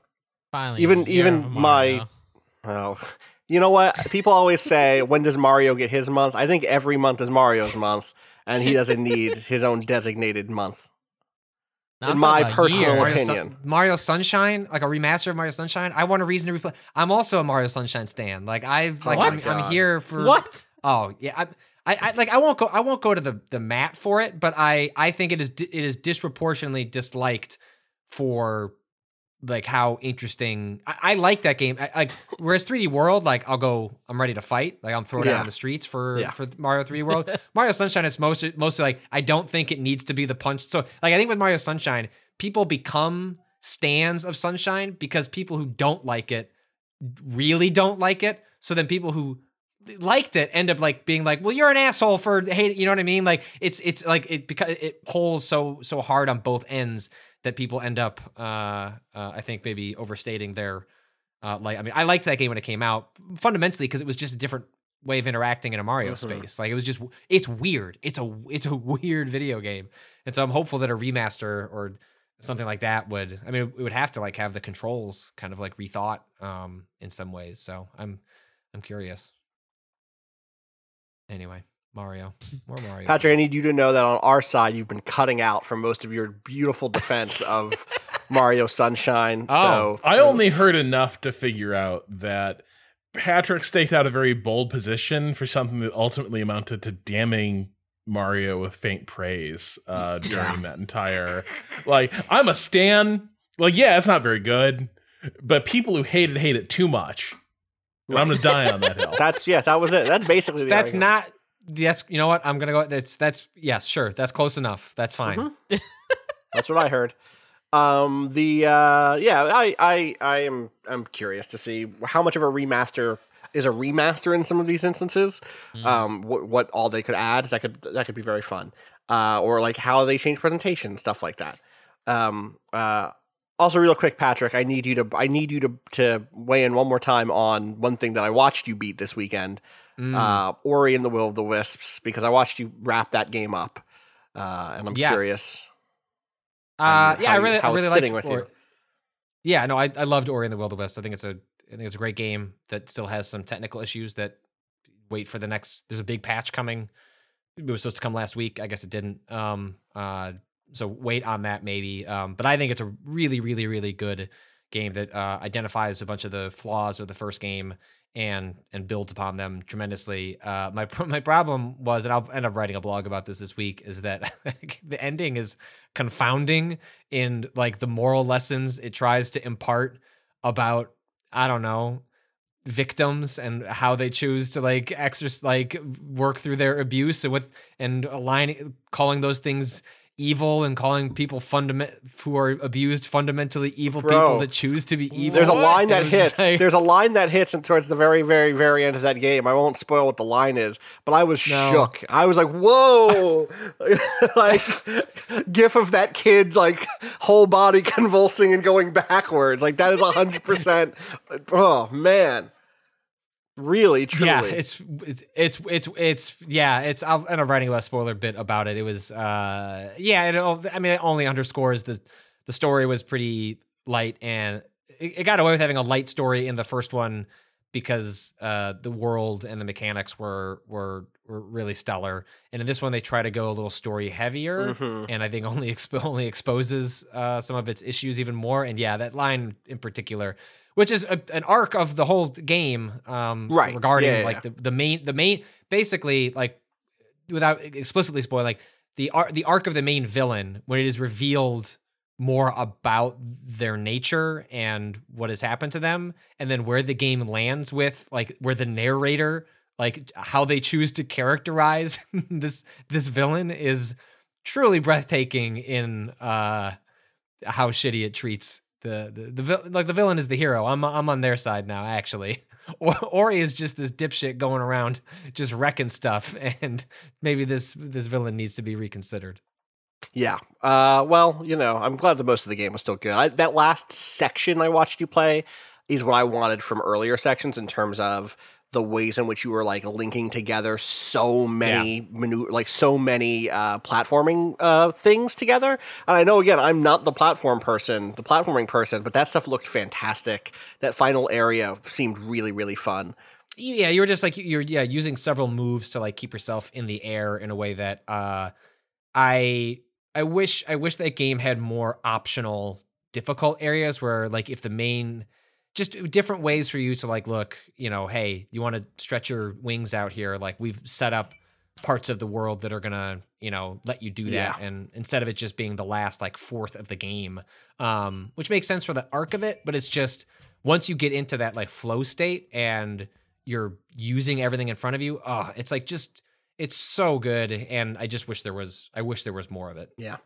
Finally, 0.58 0.82
Even- 0.82 1.08
even 1.08 1.52
my- 1.52 2.08
Oh, 2.64 2.98
you 3.48 3.60
know 3.60 3.70
what? 3.70 3.96
People 4.10 4.34
always 4.34 4.60
say, 4.60 5.02
when 5.12 5.22
does 5.24 5.38
Mario 5.38 5.76
get 5.76 5.90
his 5.90 6.10
month? 6.10 6.36
I 6.36 6.48
think 6.48 6.64
every 6.64 6.98
month 6.98 7.22
is 7.22 7.30
Mario's 7.30 7.76
month, 7.76 8.14
and 8.48 8.62
he 8.64 8.74
doesn't 8.74 9.02
need 9.14 9.34
his 9.34 9.64
own 9.64 9.82
designated 9.82 10.50
month. 10.50 10.90
Now 12.02 12.12
in 12.12 12.18
my 12.18 12.44
personal 12.52 12.82
year. 12.82 12.96
Mario, 12.96 13.14
opinion. 13.16 13.52
Sun- 13.52 13.58
Mario 13.64 13.96
Sunshine, 13.96 14.68
like 14.72 14.82
a 14.82 14.86
remaster 14.86 15.28
of 15.28 15.36
Mario 15.36 15.52
Sunshine. 15.52 15.94
I 15.96 16.04
want 16.06 16.22
a 16.22 16.26
reason 16.26 16.54
to 16.54 16.60
replay. 16.60 16.74
I'm 16.96 17.12
also 17.12 17.40
a 17.40 17.44
Mario 17.44 17.68
Sunshine 17.68 18.06
stan. 18.06 18.46
Like 18.46 18.64
I've 18.64 19.06
like 19.06 19.18
What? 19.20 19.48
I'm, 19.48 19.58
I'm 19.64 19.72
here 19.72 20.00
for 20.00 20.24
What? 20.26 20.66
Oh 20.84 21.14
yeah, 21.20 21.34
I, 21.36 21.48
I, 21.86 21.98
I 22.02 22.12
like 22.12 22.30
I 22.30 22.38
won't 22.38 22.58
go 22.58 22.68
I 22.68 22.82
won't 22.82 23.02
go 23.02 23.16
to 23.16 23.22
the 23.22 23.42
the 23.50 23.60
mat 23.60 23.96
for 23.96 24.22
it, 24.22 24.40
but 24.40 24.54
I 24.58 24.92
I 24.96 25.12
think 25.12 25.32
it 25.32 25.42
is 25.42 25.50
di- 25.50 25.70
it 25.72 25.84
is 25.84 25.98
disproportionately 25.98 26.86
disliked 26.86 27.58
for 28.12 28.74
like 29.48 29.66
how 29.66 29.98
interesting 30.02 30.82
I, 30.88 30.96
I 31.02 31.14
like 31.16 31.44
that 31.44 31.58
game. 31.58 31.78
I, 31.80 31.90
like 31.96 32.12
whereas 32.40 32.64
3D 32.66 32.88
World, 32.90 33.24
like 33.24 33.48
I'll 33.48 33.58
go, 33.58 33.92
I'm 34.10 34.20
ready 34.20 34.34
to 34.34 34.42
fight. 34.42 34.80
Like 34.84 34.94
I'm 34.94 35.04
throwing 35.04 35.28
it 35.28 35.30
out 35.32 35.34
Yeah. 35.36 35.40
on 35.42 35.46
the 35.46 35.52
streets 35.52 35.86
for 35.86 36.20
Yeah. 36.20 36.32
for 36.32 36.46
Mario 36.58 36.84
3D 36.84 37.04
World. 37.04 37.30
Mario 37.56 37.72
Sunshine 37.72 38.06
is 38.06 38.20
mostly 38.20 38.54
mostly 38.56 38.84
like 38.84 39.02
I 39.12 39.22
don't 39.22 39.50
think 39.50 39.72
it 39.72 39.80
needs 39.80 40.04
to 40.06 40.14
be 40.14 40.26
the 40.26 40.36
punch. 40.36 40.62
So 40.68 40.80
like 41.02 41.14
I 41.14 41.18
think 41.18 41.30
with 41.30 41.38
Mario 41.38 41.58
Sunshine, 41.58 42.10
people 42.38 42.66
become 42.66 43.40
stands 43.60 44.24
of 44.24 44.36
Sunshine 44.38 44.92
because 45.00 45.28
people 45.28 45.58
who 45.58 45.66
don't 45.66 46.06
like 46.06 46.32
it 46.32 46.52
really 47.26 47.70
don't 47.70 48.00
like 48.00 48.24
it. 48.24 48.44
So 48.60 48.74
then 48.74 48.88
people 48.88 49.12
who 49.12 49.40
liked 50.00 50.36
it 50.36 50.50
end 50.52 50.70
up 50.70 50.80
like 50.80 51.06
being 51.06 51.24
like, 51.24 51.44
well, 51.44 51.54
you're 51.54 51.70
an 51.70 51.78
asshole 51.78 52.18
for 52.18 52.42
hate. 52.42 52.76
You 52.76 52.86
know 52.86 52.92
what 52.92 53.00
I 53.00 53.04
mean? 53.04 53.24
Like 53.24 53.44
it's 53.62 53.80
it's 53.82 54.06
like 54.06 54.30
it 54.30 54.48
because 54.48 54.76
it 54.82 55.06
pulls 55.06 55.48
so 55.48 55.80
so 55.82 56.02
hard 56.02 56.28
on 56.30 56.40
both 56.40 56.66
ends 56.68 57.10
that 57.48 57.56
people 57.56 57.82
end 57.82 58.00
up, 58.00 58.22
uh, 58.38 58.92
uh 59.16 59.32
I 59.36 59.42
think 59.42 59.66
maybe 59.66 59.96
overstating 59.96 60.54
their, 60.54 60.86
uh, 61.42 61.58
like 61.60 61.78
I 61.80 61.82
mean, 61.82 61.94
I 61.96 62.04
liked 62.04 62.26
that 62.26 62.38
game 62.38 62.50
when 62.50 62.58
it 62.58 62.64
came 62.64 62.84
out 62.84 63.10
fundamentally 63.36 63.86
because 63.88 64.02
it 64.02 64.08
was 64.08 64.16
just 64.16 64.34
a 64.34 64.38
different 64.38 64.66
way 65.04 65.20
of 65.20 65.28
interacting 65.28 65.74
in 65.74 65.80
a 65.80 65.84
Mario 65.84 66.14
Mhm. 66.14 66.18
space. 66.18 66.60
Like 66.60 66.72
it 66.72 66.76
was 66.76 66.84
just 66.84 67.02
it's 67.30 67.48
weird. 67.48 67.98
It's 68.02 68.20
a 68.20 68.36
it's 68.50 68.66
a 68.66 68.76
weird 68.94 69.30
video 69.30 69.60
game, 69.60 69.90
and 70.26 70.36
so 70.36 70.44
I'm 70.44 70.52
hopeful 70.52 70.80
that 70.80 70.90
a 70.90 70.98
remaster 70.98 71.72
or 71.72 72.00
something 72.40 72.66
like 72.66 72.82
that 72.82 73.10
would 73.10 73.40
i 73.48 73.52
mean 73.52 73.74
it 73.78 73.82
would 73.82 73.92
have 73.92 74.12
to 74.12 74.20
like 74.20 74.36
have 74.36 74.54
the 74.54 74.60
controls 74.60 75.32
kind 75.38 75.54
of 75.54 75.60
like 75.60 75.76
rethought 75.78 76.20
um 76.40 76.86
in 77.02 77.10
some 77.10 77.32
ways 77.32 77.60
so 77.60 77.88
i'm 77.98 78.20
i'm 78.74 78.82
curious 78.82 79.32
anyway 81.30 81.64
mario 81.98 82.34
more 82.68 82.78
mario 82.78 83.06
Patrick, 83.08 83.34
I 83.34 83.36
need 83.36 83.54
you 83.54 83.64
to 83.64 83.74
know 83.74 83.92
that 83.92 84.04
on 84.04 84.20
our 84.20 84.42
side, 84.42 84.76
you've 84.76 84.88
been 84.88 85.02
cutting 85.02 85.42
out 85.42 85.66
for 85.66 85.76
most 85.76 86.06
of 86.06 86.14
your 86.14 86.28
beautiful 86.30 86.88
defense 86.88 87.42
of 87.42 87.74
Mario 88.30 88.68
Sunshine. 88.68 89.46
Oh, 89.50 89.98
so 89.98 90.02
I 90.04 90.20
only 90.20 90.50
heard 90.50 90.76
enough 90.76 91.22
to 91.22 91.32
figure 91.32 91.74
out 91.74 92.04
that 92.10 92.62
Patrick 93.14 93.64
staked 93.64 93.94
out 93.94 94.06
a 94.06 94.10
very 94.10 94.34
bold 94.34 94.70
position 94.70 95.34
for 95.34 95.46
something 95.46 95.80
that 95.80 95.94
ultimately 95.94 96.42
amounted 96.42 96.82
to 96.84 96.92
damning 96.92 97.70
Mario 98.06 98.60
with 98.62 98.76
faint 98.76 99.08
praise 99.08 99.80
uh, 99.88 100.20
during 100.20 100.62
that 100.62 100.78
entire. 100.78 101.44
Like, 101.86 102.14
I'm 102.30 102.48
a 102.48 102.54
stan. 102.54 103.30
Like, 103.58 103.76
yeah, 103.76 103.98
it's 103.98 104.08
not 104.08 104.24
very 104.24 104.40
good, 104.40 104.90
but 105.42 105.66
people 105.66 105.96
who 105.96 106.04
hate 106.04 106.30
it 106.30 106.38
hate 106.38 106.56
it 106.56 106.70
too 106.70 106.88
much. 106.88 107.34
And 108.08 108.18
I'm 108.18 108.30
gonna 108.30 108.40
die 108.40 108.72
on 108.72 108.80
that 108.82 109.02
hill. 109.02 109.14
that's 109.18 109.48
yeah, 109.48 109.62
that 109.62 109.82
was 109.82 109.92
it. 109.92 110.06
That's 110.08 110.26
basically 110.26 110.64
the 110.64 110.70
that's 110.70 110.94
argument. 110.94 111.26
not 111.26 111.32
that's 111.68 112.04
you 112.08 112.18
know 112.18 112.28
what 112.28 112.42
i'm 112.46 112.58
gonna 112.60 112.72
go 112.72 112.86
that's 112.86 113.18
that's 113.18 113.50
yes 113.56 113.86
sure 113.86 114.14
that's 114.14 114.32
close 114.32 114.58
enough 114.58 114.94
that's 114.96 115.16
fine 115.16 115.52
Mhm. 115.70 115.80
That's 116.54 116.70
what 116.70 116.84
I 116.84 116.90
heard. 116.90 117.14
Um, 117.74 118.30
the 118.32 118.66
uh, 118.66 119.16
yeah, 119.16 119.44
I, 119.44 119.76
I, 119.78 120.16
I 120.22 120.38
am, 120.40 120.70
I'm 120.88 121.06
curious 121.06 121.46
to 121.48 121.58
see 121.58 121.88
how 122.06 122.24
much 122.24 122.36
of 122.36 122.42
a 122.42 122.46
remaster 122.46 123.18
is 123.54 123.66
a 123.66 123.70
remaster 123.70 124.34
in 124.34 124.44
some 124.44 124.60
of 124.60 124.66
these 124.66 124.84
instances. 124.84 125.42
Um, 125.86 126.22
what, 126.24 126.48
what 126.48 126.70
all 126.72 126.90
they 126.90 127.04
could 127.04 127.16
add 127.16 127.46
that 127.46 127.62
could 127.62 127.82
that 127.82 128.06
could 128.06 128.16
be 128.16 128.22
very 128.22 128.42
fun. 128.42 128.72
Uh, 129.10 129.42
or 129.42 129.60
like 129.62 129.78
how 129.78 130.06
they 130.06 130.18
change 130.18 130.40
presentation 130.40 130.98
stuff 130.98 131.22
like 131.22 131.36
that. 131.38 131.60
Um, 132.08 132.58
uh, 132.74 133.12
Also, 133.60 133.80
real 133.80 133.96
quick, 133.96 134.18
Patrick, 134.18 134.56
I 134.56 134.64
need 134.64 134.86
you 134.86 134.96
to 134.96 135.08
I 135.16 135.28
need 135.28 135.52
you 135.52 135.60
to 135.60 135.78
to 135.92 136.28
weigh 136.32 136.64
in 136.64 136.74
one 136.74 136.88
more 136.88 137.00
time 137.00 137.30
on 137.30 137.80
one 137.82 137.98
thing 137.98 138.14
that 138.14 138.24
I 138.24 138.30
watched 138.30 138.68
you 138.68 138.76
beat 138.76 138.98
this 138.98 139.16
weekend, 139.16 139.62
Mm. 140.00 140.16
uh, 140.16 140.54
Ori 140.64 140.94
and 140.96 141.04
the 141.04 141.10
Will 141.10 141.28
of 141.30 141.36
the 141.36 141.44
Wisps, 141.44 142.00
because 142.02 142.24
I 142.24 142.30
watched 142.30 142.60
you 142.60 142.72
wrap 142.82 143.12
that 143.12 143.32
game 143.32 143.56
up, 143.56 143.80
uh, 144.36 144.76
and 144.78 144.88
I'm 144.88 144.96
Yes. 144.96 145.12
curious. 145.12 145.70
Uh, 146.80 147.16
yeah, 147.20 147.32
I 147.32 147.38
really, 147.38 147.58
I 147.60 147.72
really 147.72 147.90
liked 147.90 148.14
with 148.14 148.26
you. 148.26 148.48
Yeah, 149.44 149.66
no, 149.66 149.78
I, 149.78 149.92
I 149.96 150.04
loved 150.04 150.30
Ori 150.30 150.46
and 150.46 150.54
the 150.54 150.58
Will 150.58 150.66
of 150.66 150.70
the 150.70 150.76
Wisps. 150.76 150.98
I 150.98 151.02
think 151.02 151.14
it's 151.14 151.24
a, 151.24 151.38
I 151.68 151.72
think 151.72 151.84
it's 151.84 151.96
a 151.96 151.98
great 151.98 152.16
game 152.16 152.54
that 152.70 152.90
still 152.90 153.08
has 153.08 153.28
some 153.28 153.44
technical 153.44 153.82
issues 153.82 154.14
that 154.16 154.38
wait 155.10 155.28
for 155.28 155.40
the 155.40 155.48
next. 155.48 155.88
There's 155.90 156.00
a 156.00 156.04
big 156.04 156.22
patch 156.22 156.52
coming. 156.52 156.90
It 157.58 157.66
was 157.66 157.82
supposed 157.82 157.96
to 157.98 158.02
come 158.02 158.14
last 158.14 158.36
week. 158.36 158.60
I 158.60 158.68
guess 158.68 158.84
it 158.84 158.90
didn't. 158.90 159.22
Um, 159.32 159.78
uh, 159.96 160.34
so 160.74 160.86
wait 160.86 161.26
on 161.26 161.44
that 161.44 161.64
maybe. 161.64 162.06
Um, 162.06 162.36
but 162.36 162.46
I 162.46 162.58
think 162.58 162.72
it's 162.72 162.82
a 162.82 162.94
really, 163.06 163.40
really, 163.40 163.66
really 163.68 163.94
good 163.94 164.30
game 164.70 164.94
that 164.94 165.16
uh, 165.16 165.40
identifies 165.42 166.02
a 166.02 166.06
bunch 166.06 166.26
of 166.26 166.32
the 166.32 166.52
flaws 166.52 167.00
of 167.00 167.08
the 167.08 167.14
first 167.14 167.40
game 167.42 167.74
and 168.16 168.56
and 168.74 168.88
builds 168.88 169.12
upon 169.12 169.38
them 169.38 169.62
tremendously. 169.66 170.40
Uh, 170.42 170.72
my 170.74 170.88
my 171.06 171.20
problem 171.20 171.84
was, 171.84 172.06
and 172.06 172.14
I'll 172.14 172.30
end 172.32 172.46
up 172.46 172.56
writing 172.56 172.76
a 172.76 172.82
blog 172.82 173.08
about 173.08 173.26
this 173.26 173.40
this 173.40 173.56
week, 173.56 173.82
is 173.86 174.02
that 174.02 174.34
the 174.88 175.02
ending 175.02 175.38
is 175.38 175.58
confounding 175.94 176.80
in 177.12 177.48
like 177.56 177.80
the 177.80 177.88
moral 177.88 178.26
lessons 178.26 178.80
it 178.80 178.94
tries 178.94 179.32
to 179.32 179.46
impart 179.46 180.00
about 180.44 180.92
I 181.32 181.48
don't 181.48 181.62
know 181.62 182.04
victims 182.66 183.40
and 183.40 183.66
how 183.66 183.96
they 183.96 184.10
choose 184.10 184.50
to 184.52 184.62
like 184.62 184.92
exercise 184.92 185.42
like 185.42 185.82
work 186.06 186.38
through 186.38 186.58
their 186.58 186.80
abuse 186.80 187.24
and 187.24 187.32
with 187.32 187.50
and 187.80 188.04
aligning 188.04 188.76
calling 188.92 189.22
those 189.22 189.40
things 189.40 189.82
evil 190.20 190.64
and 190.64 190.76
calling 190.76 191.14
people 191.14 191.40
fundament 191.40 191.92
who 192.24 192.36
are 192.36 192.52
abused 192.64 193.06
fundamentally 193.06 193.70
evil 193.78 194.02
Bro. 194.02 194.10
people 194.20 194.40
that 194.40 194.52
choose 194.52 194.84
to 194.86 194.98
be 194.98 195.06
evil. 195.16 195.36
There's 195.36 195.48
a 195.50 195.54
line 195.54 195.90
that 195.90 196.04
And 196.04 196.12
it 196.14 196.18
was 196.18 196.22
just 196.32 196.38
hits. 196.38 196.40
like- 196.40 196.60
There's 196.60 196.74
a 196.74 196.80
line 196.80 197.14
that 197.14 197.30
hits 197.30 197.54
and 197.54 197.64
towards 197.64 197.88
the 197.88 197.96
very, 197.96 198.24
very, 198.24 198.52
very 198.52 198.84
end 198.84 198.96
of 198.96 199.04
that 199.04 199.22
game. 199.22 199.46
I 199.46 199.54
won't 199.54 199.78
spoil 199.78 200.08
what 200.08 200.18
the 200.18 200.24
line 200.24 200.58
is, 200.58 200.80
but 201.06 201.12
I 201.12 201.24
was 201.24 201.48
No. 201.48 201.72
shook. 201.72 202.04
I 202.10 202.26
was 202.26 202.36
like, 202.36 202.50
"Whoa!" 202.50 203.48
like, 204.36 204.62
gif 205.52 205.76
of 205.76 205.92
that 205.92 206.14
kid 206.16 206.56
like 206.56 206.86
whole 207.20 207.46
body 207.46 207.82
convulsing 207.84 208.54
and 208.54 208.64
going 208.64 208.92
backwards. 208.92 209.62
Like 209.62 209.78
that 209.78 209.94
is 209.94 210.02
hundred 210.02 210.44
percent. 210.44 210.96
Oh 211.52 211.90
man, 211.92 212.50
really, 213.58 214.06
truly. 214.06 214.28
Yeah, 214.28 214.44
it's 214.46 214.82
it's 215.06 215.24
it's 215.36 215.60
it's 215.70 215.90
it's 215.98 216.36
yeah, 216.48 216.80
it's 216.82 217.04
I'll 217.04 217.26
end 217.28 217.42
up 217.42 217.50
writing 217.50 217.68
a 217.74 217.82
spoiler 217.82 218.14
bit 218.14 218.36
about 218.38 218.68
it. 218.68 218.78
It 218.78 218.84
was 218.84 219.12
uh 219.12 219.94
yeah, 219.98 220.30
it 220.30 220.36
I 220.74 220.80
mean 220.80 220.94
it 220.94 221.04
only 221.04 221.28
underscores 221.28 221.84
the 221.84 222.00
the 222.46 222.54
story 222.54 222.86
was 222.86 223.04
pretty 223.04 223.60
light 223.86 224.16
and 224.22 224.62
it, 225.00 225.20
it 225.20 225.24
got 225.26 225.40
away 225.40 225.52
with 225.52 225.60
having 225.62 225.78
a 225.78 225.82
light 225.82 226.08
story 226.08 226.48
in 226.48 226.56
the 226.56 226.64
first 226.64 226.94
one 226.94 227.26
because 227.74 228.34
uh 228.40 228.74
the 228.82 228.92
world 228.92 229.44
and 229.44 229.60
the 229.60 229.66
mechanics 229.66 230.18
were 230.18 230.62
were 230.68 231.06
were 231.28 231.42
really 231.42 231.74
stellar. 231.74 232.26
And 232.54 232.62
in 232.62 232.66
this 232.66 232.82
one 232.82 232.92
they 232.94 233.02
try 233.02 233.22
to 233.22 233.30
go 233.32 233.50
a 233.50 233.54
little 233.54 233.70
story 233.70 234.10
heavier 234.10 234.74
Mhm. 234.76 235.08
and 235.10 235.22
I 235.22 235.28
think 235.30 235.46
only 235.54 235.70
expo- 235.74 236.04
only 236.06 236.26
exposes 236.28 237.04
uh, 237.14 237.42
some 237.42 237.58
of 237.58 237.68
its 237.68 237.82
issues 237.84 238.20
even 238.20 238.34
more. 238.36 238.64
And 238.64 238.80
yeah, 238.80 238.96
that 238.98 239.14
line 239.14 239.56
in 239.66 239.78
particular, 239.78 240.38
which 240.78 240.92
is 240.92 241.08
a, 241.10 241.20
an 241.34 241.44
arc 241.46 241.74
of 241.74 241.96
the 241.96 242.06
whole 242.06 242.28
game, 242.28 243.02
um, 243.08 243.48
Right. 243.50 243.74
Regarding 243.74 244.12
Yeah, 244.12 244.20
yeah, 244.20 244.26
like 244.26 244.42
the, 244.44 244.52
the 244.52 244.70
main 244.70 245.06
the 245.06 245.12
main 245.12 245.44
basically 245.72 246.30
like 246.30 246.62
without 247.32 247.64
explicitly 247.64 248.22
spoiling 248.22 248.46
like 248.46 248.60
the 248.96 249.10
ar- 249.10 249.32
the 249.32 249.44
arc 249.46 249.66
of 249.66 249.74
the 249.74 249.82
main 249.82 250.06
villain 250.06 250.62
when 250.68 250.80
it 250.80 250.86
is 250.86 251.00
revealed 251.00 251.80
more 252.20 252.54
about 252.56 253.18
their 253.20 253.76
nature 253.76 254.46
and 254.52 255.02
what 255.12 255.32
has 255.32 255.42
happened 255.42 255.72
to 255.72 255.80
them 255.80 256.14
and 256.38 256.48
then 256.48 256.64
where 256.64 256.84
the 256.84 256.94
game 256.94 257.22
lands 257.22 257.74
with 257.74 258.08
like 258.12 258.38
where 258.40 258.54
the 258.54 258.66
narrator 258.66 259.48
like 259.80 260.12
how 260.16 260.46
they 260.46 260.60
choose 260.60 260.92
to 260.92 261.04
characterize 261.04 262.06
this 262.30 262.64
this 262.90 263.08
villain 263.08 263.50
is 263.50 263.96
truly 264.46 264.78
breathtaking 264.78 265.58
in 265.58 266.12
uh 266.22 266.72
how 267.48 267.72
shitty 267.72 268.06
it 268.06 268.14
treats 268.14 268.62
the 268.82 269.12
the, 269.14 269.44
the 269.44 269.70
like 269.70 269.88
the 269.88 269.94
villain 269.94 270.18
is 270.18 270.28
the 270.28 270.36
hero. 270.36 270.66
I'm 270.66 270.84
I'm 270.84 271.10
on 271.10 271.22
their 271.22 271.38
side 271.38 271.68
now 271.68 271.86
actually. 271.86 272.40
Or, 272.80 272.98
Ori 273.06 273.40
is 273.40 273.54
just 273.54 273.78
this 273.78 273.94
dipshit 273.94 274.38
going 274.38 274.62
around 274.62 275.00
just 275.32 275.54
wrecking 275.54 275.88
stuff 275.88 276.36
and 276.62 276.86
maybe 277.22 277.46
this 277.46 277.74
this 277.80 278.08
villain 278.08 278.36
needs 278.36 278.56
to 278.58 278.62
be 278.62 278.76
reconsidered. 278.76 279.40
Yeah. 280.12 280.38
Uh, 280.62 281.06
well, 281.08 281.42
you 281.46 281.56
know, 281.56 281.78
I'm 281.78 281.96
glad 281.96 282.18
that 282.18 282.26
most 282.26 282.46
of 282.46 282.50
the 282.50 282.58
game 282.58 282.74
was 282.74 282.82
still 282.82 282.98
good. 282.98 283.14
I, 283.14 283.30
that 283.30 283.54
last 283.54 283.94
section 283.94 284.62
I 284.62 284.68
watched 284.68 285.00
you 285.00 285.08
play 285.08 285.46
is 285.88 286.04
what 286.04 286.16
I 286.16 286.24
wanted 286.24 286.62
from 286.62 286.82
earlier 286.82 287.16
sections 287.16 287.58
in 287.58 287.68
terms 287.68 288.00
of 288.00 288.36
the 288.74 288.84
ways 288.84 289.18
in 289.18 289.28
which 289.28 289.44
you 289.46 289.52
were 289.52 289.64
like 289.64 289.86
linking 289.86 290.30
together 290.30 290.78
so 290.78 291.48
many 291.48 292.08
manu- 292.12 292.50
like 292.50 292.68
so 292.68 292.98
many 292.98 293.50
uh, 293.50 293.80
platforming 293.80 294.56
uh, 294.60 294.92
things 294.92 295.34
together. 295.34 295.80
And 296.08 296.18
I 296.18 296.24
know 296.24 296.40
again, 296.42 296.60
I'm 296.60 296.84
not 296.84 297.06
the 297.06 297.14
platform 297.14 297.60
person, 297.60 298.14
the 298.18 298.24
platforming 298.24 298.68
person, 298.68 299.04
but 299.04 299.14
that 299.14 299.30
stuff 299.30 299.48
looked 299.48 299.68
fantastic. 299.68 300.54
That 300.82 300.94
final 300.96 301.30
area 301.32 301.78
seemed 301.86 302.18
really, 302.20 302.52
really 302.52 302.76
fun. 302.76 303.16
yeah, 303.56 303.90
you 303.90 304.02
were 304.02 304.08
just 304.08 304.22
like 304.22 304.36
you're 304.38 304.62
yeah 304.62 304.84
using 304.84 305.16
several 305.16 305.48
moves 305.48 305.92
to 305.92 306.00
like 306.00 306.16
keep 306.18 306.34
yourself 306.34 306.70
in 306.74 306.88
the 306.88 307.04
air 307.04 307.38
in 307.38 307.50
a 307.50 307.56
way 307.56 307.74
that 307.74 308.04
uh 308.08 308.50
I 309.16 309.80
I 310.14 310.24
wish 310.24 310.64
I 310.68 310.76
wish 310.76 310.98
that 310.98 311.16
game 311.16 311.40
had 311.40 311.60
more 311.60 312.00
optional 312.04 312.82
difficult 313.14 313.58
areas 313.62 314.02
where 314.02 314.30
like 314.30 314.50
if 314.50 314.62
the 314.62 314.70
main 314.70 315.26
just 315.78 316.12
different 316.12 316.42
ways 316.42 316.70
for 316.70 316.78
you 316.80 316.96
to 316.96 317.08
like 317.08 317.28
look, 317.28 317.58
you 317.78 317.90
know, 317.90 318.08
hey, 318.08 318.48
you 318.52 318.62
want 318.62 318.76
to 318.76 318.84
stretch 318.98 319.30
your 319.30 319.56
wings 319.62 319.94
out 319.94 320.12
here 320.12 320.38
like 320.38 320.60
we've 320.60 320.82
set 320.84 321.14
up 321.14 321.34
parts 321.84 322.10
of 322.10 322.18
the 322.18 322.26
world 322.26 322.62
that 322.62 322.74
are 322.74 322.80
going 322.80 322.92
to, 322.94 323.22
you 323.40 323.52
know, 323.52 323.80
let 323.86 324.02
you 324.02 324.10
do 324.10 324.26
that 324.32 324.60
Yeah. 324.60 324.66
and 324.68 324.90
instead 324.94 325.22
of 325.22 325.28
it 325.30 325.38
just 325.38 325.56
being 325.56 325.76
the 325.76 325.86
last 325.86 326.20
like 326.20 326.36
fourth 326.36 326.76
of 326.76 326.88
the 326.88 326.96
game. 326.96 327.40
Um 327.80 328.32
which 328.36 328.50
makes 328.50 328.68
sense 328.68 328.84
for 328.84 328.94
the 328.94 329.08
arc 329.14 329.34
of 329.36 329.44
it, 329.44 329.62
but 329.64 329.76
it's 329.76 329.88
just 329.88 330.26
once 330.64 330.90
you 330.90 330.96
get 330.96 331.14
into 331.14 331.38
that 331.38 331.56
like 331.56 331.70
flow 331.70 332.02
state 332.04 332.50
and 332.52 333.08
you're 333.46 333.78
using 333.96 334.42
everything 334.42 334.68
in 334.70 334.76
front 334.76 334.96
of 334.96 335.02
you, 335.02 335.22
oh, 335.26 335.52
it's 335.56 335.72
like 335.72 335.86
just 335.86 336.24
it's 336.58 336.76
so 336.76 337.20
good 337.20 337.52
and 337.52 337.98
I 338.00 338.08
just 338.08 338.28
wish 338.28 338.42
there 338.42 338.54
was 338.54 338.90
I 338.96 339.04
wish 339.04 339.22
there 339.24 339.32
was 339.34 339.52
more 339.52 339.70
of 339.70 339.78
it. 339.78 339.92
Yeah. 339.98 340.18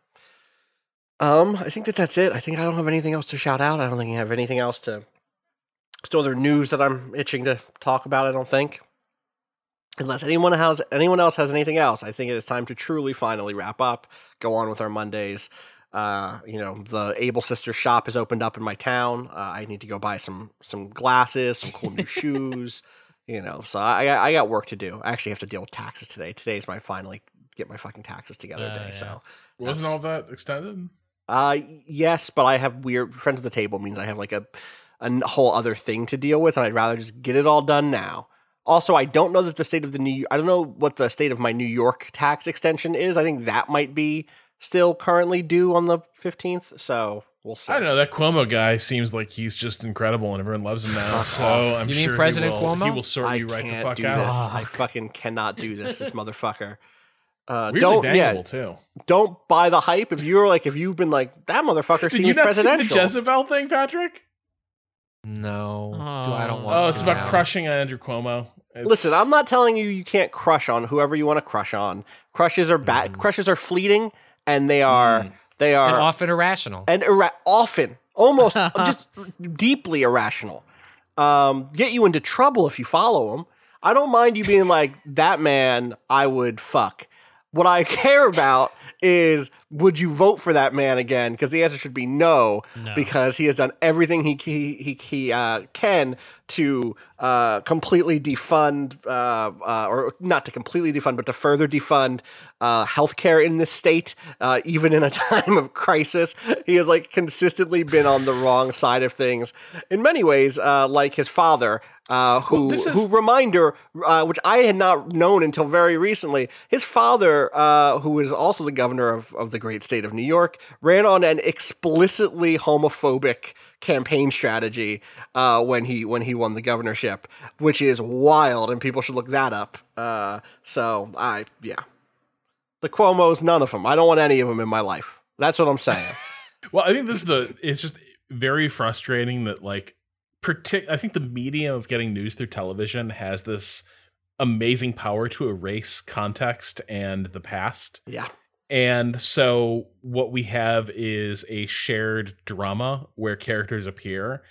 Um, 1.19 1.56
I 1.57 1.69
think 1.69 1.86
that 1.86 1.95
that's 1.95 2.18
it. 2.18 2.32
I 2.32 2.40
think 2.40 2.57
I 2.57 2.64
don't 2.64 2.78
have 2.78 2.88
anything 2.88 3.14
else 3.14 3.28
to 3.28 3.38
shout 3.38 3.61
out. 3.61 3.80
I 3.80 3.88
don't 3.88 3.98
think 3.98 4.10
I 4.11 4.15
have 4.15 4.32
anything 4.32 4.57
else 4.57 4.80
to. 4.82 5.03
Still, 6.03 6.22
other 6.22 6.36
news 6.36 6.69
that 6.72 6.82
I'm 6.82 7.14
itching 7.15 7.44
to 7.45 7.60
talk 7.80 8.06
about. 8.06 8.28
I 8.28 8.32
don't 8.32 8.48
think, 8.48 8.82
unless 9.99 10.23
anyone 10.23 10.52
has 10.53 10.82
anyone 10.91 11.19
else 11.19 11.36
has 11.36 11.52
anything 11.52 11.78
else. 11.78 12.03
I 12.03 12.11
think 12.11 12.32
it 12.32 12.36
is 12.36 12.45
time 12.45 12.65
to 12.68 12.76
truly 12.76 13.14
finally 13.14 13.53
wrap 13.53 13.80
up. 13.82 14.07
Go 14.40 14.53
on 14.56 14.69
with 14.69 14.82
our 14.82 14.90
Mondays. 14.90 15.49
Uh, 15.94 16.40
you 16.48 16.57
know, 16.57 16.82
the 16.88 17.14
Able 17.18 17.41
Sisters 17.41 17.76
shop 17.76 18.07
has 18.07 18.15
opened 18.15 18.41
up 18.41 18.56
in 18.57 18.64
my 18.64 18.76
town. 18.76 19.28
Uh, 19.32 19.36
I 19.36 19.65
need 19.65 19.82
to 19.82 19.88
go 19.88 19.99
buy 19.99 20.18
some 20.18 20.52
some 20.61 20.90
glasses, 20.90 21.60
some 21.60 21.72
cool 21.72 21.91
new 21.91 22.06
shoes. 22.19 22.82
You 23.28 23.41
know, 23.41 23.61
so 23.65 23.78
I 23.80 24.06
I 24.07 24.28
I 24.30 24.34
got 24.34 24.49
work 24.49 24.65
to 24.68 24.76
do. 24.76 25.02
I 25.03 25.11
actually 25.11 25.32
have 25.32 25.40
to 25.40 25.45
deal 25.45 25.61
with 25.61 25.72
taxes 25.72 26.07
today. 26.07 26.34
Today's 26.34 26.68
my 26.68 26.80
finally 26.80 27.22
get 27.56 27.69
my 27.69 27.78
fucking 27.78 28.03
taxes 28.03 28.38
together 28.38 28.64
Uh, 28.65 28.78
day. 28.78 28.86
yeah. 28.86 28.91
So 28.91 29.22
Wasn't 29.60 29.86
all 29.86 29.99
that 29.99 30.28
extended? 30.32 30.90
uh, 31.28 31.57
yes, 31.86 32.30
but 32.30 32.45
I 32.45 32.57
have 32.57 32.84
weird 32.86 33.14
friends 33.14 33.40
at 33.41 33.44
the 33.44 33.49
table 33.49 33.78
means 33.78 33.98
I 33.99 34.06
have 34.06 34.18
like 34.18 34.32
a, 34.32 34.45
a 35.02 35.06
n- 35.06 35.22
whole 35.26 35.52
other 35.53 35.76
thing 35.76 36.06
to 36.07 36.18
deal 36.18 36.41
with, 36.41 36.56
and 36.57 36.65
I'd 36.65 36.73
rather 36.73 36.95
just 36.98 37.22
get 37.22 37.36
it 37.36 37.45
all 37.48 37.61
done 37.61 37.91
now. 37.91 38.28
Also, 38.65 38.94
I 38.95 39.06
don't 39.06 39.34
know 39.34 39.41
that 39.41 39.56
the 39.56 39.64
state 39.64 39.84
of 39.84 39.91
the 39.91 39.99
New 39.99 40.26
I 40.32 40.38
don't 40.38 40.45
know 40.45 40.64
what 40.64 40.95
the 40.95 41.10
state 41.10 41.32
of 41.32 41.40
my 41.40 41.52
New 41.52 41.65
York 41.65 42.10
tax 42.14 42.45
extension 42.48 42.94
is. 42.95 43.18
I 43.18 43.23
think 43.23 43.45
that 43.45 43.69
might 43.69 43.95
be 43.95 44.28
still 44.60 44.94
currently 44.94 45.41
due 45.41 45.76
on 45.76 45.86
the 45.88 45.99
fifteenth. 46.14 46.80
So 46.80 47.23
we'll 47.44 47.56
see. 47.56 47.73
I 47.73 47.78
don't 47.80 47.86
know. 47.88 47.95
That 47.95 48.11
Cuomo 48.11 48.48
guy 48.48 48.78
seems 48.78 49.14
like 49.15 49.32
he's 49.32 49.57
just 49.57 49.84
incredible, 49.84 50.32
and 50.34 50.40
everyone 50.40 50.64
loves 50.64 50.86
him 50.86 50.94
now. 50.94 51.23
So 51.23 51.44
I'm 51.78 51.90
You 51.90 51.95
mean 51.95 52.06
sure 52.06 52.15
President 52.15 52.53
he 52.56 52.64
will, 52.64 52.76
Cuomo? 52.76 52.84
He 52.86 52.91
will 52.91 53.03
sort 53.03 53.28
I 53.28 53.36
you 53.36 53.48
right 53.48 53.64
the 53.64 53.69
can't 53.72 53.82
fuck 53.82 53.98
do 53.98 54.06
out. 54.06 54.26
this. 54.28 54.36
I 54.53 54.64
fucking 54.65 55.10
cannot 55.10 55.57
do 55.57 55.76
this. 55.76 55.98
This 55.98 56.11
motherfucker. 56.11 56.78
Uh, 57.48 57.72
Weirdly 57.73 57.82
don't 57.82 58.15
yeah, 58.15 58.41
too. 58.44 58.76
don't 59.07 59.36
buy 59.48 59.69
the 59.72 59.80
hype. 59.80 60.14
If 60.14 60.23
you're 60.23 60.48
like, 60.48 60.68
if 60.68 60.76
you've 60.78 60.95
been 60.95 61.10
like 61.10 61.48
that 61.48 61.64
motherfucker 61.65 62.02
Did 62.02 62.11
seems 62.11 62.28
you 62.28 62.34
not 62.36 62.53
see 62.53 62.61
the 62.61 62.68
presidential. 62.69 62.98
Jezebel 62.98 63.44
thing, 63.45 63.68
Patrick? 63.68 64.23
No. 65.23 65.91
Do 65.95 66.02
I 66.02 66.48
don't 66.48 66.61
Oh. 66.61 66.65
want 66.65 66.77
Oh, 66.77 66.88
it's 66.88 66.98
to 66.99 67.03
about 67.03 67.18
now. 67.23 67.30
crushing 67.30 67.68
on 67.68 67.73
Andrew 67.77 67.98
Cuomo. 67.98 68.48
It's- 68.73 68.85
Listen, 68.85 69.14
I'm 69.14 69.30
not 69.30 69.48
telling 69.48 69.77
you 69.77 69.88
you 69.88 70.03
can't 70.03 70.31
crush 70.31 70.69
on 70.69 70.85
whoever 70.85 71.15
you 71.15 71.26
want 71.26 71.38
to 71.38 71.41
crush 71.41 71.73
on. 71.73 72.06
Crushes 72.34 72.72
are 72.72 72.77
bad. 72.77 73.18
Crushes 73.18 73.48
are 73.48 73.56
fleeting, 73.56 74.11
and 74.48 74.69
they 74.69 74.81
are 74.81 75.27
they 75.57 75.76
are 75.76 75.89
and 75.89 75.98
often 75.98 76.30
irrational. 76.30 76.85
and 76.88 77.03
ira- 77.03 77.34
often 77.45 77.98
almost 78.15 78.56
just 78.77 79.07
deeply 79.57 80.02
irrational. 80.03 80.64
Um, 81.18 81.69
get 81.73 81.91
you 81.91 82.06
into 82.06 82.19
trouble 82.19 82.65
if 82.65 82.80
you 82.80 82.85
follow 82.85 83.35
them. 83.35 83.45
I 83.84 83.93
don't 83.93 84.10
mind 84.11 84.38
you 84.38 84.43
being 84.45 84.68
like 84.68 84.91
that 85.06 85.39
man. 85.39 85.95
I 86.10 86.26
would 86.27 86.60
fuck. 86.60 87.07
What 87.52 87.68
I 87.68 87.84
care 87.84 88.26
about 88.27 88.72
is 89.02 89.52
would 89.72 89.98
you 89.99 90.14
vote 90.14 90.39
for 90.41 90.53
that 90.53 90.73
man 90.73 90.98
again? 90.98 91.31
Because 91.31 91.49
the 91.49 91.64
answer 91.64 91.77
should 91.77 91.93
be 91.93 92.06
no, 92.06 92.61
No. 92.76 92.93
because 92.93 93.38
he 93.38 93.45
has 93.45 93.56
done 93.56 93.72
everything 93.81 94.23
he 94.23 94.38
he 94.43 94.73
he, 94.76 94.93
he 95.02 95.31
uh, 95.31 95.61
can 95.73 96.18
to 96.52 96.95
uh, 97.19 97.61
completely 97.61 98.19
defund, 98.19 98.98
uh, 99.06 99.52
uh, 99.65 99.88
or 99.90 100.14
not 100.19 100.45
to 100.45 100.52
completely 100.52 100.91
defund, 100.94 101.15
but 101.15 101.26
to 101.26 101.34
further 101.34 101.68
defund 101.68 102.22
uh, 102.61 102.86
healthcare 102.86 103.44
in 103.45 103.57
this 103.57 103.72
state, 103.72 104.15
uh, 104.40 104.61
even 104.65 104.94
in 104.94 105.03
a 105.03 105.10
time 105.30 105.57
of 105.57 105.73
crisis. 105.73 106.36
He 106.65 106.76
has 106.76 106.88
like 106.88 107.11
consistently 107.11 107.84
been 107.84 108.06
on 108.06 108.26
the 108.26 108.34
wrong 108.34 108.72
side 108.72 109.03
of 109.03 109.14
things 109.14 109.53
in 109.90 110.02
many 110.02 110.23
ways, 110.23 110.57
uh, 110.60 110.88
like 110.88 111.15
his 111.15 111.28
father. 111.28 111.82
Uh, 112.10 112.41
who, 112.41 112.65
Well, 112.68 112.73
is- 112.73 112.86
who 112.88 113.07
reminder, 113.07 113.73
uh, 114.03 114.26
which 114.26 114.40
I 114.44 114.57
had 114.60 114.76
not 114.76 115.14
known 115.14 115.44
until 115.44 115.65
very 115.65 115.98
recently, 115.98 116.49
his 116.68 116.84
father, 116.84 117.49
uh, 117.56 117.99
who 117.99 118.19
is 118.19 118.34
also 118.34 118.65
the 118.65 118.72
governor 118.73 119.10
of, 119.14 119.34
of 119.36 119.52
the 119.52 119.60
great 119.60 119.82
state 119.84 120.03
of 120.03 120.11
New 120.11 120.23
York, 120.23 120.57
ran 120.82 121.06
on 121.06 121.23
an 121.23 121.40
explicitly 121.44 122.57
homophobic 122.57 123.53
campaign 123.82 124.32
strategy 124.32 125.02
uh, 125.36 125.64
when 125.64 125.86
he 125.86 126.06
when 126.06 126.22
he 126.22 126.34
won 126.34 126.53
the 126.53 126.62
governorship, 126.62 127.28
which 127.60 127.82
is 127.82 128.02
wild, 128.02 128.72
and 128.72 128.80
people 128.80 129.02
should 129.02 129.16
look 129.16 129.28
that 129.30 129.52
up. 129.52 129.78
Uh, 129.98 130.40
so 130.64 131.12
I 131.18 131.45
yeah, 131.62 131.84
the 132.82 132.90
Cuomo's 132.90 133.44
none 133.44 133.62
of 133.62 133.72
them. 133.72 133.86
I 133.86 133.95
don't 133.95 134.08
want 134.08 134.20
any 134.20 134.40
of 134.40 134.48
them 134.48 134.60
in 134.60 134.70
my 134.70 134.82
life. 134.82 135.20
That's 135.38 135.60
what 135.60 135.68
I'm 135.68 135.78
saying. 135.78 136.16
Well, 136.72 136.84
I 136.86 136.94
think 136.94 137.08
this 137.08 137.16
is 137.18 137.26
the. 137.26 137.58
It's 137.64 137.82
just 137.82 137.95
very 138.30 138.70
frustrating 138.70 139.45
that 139.45 139.64
like, 139.64 139.95
partic- 140.44 140.88
I 140.88 140.95
think 140.95 141.14
the 141.14 141.20
medium 141.20 141.74
of 141.76 141.88
getting 141.88 142.14
news 142.14 142.36
through 142.36 142.45
television 142.48 143.10
has 143.10 143.41
this 143.44 143.82
amazing 144.38 144.94
power 144.94 145.28
to 145.30 145.49
erase 145.49 146.02
context 146.02 146.80
and 146.88 147.26
the 147.26 147.40
past. 147.40 148.02
yeah. 148.06 148.28
And 148.72 149.19
so 149.19 149.88
what 149.99 150.31
we 150.31 150.43
have 150.43 150.89
is 150.91 151.43
a 151.49 151.65
shared 151.65 152.34
drama 152.45 153.07
where 153.15 153.35
characters 153.35 153.85
appear 153.85 154.41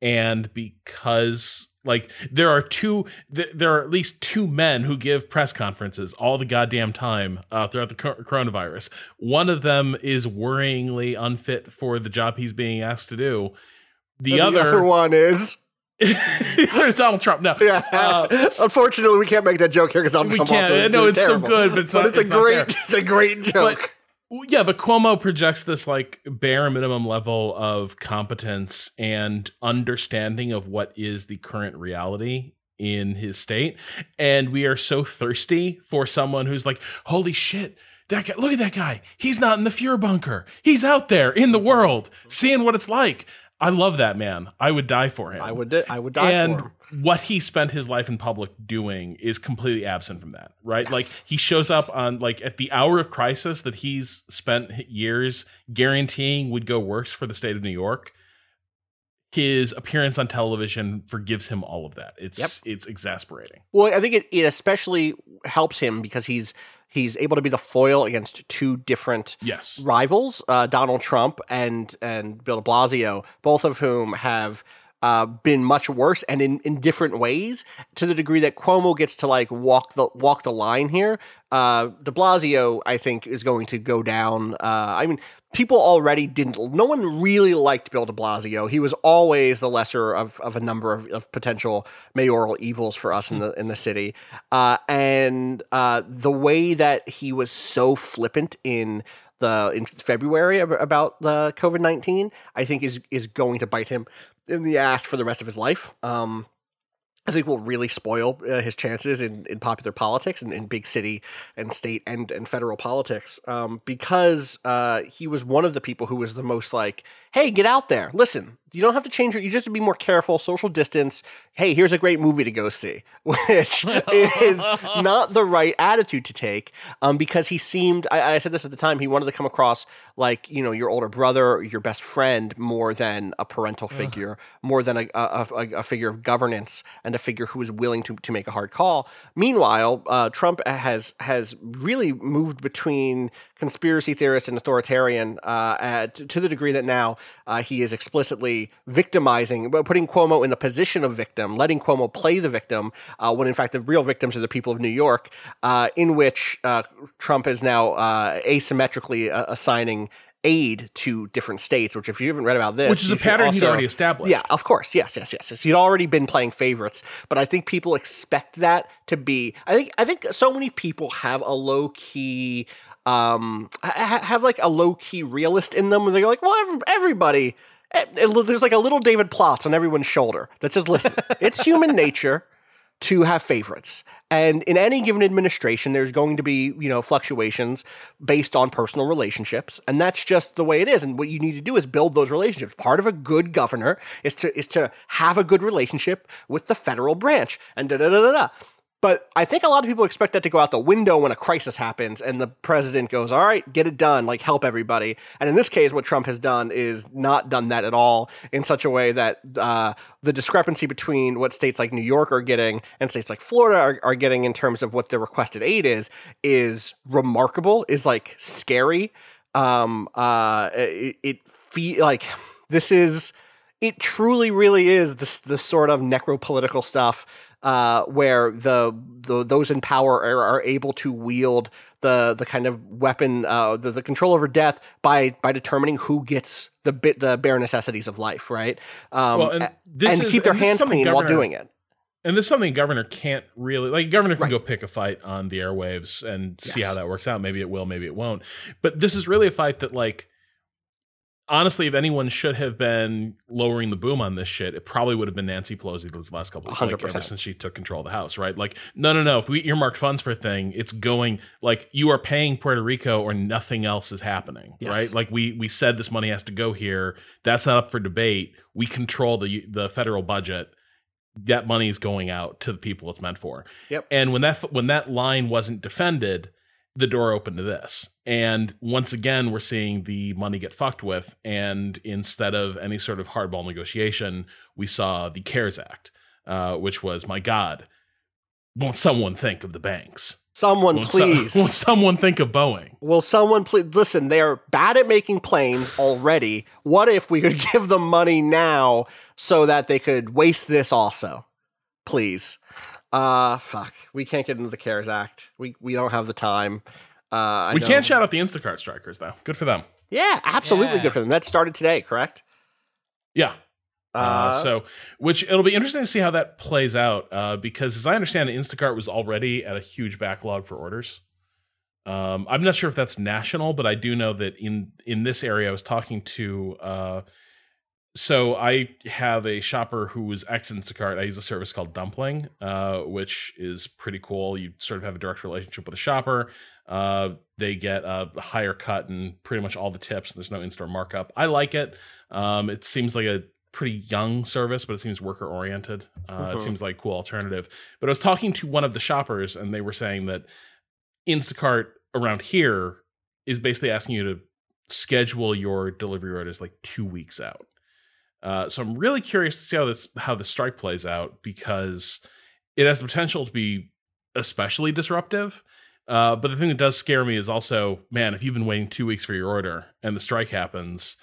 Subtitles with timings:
[0.00, 3.04] and because like there are two
[3.34, 7.40] th- there are at least two men who give press conferences all the goddamn time
[7.52, 8.90] uh, throughout the co- coronavirus.
[9.18, 13.50] One of them is worryingly unfit for the job he's being asked to do.
[14.18, 15.58] The, And other, one is
[16.74, 17.42] there's Donald Trump.
[17.42, 17.82] No, yeah.
[17.92, 20.72] Uh, Unfortunately, we can't make that joke here because I'm we can't.
[20.72, 22.94] I know it's so good, but it's but not- it's a it's not great it's
[22.94, 23.92] a great joke.
[24.28, 30.66] But yeah, but Cuomo projects this like bare minimum level of competence and understanding of
[30.68, 33.78] what is the current reality in his state.
[34.18, 37.78] And we are so thirsty for someone who's like, holy shit.
[38.08, 39.00] That guy, look at that guy.
[39.16, 40.46] He's not in the Fuhrer bunker.
[40.62, 43.26] He's out there in the world, seeing what it's like.
[43.60, 44.50] I love that man.
[44.60, 46.72] I would die for him I would di- I would die and for him.
[46.90, 50.84] And what he spent his life in public doing is completely absent from that right
[50.84, 50.92] Yes.
[50.92, 55.46] like he shows up on like at the hour of crisis that he's spent years
[55.72, 58.12] guaranteeing would go worse for the state of new york
[59.32, 62.50] his appearance on television forgives him all of that it's Yep.
[62.74, 65.14] it's exasperating Well, I think it, it especially
[65.44, 66.54] helps him because he's
[66.96, 69.78] he's able to be the foil against two different yes.
[69.80, 74.64] rivals, uh, Donald Trump and and Bill De Blasio, both of whom have
[75.06, 77.64] uh, been much worse and in, in different ways.
[77.94, 81.20] To the degree that Cuomo gets to like walk the walk the line here,
[81.52, 84.54] uh, De Blasio I think is going to go down.
[84.54, 85.20] Uh, I mean,
[85.54, 86.58] people already didn't.
[86.72, 88.68] No one really liked Bill De Blasio.
[88.68, 93.12] He was always the lesser of, of a number of, of potential mayoral evils for
[93.12, 94.12] us in the in the city.
[94.50, 99.04] Uh, and uh, the way that he was so flippant in
[99.38, 104.06] the in February about the COVID nineteen, I think is is going to bite him
[104.48, 105.94] in the ass for the rest of his life.
[106.02, 106.46] Um,
[107.26, 110.86] I think will really spoil uh, his chances in, in popular politics and in big
[110.86, 111.22] city
[111.56, 116.06] and state and, and federal politics um, because uh, he was one of the people
[116.06, 117.02] who was the most like,
[117.32, 118.10] hey, get out there.
[118.12, 120.68] Listen, you don't have to change your, you just have to be more careful, social
[120.68, 121.22] distance.
[121.54, 124.58] Hey, here's a great movie to go see, which is
[125.00, 128.70] not the right attitude to take um, because he seemed, I, I said this at
[128.70, 129.86] the time, he wanted to come across
[130.18, 134.82] like, you know, your older brother, your best friend more than a parental figure, more
[134.82, 138.14] than a, a, a, a figure of governance and a figure who is willing to,
[138.16, 139.08] to make a hard call.
[139.34, 146.40] Meanwhile, uh, Trump has has really moved between conspiracy theorist and authoritarian uh, at, to
[146.40, 147.16] the degree that now
[147.46, 152.12] uh, he is explicitly victimizing, but putting Cuomo in the position of victim, letting Cuomo
[152.12, 154.88] play the victim uh, when in fact the real victims are the people of New
[154.88, 155.28] York,
[155.62, 156.82] uh, in which uh,
[157.18, 160.08] Trump is now uh, asymmetrically uh, assigning
[160.44, 163.46] aid to different states, which if you haven't read about this, Which is a pattern
[163.52, 164.30] he'd also- already established.
[164.30, 164.94] Yeah, of course.
[164.94, 165.50] Yes, yes, yes.
[165.50, 165.62] yes.
[165.64, 169.54] He'd already been playing favorites, but I think people expect that to be.
[169.66, 169.90] I think.
[169.98, 172.66] I think so many people have a low key,
[173.06, 176.54] um, ha- ha- have like a low key realist in them, where they're like, well,
[176.86, 177.56] everybody.
[177.92, 181.94] Eh, There's like a little David Plotz on everyone's shoulder that says, "Listen, it's human
[181.94, 182.44] nature
[182.98, 184.04] to have favorites.
[184.30, 187.84] And in any given administration, there's going to be, you know, fluctuations
[188.24, 189.80] based on personal relationships.
[189.86, 191.02] And that's just the way it is.
[191.02, 192.74] And what you need to do is build those relationships.
[192.78, 196.74] Part of a good governor is to is to have a good relationship with the
[196.74, 197.60] federal branch.
[197.76, 198.48] And da da da da da.
[199.06, 201.30] But I think a lot of people expect that to go out the window when
[201.30, 205.16] a crisis happens and the president goes, all right, get it done, like help everybody.
[205.38, 208.64] And in this case, what Trump has done is not done that at all in
[208.64, 212.82] such a way that uh, the discrepancy between what states like New York are getting
[212.98, 216.10] and states like Florida are, are getting in terms of what the requested aid is,
[216.42, 219.12] is remarkable, is like scary.
[219.54, 222.24] Um, uh, it, it like
[222.70, 223.32] this is,
[223.80, 227.24] it truly really is this, this sort of necropolitical stuff
[227.66, 228.92] uh, where the,
[229.26, 231.68] the those in power are, are able to wield
[232.00, 236.24] the the kind of weapon, uh, the, the control over death by by determining who
[236.24, 238.78] gets the bit the bare necessities of life, right?
[239.10, 241.68] Um, Well, and this and is- keep their and hands clean while Governor- doing it.
[242.24, 244.10] And this is something governor can't really like.
[244.10, 244.50] Governor can Right.
[244.50, 247.40] go pick a fight on the airwaves and see how that works out.
[247.40, 248.42] Maybe it will, maybe it won't.
[248.82, 250.28] But this is really a fight that, like,
[251.48, 255.28] honestly, if anyone should have been lowering the boom on this shit, it probably would
[255.28, 257.22] have been Nancy Pelosi these last couple of like, ever 100%.
[257.24, 258.56] since she took control of the House, right?
[258.56, 259.38] Like, no, no, no.
[259.38, 263.20] If we earmarked funds for a thing, it's going like you are paying Puerto Rico
[263.22, 264.94] or nothing else is happening, Yes.
[264.94, 265.12] right?
[265.12, 267.16] Like we we said this money has to go here.
[267.44, 268.54] That's not up for debate.
[268.74, 270.70] We control the the federal budget
[271.44, 273.66] that money is going out to the people it's meant for.
[273.90, 274.06] Yep.
[274.10, 276.50] And when that when that line wasn't defended,
[276.96, 278.08] the door open to this.
[278.24, 281.36] And once again, we're seeing the money get fucked with.
[281.44, 286.10] And instead of any sort of hardball negotiation, we saw the CARES Act,
[286.46, 287.86] uh, which was, my God,
[288.74, 290.38] won't someone think of the banks?
[290.54, 291.54] Someone Won't, so- please.
[291.54, 292.92] won't someone think of Boeing?
[293.02, 294.28] Will someone please listen?
[294.28, 296.64] They're bad at making planes already.
[296.82, 299.04] What if we could give them money now
[299.36, 301.44] so that they could waste this also?
[302.06, 302.58] Please.
[303.16, 303.94] Uh fuck.
[304.12, 305.50] We can't get into the CARES Act.
[305.58, 306.82] We we don't have the time.
[307.32, 307.36] Uh
[307.70, 309.32] I we know- can't shout out the Instacart strikers, though.
[309.44, 309.82] Good for them.
[310.10, 311.02] Yeah, absolutely Yeah.
[311.02, 311.28] good for them.
[311.30, 312.42] That started today, correct?
[313.34, 313.54] Yeah.
[314.14, 314.84] Uh, Uh, so,
[315.18, 318.48] which it'll be interesting to see how that plays out, uh, because as I understand
[318.48, 321.20] it, Instacart was already at a huge backlog for orders.
[322.06, 325.42] Um, I'm not sure if that's national, but I do know that in in this
[325.42, 326.76] area, I was talking to.
[328.16, 331.18] So I have a shopper who was ex Instacart.
[331.18, 334.56] I use a service called Dumpling, uh, which is pretty cool.
[334.56, 336.50] You sort of have a direct relationship with a shopper.
[336.88, 340.32] Uh, they get a higher cut and pretty much all the tips.
[340.32, 341.30] There's no in-store markup.
[341.36, 341.94] I like it.
[342.30, 346.06] Um, it seems like a pretty young service, but it seems worker oriented.
[346.26, 346.60] Uh, It Mhm.
[346.60, 347.68] seems like a cool alternative.
[348.00, 350.46] But I was talking to one of the shoppers, and they were saying that
[351.28, 352.98] Instacart around here
[353.44, 354.40] is basically asking you to
[354.88, 357.66] schedule your delivery orders like two weeks out.
[358.42, 362.20] Uh, so I'm really curious to see how this how the strike plays out because
[362.76, 363.90] it has the potential to be
[364.34, 365.62] especially disruptive.
[366.08, 368.86] Uh, but the thing that does scare me is also, man, if you've been waiting
[368.86, 371.16] two weeks for your order and the strike happens,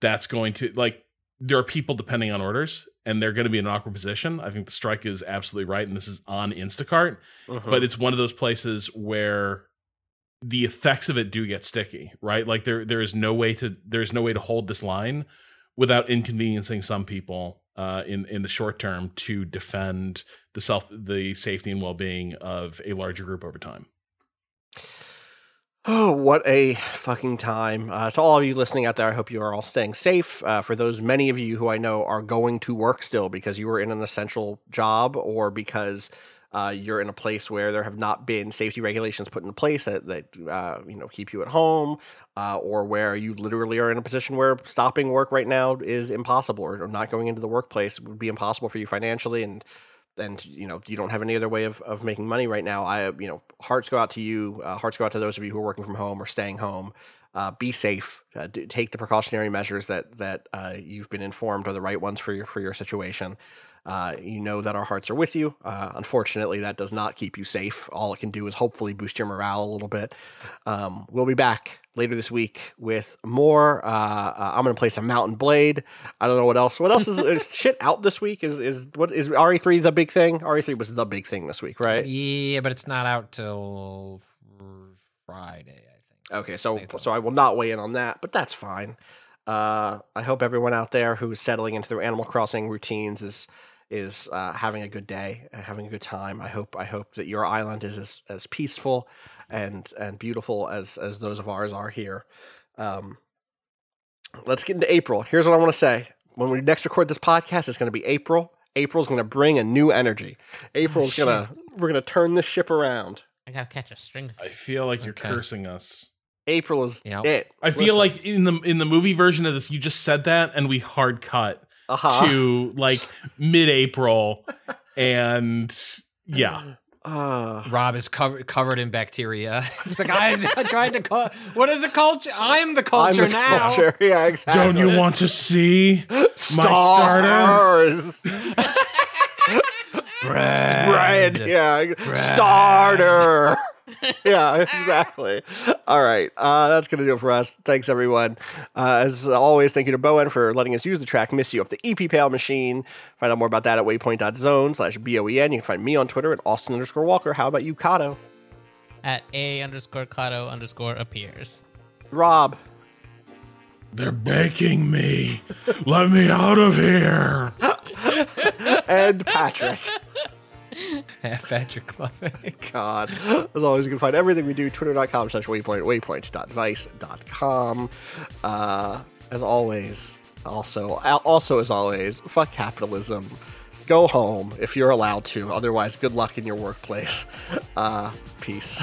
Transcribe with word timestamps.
that's 0.00 0.26
going 0.26 0.52
to 0.54 0.72
like 0.76 1.04
there 1.40 1.58
are 1.58 1.64
people 1.64 1.94
depending 1.94 2.30
on 2.30 2.40
orders 2.40 2.88
and 3.04 3.22
they're 3.22 3.32
going 3.32 3.44
to 3.44 3.50
be 3.50 3.58
in 3.58 3.66
an 3.66 3.72
awkward 3.72 3.94
position. 3.94 4.38
I 4.40 4.50
think 4.50 4.66
the 4.66 4.72
strike 4.72 5.06
is 5.06 5.22
absolutely 5.26 5.70
right, 5.70 5.86
and 5.86 5.96
this 5.96 6.08
is 6.08 6.20
on 6.26 6.52
Instacart, 6.52 7.18
mhm. 7.48 7.64
but 7.64 7.82
it's 7.82 7.98
one 7.98 8.12
of 8.12 8.18
those 8.18 8.32
places 8.32 8.88
where 8.94 9.64
the 10.42 10.64
effects 10.64 11.08
of 11.08 11.18
it 11.18 11.32
do 11.32 11.46
get 11.46 11.64
sticky, 11.64 12.12
right? 12.20 12.46
Like 12.46 12.64
there 12.64 12.84
there 12.84 13.00
is 13.00 13.14
no 13.14 13.34
way 13.34 13.54
to 13.54 13.76
there's 13.84 14.12
no 14.12 14.22
way 14.22 14.32
to 14.32 14.40
hold 14.40 14.68
this 14.68 14.82
line 14.82 15.24
without 15.78 16.10
inconveniencing 16.10 16.82
some 16.82 17.04
people 17.04 17.62
uh, 17.76 18.02
in 18.06 18.26
in 18.26 18.42
the 18.42 18.48
short 18.48 18.78
term 18.78 19.12
to 19.14 19.44
defend 19.46 20.24
the 20.52 20.60
self 20.60 20.88
the 20.90 21.32
safety 21.32 21.70
and 21.70 21.80
well 21.80 21.94
being 21.94 22.34
of 22.34 22.80
a 22.84 22.92
larger 22.92 23.24
group 23.24 23.42
over 23.42 23.58
time. 23.58 23.86
Oh, 25.90 26.12
what 26.12 26.46
a 26.46 26.74
fucking 26.74 27.38
time. 27.38 27.88
Uh, 27.90 28.10
to 28.10 28.20
all 28.20 28.36
of 28.36 28.44
you 28.44 28.54
listening 28.54 28.84
out 28.84 28.96
there, 28.96 29.08
I 29.08 29.14
hope 29.14 29.30
you 29.30 29.40
are 29.40 29.54
all 29.54 29.62
staying 29.62 29.94
safe. 29.94 30.44
Uh, 30.44 30.60
for 30.60 30.76
those 30.76 31.00
many 31.00 31.30
of 31.30 31.38
you 31.38 31.56
who 31.56 31.68
I 31.68 31.78
know 31.78 32.04
are 32.04 32.20
going 32.20 32.60
to 32.60 32.74
work 32.74 33.02
still 33.02 33.30
because 33.30 33.58
you 33.58 33.70
are 33.70 33.80
in 33.80 33.90
an 33.90 34.02
essential 34.02 34.60
job 34.68 35.16
or 35.16 35.50
because 35.50 36.10
uh, 36.52 36.72
you're 36.74 37.00
in 37.00 37.08
a 37.08 37.12
place 37.12 37.50
where 37.50 37.72
there 37.72 37.82
have 37.82 37.98
not 37.98 38.26
been 38.26 38.50
safety 38.50 38.80
regulations 38.80 39.28
put 39.28 39.42
into 39.42 39.52
place 39.52 39.84
that, 39.84 40.06
that 40.06 40.24
uh, 40.48 40.80
you 40.86 40.96
know 40.96 41.08
keep 41.08 41.32
you 41.32 41.42
at 41.42 41.48
home, 41.48 41.98
uh, 42.36 42.56
or 42.56 42.84
where 42.84 43.14
you 43.14 43.34
literally 43.34 43.78
are 43.78 43.90
in 43.90 43.98
a 43.98 44.02
position 44.02 44.36
where 44.36 44.56
stopping 44.64 45.10
work 45.10 45.30
right 45.30 45.46
now 45.46 45.76
is 45.76 46.10
impossible, 46.10 46.64
or, 46.64 46.88
not 46.88 47.10
going 47.10 47.26
into 47.26 47.40
the 47.40 47.48
workplace 47.48 48.00
would 48.00 48.18
be 48.18 48.28
impossible 48.28 48.68
for 48.68 48.78
you 48.78 48.86
financially, 48.86 49.42
and 49.42 49.64
and 50.16 50.44
you 50.46 50.66
know 50.66 50.80
you 50.86 50.96
don't 50.96 51.10
have 51.10 51.22
any 51.22 51.36
other 51.36 51.48
way 51.48 51.64
of, 51.64 51.80
of 51.82 52.02
making 52.02 52.26
money 52.26 52.46
right 52.46 52.64
now. 52.64 52.82
I 52.84 53.10
you 53.10 53.28
know 53.28 53.42
hearts 53.60 53.90
go 53.90 53.98
out 53.98 54.10
to 54.12 54.20
you 54.20 54.62
uh, 54.64 54.76
hearts 54.76 54.96
go 54.96 55.04
out 55.04 55.12
to 55.12 55.18
those 55.18 55.36
of 55.36 55.44
you 55.44 55.50
who 55.50 55.58
are 55.58 55.64
working 55.64 55.84
from 55.84 55.94
home 55.94 56.20
or 56.20 56.26
staying 56.26 56.58
home 56.58 56.92
uh, 57.34 57.50
be 57.52 57.72
safe 57.72 58.24
uh, 58.36 58.46
do, 58.46 58.66
take 58.66 58.90
the 58.90 58.98
precautionary 58.98 59.48
measures 59.48 59.86
that 59.86 60.16
that 60.18 60.48
uh, 60.52 60.74
you've 60.78 61.10
been 61.10 61.22
informed 61.22 61.66
are 61.66 61.72
the 61.72 61.80
right 61.80 62.00
ones 62.00 62.20
for 62.20 62.32
your 62.32 62.46
for 62.46 62.60
your 62.60 62.74
situation 62.74 63.36
uh, 63.88 64.14
you 64.22 64.38
know 64.38 64.60
that 64.60 64.76
our 64.76 64.84
hearts 64.84 65.08
are 65.08 65.14
with 65.14 65.34
you. 65.34 65.54
Uh, 65.64 65.92
unfortunately, 65.94 66.60
that 66.60 66.76
does 66.76 66.92
not 66.92 67.16
keep 67.16 67.38
you 67.38 67.44
safe. 67.44 67.88
All 67.90 68.12
it 68.12 68.20
can 68.20 68.30
do 68.30 68.46
is 68.46 68.52
hopefully 68.52 68.92
boost 68.92 69.18
your 69.18 69.26
morale 69.26 69.64
a 69.64 69.70
little 69.72 69.88
bit. 69.88 70.14
Um, 70.66 71.06
we'll 71.10 71.24
be 71.24 71.32
back 71.32 71.80
later 71.96 72.14
this 72.14 72.30
week 72.30 72.74
with 72.76 73.16
more. 73.24 73.82
Uh, 73.82 73.88
uh, 73.88 74.52
I'm 74.54 74.62
going 74.64 74.74
to 74.74 74.78
play 74.78 74.90
some 74.90 75.06
Mount 75.06 75.30
and 75.30 75.38
Blade. 75.38 75.84
I 76.20 76.26
don't 76.26 76.36
know 76.36 76.44
what 76.44 76.58
else. 76.58 76.78
What 76.78 76.90
else 76.90 77.08
is, 77.08 77.18
is 77.18 77.50
shit 77.54 77.78
out 77.80 78.02
this 78.02 78.20
week? 78.20 78.44
Is 78.44 78.60
is 78.60 78.86
what 78.94 79.10
is 79.10 79.30
RE3 79.30 79.80
the 79.80 79.92
big 79.92 80.12
thing? 80.12 80.40
RE3 80.40 80.76
was 80.76 80.94
the 80.94 81.06
big 81.06 81.26
thing 81.26 81.46
this 81.46 81.62
week, 81.62 81.80
right? 81.80 82.04
Yeah, 82.04 82.60
but 82.60 82.72
it's 82.72 82.86
not 82.86 83.06
out 83.06 83.32
till 83.32 84.20
Friday. 85.24 85.87
Okay, 86.32 86.56
so 86.56 86.76
think 86.78 86.92
so 87.00 87.10
I 87.10 87.18
will 87.18 87.30
not 87.30 87.56
weigh 87.56 87.70
in 87.70 87.78
on 87.78 87.92
that, 87.94 88.20
but 88.20 88.32
that's 88.32 88.52
fine. 88.54 88.96
Uh, 89.46 90.00
I 90.14 90.22
hope 90.22 90.42
everyone 90.42 90.74
out 90.74 90.90
there 90.90 91.14
who's 91.14 91.40
settling 91.40 91.74
into 91.74 91.88
their 91.88 92.02
Animal 92.02 92.24
Crossing 92.24 92.68
routines 92.68 93.22
is 93.22 93.48
is 93.90 94.28
uh, 94.30 94.52
having 94.52 94.82
a 94.82 94.88
good 94.88 95.06
day, 95.06 95.48
and 95.52 95.62
having 95.62 95.86
a 95.86 95.90
good 95.90 96.02
time. 96.02 96.40
I 96.42 96.48
hope 96.48 96.76
I 96.78 96.84
hope 96.84 97.14
that 97.14 97.26
your 97.26 97.46
island 97.46 97.82
is 97.84 97.96
as, 97.96 98.20
as 98.28 98.46
peaceful 98.46 99.08
and 99.48 99.90
and 99.98 100.18
beautiful 100.18 100.68
as 100.68 100.98
as 100.98 101.18
those 101.18 101.38
of 101.38 101.48
ours 101.48 101.72
are 101.72 101.88
here. 101.88 102.26
Um, 102.76 103.16
let's 104.46 104.64
get 104.64 104.74
into 104.74 104.92
April. 104.92 105.22
Here's 105.22 105.46
what 105.46 105.54
I 105.54 105.56
want 105.58 105.72
to 105.72 105.78
say: 105.78 106.08
when 106.34 106.50
we 106.50 106.60
next 106.60 106.84
record 106.84 107.08
this 107.08 107.18
podcast, 107.18 107.68
it's 107.68 107.78
going 107.78 107.86
to 107.90 107.98
be 107.98 108.04
April. 108.04 108.52
April's 108.76 109.08
going 109.08 109.18
to 109.18 109.24
bring 109.24 109.58
a 109.58 109.64
new 109.64 109.90
energy. 109.90 110.36
April's 110.74 111.14
shit. 111.14 111.24
gonna 111.24 111.50
we're 111.76 111.88
gonna 111.88 112.02
turn 112.02 112.34
this 112.34 112.44
ship 112.44 112.70
around. 112.70 113.22
I 113.46 113.50
gotta 113.50 113.66
catch 113.66 113.90
a 113.90 113.96
string. 113.96 114.32
I 114.38 114.48
feel 114.48 114.84
like 114.86 115.04
you're 115.04 115.10
Okay. 115.12 115.30
cursing 115.30 115.66
us. 115.66 116.04
April 116.48 116.82
is 116.82 117.02
Yep. 117.04 117.24
it. 117.26 117.50
I 117.62 117.70
feel 117.70 117.96
Listen. 117.96 118.16
like 118.16 118.24
in 118.24 118.44
the 118.44 118.54
in 118.62 118.78
the 118.78 118.84
movie 118.86 119.12
version 119.12 119.46
of 119.46 119.54
this, 119.54 119.70
you 119.70 119.78
just 119.78 120.00
said 120.00 120.24
that, 120.24 120.52
and 120.54 120.68
we 120.68 120.78
hard 120.80 121.20
cut 121.20 121.62
uh-huh. 121.88 122.26
to 122.26 122.72
like 122.74 123.00
mid 123.38 123.68
April, 123.68 124.44
and 124.96 125.72
yeah, 126.26 126.74
Uh, 127.04 127.62
Rob 127.70 127.94
is 127.94 128.08
covered 128.08 128.46
covered 128.46 128.78
in 128.78 128.90
bacteria. 128.90 129.58
it's 129.86 129.98
like 129.98 130.10
I, 130.10 130.34
I 130.56 130.62
tried 130.64 130.92
to 130.94 131.00
call. 131.00 131.28
What 131.54 131.68
is 131.68 131.82
a 131.84 131.88
culture? 131.88 132.30
I'm 132.34 132.74
the 132.74 132.80
I'm 132.80 132.84
culture 132.84 133.22
the 133.22 133.28
now. 133.30 133.58
culture. 133.68 133.96
Yeah, 134.00 134.26
exactly. 134.26 134.62
don't 134.62 134.76
you 134.76 134.98
want 134.98 135.16
to 135.16 135.28
see 135.28 136.04
my 136.10 136.26
Stars. 136.34 138.22
Bread. 140.22 140.88
Bread. 141.38 141.48
Yeah. 141.48 141.94
Starter. 142.14 143.56
yeah, 144.24 144.56
exactly. 144.56 145.42
All 145.86 146.02
right. 146.02 146.30
Uh, 146.36 146.68
that's 146.68 146.88
going 146.88 146.98
to 147.00 147.06
do 147.06 147.14
it 147.14 147.20
for 147.20 147.30
us. 147.30 147.54
Thanks, 147.64 147.88
everyone. 147.88 148.36
Uh, 148.76 149.02
as 149.04 149.28
always, 149.28 149.72
thank 149.72 149.86
you 149.86 149.92
to 149.92 149.98
Boen 149.98 150.30
for 150.30 150.54
letting 150.54 150.74
us 150.74 150.84
use 150.84 150.98
the 150.98 151.06
track 151.06 151.32
Miss 151.32 151.52
You 151.54 151.60
off 151.60 151.68
the 151.68 151.80
EP 151.84 152.10
Pale 152.10 152.30
Machine. 152.30 152.84
Find 153.18 153.32
out 153.32 153.38
more 153.38 153.46
about 153.46 153.64
that 153.64 153.78
at 153.78 153.84
waypoint.zone 153.84 154.74
slash 154.74 154.98
B-O-E-N. 154.98 155.52
You 155.52 155.58
can 155.58 155.64
find 155.64 155.84
me 155.84 155.96
on 155.96 156.08
Twitter 156.08 156.32
at 156.32 156.40
Austin 156.44 156.74
underscore 156.74 157.04
Walker. 157.04 157.32
How 157.32 157.48
about 157.48 157.64
you, 157.64 157.74
Cado? 157.74 158.16
At 159.04 159.22
A 159.32 159.62
underscore 159.62 160.06
Cado 160.06 160.50
underscore 160.50 160.94
appears. 160.94 161.80
Rob. 162.10 162.56
They're 163.92 164.12
baking 164.12 164.90
me. 164.90 165.40
Let 165.86 166.10
me 166.10 166.30
out 166.30 166.58
of 166.58 166.76
here. 166.76 167.52
and 168.88 169.24
Patrick. 169.24 169.78
Patrick 171.22 171.86
Klepek. 171.86 172.72
God. 172.72 173.10
As 173.54 173.62
always, 173.62 173.84
you 173.84 173.90
can 173.90 173.98
find 173.98 174.14
everything 174.14 174.46
we 174.46 174.54
do, 174.54 174.70
twitter.com 174.70 175.30
slash 175.30 175.46
waypoint, 175.46 175.82
waypoint.vice.com. 175.82 177.90
Uh, 178.44 179.02
as 179.30 179.42
always, 179.42 180.18
also, 180.46 180.94
also 181.24 181.58
as 181.58 181.70
always, 181.70 182.20
fuck 182.20 182.52
capitalism. 182.52 183.28
Go 183.86 184.06
home 184.06 184.54
if 184.60 184.76
you're 184.76 184.90
allowed 184.90 185.24
to. 185.26 185.52
Otherwise, 185.52 185.96
good 185.96 186.12
luck 186.12 186.38
in 186.38 186.44
your 186.44 186.56
workplace. 186.56 187.24
Uh, 187.76 188.12
peace. 188.40 188.82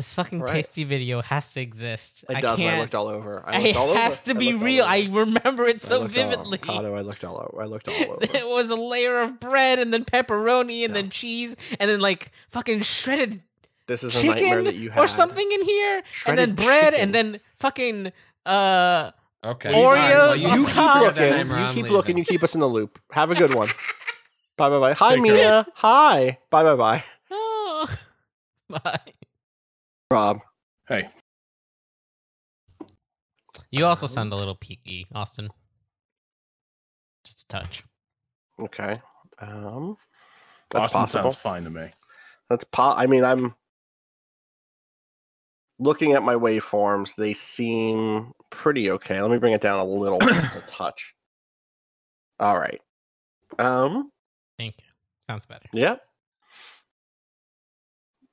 This 0.00 0.14
fucking 0.14 0.40
Right. 0.40 0.48
tasty 0.64 0.84
video 0.84 1.20
has 1.20 1.52
to 1.52 1.60
exist. 1.60 2.24
It 2.30 2.36
I 2.38 2.40
does. 2.40 2.58
can't. 2.58 2.74
I 2.76 2.80
looked 2.80 2.94
all 2.94 3.06
over. 3.08 3.42
I 3.46 3.58
it 3.60 3.62
looked 3.64 3.76
all 3.76 3.90
over. 3.90 3.98
has 4.00 4.22
to 4.22 4.30
I 4.34 4.38
be 4.38 4.54
real. 4.54 4.82
I 4.88 5.08
remember 5.10 5.66
it 5.66 5.74
I 5.74 5.78
so 5.78 6.00
looked 6.00 6.16
all- 6.16 6.24
vividly. 6.30 6.56
Cado, 6.56 6.96
I 6.96 7.02
looked 7.02 7.22
all 7.22 7.36
over. 7.36 7.60
I 7.62 7.66
looked 7.66 7.86
all 7.86 7.94
over. 8.12 8.16
it 8.22 8.48
was 8.48 8.70
a 8.70 8.76
layer 8.76 9.20
of 9.20 9.38
bread 9.38 9.78
and 9.78 9.92
then 9.92 10.06
pepperoni 10.06 10.84
and 10.86 10.94
Yeah. 10.94 11.02
then 11.02 11.10
cheese 11.10 11.54
and 11.78 11.90
then 11.90 12.00
like 12.00 12.30
fucking 12.48 12.80
shredded 12.80 13.42
This 13.88 14.02
is 14.02 14.14
a 14.16 14.26
nightmare 14.26 14.48
chicken 14.48 14.64
that 14.64 14.74
you 14.76 14.88
had. 14.88 15.00
or 15.00 15.06
something 15.06 15.52
in 15.52 15.64
here 15.66 16.02
and 16.26 16.38
then 16.38 16.54
bread 16.54 16.94
chicken. 16.94 17.00
and 17.02 17.14
then 17.14 17.40
fucking 17.58 18.12
uh 18.46 19.10
Okay. 19.44 19.70
Oreos 19.74 20.40
Fine. 20.42 20.50
on 20.50 20.58
You 20.60 20.64
keep 20.64 20.66
keep 20.66 20.74
top. 20.76 21.02
looking. 21.02 21.22
nightmare, 21.30 21.58
You 21.58 21.64
I'm 21.66 21.74
keep 21.74 21.90
looking. 21.90 22.16
You 22.16 22.24
keep 22.24 22.42
us 22.42 22.54
in 22.54 22.60
the 22.62 22.68
loop. 22.68 22.98
Have 23.12 23.30
a 23.30 23.34
good 23.34 23.52
one. 23.54 23.68
bye 24.56 24.70
bye 24.70 24.78
bye. 24.78 24.94
Hi 24.94 25.16
Take 25.16 25.24
care. 25.26 25.34
Mia. 25.34 25.66
Hi. 25.74 26.38
Bye 26.48 26.62
bye 26.62 26.74
bye. 26.76 27.04
oh. 27.30 27.86
Bye. 28.70 29.00
Rob. 30.10 30.40
Hey, 30.88 31.08
You 33.70 33.86
also 33.86 34.06
sound 34.08 34.32
a 34.32 34.36
little 34.36 34.56
peaky, 34.56 35.06
Austin. 35.14 35.50
Just 37.24 37.42
a 37.44 37.46
touch. 37.46 37.84
Okay. 38.58 38.96
Um. 39.38 39.96
That's 40.70 40.86
Austin 40.94 41.00
possible. 41.00 41.22
sounds 41.32 41.36
fine 41.36 41.64
to 41.64 41.70
me. 41.70 41.90
That's 42.48 42.64
po- 42.72 42.94
I 42.96 43.06
mean, 43.06 43.24
I'm 43.24 43.54
looking 45.78 46.12
at 46.14 46.22
my 46.24 46.34
waveforms. 46.34 47.14
They 47.14 47.32
seem 47.32 48.32
pretty 48.50 48.90
okay. 48.90 49.20
Let 49.22 49.30
me 49.30 49.38
bring 49.38 49.52
it 49.52 49.60
down 49.60 49.78
a 49.78 49.84
little, 49.84 50.18
just 50.18 50.56
a 50.56 50.60
touch. 50.66 51.14
All 52.40 52.58
right. 52.58 52.80
Um. 53.60 54.10
Thank 54.58 54.74
you. 54.80 54.88
Sounds 55.28 55.46
better. 55.46 55.66
Yep. 55.72 56.02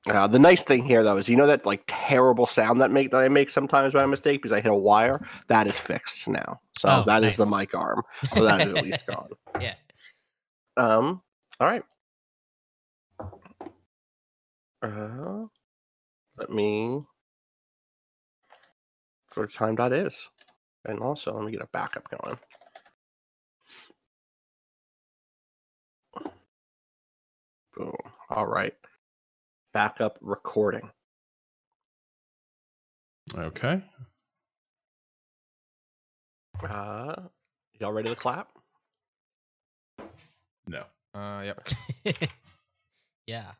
Uh, 0.07 0.27
the 0.27 0.39
nice 0.39 0.63
thing 0.63 0.83
here, 0.85 1.03
though, 1.03 1.17
is 1.17 1.27
you 1.27 1.35
know 1.35 1.47
that 1.47 1.65
like 1.65 1.83
terrible 1.87 2.45
sound 2.45 2.79
that 2.81 2.91
make 2.91 3.11
that 3.11 3.17
I 3.17 3.27
make 3.29 3.49
sometimes 3.49 3.93
by 3.93 4.05
mistake 4.05 4.41
because 4.41 4.53
I 4.53 4.61
hit 4.61 4.71
a 4.71 4.75
wire. 4.75 5.21
That 5.47 5.67
is 5.67 5.77
fixed 5.77 6.27
now. 6.27 6.59
So 6.79 6.89
Oh, 6.89 7.03
that 7.05 7.23
is 7.23 7.35
the 7.37 7.45
mic 7.45 7.73
arm. 7.75 8.03
So 8.33 8.43
that 8.43 8.61
is 8.65 8.73
at 8.73 8.83
least 8.83 9.05
gone. 9.05 9.29
Yeah. 9.59 9.73
Um. 10.77 11.21
All 11.59 11.67
right. 11.67 11.83
Uh, 14.81 15.45
let 16.37 16.49
me. 16.49 17.01
For 19.31 19.45
time 19.45 19.75
dot 19.75 19.93
is, 19.93 20.29
and 20.85 20.99
also 20.99 21.33
let 21.33 21.43
me 21.43 21.51
get 21.51 21.61
a 21.61 21.67
backup 21.73 22.09
going. 22.09 22.37
Boom. 27.75 27.93
All 28.29 28.47
right. 28.47 28.73
Backup 29.77 30.17
recording. 30.21 30.89
Okay. 33.37 33.83
Uh, 36.67 37.13
y'all 37.79 37.93
ready 37.93 38.09
to 38.09 38.15
clap? 38.15 38.49
No. 40.67 40.81
Uh, 41.13 41.43
yep. 41.45 41.67
yeah. 43.27 43.51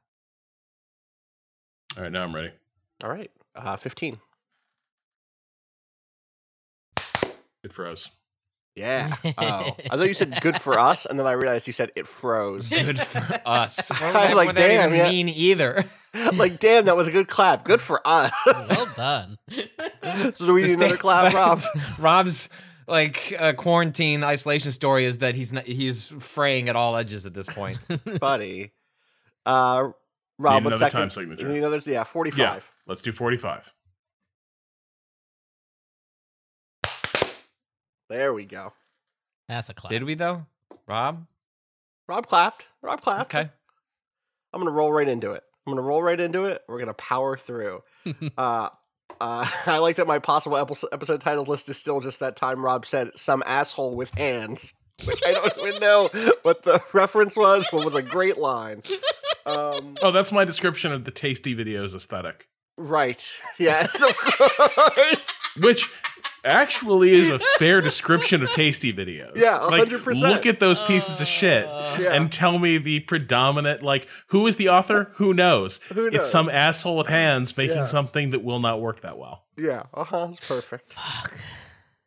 All 1.96 2.02
right, 2.02 2.12
now 2.12 2.24
I'm 2.24 2.34
ready. 2.34 2.50
All 3.04 3.12
right. 3.12 3.30
Uh, 3.54 3.76
fifteen. 3.76 4.18
It 7.64 7.72
froze. 7.72 8.10
Yeah. 8.78 9.16
Oh, 9.40 9.76
I 9.90 9.98
thought 9.98 10.08
you 10.08 10.14
said 10.14 10.40
good 10.42 10.62
for 10.62 10.78
us, 10.78 11.06
and 11.08 11.18
then 11.20 11.26
I 11.26 11.32
realized 11.32 11.66
you 11.66 11.74
said 11.74 11.92
it 11.96 12.08
froze. 12.08 12.70
Good 12.70 13.00
for 13.00 13.42
us. 13.46 13.90
What, 14.00 14.16
I 14.16 14.28
was 14.28 14.36
like, 14.36 14.46
what 14.48 14.56
that 14.56 14.68
damn, 14.68 14.94
even 14.94 15.00
yeah. 15.06 15.10
mean 15.12 15.30
either? 15.30 15.84
like, 16.34 16.60
damn, 16.60 16.86
that 16.86 16.96
was 16.96 17.08
a 17.08 17.12
good 17.12 17.28
clap. 17.28 17.64
Good 17.64 17.82
for 17.82 18.02
us. 18.06 18.32
well 18.46 18.88
done. 18.96 19.38
so 20.36 20.46
do 20.46 20.54
we 20.54 20.62
The 20.62 20.68
need 20.68 20.74
another 20.78 20.98
clap, 20.98 21.34
Rob? 21.34 21.62
Rob's 21.98 22.50
like 22.88 23.36
uh, 23.40 23.54
quarantine 23.54 24.24
isolation 24.24 24.72
story 24.72 25.06
is 25.06 25.18
that 25.20 25.34
he's 25.36 25.52
not, 25.52 25.64
he's 25.66 26.06
fraying 26.06 26.70
at 26.70 26.76
all 26.76 26.96
edges 26.96 27.26
at 27.26 27.34
this 27.34 27.48
point. 27.48 27.80
buddy. 28.20 28.72
Uh, 29.46 29.90
Rob, 30.40 30.62
Need 30.64 30.68
another 30.68 30.78
second? 30.78 31.00
time 31.00 31.10
signature. 31.10 31.48
Need 31.48 31.58
another, 31.58 31.82
yeah, 31.86 32.04
forty-five. 32.04 32.38
Yeah. 32.40 32.60
Let's 32.86 33.02
do 33.02 33.12
45. 33.12 33.74
There 38.10 38.34
we 38.34 38.46
go. 38.46 38.74
That's 39.50 39.70
a 39.70 39.74
clap. 39.74 39.90
Did 39.92 40.04
we 40.04 40.14
though, 40.16 40.46
Rob? 40.88 41.26
Rob 42.08 42.28
clapped. 42.28 42.68
Rob 42.82 43.02
clapped. 43.02 43.34
Okay. 43.36 43.50
I'm 44.54 44.60
gonna 44.62 44.72
roll 44.72 44.92
right 44.92 45.08
into 45.08 45.32
it. 45.32 45.44
I'm 45.66 45.72
gonna 45.74 45.82
roll 45.86 46.02
right 46.02 46.20
into 46.20 46.46
it. 46.46 46.64
We're 46.68 46.80
gonna 46.80 46.94
power 46.94 47.38
through. 47.38 47.84
uh, 48.38 48.70
uh, 49.20 49.50
I 49.66 49.78
like 49.80 49.98
that 49.98 50.08
my 50.08 50.20
possible 50.20 50.58
episode, 50.58 50.90
episode 50.94 51.22
title 51.22 51.44
list 51.44 51.68
is 51.70 51.78
still 51.78 52.00
just 52.00 52.20
that 52.22 52.36
time 52.36 52.64
Rob 52.64 52.86
said 52.86 53.12
some 53.16 53.44
asshole 53.46 53.96
with 53.96 54.10
hands, 54.12 54.74
which 55.06 55.22
I 55.26 55.34
don't 55.34 55.58
even 55.68 55.82
know 55.82 56.10
what 56.44 56.64
the 56.64 56.82
reference 56.94 57.36
was, 57.36 57.68
but 57.72 57.84
was 57.84 57.96
a 57.96 58.02
great 58.02 58.38
line. 58.38 58.84
Um, 59.46 59.96
Oh, 60.02 60.12
that's 60.12 60.32
my 60.32 60.46
description 60.46 60.92
of 60.92 61.04
the 61.06 61.12
tasty 61.12 61.56
videos 61.56 61.96
aesthetic, 61.96 62.48
right. 62.78 63.26
Yes, 63.60 64.02
of 64.02 64.16
course. 64.18 65.28
which 65.62 65.90
actually 66.48 67.12
is 67.12 67.30
a 67.30 67.40
fair 67.60 67.82
description 67.82 68.42
of 68.44 68.52
tasty 68.54 68.92
videos. 68.94 69.36
Yeah, 69.36 69.60
100%. 69.70 70.20
look 70.22 70.46
at 70.46 70.60
those 70.60 70.80
pieces 70.82 71.22
of 71.22 71.28
shit 71.28 71.66
Yeah. 72.00 72.14
and 72.14 72.32
tell 72.32 72.58
me 72.60 72.78
the 72.78 73.02
predominant, 73.02 73.84
like, 73.84 74.08
who 74.28 74.48
is 74.48 74.56
the 74.56 74.70
author? 74.70 75.12
Who 75.16 75.34
knows? 75.34 75.80
Who 75.94 76.08
It's 76.08 76.30
some 76.30 76.50
asshole 76.50 76.98
with 76.98 77.08
hands 77.08 77.56
making 77.58 77.78
Yeah. 77.78 77.86
something 77.86 78.32
that 78.32 78.44
will 78.44 78.60
not 78.60 78.82
work 78.82 79.02
that 79.02 79.18
well. 79.18 79.44
Yeah, 79.58 79.84
uh 79.94 80.04
huh. 80.04 80.28
It's 80.32 80.48
perfect. 80.48 80.96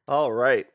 All 0.08 0.32
right. 0.32 0.66